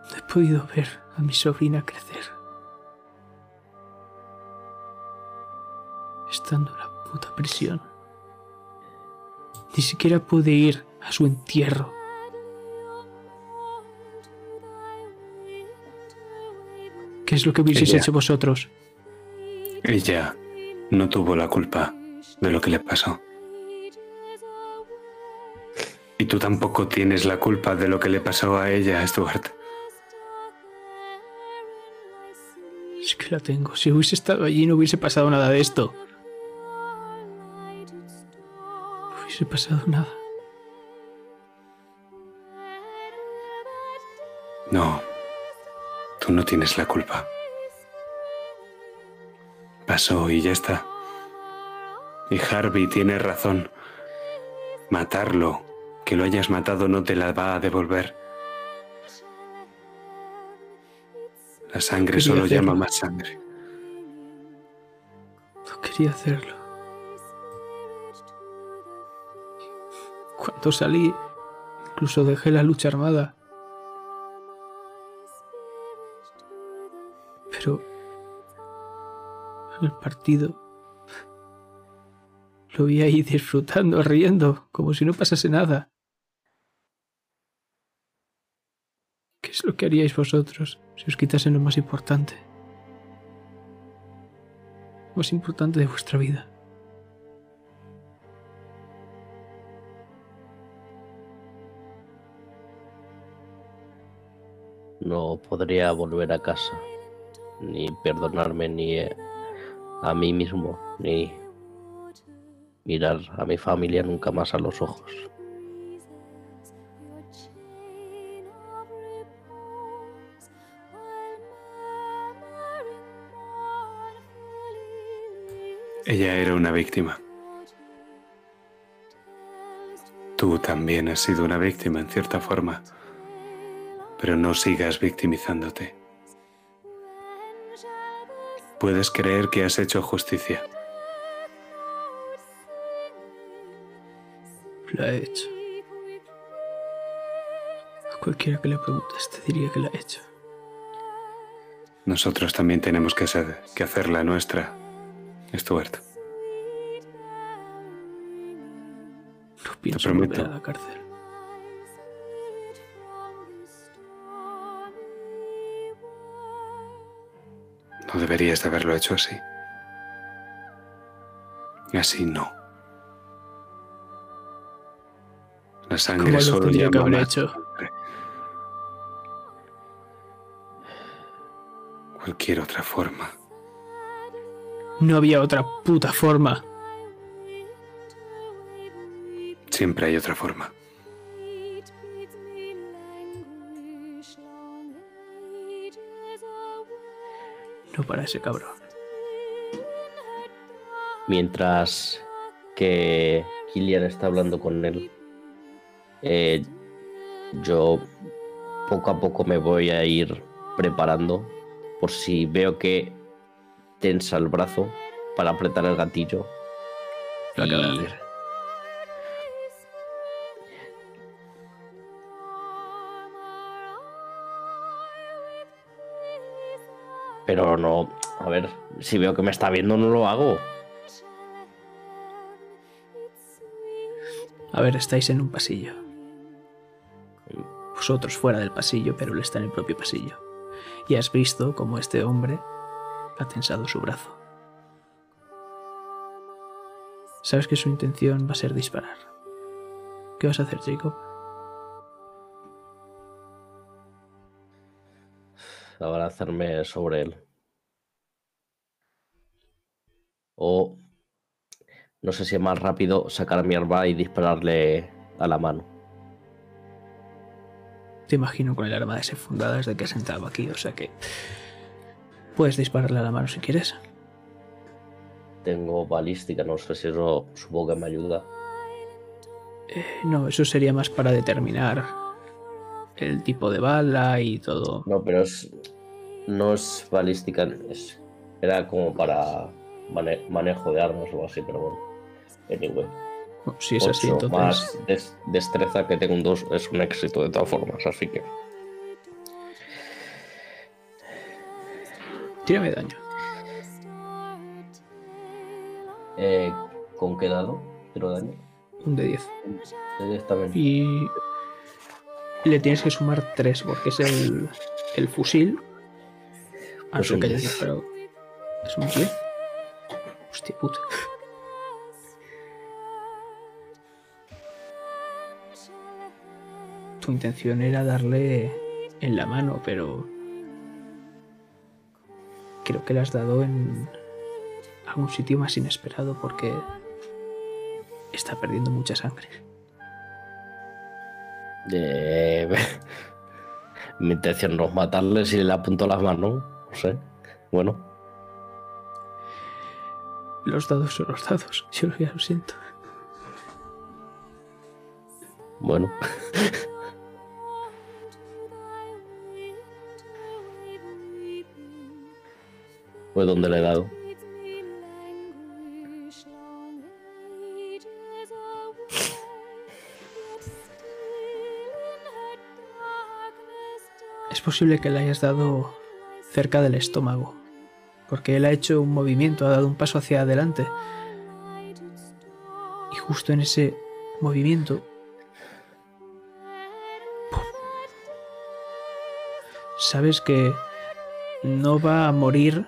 No 0.09 0.17
he 0.17 0.21
podido 0.23 0.67
ver 0.75 0.89
a 1.15 1.21
mi 1.21 1.31
sobrina 1.31 1.85
crecer. 1.85 2.29
Estando 6.29 6.73
en 6.73 6.77
la 6.77 7.03
puta 7.05 7.33
prisión. 7.33 7.81
Ni 9.77 9.81
siquiera 9.81 10.19
pude 10.19 10.51
ir 10.51 10.85
a 11.01 11.13
su 11.13 11.25
entierro. 11.25 12.02
¿Qué 17.33 17.37
es 17.37 17.47
lo 17.47 17.53
que 17.53 17.63
hubieseis 17.63 17.89
Ella. 17.89 17.97
hecho 17.97 18.11
vosotros? 18.11 18.69
ella 19.83 20.35
no 20.91 21.09
tuvo 21.09 21.35
la 21.35 21.47
culpa 21.47 21.91
de 22.39 22.51
lo 22.51 22.61
que 22.61 22.69
le 22.69 22.79
pasó. 22.79 23.19
Y 26.19 26.25
tú 26.25 26.37
tampoco 26.37 26.87
tienes 26.87 27.25
la 27.25 27.39
culpa 27.39 27.75
de 27.75 27.87
lo 27.87 27.99
que 27.99 28.09
le 28.09 28.21
pasó 28.21 28.59
a 28.59 28.69
ella, 28.69 29.05
Stuart. 29.07 29.47
Es 33.01 33.15
que 33.15 33.31
la 33.31 33.39
tengo. 33.39 33.75
Si 33.75 33.91
hubiese 33.91 34.13
estado 34.13 34.43
allí 34.45 34.67
no 34.67 34.75
hubiese 34.75 34.99
pasado 34.99 35.27
nada 35.31 35.49
de 35.49 35.59
esto. 35.59 35.91
No 39.09 39.23
hubiese 39.23 39.45
pasado 39.47 39.81
nada. 39.87 40.13
No, 44.69 45.01
tú 46.23 46.31
no 46.31 46.45
tienes 46.45 46.77
la 46.77 46.85
culpa. 46.85 47.27
Pasó 49.85 50.29
y 50.29 50.41
ya 50.41 50.51
está. 50.51 50.85
Y 52.29 52.39
Harvey 52.39 52.87
tiene 52.87 53.19
razón. 53.19 53.69
Matarlo, 54.89 55.61
que 56.05 56.15
lo 56.15 56.23
hayas 56.23 56.49
matado, 56.49 56.87
no 56.87 57.03
te 57.03 57.17
la 57.17 57.33
va 57.33 57.55
a 57.55 57.59
devolver. 57.59 58.15
La 61.73 61.81
sangre 61.81 62.21
solo 62.21 62.45
hacerlo. 62.45 62.61
llama 62.61 62.75
más 62.75 62.95
sangre. 62.95 63.39
No 65.69 65.81
quería 65.81 66.11
hacerlo. 66.11 66.55
Cuando 70.37 70.71
salí, 70.71 71.13
incluso 71.91 72.23
dejé 72.23 72.51
la 72.51 72.63
lucha 72.63 72.87
armada. 72.87 73.35
El 79.85 79.93
partido 79.93 80.63
lo 82.75 82.85
vi 82.85 83.01
ahí 83.01 83.21
disfrutando, 83.21 84.01
riendo, 84.01 84.67
como 84.71 84.93
si 84.93 85.05
no 85.05 85.13
pasase 85.13 85.47
nada. 85.47 85.91
¿Qué 89.41 89.51
es 89.51 89.63
lo 89.63 89.75
que 89.75 89.85
haríais 89.85 90.15
vosotros 90.15 90.79
si 90.95 91.05
os 91.07 91.17
quitasen 91.17 91.53
lo 91.53 91.59
más 91.59 91.77
importante? 91.77 92.33
Lo 95.09 95.17
más 95.17 95.31
importante 95.33 95.79
de 95.79 95.85
vuestra 95.85 96.17
vida. 96.17 96.49
No 104.99 105.37
podría 105.37 105.91
volver 105.91 106.31
a 106.31 106.39
casa, 106.39 106.79
ni 107.61 107.87
perdonarme 108.03 108.69
ni 108.69 108.97
eh, 108.99 109.15
a 110.03 110.13
mí 110.13 110.33
mismo, 110.33 110.77
ni 110.99 111.33
mirar 112.83 113.19
a 113.37 113.45
mi 113.45 113.57
familia 113.57 114.03
nunca 114.03 114.31
más 114.31 114.53
a 114.53 114.59
los 114.59 114.81
ojos. 114.81 115.09
Ella 126.05 126.35
era 126.35 126.53
una 126.53 126.71
víctima. 126.71 127.17
Tú 130.35 130.59
también 130.59 131.07
has 131.07 131.21
sido 131.21 131.45
una 131.45 131.57
víctima 131.57 132.01
en 132.01 132.09
cierta 132.09 132.41
forma, 132.41 132.83
pero 134.19 134.35
no 134.35 134.53
sigas 134.53 134.99
victimizándote. 134.99 136.02
Puedes 138.83 139.11
creer 139.11 139.49
que 139.49 139.63
has 139.63 139.79
hecho 139.79 140.01
justicia, 140.01 140.61
Lo 144.91 145.05
ha 145.05 145.09
hecho. 145.09 145.47
A 148.13 148.17
cualquiera 148.19 148.61
que 148.61 148.67
le 148.67 148.77
preguntes 148.77 149.29
te 149.29 149.53
diría 149.53 149.71
que 149.71 149.79
lo 149.79 149.87
ha 149.87 149.97
hecho. 149.97 150.19
Nosotros 152.03 152.51
también 152.51 152.81
tenemos 152.81 153.15
que, 153.15 153.23
hacer, 153.23 153.61
que 153.73 153.83
hacer 153.83 154.09
la 154.09 154.25
nuestra, 154.25 154.75
Stuart. 155.55 155.99
No 159.63 159.71
pienso 159.81 160.13
volver 160.13 160.41
a 160.41 160.47
la 160.49 160.61
cárcel. 160.61 161.02
Deberías 168.23 168.63
de 168.63 168.69
haberlo 168.69 168.95
hecho 168.95 169.15
así. 169.15 169.37
Así 171.93 172.25
no. 172.25 172.49
La 175.89 175.97
sangre 175.97 176.27
¿Cómo 176.27 176.37
lo 176.37 176.41
solo 176.41 176.69
llama 176.69 177.21
hecho? 177.21 177.49
sangre. 177.49 177.89
Cualquier 182.15 182.61
otra 182.61 182.81
forma. 182.81 183.29
No 185.01 185.17
había 185.17 185.41
otra 185.41 185.65
puta 185.83 186.13
forma. 186.13 186.63
Siempre 189.69 190.05
hay 190.05 190.15
otra 190.15 190.33
forma. 190.33 190.71
No 197.97 198.03
para 198.03 198.23
ese 198.23 198.39
cabrón. 198.41 198.71
Mientras 201.27 202.21
que 202.75 203.45
Killian 203.73 204.03
está 204.03 204.27
hablando 204.27 204.59
con 204.59 204.83
él, 204.83 205.09
eh, 206.21 206.63
yo 207.63 207.99
poco 208.89 209.11
a 209.11 209.19
poco 209.19 209.43
me 209.45 209.57
voy 209.57 209.89
a 209.89 210.03
ir 210.03 210.43
preparando 210.75 211.47
por 212.01 212.11
si 212.11 212.45
veo 212.45 212.77
que 212.77 213.13
tensa 213.99 214.37
el 214.37 214.47
brazo 214.47 214.89
para 215.35 215.51
apretar 215.51 215.85
el 215.85 215.95
gatillo. 215.95 216.45
Lo 217.55 217.63
acaba 217.63 217.83
de 217.87 217.93
Y- 217.93 217.97
hacer. 218.05 218.22
Pero 227.53 227.77
no, 227.77 228.09
a 228.39 228.49
ver, 228.49 228.67
si 228.99 229.19
veo 229.19 229.35
que 229.35 229.43
me 229.43 229.51
está 229.51 229.69
viendo 229.69 229.95
no 229.95 230.09
lo 230.09 230.27
hago. 230.27 230.57
A 234.71 234.81
ver, 234.81 234.95
estáis 234.95 235.29
en 235.29 235.39
un 235.39 235.51
pasillo. 235.51 235.93
Vosotros 237.95 238.35
fuera 238.35 238.57
del 238.57 238.71
pasillo, 238.71 239.15
pero 239.15 239.33
él 239.33 239.39
está 239.39 239.59
en 239.59 239.65
el 239.65 239.71
propio 239.71 239.95
pasillo. 239.95 240.35
Y 241.07 241.13
has 241.13 241.31
visto 241.31 241.75
cómo 241.75 241.99
este 241.99 242.23
hombre 242.23 242.59
ha 243.37 243.47
tensado 243.47 243.87
su 243.87 244.01
brazo. 244.01 244.35
Sabes 247.43 247.67
que 247.67 247.75
su 247.75 247.87
intención 247.87 248.47
va 248.47 248.53
a 248.53 248.55
ser 248.55 248.73
disparar. 248.73 249.17
¿Qué 250.39 250.47
vas 250.47 250.59
a 250.59 250.63
hacer, 250.63 250.79
Jacob? 250.79 251.13
Abalanzarme 255.99 256.83
sobre 256.85 257.21
él. 257.21 257.37
O 260.55 260.97
no 262.21 262.31
sé 262.31 262.45
si 262.45 262.55
es 262.55 262.61
más 262.61 262.79
rápido 262.79 263.29
sacar 263.29 263.65
mi 263.65 263.75
arma 263.75 264.07
y 264.07 264.13
dispararle 264.13 265.09
a 265.39 265.47
la 265.47 265.57
mano. 265.57 265.83
Te 268.27 268.35
imagino 268.35 268.75
con 268.75 268.85
el 268.85 268.93
arma 268.93 269.17
desenfundada 269.17 269.77
desde 269.77 269.97
que 269.97 270.05
has 270.05 270.15
entrado 270.15 270.47
aquí, 270.47 270.69
o 270.69 270.75
sea 270.75 270.93
que 270.93 271.11
puedes 272.55 272.77
dispararle 272.77 273.19
a 273.19 273.23
la 273.23 273.31
mano 273.31 273.47
si 273.49 273.59
quieres. 273.59 273.93
Tengo 275.65 276.07
balística, 276.07 276.63
no 276.63 276.77
sé 276.77 276.95
si 276.95 277.09
eso 277.09 277.47
supongo 277.53 277.93
que 277.93 277.99
me 277.99 278.07
ayuda. 278.07 278.45
Eh, 279.89 280.05
no, 280.23 280.47
eso 280.47 280.63
sería 280.63 280.93
más 280.93 281.09
para 281.09 281.31
determinar 281.31 282.22
el 283.17 283.43
tipo 283.43 283.69
de 283.69 283.79
bala 283.79 284.39
y 284.41 284.59
todo. 284.59 285.03
No, 285.05 285.23
pero 285.23 285.41
es 285.43 285.71
no 286.47 286.73
es 286.73 287.07
balística, 287.11 287.67
es, 287.89 288.19
era 288.61 288.87
como 288.87 289.13
para 289.13 289.69
mane- 290.11 290.41
manejo 290.49 290.91
de 290.91 291.01
armas 291.01 291.27
o 291.33 291.45
así, 291.45 291.61
pero 291.61 291.79
bueno. 291.79 291.97
Anyway. 292.69 293.05
Bueno, 293.65 293.79
si 293.79 293.95
es 293.97 294.07
así, 294.07 294.27
entonces. 294.27 294.51
más 294.51 294.99
des- 295.07 295.37
destreza 295.47 296.05
que 296.07 296.17
tengo 296.17 296.33
un 296.33 296.43
2 296.43 296.65
es 296.71 296.89
un 296.91 297.01
éxito 297.01 297.43
de 297.43 297.49
todas 297.49 297.69
formas, 297.69 298.05
así 298.05 298.27
que 298.27 298.41
Tírame 302.65 302.91
daño. 302.91 303.17
eh, 306.37 306.71
¿con 307.17 307.37
qué 307.37 307.47
dado? 307.49 307.79
Tiro 308.13 308.31
daño. 308.31 308.53
Un 309.05 309.15
de 309.15 309.23
10. 309.27 309.49
Directamente. 310.19 310.79
Y 310.79 311.05
le 312.65 312.79
tienes 312.79 313.01
que 313.01 313.11
sumar 313.11 313.53
3 313.55 313.83
porque 313.83 314.09
es 314.09 314.19
el, 314.19 314.69
el 315.15 315.27
fusil. 315.27 315.79
A 317.11 317.19
no 317.19 317.23
hayas 317.23 317.39
10. 317.39 317.61
disparado. 317.61 318.03
¿Es 318.85 318.97
un 318.97 319.07
10? 319.07 319.31
Hostia 320.51 320.77
puta. 320.77 320.99
Tu 327.19 327.31
intención 327.31 327.81
era 327.81 328.03
darle 328.03 328.71
en 329.21 329.35
la 329.35 329.45
mano, 329.45 329.81
pero 329.85 330.27
creo 332.83 333.05
que 333.05 333.13
le 333.13 333.21
has 333.21 333.31
dado 333.31 333.63
en 333.63 334.09
algún 335.07 335.29
sitio 335.29 335.57
más 335.57 335.77
inesperado 335.77 336.37
porque 336.41 336.73
está 338.33 338.59
perdiendo 338.59 338.91
mucha 338.91 339.15
sangre. 339.15 339.47
Eh, 341.91 342.69
mi 344.19 344.33
intención 344.33 344.77
no 344.77 344.85
es 344.85 344.93
matarle 344.93 345.45
si 345.45 345.63
le 345.63 345.73
apunto 345.73 346.07
las 346.07 346.21
manos, 346.21 346.63
no 346.63 346.95
sé. 346.95 347.17
Bueno, 347.71 348.13
Los 350.65 350.87
dados 350.87 351.13
son 351.13 351.27
los 351.27 351.43
dados. 351.47 351.85
Yo 351.91 352.09
ya 352.17 352.31
lo 352.31 352.39
siento. 352.39 352.73
bueno. 355.79 356.11
Pues 363.33 363.47
donde 363.47 363.67
le 363.67 363.79
he 363.79 363.81
dado. 363.81 364.07
Posible 374.63 374.99
que 374.99 375.09
le 375.09 375.19
hayas 375.19 375.41
dado 375.41 375.93
cerca 376.51 376.81
del 376.81 376.95
estómago. 376.95 377.55
Porque 378.29 378.55
él 378.55 378.65
ha 378.65 378.71
hecho 378.71 379.01
un 379.01 379.11
movimiento, 379.11 379.65
ha 379.65 379.69
dado 379.69 379.87
un 379.87 379.95
paso 379.95 380.17
hacia 380.17 380.41
adelante. 380.41 380.87
Y 383.11 383.15
justo 383.17 383.53
en 383.53 383.61
ese 383.61 383.95
movimiento... 384.41 385.05
Sabes 389.99 390.41
que 390.41 390.73
no 391.61 391.99
va 391.99 392.27
a 392.27 392.31
morir 392.31 392.85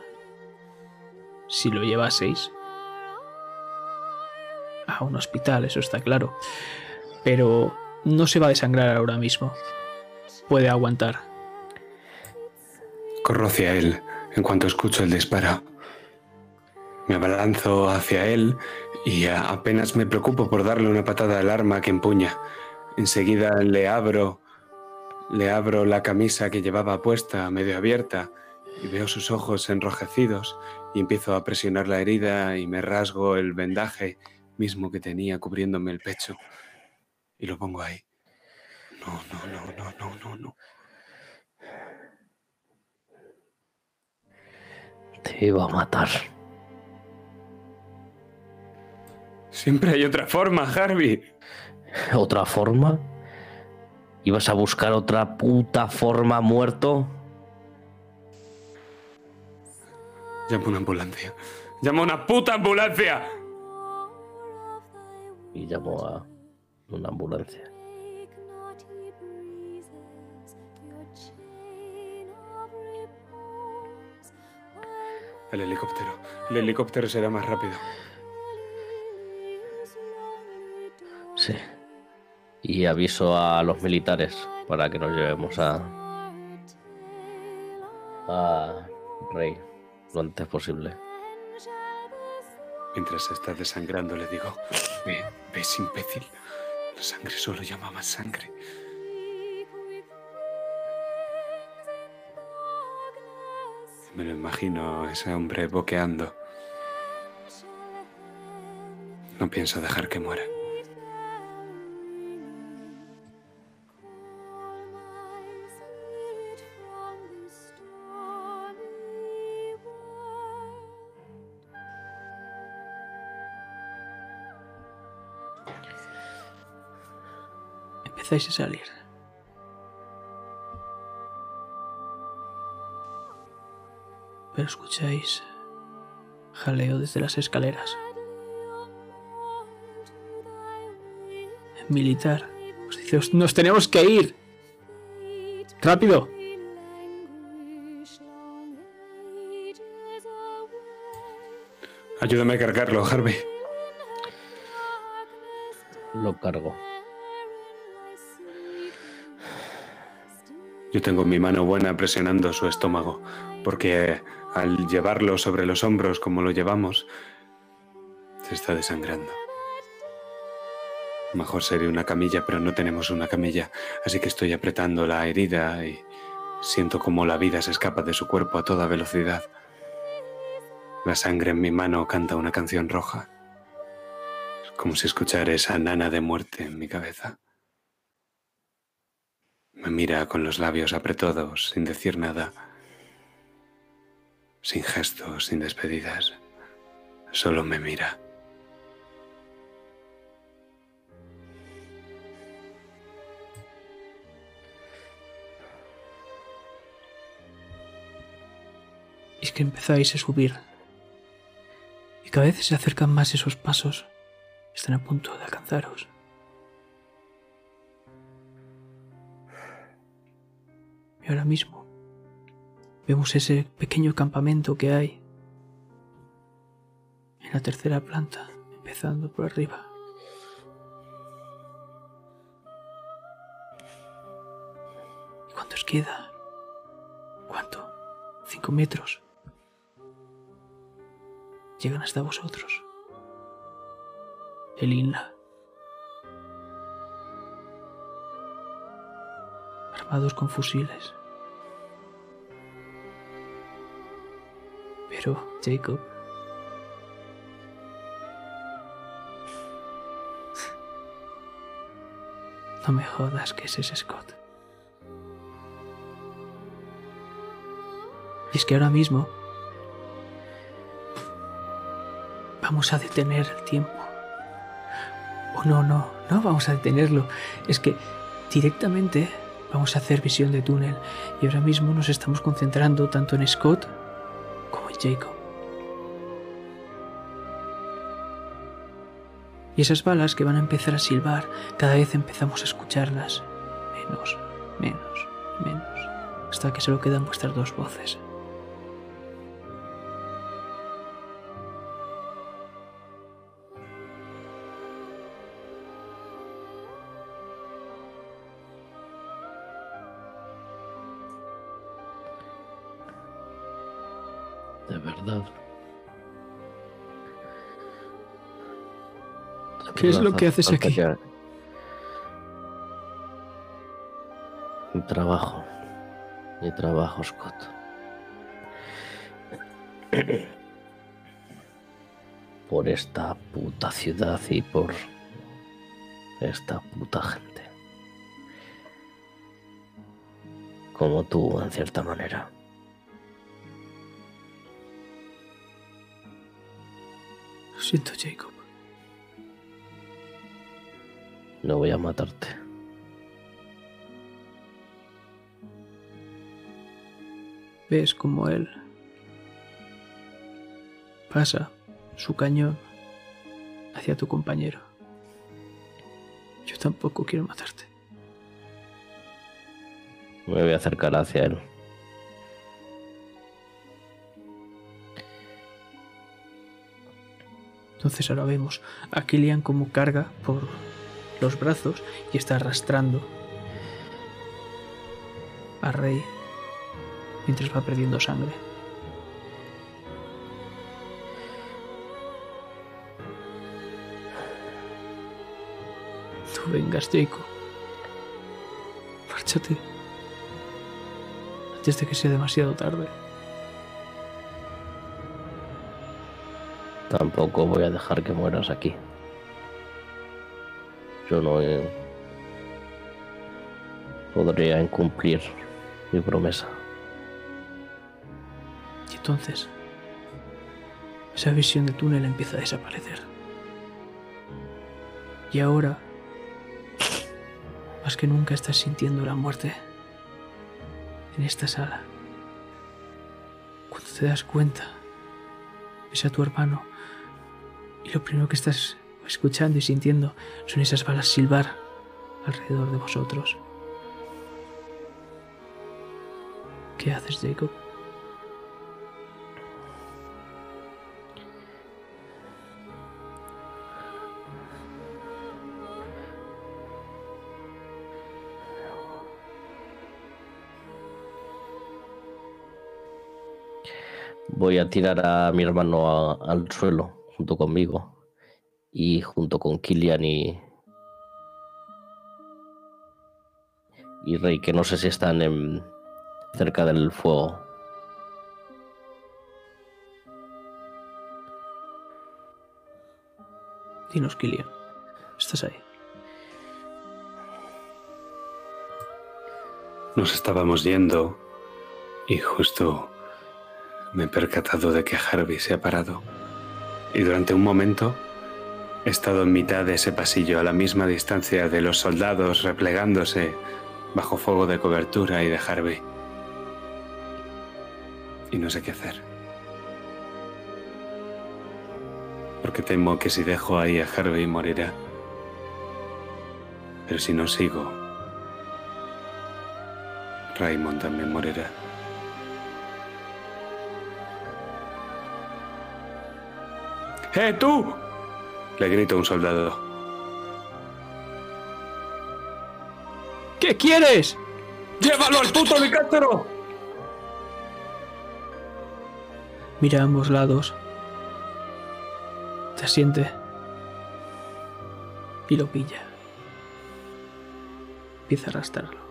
si 1.47 1.69
lo 1.69 1.83
llevaseis 1.83 2.51
a 4.87 5.03
un 5.03 5.15
hospital, 5.15 5.65
eso 5.65 5.79
está 5.79 6.01
claro. 6.01 6.37
Pero 7.23 7.75
no 8.03 8.27
se 8.27 8.39
va 8.39 8.47
a 8.47 8.49
desangrar 8.49 8.97
ahora 8.97 9.17
mismo. 9.17 9.53
Puede 10.49 10.67
aguantar. 10.67 11.34
Corro 13.25 13.47
hacia 13.47 13.73
él 13.73 14.03
en 14.35 14.43
cuanto 14.43 14.67
escucho 14.67 15.03
el 15.03 15.09
disparo. 15.09 15.63
Me 17.07 17.15
abalanzo 17.15 17.89
hacia 17.89 18.27
él 18.27 18.55
y 19.03 19.25
apenas 19.25 19.95
me 19.95 20.05
preocupo 20.05 20.47
por 20.47 20.63
darle 20.63 20.87
una 20.89 21.03
patada 21.03 21.39
al 21.39 21.49
arma 21.49 21.81
que 21.81 21.89
empuña. 21.89 22.37
Enseguida 22.97 23.63
le 23.63 23.87
abro, 23.87 24.41
le 25.31 25.49
abro 25.49 25.85
la 25.85 26.03
camisa 26.03 26.51
que 26.51 26.61
llevaba 26.61 27.01
puesta, 27.01 27.49
medio 27.49 27.77
abierta, 27.77 28.29
y 28.83 28.89
veo 28.89 29.07
sus 29.07 29.31
ojos 29.31 29.71
enrojecidos 29.71 30.55
y 30.93 30.99
empiezo 30.99 31.33
a 31.33 31.43
presionar 31.43 31.87
la 31.87 32.01
herida 32.01 32.59
y 32.59 32.67
me 32.67 32.83
rasgo 32.83 33.37
el 33.37 33.53
vendaje 33.53 34.19
mismo 34.57 34.91
que 34.91 34.99
tenía 34.99 35.39
cubriéndome 35.39 35.89
el 35.89 35.99
pecho 35.99 36.35
y 37.39 37.47
lo 37.47 37.57
pongo 37.57 37.81
ahí. 37.81 38.01
No, 38.99 39.19
no, 39.33 39.47
no, 39.47 39.71
no, 39.71 39.91
no, 39.97 40.15
no, 40.15 40.35
no. 40.35 40.55
Te 45.25 45.47
iba 45.47 45.63
a 45.63 45.67
matar. 45.67 46.07
Siempre 49.49 49.91
hay 49.91 50.03
otra 50.03 50.27
forma, 50.27 50.63
Harvey. 50.63 51.23
otra 52.13 52.45
forma? 52.45 52.99
¿Ibas 54.23 54.49
a 54.49 54.53
buscar 54.53 54.93
otra 54.93 55.37
puta 55.37 55.87
forma 55.87 56.41
muerto? 56.41 57.07
Llama 60.49 60.67
una 60.67 60.77
ambulancia. 60.77 61.33
¡Llama 61.81 62.03
una 62.03 62.25
puta 62.25 62.53
ambulancia! 62.53 63.23
Y 65.53 65.65
llamó 65.65 66.05
a 66.05 66.25
una 66.89 67.09
ambulancia. 67.09 67.74
El 75.55 75.61
helicóptero. 75.61 76.19
El 76.49 76.57
helicóptero 76.57 77.07
será 77.07 77.29
más 77.29 77.45
rápido. 77.45 77.71
Sí. 81.37 81.55
Y 82.61 82.83
aviso 82.83 83.37
a 83.37 83.63
los 83.63 83.81
militares 83.81 84.35
para 84.67 84.89
que 84.89 84.99
nos 84.99 85.15
llevemos 85.15 85.57
a. 85.57 85.81
a 88.27 88.85
Rey 89.33 89.57
lo 90.13 90.19
antes 90.19 90.45
posible. 90.45 90.93
Mientras 92.93 93.23
se 93.23 93.35
está 93.35 93.53
desangrando, 93.53 94.17
le 94.17 94.27
digo: 94.27 94.57
Ve, 95.05 95.23
ves, 95.53 95.79
imbécil. 95.79 96.23
La 96.97 97.01
sangre 97.01 97.31
solo 97.31 97.61
llama 97.61 97.91
más 97.91 98.07
sangre. 98.07 98.51
Me 104.15 104.23
lo 104.23 104.31
imagino, 104.31 105.09
ese 105.09 105.33
hombre 105.33 105.67
boqueando. 105.67 106.33
No 109.39 109.49
pienso 109.49 109.81
dejar 109.81 110.07
que 110.07 110.21
muera. 110.21 110.41
Empezáis 128.05 128.47
a 128.47 128.51
salir. 128.53 129.04
Pero 134.55 134.67
escucháis 134.67 135.43
jaleo 136.53 136.97
desde 136.99 137.19
las 137.19 137.37
escaleras. 137.37 137.97
El 141.79 141.85
militar 141.93 142.49
os 142.87 142.97
dice, 142.97 143.17
"Os- 143.17 143.33
nos 143.33 143.53
tenemos 143.53 143.87
que 143.87 144.03
ir. 144.03 144.35
Rápido. 145.81 146.29
Ayúdame 152.21 152.53
a 152.53 152.57
cargarlo, 152.59 153.05
Harvey. 153.05 153.35
Lo 156.13 156.37
cargo. 156.39 156.75
Yo 160.93 161.01
tengo 161.01 161.25
mi 161.25 161.39
mano 161.39 161.65
buena 161.65 161.97
presionando 161.97 162.53
su 162.53 162.67
estómago, 162.69 163.21
porque 163.63 164.21
al 164.55 164.87
llevarlo 164.87 165.37
sobre 165.37 165.65
los 165.65 165.83
hombros 165.83 166.21
como 166.21 166.41
lo 166.41 166.49
llevamos, 166.49 167.05
se 168.41 168.55
está 168.55 168.73
desangrando. 168.73 169.31
Mejor 171.33 171.61
sería 171.61 171.89
una 171.89 172.05
camilla, 172.05 172.45
pero 172.45 172.61
no 172.61 172.73
tenemos 172.73 173.09
una 173.09 173.27
camilla, 173.27 173.69
así 174.05 174.21
que 174.21 174.29
estoy 174.29 174.53
apretando 174.53 175.05
la 175.05 175.27
herida 175.27 175.85
y 175.85 175.99
siento 176.61 176.99
como 176.99 177.25
la 177.25 177.35
vida 177.35 177.61
se 177.61 177.71
escapa 177.71 178.01
de 178.01 178.13
su 178.13 178.27
cuerpo 178.27 178.57
a 178.57 178.63
toda 178.63 178.87
velocidad. 178.87 179.43
La 181.05 181.15
sangre 181.15 181.51
en 181.51 181.59
mi 181.59 181.71
mano 181.71 182.07
canta 182.07 182.37
una 182.37 182.53
canción 182.53 182.87
roja. 182.87 183.29
Es 184.63 184.71
como 184.71 184.95
si 184.95 185.07
escuchara 185.07 185.53
esa 185.53 185.77
nana 185.77 186.09
de 186.09 186.21
muerte 186.21 186.63
en 186.63 186.79
mi 186.79 186.87
cabeza. 186.87 187.39
Me 189.73 189.89
mira 189.89 190.25
con 190.27 190.45
los 190.45 190.59
labios 190.59 190.93
apretados, 190.93 191.71
sin 191.71 191.83
decir 191.83 192.17
nada, 192.17 192.53
sin 194.65 194.81
gestos, 194.81 195.45
sin 195.45 195.59
despedidas. 195.59 196.33
Solo 197.31 197.63
me 197.63 197.77
mira. 197.77 198.17
Y 209.39 209.45
es 209.45 209.51
que 209.51 209.61
empezáis 209.61 210.15
a 210.15 210.17
subir. 210.17 210.55
Y 212.23 212.31
cada 212.31 212.47
vez 212.47 212.65
se 212.65 212.73
acercan 212.73 213.11
más 213.11 213.35
esos 213.35 213.55
pasos. 213.55 214.07
Están 214.73 214.95
a 214.95 215.03
punto 215.03 215.37
de 215.37 215.43
alcanzaros. 215.43 216.07
Y 221.21 221.29
ahora 221.29 221.45
mismo 221.45 221.84
vemos 223.07 223.35
ese 223.35 223.67
pequeño 223.77 224.15
campamento 224.15 224.77
que 224.77 224.91
hay 224.91 225.21
en 227.41 227.53
la 227.53 227.59
tercera 227.59 227.99
planta, 228.01 228.49
empezando 228.75 229.29
por 229.31 229.45
arriba. 229.45 229.85
¿Y 235.49 235.53
cuánto 235.53 235.75
os 235.75 235.83
queda? 235.83 236.31
¿Cuánto? 237.47 237.87
Cinco 238.47 238.71
metros. 238.71 239.21
Llegan 241.79 242.01
hasta 242.01 242.23
vosotros. 242.23 242.83
El 244.77 244.93
Inla. 244.93 245.31
Armados 249.93 250.33
con 250.33 250.49
fusiles. 250.49 251.13
Pero, 255.09 255.41
Jacob. 255.63 255.99
No 262.87 262.93
me 262.93 263.03
jodas 263.03 263.53
que 263.53 263.65
ese 263.65 263.81
es 263.81 263.87
Scott. 263.95 264.35
Y 268.53 268.57
es 268.57 268.65
que 268.65 268.75
ahora 268.75 268.89
mismo 268.89 269.27
vamos 272.61 272.93
a 272.93 272.99
detener 272.99 273.47
el 273.57 273.63
tiempo. 273.65 273.91
O 275.55 275.63
no, 275.63 275.83
no, 275.83 276.11
no 276.29 276.41
vamos 276.41 276.69
a 276.69 276.73
detenerlo. 276.73 277.27
Es 277.67 277.79
que 277.79 277.95
directamente 278.53 279.29
vamos 279.73 279.95
a 279.95 279.99
hacer 279.99 280.21
visión 280.21 280.51
de 280.51 280.61
túnel 280.61 280.95
y 281.41 281.47
ahora 281.47 281.61
mismo 281.61 281.93
nos 281.93 282.09
estamos 282.09 282.39
concentrando 282.41 283.09
tanto 283.09 283.35
en 283.35 283.47
Scott 283.47 283.87
Y 289.77 289.81
esas 289.81 290.03
balas 290.03 290.35
que 290.35 290.43
van 290.43 290.55
a 290.55 290.59
empezar 290.59 290.95
a 290.95 290.99
silbar, 290.99 291.45
cada 291.77 291.95
vez 291.95 292.15
empezamos 292.15 292.61
a 292.61 292.65
escucharlas. 292.65 293.43
Menos, 293.93 294.37
menos, 294.79 295.27
menos. 295.63 295.99
Hasta 296.49 296.71
que 296.71 296.81
solo 296.81 297.01
quedan 297.01 297.25
vuestras 297.25 297.53
dos 297.55 297.75
voces. 297.75 298.17
¿Qué 320.05 320.09
es 320.11 320.19
lo 320.19 320.33
que 320.35 320.45
hace 320.47 320.61
haces 320.61 320.73
aquí? 320.73 320.93
que- 320.93 321.15
Mi 324.93 325.01
trabajo. 325.07 325.63
Mi 326.61 326.71
trabajo, 326.75 327.23
Scott. 327.23 327.55
Por 332.69 332.87
esta 332.87 333.33
puta 333.35 333.91
ciudad 333.91 334.39
y 334.49 334.61
por 334.61 334.91
esta 336.41 336.79
puta 336.79 337.21
gente. 337.21 337.61
Como 340.93 341.23
tú, 341.23 341.59
en 341.61 341.71
cierta 341.71 342.01
manera. 342.03 342.49
Lo 347.75 347.79
siento, 347.81 348.11
Jacob. 348.17 348.51
No 351.65 351.79
voy 351.79 351.89
a 351.89 351.97
matarte. 351.97 352.47
Ves 357.89 358.13
como 358.13 358.47
él 358.49 358.69
pasa 361.33 361.71
su 362.17 362.35
cañón 362.35 362.77
hacia 363.95 364.15
tu 364.15 364.27
compañero. 364.27 364.77
Yo 366.67 366.77
tampoco 366.77 367.25
quiero 367.25 367.45
matarte. 367.45 367.85
Me 370.45 370.61
voy 370.61 370.71
a 370.71 370.75
acercar 370.75 371.15
hacia 371.15 371.45
él. 371.45 371.57
Entonces 377.95 378.29
ahora 378.29 378.43
vemos 378.43 378.81
a 379.09 379.25
Killian 379.25 379.61
como 379.61 379.89
carga 379.89 380.27
por 380.45 380.67
los 381.45 381.59
brazos 381.59 382.01
y 382.33 382.37
está 382.37 382.55
arrastrando 382.55 383.21
a 385.81 385.91
Rey 385.91 386.23
mientras 387.45 387.69
va 387.75 387.81
perdiendo 387.81 388.19
sangre. 388.19 388.51
No 396.57 396.73
vengas, 396.73 397.09
Jacob. 397.11 397.45
Márchate. 399.29 399.77
Antes 401.77 401.99
de 401.99 402.07
que 402.07 402.15
sea 402.15 402.31
demasiado 402.31 402.73
tarde. 402.73 403.07
Tampoco 407.09 407.67
voy 407.67 407.83
a 407.83 407.91
dejar 407.91 408.23
que 408.23 408.33
mueras 408.33 408.71
aquí. 408.71 408.95
Yo 411.29 411.41
no 411.41 411.61
eh, 411.61 411.89
podría 414.33 414.81
incumplir 414.81 415.41
mi 416.11 416.21
promesa. 416.21 416.67
Y 419.11 419.15
entonces, 419.15 419.67
esa 421.35 421.51
visión 421.51 421.85
de 421.85 421.93
túnel 421.93 422.25
empieza 422.25 422.57
a 422.57 422.59
desaparecer. 422.59 423.19
Y 425.51 425.59
ahora, 425.59 425.97
más 428.03 428.17
que 428.17 428.27
nunca 428.27 428.53
estás 428.53 428.77
sintiendo 428.77 429.25
la 429.25 429.35
muerte 429.35 429.73
en 431.37 431.43
esta 431.43 431.67
sala. 431.67 432.01
Cuando 433.89 434.09
te 434.19 434.25
das 434.25 434.43
cuenta, 434.43 434.83
ves 436.09 436.25
a 436.25 436.29
tu 436.29 436.43
hermano 436.43 436.83
y 438.03 438.09
lo 438.11 438.23
primero 438.23 438.47
que 438.47 438.55
estás 438.55 438.97
escuchando 439.27 439.77
y 439.77 439.81
sintiendo 439.81 440.33
son 440.65 440.81
esas 440.81 441.03
balas 441.05 441.27
silbar 441.27 441.75
alrededor 442.45 442.91
de 442.91 442.97
vosotros. 442.97 443.57
¿Qué 446.97 447.11
haces, 447.11 447.39
Jacob? 447.41 447.69
Voy 464.47 464.77
a 464.77 464.89
tirar 464.89 465.23
a 465.25 465.51
mi 465.51 465.63
hermano 465.63 466.41
al 466.41 466.71
suelo 466.71 467.11
junto 467.35 467.57
conmigo 467.57 468.14
y 468.97 469.19
junto 469.21 469.59
con 469.59 469.77
Killian 469.79 470.23
y, 470.23 470.57
y 474.25 474.37
Rey, 474.37 474.59
que 474.61 474.71
no 474.71 474.85
sé 474.85 474.95
si 474.97 475.09
están 475.09 475.41
en- 475.41 475.83
cerca 476.53 476.85
del 476.85 477.11
fuego. 477.11 477.59
Dinos, 484.13 484.35
Killian. 484.35 484.67
Estás 485.37 485.63
ahí. 485.63 485.75
Nos 490.15 490.33
estábamos 490.33 490.83
yendo 490.83 491.37
y 492.27 492.37
justo 492.37 493.09
me 494.13 494.23
he 494.25 494.27
percatado 494.27 494.91
de 494.93 495.03
que 495.03 495.17
Harvey 495.17 495.59
se 495.59 495.73
ha 495.73 495.81
parado. 495.81 496.21
Y 497.13 497.21
durante 497.21 497.53
un 497.53 497.63
momento 497.63 498.15
he 499.05 499.09
estado 499.11 499.43
en 499.43 499.53
mitad 499.53 499.85
de 499.85 499.93
ese 499.93 500.11
pasillo 500.11 500.59
a 500.59 500.63
la 500.63 500.73
misma 500.73 501.05
distancia 501.05 501.69
de 501.69 501.81
los 501.81 501.99
soldados 501.99 502.63
replegándose 502.63 503.53
bajo 504.15 504.35
fuego 504.35 504.65
de 504.65 504.79
cobertura 504.79 505.43
y 505.43 505.49
de 505.49 505.59
Harvey. 505.59 506.01
Y 508.49 508.57
no 508.57 508.69
sé 508.71 508.81
qué 508.81 508.91
hacer. 508.91 509.21
Porque 512.63 512.81
temo 512.81 513.19
que 513.19 513.29
si 513.29 513.43
dejo 513.43 513.77
ahí 513.77 513.99
a 513.99 514.07
Harvey 514.07 514.47
morirá. 514.47 514.91
Pero 517.07 517.19
si 517.19 517.31
no 517.31 517.47
sigo, 517.47 517.91
Raymond 520.57 520.99
también 520.99 521.31
morirá. 521.31 521.69
¡Eh, 527.35 527.53
tú! 527.59 528.04
Le 528.79 528.89
grito 528.89 529.15
a 529.15 529.17
un 529.19 529.25
soldado. 529.25 529.79
¿Qué 533.59 533.77
quieres? 533.77 534.37
¡Llévalo 534.99 535.39
al 535.39 535.47
puto 535.47 535.77
helicóptero! 535.77 536.45
Mira 539.79 540.01
a 540.01 540.03
ambos 540.03 540.29
lados. 540.29 540.73
Te 542.75 542.85
asiente. 542.85 543.31
Y 545.47 545.55
lo 545.55 545.67
pilla. 545.67 546.01
Empieza 548.23 548.47
a 548.47 548.49
arrastrarlo. 548.51 549.05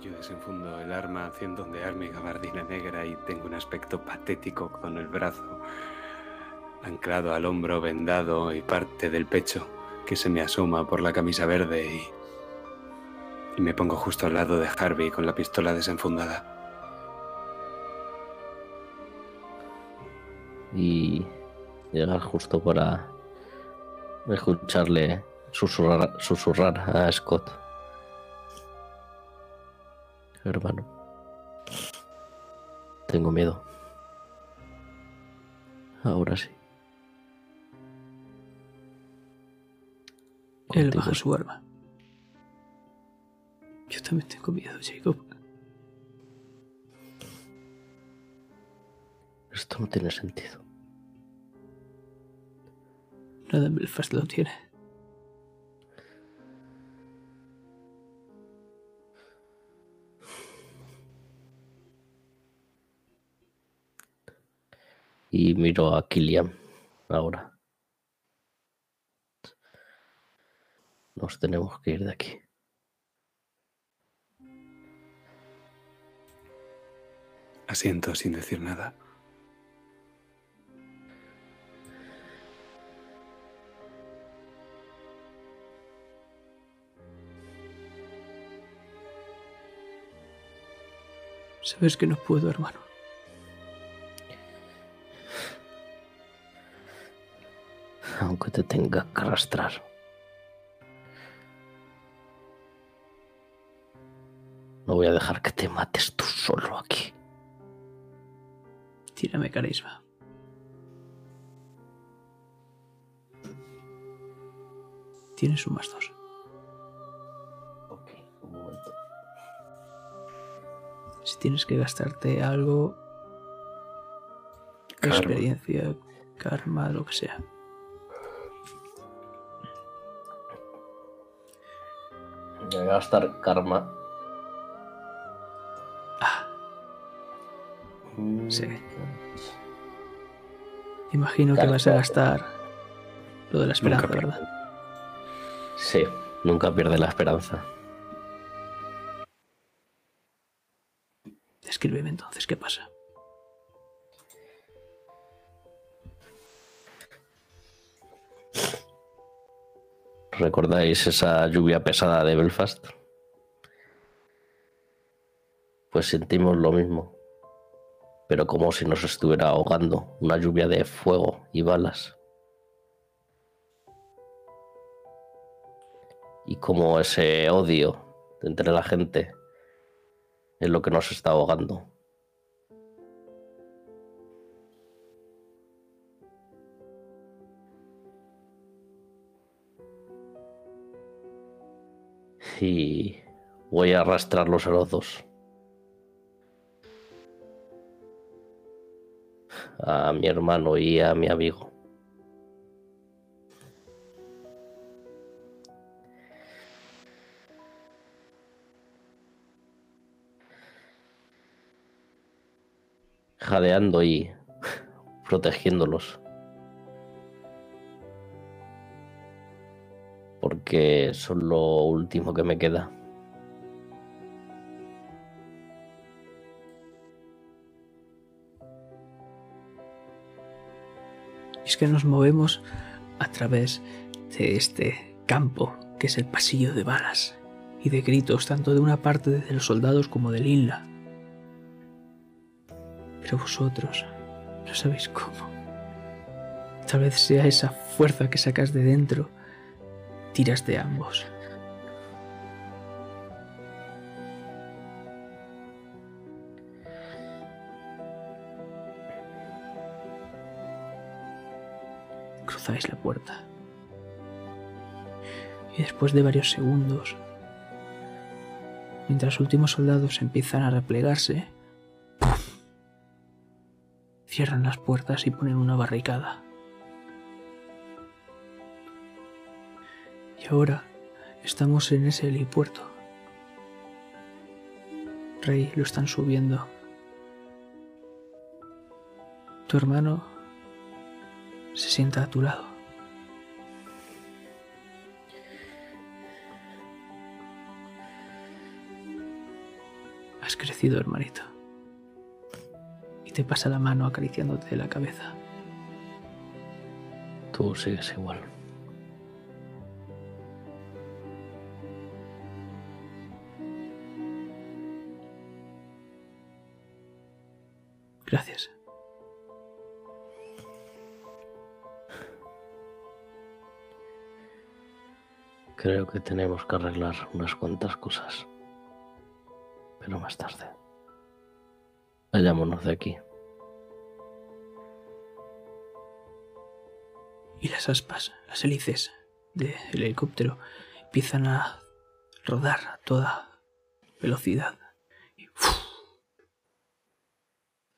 Yo 0.00 0.10
desenfundo 0.12 0.80
el 0.80 0.92
arma 0.92 1.26
haciendo 1.26 1.62
ondear 1.62 1.94
mi 1.94 2.08
gabardina 2.08 2.62
negra 2.62 3.04
y 3.04 3.16
tengo 3.26 3.44
un 3.44 3.54
aspecto 3.54 4.00
patético 4.00 4.70
con 4.70 4.96
el 4.96 5.06
brazo 5.06 5.60
anclado 6.82 7.34
al 7.34 7.44
hombro 7.44 7.80
vendado 7.80 8.52
y 8.52 8.62
parte 8.62 9.10
del 9.10 9.26
pecho 9.26 9.66
que 10.06 10.16
se 10.16 10.28
me 10.28 10.40
asoma 10.40 10.88
por 10.88 11.00
la 11.00 11.12
camisa 11.12 11.46
verde 11.46 11.86
y, 11.94 12.02
y 13.56 13.60
me 13.60 13.74
pongo 13.74 13.96
justo 13.96 14.26
al 14.26 14.34
lado 14.34 14.58
de 14.58 14.68
Harvey 14.68 15.10
con 15.10 15.26
la 15.26 15.34
pistola 15.34 15.72
desenfundada. 15.72 16.50
y 20.74 21.26
llegar 21.92 22.20
justo 22.20 22.60
para 22.60 23.06
escucharle 24.28 25.24
susurrar, 25.50 26.16
susurrar 26.20 26.96
a 26.96 27.10
Scott. 27.10 27.50
Hermano, 30.44 30.84
tengo 33.06 33.30
miedo. 33.30 33.62
Ahora 36.02 36.36
sí. 36.36 36.48
Él 40.72 40.90
baja 40.90 41.14
su 41.14 41.34
arma. 41.34 41.62
Yo 43.88 44.00
también 44.02 44.28
tengo 44.28 44.52
miedo, 44.52 44.78
Jacob. 44.80 45.16
Esto 49.52 49.78
no 49.80 49.88
tiene 49.88 50.10
sentido. 50.10 50.62
Nada 53.52 53.66
en 53.66 53.74
Belfast 53.74 54.12
lo 54.12 54.24
tiene. 54.26 54.50
Y 65.32 65.54
miro 65.54 65.96
a 65.96 66.08
Killian 66.08 66.52
ahora. 67.08 67.49
Nos 71.20 71.38
tenemos 71.38 71.78
que 71.80 71.90
ir 71.90 72.04
de 72.04 72.12
aquí. 72.12 72.40
Asiento 77.66 78.14
sin 78.14 78.32
decir 78.32 78.60
nada. 78.60 78.94
Sabes 91.62 91.96
que 91.96 92.06
no 92.06 92.16
puedo, 92.16 92.50
hermano. 92.50 92.80
Aunque 98.20 98.50
te 98.50 98.62
tenga 98.64 99.06
que 99.14 99.20
arrastrar. 99.20 99.89
No 104.90 104.96
voy 104.96 105.06
a 105.06 105.12
dejar 105.12 105.40
que 105.40 105.52
te 105.52 105.68
mates 105.68 106.16
tú 106.16 106.24
solo 106.24 106.76
aquí. 106.76 107.14
Tírame 109.14 109.48
carisma. 109.48 110.02
Tienes 115.36 115.64
un 115.68 115.74
más 115.74 115.88
dos. 115.92 116.12
Ok, 117.88 118.10
un 118.42 118.50
momento. 118.50 118.92
Si 121.22 121.38
tienes 121.38 121.64
que 121.64 121.76
gastarte 121.76 122.42
algo, 122.42 122.96
Karma. 124.98 125.16
experiencia, 125.16 125.94
karma, 126.36 126.88
lo 126.88 127.04
que 127.04 127.12
sea. 127.12 127.38
Voy 132.72 132.80
a 132.80 132.84
gastar 132.86 133.40
karma. 133.40 133.99
Sí. 138.50 138.66
imagino 141.12 141.54
que 141.54 141.66
vas 141.66 141.86
a 141.86 141.94
gastar 141.94 142.44
lo 143.52 143.60
de 143.60 143.66
la 143.68 143.72
esperanza, 143.72 144.06
Nunca 144.08 144.20
¿verdad? 144.20 144.48
Sí, 145.76 146.04
nunca 146.42 146.74
pierde 146.74 146.98
la 146.98 147.06
esperanza. 147.06 147.64
Descríbeme 151.62 152.10
entonces 152.10 152.46
qué 152.46 152.56
pasa. 152.56 152.90
¿Recordáis 160.32 161.06
esa 161.06 161.46
lluvia 161.46 161.84
pesada 161.84 162.24
de 162.24 162.34
Belfast? 162.34 162.84
Pues 165.90 166.06
sentimos 166.06 166.56
lo 166.56 166.72
mismo, 166.72 167.19
pero 168.30 168.46
como 168.46 168.70
si 168.70 168.84
nos 168.84 169.02
estuviera 169.02 169.48
ahogando, 169.48 170.16
una 170.20 170.36
lluvia 170.36 170.68
de 170.68 170.84
fuego 170.84 171.48
y 171.52 171.62
balas. 171.62 172.16
Y 176.46 176.54
como 176.54 177.00
ese 177.00 177.50
odio 177.50 177.96
entre 178.42 178.70
la 178.70 178.84
gente 178.84 179.32
es 180.60 180.70
lo 180.70 180.80
que 180.80 180.92
nos 180.92 181.10
está 181.10 181.32
ahogando. 181.32 181.88
y 192.60 193.18
voy 193.70 193.94
a 193.94 194.02
arrastrarlos 194.02 194.66
a 194.66 194.70
los 194.70 194.90
dos. 194.90 195.29
A 199.82 200.12
mi 200.12 200.26
hermano 200.26 200.76
y 200.76 201.00
a 201.00 201.14
mi 201.14 201.28
amigo. 201.28 201.70
Jadeando 213.38 214.02
y 214.02 214.30
protegiéndolos. 215.28 216.20
porque 220.40 221.10
son 221.14 221.48
lo 221.48 221.84
último 221.84 222.34
que 222.34 222.42
me 222.42 222.58
queda. 222.58 222.90
Es 231.70 231.76
que 231.76 231.86
nos 231.86 232.04
movemos 232.04 232.60
a 233.20 233.30
través 233.30 233.80
de 234.36 234.56
este 234.56 235.14
campo, 235.26 235.76
que 236.00 236.08
es 236.08 236.18
el 236.18 236.24
pasillo 236.24 236.74
de 236.74 236.82
balas 236.82 237.36
y 237.80 237.90
de 237.90 238.00
gritos, 238.00 238.46
tanto 238.46 238.74
de 238.74 238.80
una 238.80 239.02
parte 239.02 239.30
de 239.30 239.52
los 239.52 239.66
soldados 239.66 240.08
como 240.08 240.32
del 240.32 240.48
Inla. 240.48 240.84
Pero 243.22 243.38
vosotros 243.38 244.04
no 244.66 244.74
sabéis 244.74 245.08
cómo. 245.10 245.48
Tal 246.88 247.02
vez 247.02 247.20
sea 247.20 247.46
esa 247.46 247.68
fuerza 247.68 248.28
que 248.28 248.38
sacas 248.38 248.72
de 248.72 248.82
dentro, 248.82 249.30
tiras 250.32 250.66
de 250.66 250.76
ambos. 250.76 251.24
La 262.70 262.96
puerta. 262.96 263.44
Y 265.76 265.82
después 265.82 266.12
de 266.12 266.22
varios 266.22 266.50
segundos, 266.50 267.16
mientras 269.08 269.40
últimos 269.40 269.72
soldados 269.72 270.22
empiezan 270.22 270.62
a 270.62 270.70
replegarse, 270.70 271.48
cierran 274.26 274.62
las 274.62 274.78
puertas 274.78 275.26
y 275.26 275.30
ponen 275.30 275.56
una 275.56 275.76
barricada. 275.76 276.42
Y 280.38 280.46
ahora 280.46 280.84
estamos 281.44 281.90
en 281.92 282.06
ese 282.06 282.28
helipuerto. 282.28 282.80
Rey, 285.42 285.72
lo 285.74 285.82
están 285.82 286.06
subiendo. 286.06 286.66
Tu 289.66 289.76
hermano 289.76 290.39
se 291.74 291.88
sienta 291.88 292.22
a 292.22 292.30
tu 292.30 292.42
lado. 292.42 292.64
Has 300.42 300.56
crecido, 300.56 300.98
hermanito. 300.98 301.42
Y 303.24 303.30
te 303.30 303.44
pasa 303.44 303.68
la 303.68 303.78
mano 303.78 304.06
acariciándote 304.06 304.74
la 304.76 304.88
cabeza. 304.88 305.34
Tú 307.52 307.74
sigues 307.74 308.12
igual. 308.12 308.40
Gracias. 318.26 318.70
Creo 325.82 326.06
que 326.06 326.20
tenemos 326.20 326.66
que 326.66 326.76
arreglar 326.76 327.30
unas 327.32 327.54
cuantas 327.54 327.96
cosas. 327.96 328.46
Pero 329.98 330.20
más 330.20 330.36
tarde. 330.36 330.68
Vayámonos 332.30 332.84
de 332.84 332.92
aquí. 332.92 333.16
Y 337.60 337.68
las 337.68 337.88
aspas, 337.88 338.30
las 338.46 338.62
hélices 338.62 339.10
del 339.54 339.74
helicóptero 339.94 340.58
empiezan 341.02 341.46
a 341.46 341.80
rodar 342.44 342.80
a 342.80 343.00
toda 343.06 343.58
velocidad. 344.20 344.78
Y 345.34 345.46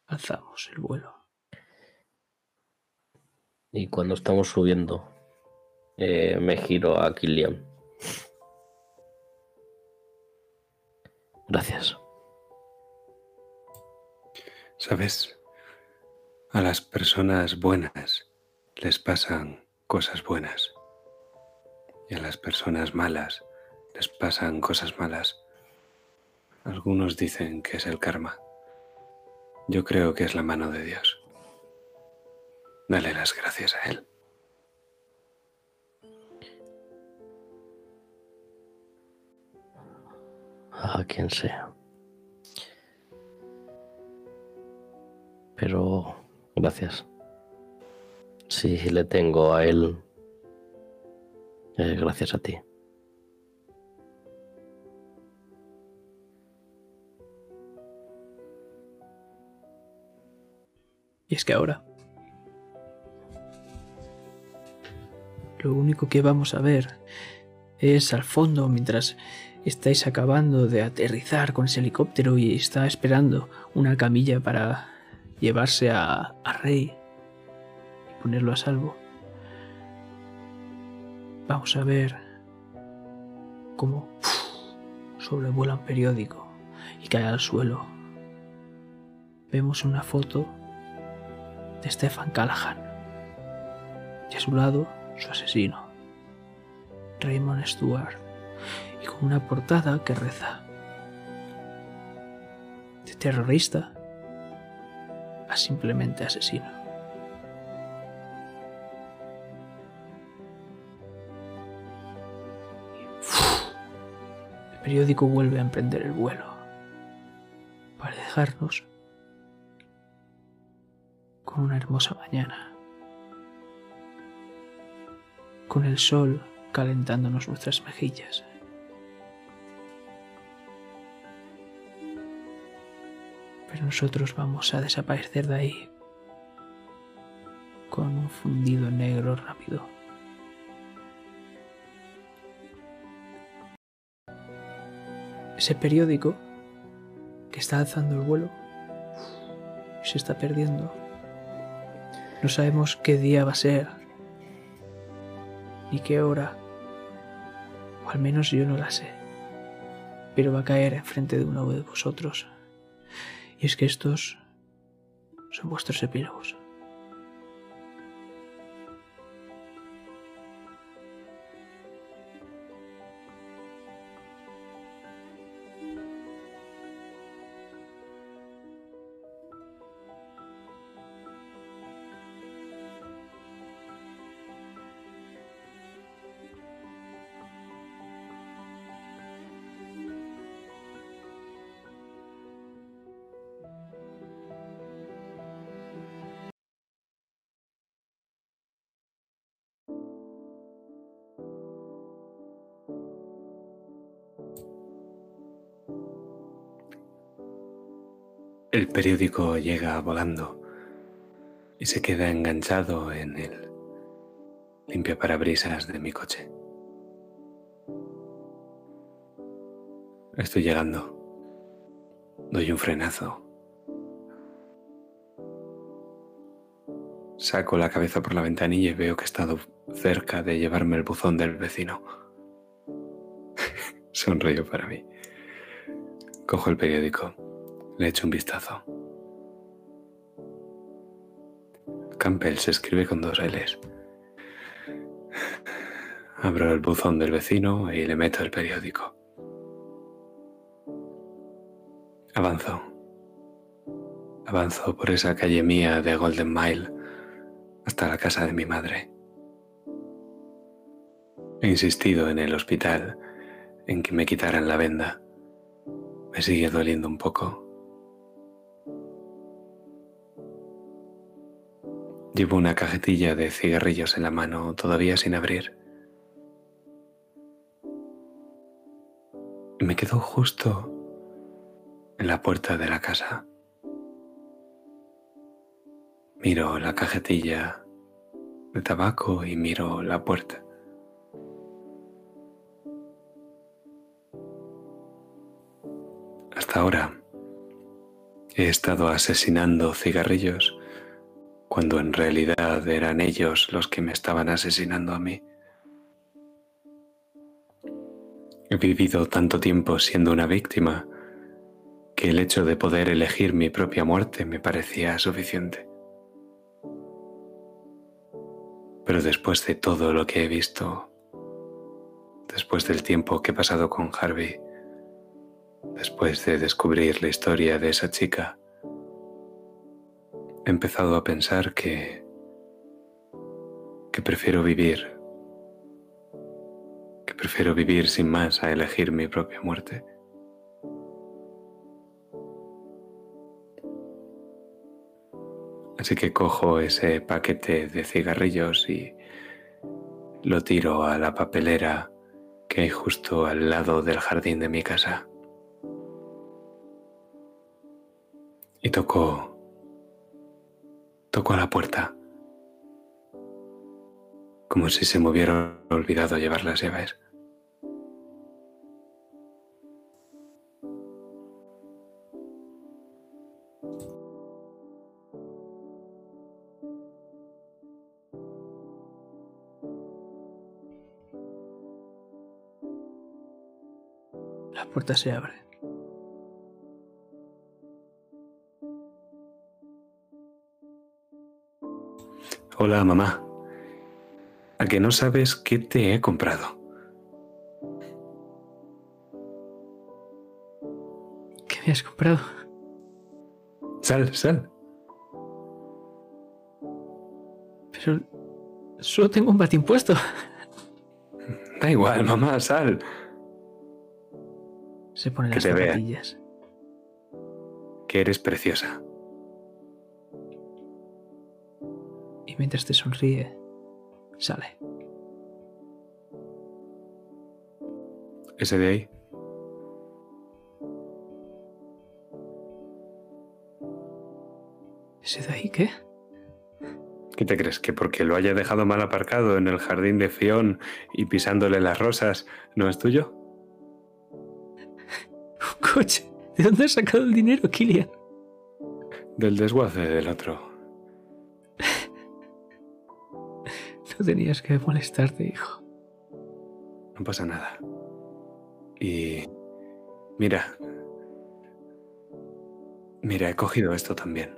alzamos 0.07 0.71
el 0.73 0.79
vuelo. 0.79 1.27
Y 3.73 3.89
cuando 3.89 4.15
estamos 4.15 4.51
subiendo, 4.51 5.13
eh, 5.97 6.39
me 6.41 6.57
giro 6.57 6.97
a 7.03 7.13
Kilian. 7.13 7.72
Gracias. 11.49 11.97
¿Sabes? 14.79 15.39
A 16.51 16.61
las 16.61 16.81
personas 16.81 17.61
buenas 17.61 18.31
les 18.77 18.99
pasan 18.99 19.65
cosas 19.87 20.25
buenas. 20.25 20.73
Y 22.09 22.15
a 22.15 22.21
las 22.21 22.37
personas 22.37 22.95
malas 22.95 23.45
les 23.95 24.09
pasan 24.09 24.61
cosas 24.61 24.99
malas. 24.99 25.43
Algunos 26.65 27.17
dicen 27.17 27.63
que 27.63 27.77
es 27.77 27.87
el 27.87 27.99
karma. 27.99 28.39
Yo 29.69 29.85
creo 29.85 30.15
que 30.15 30.25
es 30.25 30.35
la 30.35 30.43
mano 30.43 30.71
de 30.71 30.83
Dios. 30.83 31.21
Dale 32.89 33.15
las 33.15 33.35
gracias 33.35 33.75
a 33.75 33.91
Él. 33.91 34.07
a 40.73 41.05
quien 41.05 41.31
sea. 41.31 41.73
Pero 45.57 46.17
gracias. 46.57 47.07
Si 48.49 48.77
le 48.91 49.05
tengo 49.05 49.55
a 49.55 49.65
él, 49.65 49.97
eh, 51.79 51.97
gracias 51.99 52.35
a 52.35 52.39
ti. 52.39 52.59
Y 61.29 61.35
es 61.35 61.47
que 61.47 61.55
ahora 61.55 61.83
lo 65.61 65.73
único 65.73 66.09
que 66.09 66.21
vamos 66.21 66.55
a 66.55 66.61
ver 66.61 66.99
es 67.79 68.13
al 68.13 68.23
fondo 68.23 68.69
mientras 68.69 69.17
estáis 69.65 70.07
acabando 70.07 70.67
de 70.67 70.83
aterrizar 70.83 71.53
con 71.53 71.67
ese 71.67 71.81
helicóptero 71.81 72.39
y 72.39 72.55
está 72.55 72.87
esperando 72.87 73.49
una 73.75 73.97
camilla 73.97 74.41
para 74.41 74.89
llevarse 75.41 75.91
a, 75.91 76.35
a 76.45 76.53
Rey 76.55 76.93
y 78.11 78.23
ponerlo 78.23 78.53
a 78.53 78.57
salvo. 78.57 78.97
Vamos 81.49 81.77
a 81.77 81.85
ver 81.85 82.17
cómo 83.77 84.09
sobrevuela 85.19 85.75
un 85.75 85.85
periódico 85.85 86.47
y 87.03 87.09
cae 87.09 87.25
al 87.25 87.41
suelo. 87.41 87.87
Vemos 89.51 89.85
una 89.85 90.03
foto 90.03 90.47
de 91.83 91.91
Stefan 91.91 92.31
Callahan 92.31 92.79
y 94.31 94.37
a 94.37 94.41
su 94.41 94.53
lado 94.55 94.87
su 95.19 95.31
asesino, 95.31 95.79
Raymond 97.21 97.65
Stewart, 97.67 98.22
y 99.03 99.07
con 99.07 99.25
una 99.25 99.47
portada 99.47 100.03
que 100.05 100.15
reza 100.15 100.61
de 103.05 103.15
terrorista 103.15 103.93
a 105.49 105.57
simplemente 105.57 106.25
asesino. 106.25 106.71
El 114.73 114.79
periódico 114.83 115.27
vuelve 115.27 115.59
a 115.59 115.63
emprender 115.63 116.03
el 116.03 116.13
vuelo 116.13 116.45
para 117.99 118.15
dejarnos 118.15 118.85
con 121.45 121.65
una 121.65 121.77
hermosa 121.77 122.15
mañana 122.15 122.73
con 125.73 125.87
el 125.87 125.97
sol 125.97 126.43
calentándonos 126.73 127.49
nuestras 127.49 127.83
mejillas. 127.85 128.45
Nosotros 133.83 134.35
vamos 134.35 134.73
a 134.75 134.81
desaparecer 134.81 135.47
de 135.47 135.55
ahí 135.55 135.91
con 137.91 138.17
un 138.17 138.31
fundido 138.31 138.91
negro 138.91 139.37
rápido. 139.37 139.87
Ese 145.59 145.75
periódico 145.75 146.35
que 147.51 147.61
está 147.61 147.79
alzando 147.79 148.15
el 148.15 148.23
vuelo 148.23 148.51
se 150.03 150.17
está 150.17 150.39
perdiendo. 150.39 150.93
No 152.43 152.49
sabemos 152.49 152.97
qué 152.97 153.19
día 153.19 153.45
va 153.45 153.53
a 153.53 153.57
ser, 153.57 153.89
¿Y 155.93 156.01
qué 156.01 156.23
hora? 156.23 156.57
O 158.07 158.11
al 158.11 158.19
menos 158.19 158.51
yo 158.51 158.65
no 158.65 158.79
la 158.79 158.91
sé. 158.91 159.11
Pero 160.35 160.51
va 160.51 160.61
a 160.61 160.65
caer 160.65 160.95
enfrente 160.95 161.37
de 161.39 161.45
uno 161.45 161.67
de 161.71 161.83
vosotros. 161.83 162.49
Y 163.63 163.67
es 163.67 163.77
que 163.77 163.85
estos 163.85 164.37
son 165.53 165.71
vuestros 165.71 166.03
epílogos. 166.03 166.57
El 208.73 208.89
periódico 208.89 209.59
llega 209.59 210.01
volando 210.01 210.59
y 211.79 211.85
se 211.85 212.01
queda 212.01 212.31
enganchado 212.31 213.13
en 213.13 213.37
el 213.37 213.71
limpio 214.87 215.19
parabrisas 215.19 215.87
de 215.89 215.99
mi 215.99 216.11
coche. 216.11 216.51
Estoy 220.39 220.63
llegando. 220.63 221.15
Doy 222.51 222.73
un 222.73 222.79
frenazo. 222.79 223.45
Saco 227.37 227.77
la 227.77 227.91
cabeza 227.91 228.23
por 228.23 228.33
la 228.33 228.41
ventanilla 228.41 228.93
y 228.93 228.95
veo 228.95 229.17
que 229.17 229.25
he 229.25 229.27
estado 229.27 229.59
cerca 229.93 230.43
de 230.43 230.59
llevarme 230.59 230.97
el 230.97 231.03
buzón 231.03 231.37
del 231.37 231.57
vecino. 231.57 232.01
Sonrío 234.13 234.65
para 234.65 234.87
mí. 234.87 235.05
Cojo 236.47 236.71
el 236.71 236.79
periódico. 236.79 237.42
Le 238.03 238.09
echo 238.09 238.27
un 238.27 238.33
vistazo. 238.33 238.83
Campbell 242.19 242.57
se 242.57 242.73
escribe 242.73 243.07
con 243.07 243.21
dos 243.21 243.39
L's. 243.39 243.79
Abro 246.39 246.73
el 246.73 246.81
buzón 246.81 247.21
del 247.21 247.31
vecino 247.31 247.93
y 247.93 248.05
le 248.05 248.17
meto 248.17 248.43
el 248.43 248.51
periódico. 248.51 249.15
Avanzo. 252.35 252.83
Avanzo 254.47 254.97
por 254.97 255.09
esa 255.11 255.37
calle 255.37 255.63
mía 255.63 256.03
de 256.03 256.17
Golden 256.17 256.53
Mile 256.53 256.91
hasta 257.87 258.09
la 258.09 258.19
casa 258.19 258.45
de 258.47 258.53
mi 258.53 258.67
madre. 258.67 259.13
He 261.61 261.69
insistido 261.69 262.29
en 262.29 262.41
el 262.41 262.53
hospital 262.53 263.17
en 263.87 264.03
que 264.03 264.11
me 264.11 264.27
quitaran 264.27 264.67
la 264.67 264.77
venda. 264.77 265.23
Me 266.33 266.43
sigue 266.43 266.69
doliendo 266.69 267.07
un 267.07 267.19
poco, 267.19 267.62
Llevo 272.35 272.57
una 272.57 272.75
cajetilla 272.75 273.35
de 273.35 273.51
cigarrillos 273.51 274.17
en 274.17 274.23
la 274.23 274.31
mano, 274.31 274.75
todavía 274.75 275.19
sin 275.19 275.35
abrir. 275.35 275.77
Me 279.81 279.95
quedo 279.97 280.19
justo 280.19 280.91
en 282.19 282.27
la 282.27 282.41
puerta 282.41 282.79
de 282.79 282.89
la 282.89 283.01
casa. 283.01 283.45
Miro 286.37 286.79
la 286.79 286.95
cajetilla 286.95 287.85
de 288.73 288.81
tabaco 288.81 289.45
y 289.45 289.55
miro 289.55 290.03
la 290.03 290.25
puerta. 290.25 290.65
Hasta 296.57 296.81
ahora 296.81 297.21
he 298.55 298.69
estado 298.69 299.09
asesinando 299.09 299.93
cigarrillos 299.93 300.79
cuando 301.73 302.01
en 302.01 302.13
realidad 302.13 302.87
eran 302.87 303.23
ellos 303.23 303.73
los 303.73 303.89
que 303.89 304.03
me 304.03 304.13
estaban 304.13 304.51
asesinando 304.51 305.15
a 305.15 305.19
mí. 305.19 305.43
He 308.69 308.77
vivido 308.77 309.25
tanto 309.25 309.59
tiempo 309.59 309.99
siendo 309.99 310.33
una 310.33 310.45
víctima 310.47 311.09
que 312.15 312.29
el 312.29 312.41
hecho 312.41 312.67
de 312.67 312.77
poder 312.77 313.09
elegir 313.09 313.55
mi 313.55 313.71
propia 313.71 314.05
muerte 314.05 314.45
me 314.45 314.61
parecía 314.61 315.19
suficiente. 315.19 315.89
Pero 319.07 319.23
después 319.23 319.67
de 319.67 319.75
todo 319.75 320.13
lo 320.13 320.27
que 320.27 320.45
he 320.45 320.49
visto, 320.49 321.11
después 322.53 322.87
del 322.87 323.03
tiempo 323.03 323.41
que 323.41 323.53
he 323.53 323.55
pasado 323.55 323.89
con 323.89 324.11
Harvey, 324.21 324.61
después 325.97 326.45
de 326.45 326.59
descubrir 326.59 327.23
la 327.23 327.29
historia 327.29 327.79
de 327.79 327.89
esa 327.89 328.11
chica, 328.11 328.59
he 330.65 330.71
empezado 330.71 331.17
a 331.17 331.25
pensar 331.25 331.75
que, 331.75 332.25
que 334.13 334.23
prefiero 334.23 334.63
vivir, 334.63 335.19
que 337.27 337.35
prefiero 337.35 337.75
vivir 337.75 338.09
sin 338.09 338.29
más 338.29 338.63
a 338.63 338.71
elegir 338.71 339.11
mi 339.11 339.27
propia 339.29 339.61
muerte. 339.61 340.05
Así 345.99 346.15
que 346.15 346.33
cojo 346.33 346.81
ese 346.81 347.21
paquete 347.21 347.87
de 347.87 348.05
cigarrillos 348.05 348.89
y 348.89 349.15
lo 350.43 350.61
tiro 350.63 351.05
a 351.05 351.19
la 351.19 351.35
papelera 351.35 352.11
que 352.69 352.83
hay 352.83 352.89
justo 352.89 353.47
al 353.47 353.71
lado 353.71 354.03
del 354.03 354.19
jardín 354.19 354.59
de 354.59 354.69
mi 354.69 354.83
casa. 354.83 355.29
Y 358.81 358.91
toco 358.91 359.52
Tocó 361.33 361.55
a 361.55 361.57
la 361.57 361.71
puerta. 361.71 362.15
Como 364.69 364.91
si 364.91 365.07
se 365.07 365.19
me 365.19 365.31
hubiera 365.31 365.79
olvidado 365.89 366.37
llevar 366.37 366.63
las 366.63 366.83
llaves. 366.83 367.19
La 384.75 384.85
puerta 384.93 385.17
se 385.17 385.33
abre. 385.33 385.72
Hola, 392.85 393.05
mamá. 393.05 393.41
¿A 394.81 394.87
que 394.87 394.99
no 394.99 395.13
sabes 395.13 395.55
qué 395.55 395.79
te 395.79 396.15
he 396.15 396.21
comprado? 396.21 396.67
¿Qué 401.69 401.77
me 401.87 401.93
has 401.93 402.03
comprado? 402.03 402.39
Sal, 404.01 404.35
sal. 404.35 404.69
Pero 407.93 408.19
solo 408.99 409.31
tengo 409.31 409.53
un 409.53 409.59
batín 409.59 409.85
puesto. 409.85 410.15
Da 411.81 411.89
igual, 411.89 412.25
mamá, 412.25 412.59
sal. 412.59 412.99
Se 415.15 415.31
pone 415.31 415.51
Que 415.51 415.55
las 415.55 415.65
vea. 415.67 415.87
zapatillas. 415.93 416.37
Que 418.09 418.23
eres 418.23 418.41
preciosa. 418.41 419.01
Mientras 422.63 422.85
te 422.85 422.95
sonríe, 422.95 423.53
sale. 424.39 424.79
Ese 428.57 428.79
de 428.79 428.87
ahí. 428.87 429.09
¿Ese 435.25 435.43
de 435.43 435.53
ahí 435.53 435.71
qué? 435.71 435.91
¿Qué 437.37 437.45
te 437.45 437.57
crees? 437.57 437.81
¿Que 437.81 437.93
porque 437.93 438.23
lo 438.23 438.37
haya 438.37 438.55
dejado 438.55 438.87
mal 438.87 439.03
aparcado 439.03 439.59
en 439.59 439.67
el 439.67 439.79
jardín 439.79 440.19
de 440.19 440.29
Fion 440.29 440.79
y 441.15 441.27
pisándole 441.27 441.81
las 441.81 441.99
rosas, 441.99 442.47
no 442.77 442.89
es 442.89 442.97
tuyo? 442.97 443.35
Un 444.31 445.81
coche. 445.95 446.31
¿De 446.57 446.63
dónde 446.63 446.85
has 446.85 446.93
sacado 446.93 447.25
el 447.25 447.35
dinero, 447.35 447.69
Kilian? 447.69 448.09
Del 449.37 449.57
desguace 449.57 450.03
del 450.03 450.29
otro. 450.29 450.72
No 454.23 454.27
tenías 454.27 454.63
que 454.63 454.79
molestarte, 454.79 455.43
hijo. 455.49 455.83
No 457.19 457.25
pasa 457.25 457.45
nada. 457.45 457.77
Y... 459.01 459.49
Mira. 460.39 460.79
Mira, 463.21 463.51
he 463.51 463.57
cogido 463.57 463.93
esto 463.93 464.15
también. 464.15 464.57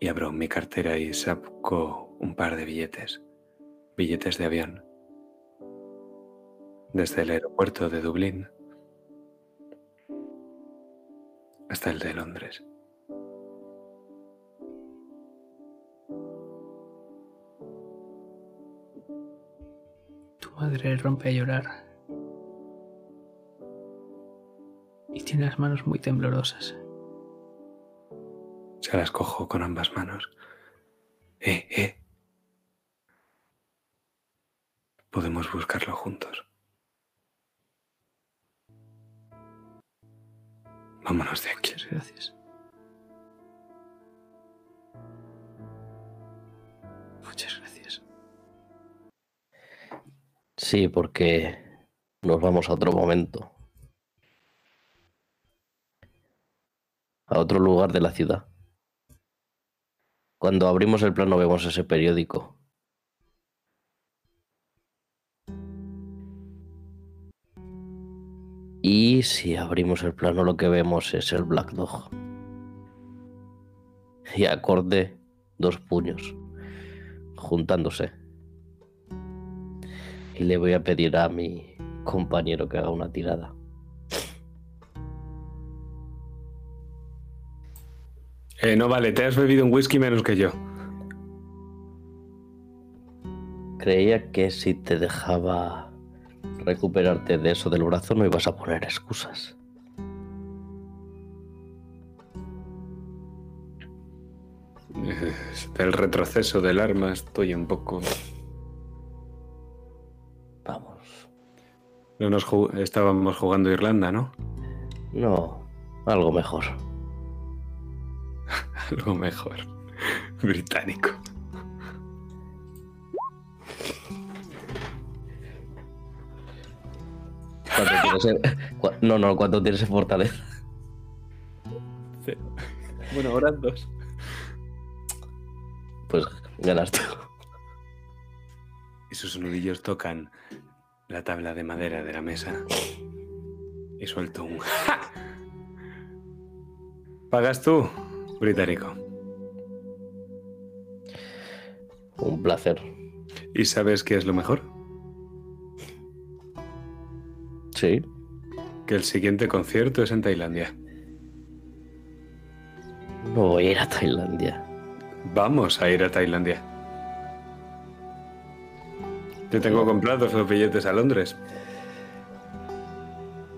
Y 0.00 0.08
abro 0.08 0.30
mi 0.32 0.48
cartera 0.48 0.98
y 0.98 1.14
saco 1.14 2.14
un 2.20 2.34
par 2.34 2.56
de 2.56 2.66
billetes. 2.66 3.22
Billetes 3.96 4.36
de 4.36 4.44
avión. 4.44 4.84
Desde 6.92 7.22
el 7.22 7.30
aeropuerto 7.30 7.88
de 7.88 8.02
Dublín 8.02 8.48
hasta 11.70 11.90
el 11.90 12.00
de 12.00 12.12
Londres. 12.12 12.62
Madre 20.62 20.96
rompe 20.96 21.28
a 21.28 21.32
llorar. 21.32 21.64
Y 25.12 25.20
tiene 25.24 25.46
las 25.46 25.58
manos 25.58 25.86
muy 25.86 25.98
temblorosas. 25.98 26.76
Se 28.80 28.96
las 28.96 29.10
cojo 29.10 29.48
con 29.48 29.62
ambas 29.62 29.92
manos. 29.94 30.30
Eh, 31.40 31.66
eh. 31.70 31.96
Podemos 35.10 35.52
buscarlo 35.52 35.96
juntos. 35.96 36.46
Vámonos 41.04 41.42
de 41.42 41.50
aquí. 41.50 41.72
Muchas 41.72 41.90
gracias. 41.90 42.41
Sí, 50.62 50.86
porque 50.88 51.58
nos 52.22 52.40
vamos 52.40 52.70
a 52.70 52.74
otro 52.74 52.92
momento. 52.92 53.50
A 57.26 57.40
otro 57.40 57.58
lugar 57.58 57.90
de 57.92 58.00
la 58.00 58.12
ciudad. 58.12 58.46
Cuando 60.38 60.68
abrimos 60.68 61.02
el 61.02 61.14
plano 61.14 61.36
vemos 61.36 61.64
ese 61.66 61.82
periódico. 61.82 62.56
Y 68.82 69.24
si 69.24 69.56
abrimos 69.56 70.04
el 70.04 70.14
plano 70.14 70.44
lo 70.44 70.56
que 70.56 70.68
vemos 70.68 71.12
es 71.12 71.32
el 71.32 71.42
Black 71.42 71.72
Dog. 71.72 72.08
Y 74.36 74.44
acorde 74.44 75.18
dos 75.58 75.78
puños 75.78 76.36
juntándose. 77.36 78.21
Y 80.34 80.44
le 80.44 80.56
voy 80.56 80.72
a 80.72 80.82
pedir 80.82 81.16
a 81.16 81.28
mi 81.28 81.76
compañero 82.04 82.68
que 82.68 82.78
haga 82.78 82.90
una 82.90 83.10
tirada. 83.10 83.52
Eh, 88.62 88.76
no 88.76 88.88
vale, 88.88 89.10
te 89.12 89.24
has 89.24 89.36
bebido 89.36 89.64
un 89.64 89.72
whisky 89.72 89.98
menos 89.98 90.22
que 90.22 90.36
yo. 90.36 90.52
Creía 93.78 94.30
que 94.30 94.52
si 94.52 94.74
te 94.74 94.98
dejaba 95.00 95.90
recuperarte 96.64 97.38
de 97.38 97.50
eso 97.50 97.70
del 97.70 97.82
brazo 97.82 98.14
no 98.14 98.24
ibas 98.24 98.46
a 98.46 98.54
poner 98.54 98.84
excusas. 98.84 99.56
Eh, 104.94 105.32
Del 105.76 105.92
retroceso 105.92 106.60
del 106.60 106.78
arma 106.78 107.12
estoy 107.12 107.54
un 107.54 107.66
poco... 107.66 108.00
No 112.22 112.30
nos 112.30 112.44
ju- 112.46 112.70
estábamos 112.78 113.36
jugando 113.36 113.68
Irlanda, 113.72 114.12
¿no? 114.12 114.30
No, 115.12 115.66
algo 116.06 116.30
mejor. 116.30 116.62
Algo 118.92 119.14
mejor. 119.16 119.56
Británico. 120.40 121.10
¿Cuánto 127.76 127.92
tienes 128.02 128.24
en- 129.00 129.08
No, 129.08 129.18
no, 129.18 129.36
¿cuánto 129.36 129.62
tienes 129.62 129.82
en 129.82 129.88
fortaleza? 129.88 130.42
Bueno, 133.14 133.30
ahora 133.30 133.50
dos. 133.52 133.88
Pues 136.08 136.24
ganas 136.58 136.90
tú. 136.90 137.00
Y 139.10 139.14
sus 139.14 139.38
nudillos 139.38 139.82
tocan 139.82 140.30
la 141.12 141.22
tabla 141.22 141.54
de 141.54 141.62
madera 141.62 142.02
de 142.02 142.12
la 142.12 142.22
mesa. 142.22 142.64
Y 143.98 144.06
suelto 144.06 144.44
un... 144.44 144.58
¡Ja! 144.86 145.00
¿Pagas 147.30 147.62
tú, 147.62 147.88
británico? 148.40 148.94
Un 152.18 152.42
placer. 152.42 152.80
¿Y 153.54 153.64
sabes 153.64 154.02
qué 154.04 154.16
es 154.16 154.24
lo 154.24 154.34
mejor? 154.34 154.62
Sí. 157.74 158.02
Que 158.86 158.94
el 158.94 159.04
siguiente 159.04 159.48
concierto 159.48 160.02
es 160.02 160.10
en 160.10 160.22
Tailandia. 160.22 160.74
No 163.34 163.48
voy 163.48 163.68
a 163.68 163.70
ir 163.72 163.78
a 163.78 163.88
Tailandia. 163.88 164.64
Vamos 165.34 165.80
a 165.80 165.90
ir 165.90 166.02
a 166.04 166.10
Tailandia. 166.10 166.71
Te 169.52 169.60
tengo 169.60 169.84
comprados 169.84 170.32
los 170.32 170.48
billetes 170.48 170.86
a 170.86 170.92
Londres. 170.94 171.36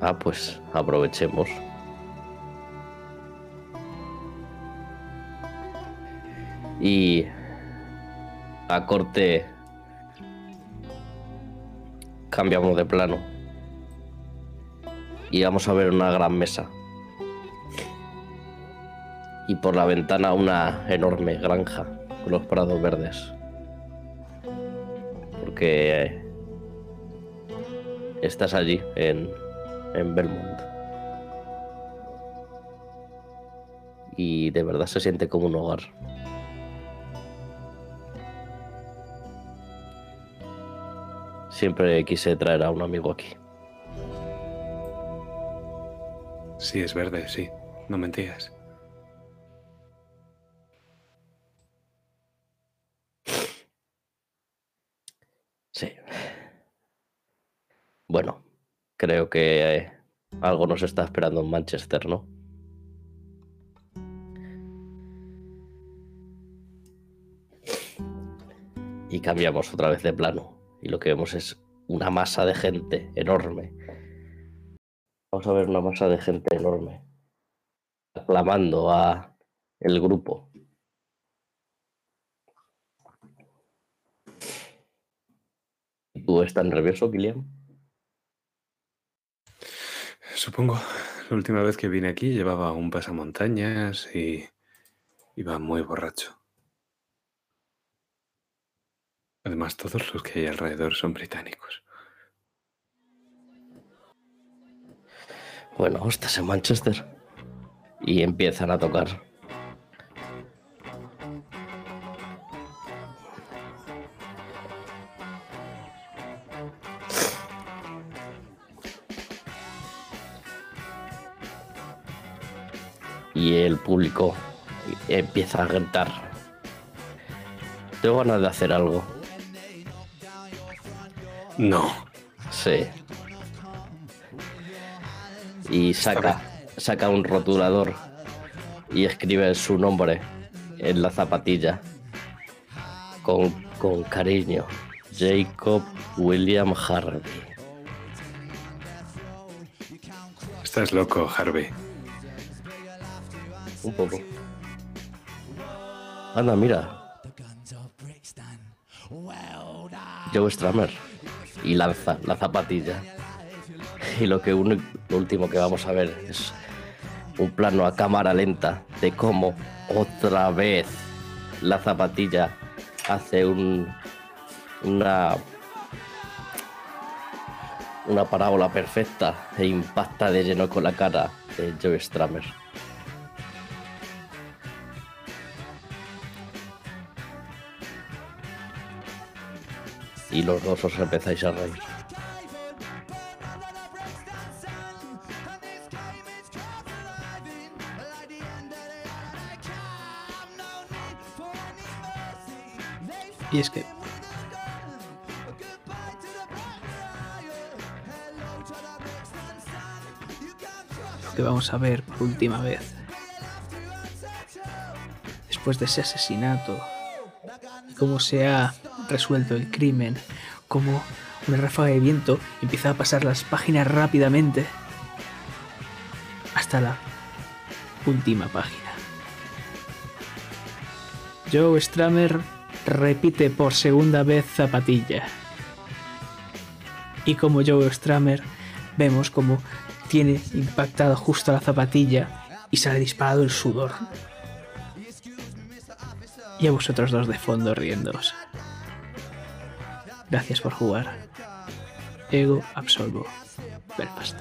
Ah, 0.01 0.19
pues 0.19 0.61
aprovechemos. 0.73 1.49
Y 6.81 7.25
a 8.69 8.85
corte 8.85 9.47
cambiamos 12.29 12.77
de 12.77 12.85
plano. 12.85 13.19
Y 15.31 15.45
vamos 15.45 15.69
a 15.69 15.75
ver 15.75 15.91
una 15.91 16.11
gran 16.11 16.37
mesa. 16.37 16.69
y 19.47 19.55
por 19.57 19.77
la 19.77 19.85
ventana 19.85 20.33
una 20.33 20.87
enorme 20.89 21.35
granja 21.35 21.85
con 22.23 22.33
los 22.33 22.47
prados 22.47 22.81
verdes. 22.81 23.34
Eh, 25.61 26.23
estás 28.23 28.55
allí 28.55 28.81
en, 28.97 29.31
en 29.95 30.15
Belmont. 30.15 30.61
Y 34.17 34.51
de 34.51 34.63
verdad 34.63 34.87
se 34.87 35.01
siente 35.01 35.29
como 35.29 35.47
un 35.47 35.57
hogar. 35.57 35.81
Siempre 41.51 42.05
quise 42.05 42.37
traer 42.37 42.63
a 42.63 42.71
un 42.71 42.83
amigo 42.83 43.11
aquí. 43.11 43.37
Sí, 46.59 46.81
es 46.81 46.95
verde, 46.95 47.29
sí. 47.29 47.49
No 47.89 47.99
mentías. 47.99 48.54
Sí. 55.75 55.93
Bueno, 58.09 58.45
creo 58.97 59.29
que 59.29 59.77
eh, 59.77 59.93
algo 60.41 60.69
nos 60.69 60.83
está 60.83 61.03
esperando 61.03 61.41
en 61.41 61.51
Manchester, 61.51 62.07
¿no? 62.07 62.29
Y 69.11 69.21
cambiamos 69.21 69.75
otra 69.75 69.91
vez 69.91 70.03
de 70.05 70.13
plano. 70.13 70.57
Y 70.81 70.91
lo 70.91 71.01
que 71.01 71.09
vemos 71.09 71.35
es 71.35 71.61
una 71.89 72.09
masa 72.11 72.47
de 72.47 72.55
gente 72.55 73.11
enorme. 73.17 73.73
Vamos 75.33 75.47
a 75.49 75.53
ver 75.53 75.69
una 75.69 75.81
masa 75.81 76.09
de 76.09 76.19
gente 76.19 76.55
enorme. 76.55 77.05
Aclamando 78.15 78.93
a 78.93 79.37
el 79.81 80.01
grupo. 80.01 80.54
¿Tú 86.25 86.43
estás 86.43 86.65
nervioso, 86.65 87.11
Kilian? 87.11 87.45
Supongo. 90.35 90.79
La 91.31 91.37
última 91.37 91.63
vez 91.63 91.77
que 91.77 91.89
vine 91.89 92.09
aquí 92.09 92.35
llevaba 92.35 92.73
un 92.73 92.91
pasamontañas 92.91 94.15
y 94.15 94.47
iba 95.37 95.59
muy 95.59 95.81
borracho. 95.81 96.39
Además, 99.43 99.77
todos 99.77 100.13
los 100.13 100.23
que 100.23 100.41
hay 100.41 100.47
alrededor 100.47 100.95
son 100.95 101.15
británicos. 101.15 101.83
Bueno, 105.79 106.07
estás 106.09 106.37
en 106.39 106.47
Manchester. 106.47 107.05
Y 108.01 108.23
empiezan 108.23 108.71
a 108.71 108.79
tocar. 108.79 109.23
Y 123.45 123.57
el 123.57 123.77
público 123.77 124.35
empieza 125.07 125.65
a 125.65 125.67
gritar. 125.67 126.09
Tengo 128.01 128.17
ganas 128.17 128.41
de 128.41 128.47
hacer 128.47 128.73
algo. 128.73 129.05
No. 131.59 131.95
Sí. 132.51 132.87
Y 135.69 135.93
saca, 135.93 136.41
saca 136.79 137.11
un 137.11 137.23
rotulador 137.23 137.93
y 138.91 139.05
escribe 139.05 139.55
su 139.55 139.77
nombre 139.77 140.23
en 140.79 141.03
la 141.03 141.11
zapatilla. 141.11 141.83
Con, 143.23 143.51
con 143.79 144.05
cariño. 144.05 144.65
Jacob 145.15 145.83
William 146.17 146.73
Harvey. 146.73 147.21
Estás 150.63 150.95
loco, 150.95 151.31
Harvey. 151.37 151.84
Un 153.85 153.93
poco. 153.93 154.19
Anda, 156.35 156.57
mira. 156.57 157.21
Joe 160.33 160.51
Stramer. 160.51 160.91
Y 161.63 161.75
lanza 161.75 162.19
la 162.25 162.37
zapatilla. 162.37 163.01
Y 164.21 164.27
lo, 164.27 164.41
que 164.41 164.55
último 164.55 165.49
que 165.49 165.59
vamos 165.59 165.87
a 165.87 165.93
ver 165.93 166.25
es 166.29 166.53
un 167.39 167.51
plano 167.51 167.87
a 167.87 167.95
cámara 167.95 168.33
lenta 168.33 168.83
de 169.01 169.13
cómo 169.13 169.55
otra 169.95 170.51
vez 170.51 170.87
la 171.61 171.79
zapatilla 171.79 172.57
hace 173.09 173.45
un 173.45 173.93
una 174.83 175.37
una 178.07 178.25
parábola 178.25 178.69
perfecta 178.69 179.49
e 179.57 179.67
impacta 179.67 180.31
de 180.31 180.45
lleno 180.45 180.69
con 180.69 180.85
la 180.85 180.93
cara 180.93 181.31
de 181.57 181.75
Joe 181.83 181.99
Stramer. 181.99 182.64
Y 190.35 190.43
los 190.43 190.61
dos 190.65 190.85
os 190.85 190.99
empezáis 190.99 191.45
a 191.45 191.53
reír. 191.53 191.79
Y 203.53 203.61
es 203.61 203.71
que. 203.71 203.87
Lo 211.23 211.35
que 211.37 211.43
vamos 211.43 211.73
a 211.73 211.77
ver 211.77 212.03
por 212.03 212.25
última 212.25 212.61
vez. 212.61 212.93
Después 215.47 215.79
de 215.79 215.85
ese 215.85 216.01
asesinato. 216.01 216.77
Cómo 217.97 218.19
se 218.19 218.49
ha 218.49 218.75
resuelto 219.09 219.55
el 219.55 219.71
crimen. 219.71 220.17
Cómo 220.69 221.03
una 221.47 221.59
ráfaga 221.59 221.89
de 221.89 222.01
viento 222.01 222.39
empieza 222.63 222.91
a 222.91 222.95
pasar 222.95 223.25
las 223.25 223.45
páginas 223.45 223.87
rápidamente. 223.87 224.67
Hasta 226.55 226.81
la 226.81 226.97
última 228.07 228.49
página. 228.49 228.81
Joe 231.53 231.81
Stramer 231.81 232.41
repite 232.87 233.51
por 233.51 233.75
segunda 233.75 234.23
vez 234.23 234.45
zapatilla. 234.45 235.25
Y 237.25 237.37
como 237.37 237.63
Joe 237.65 237.91
Stramer, 237.93 238.43
vemos 238.97 239.31
como 239.31 239.63
tiene 240.09 240.41
impactado 240.53 241.17
justo 241.17 241.53
la 241.53 241.61
zapatilla 241.61 242.45
y 242.71 242.77
sale 242.77 242.99
disparado 242.99 243.43
el 243.43 243.51
sudor. 243.51 243.93
Y 246.59 246.67
a 246.67 246.73
vosotros 246.73 247.11
dos 247.11 247.27
de 247.27 247.39
fondo 247.39 247.75
riéndoos. 247.75 248.35
Gracias 250.35 250.61
por 250.61 250.73
jugar. 250.73 251.17
Ego 252.33 252.61
absolvo. 252.75 253.25
Belfast. 253.97 254.37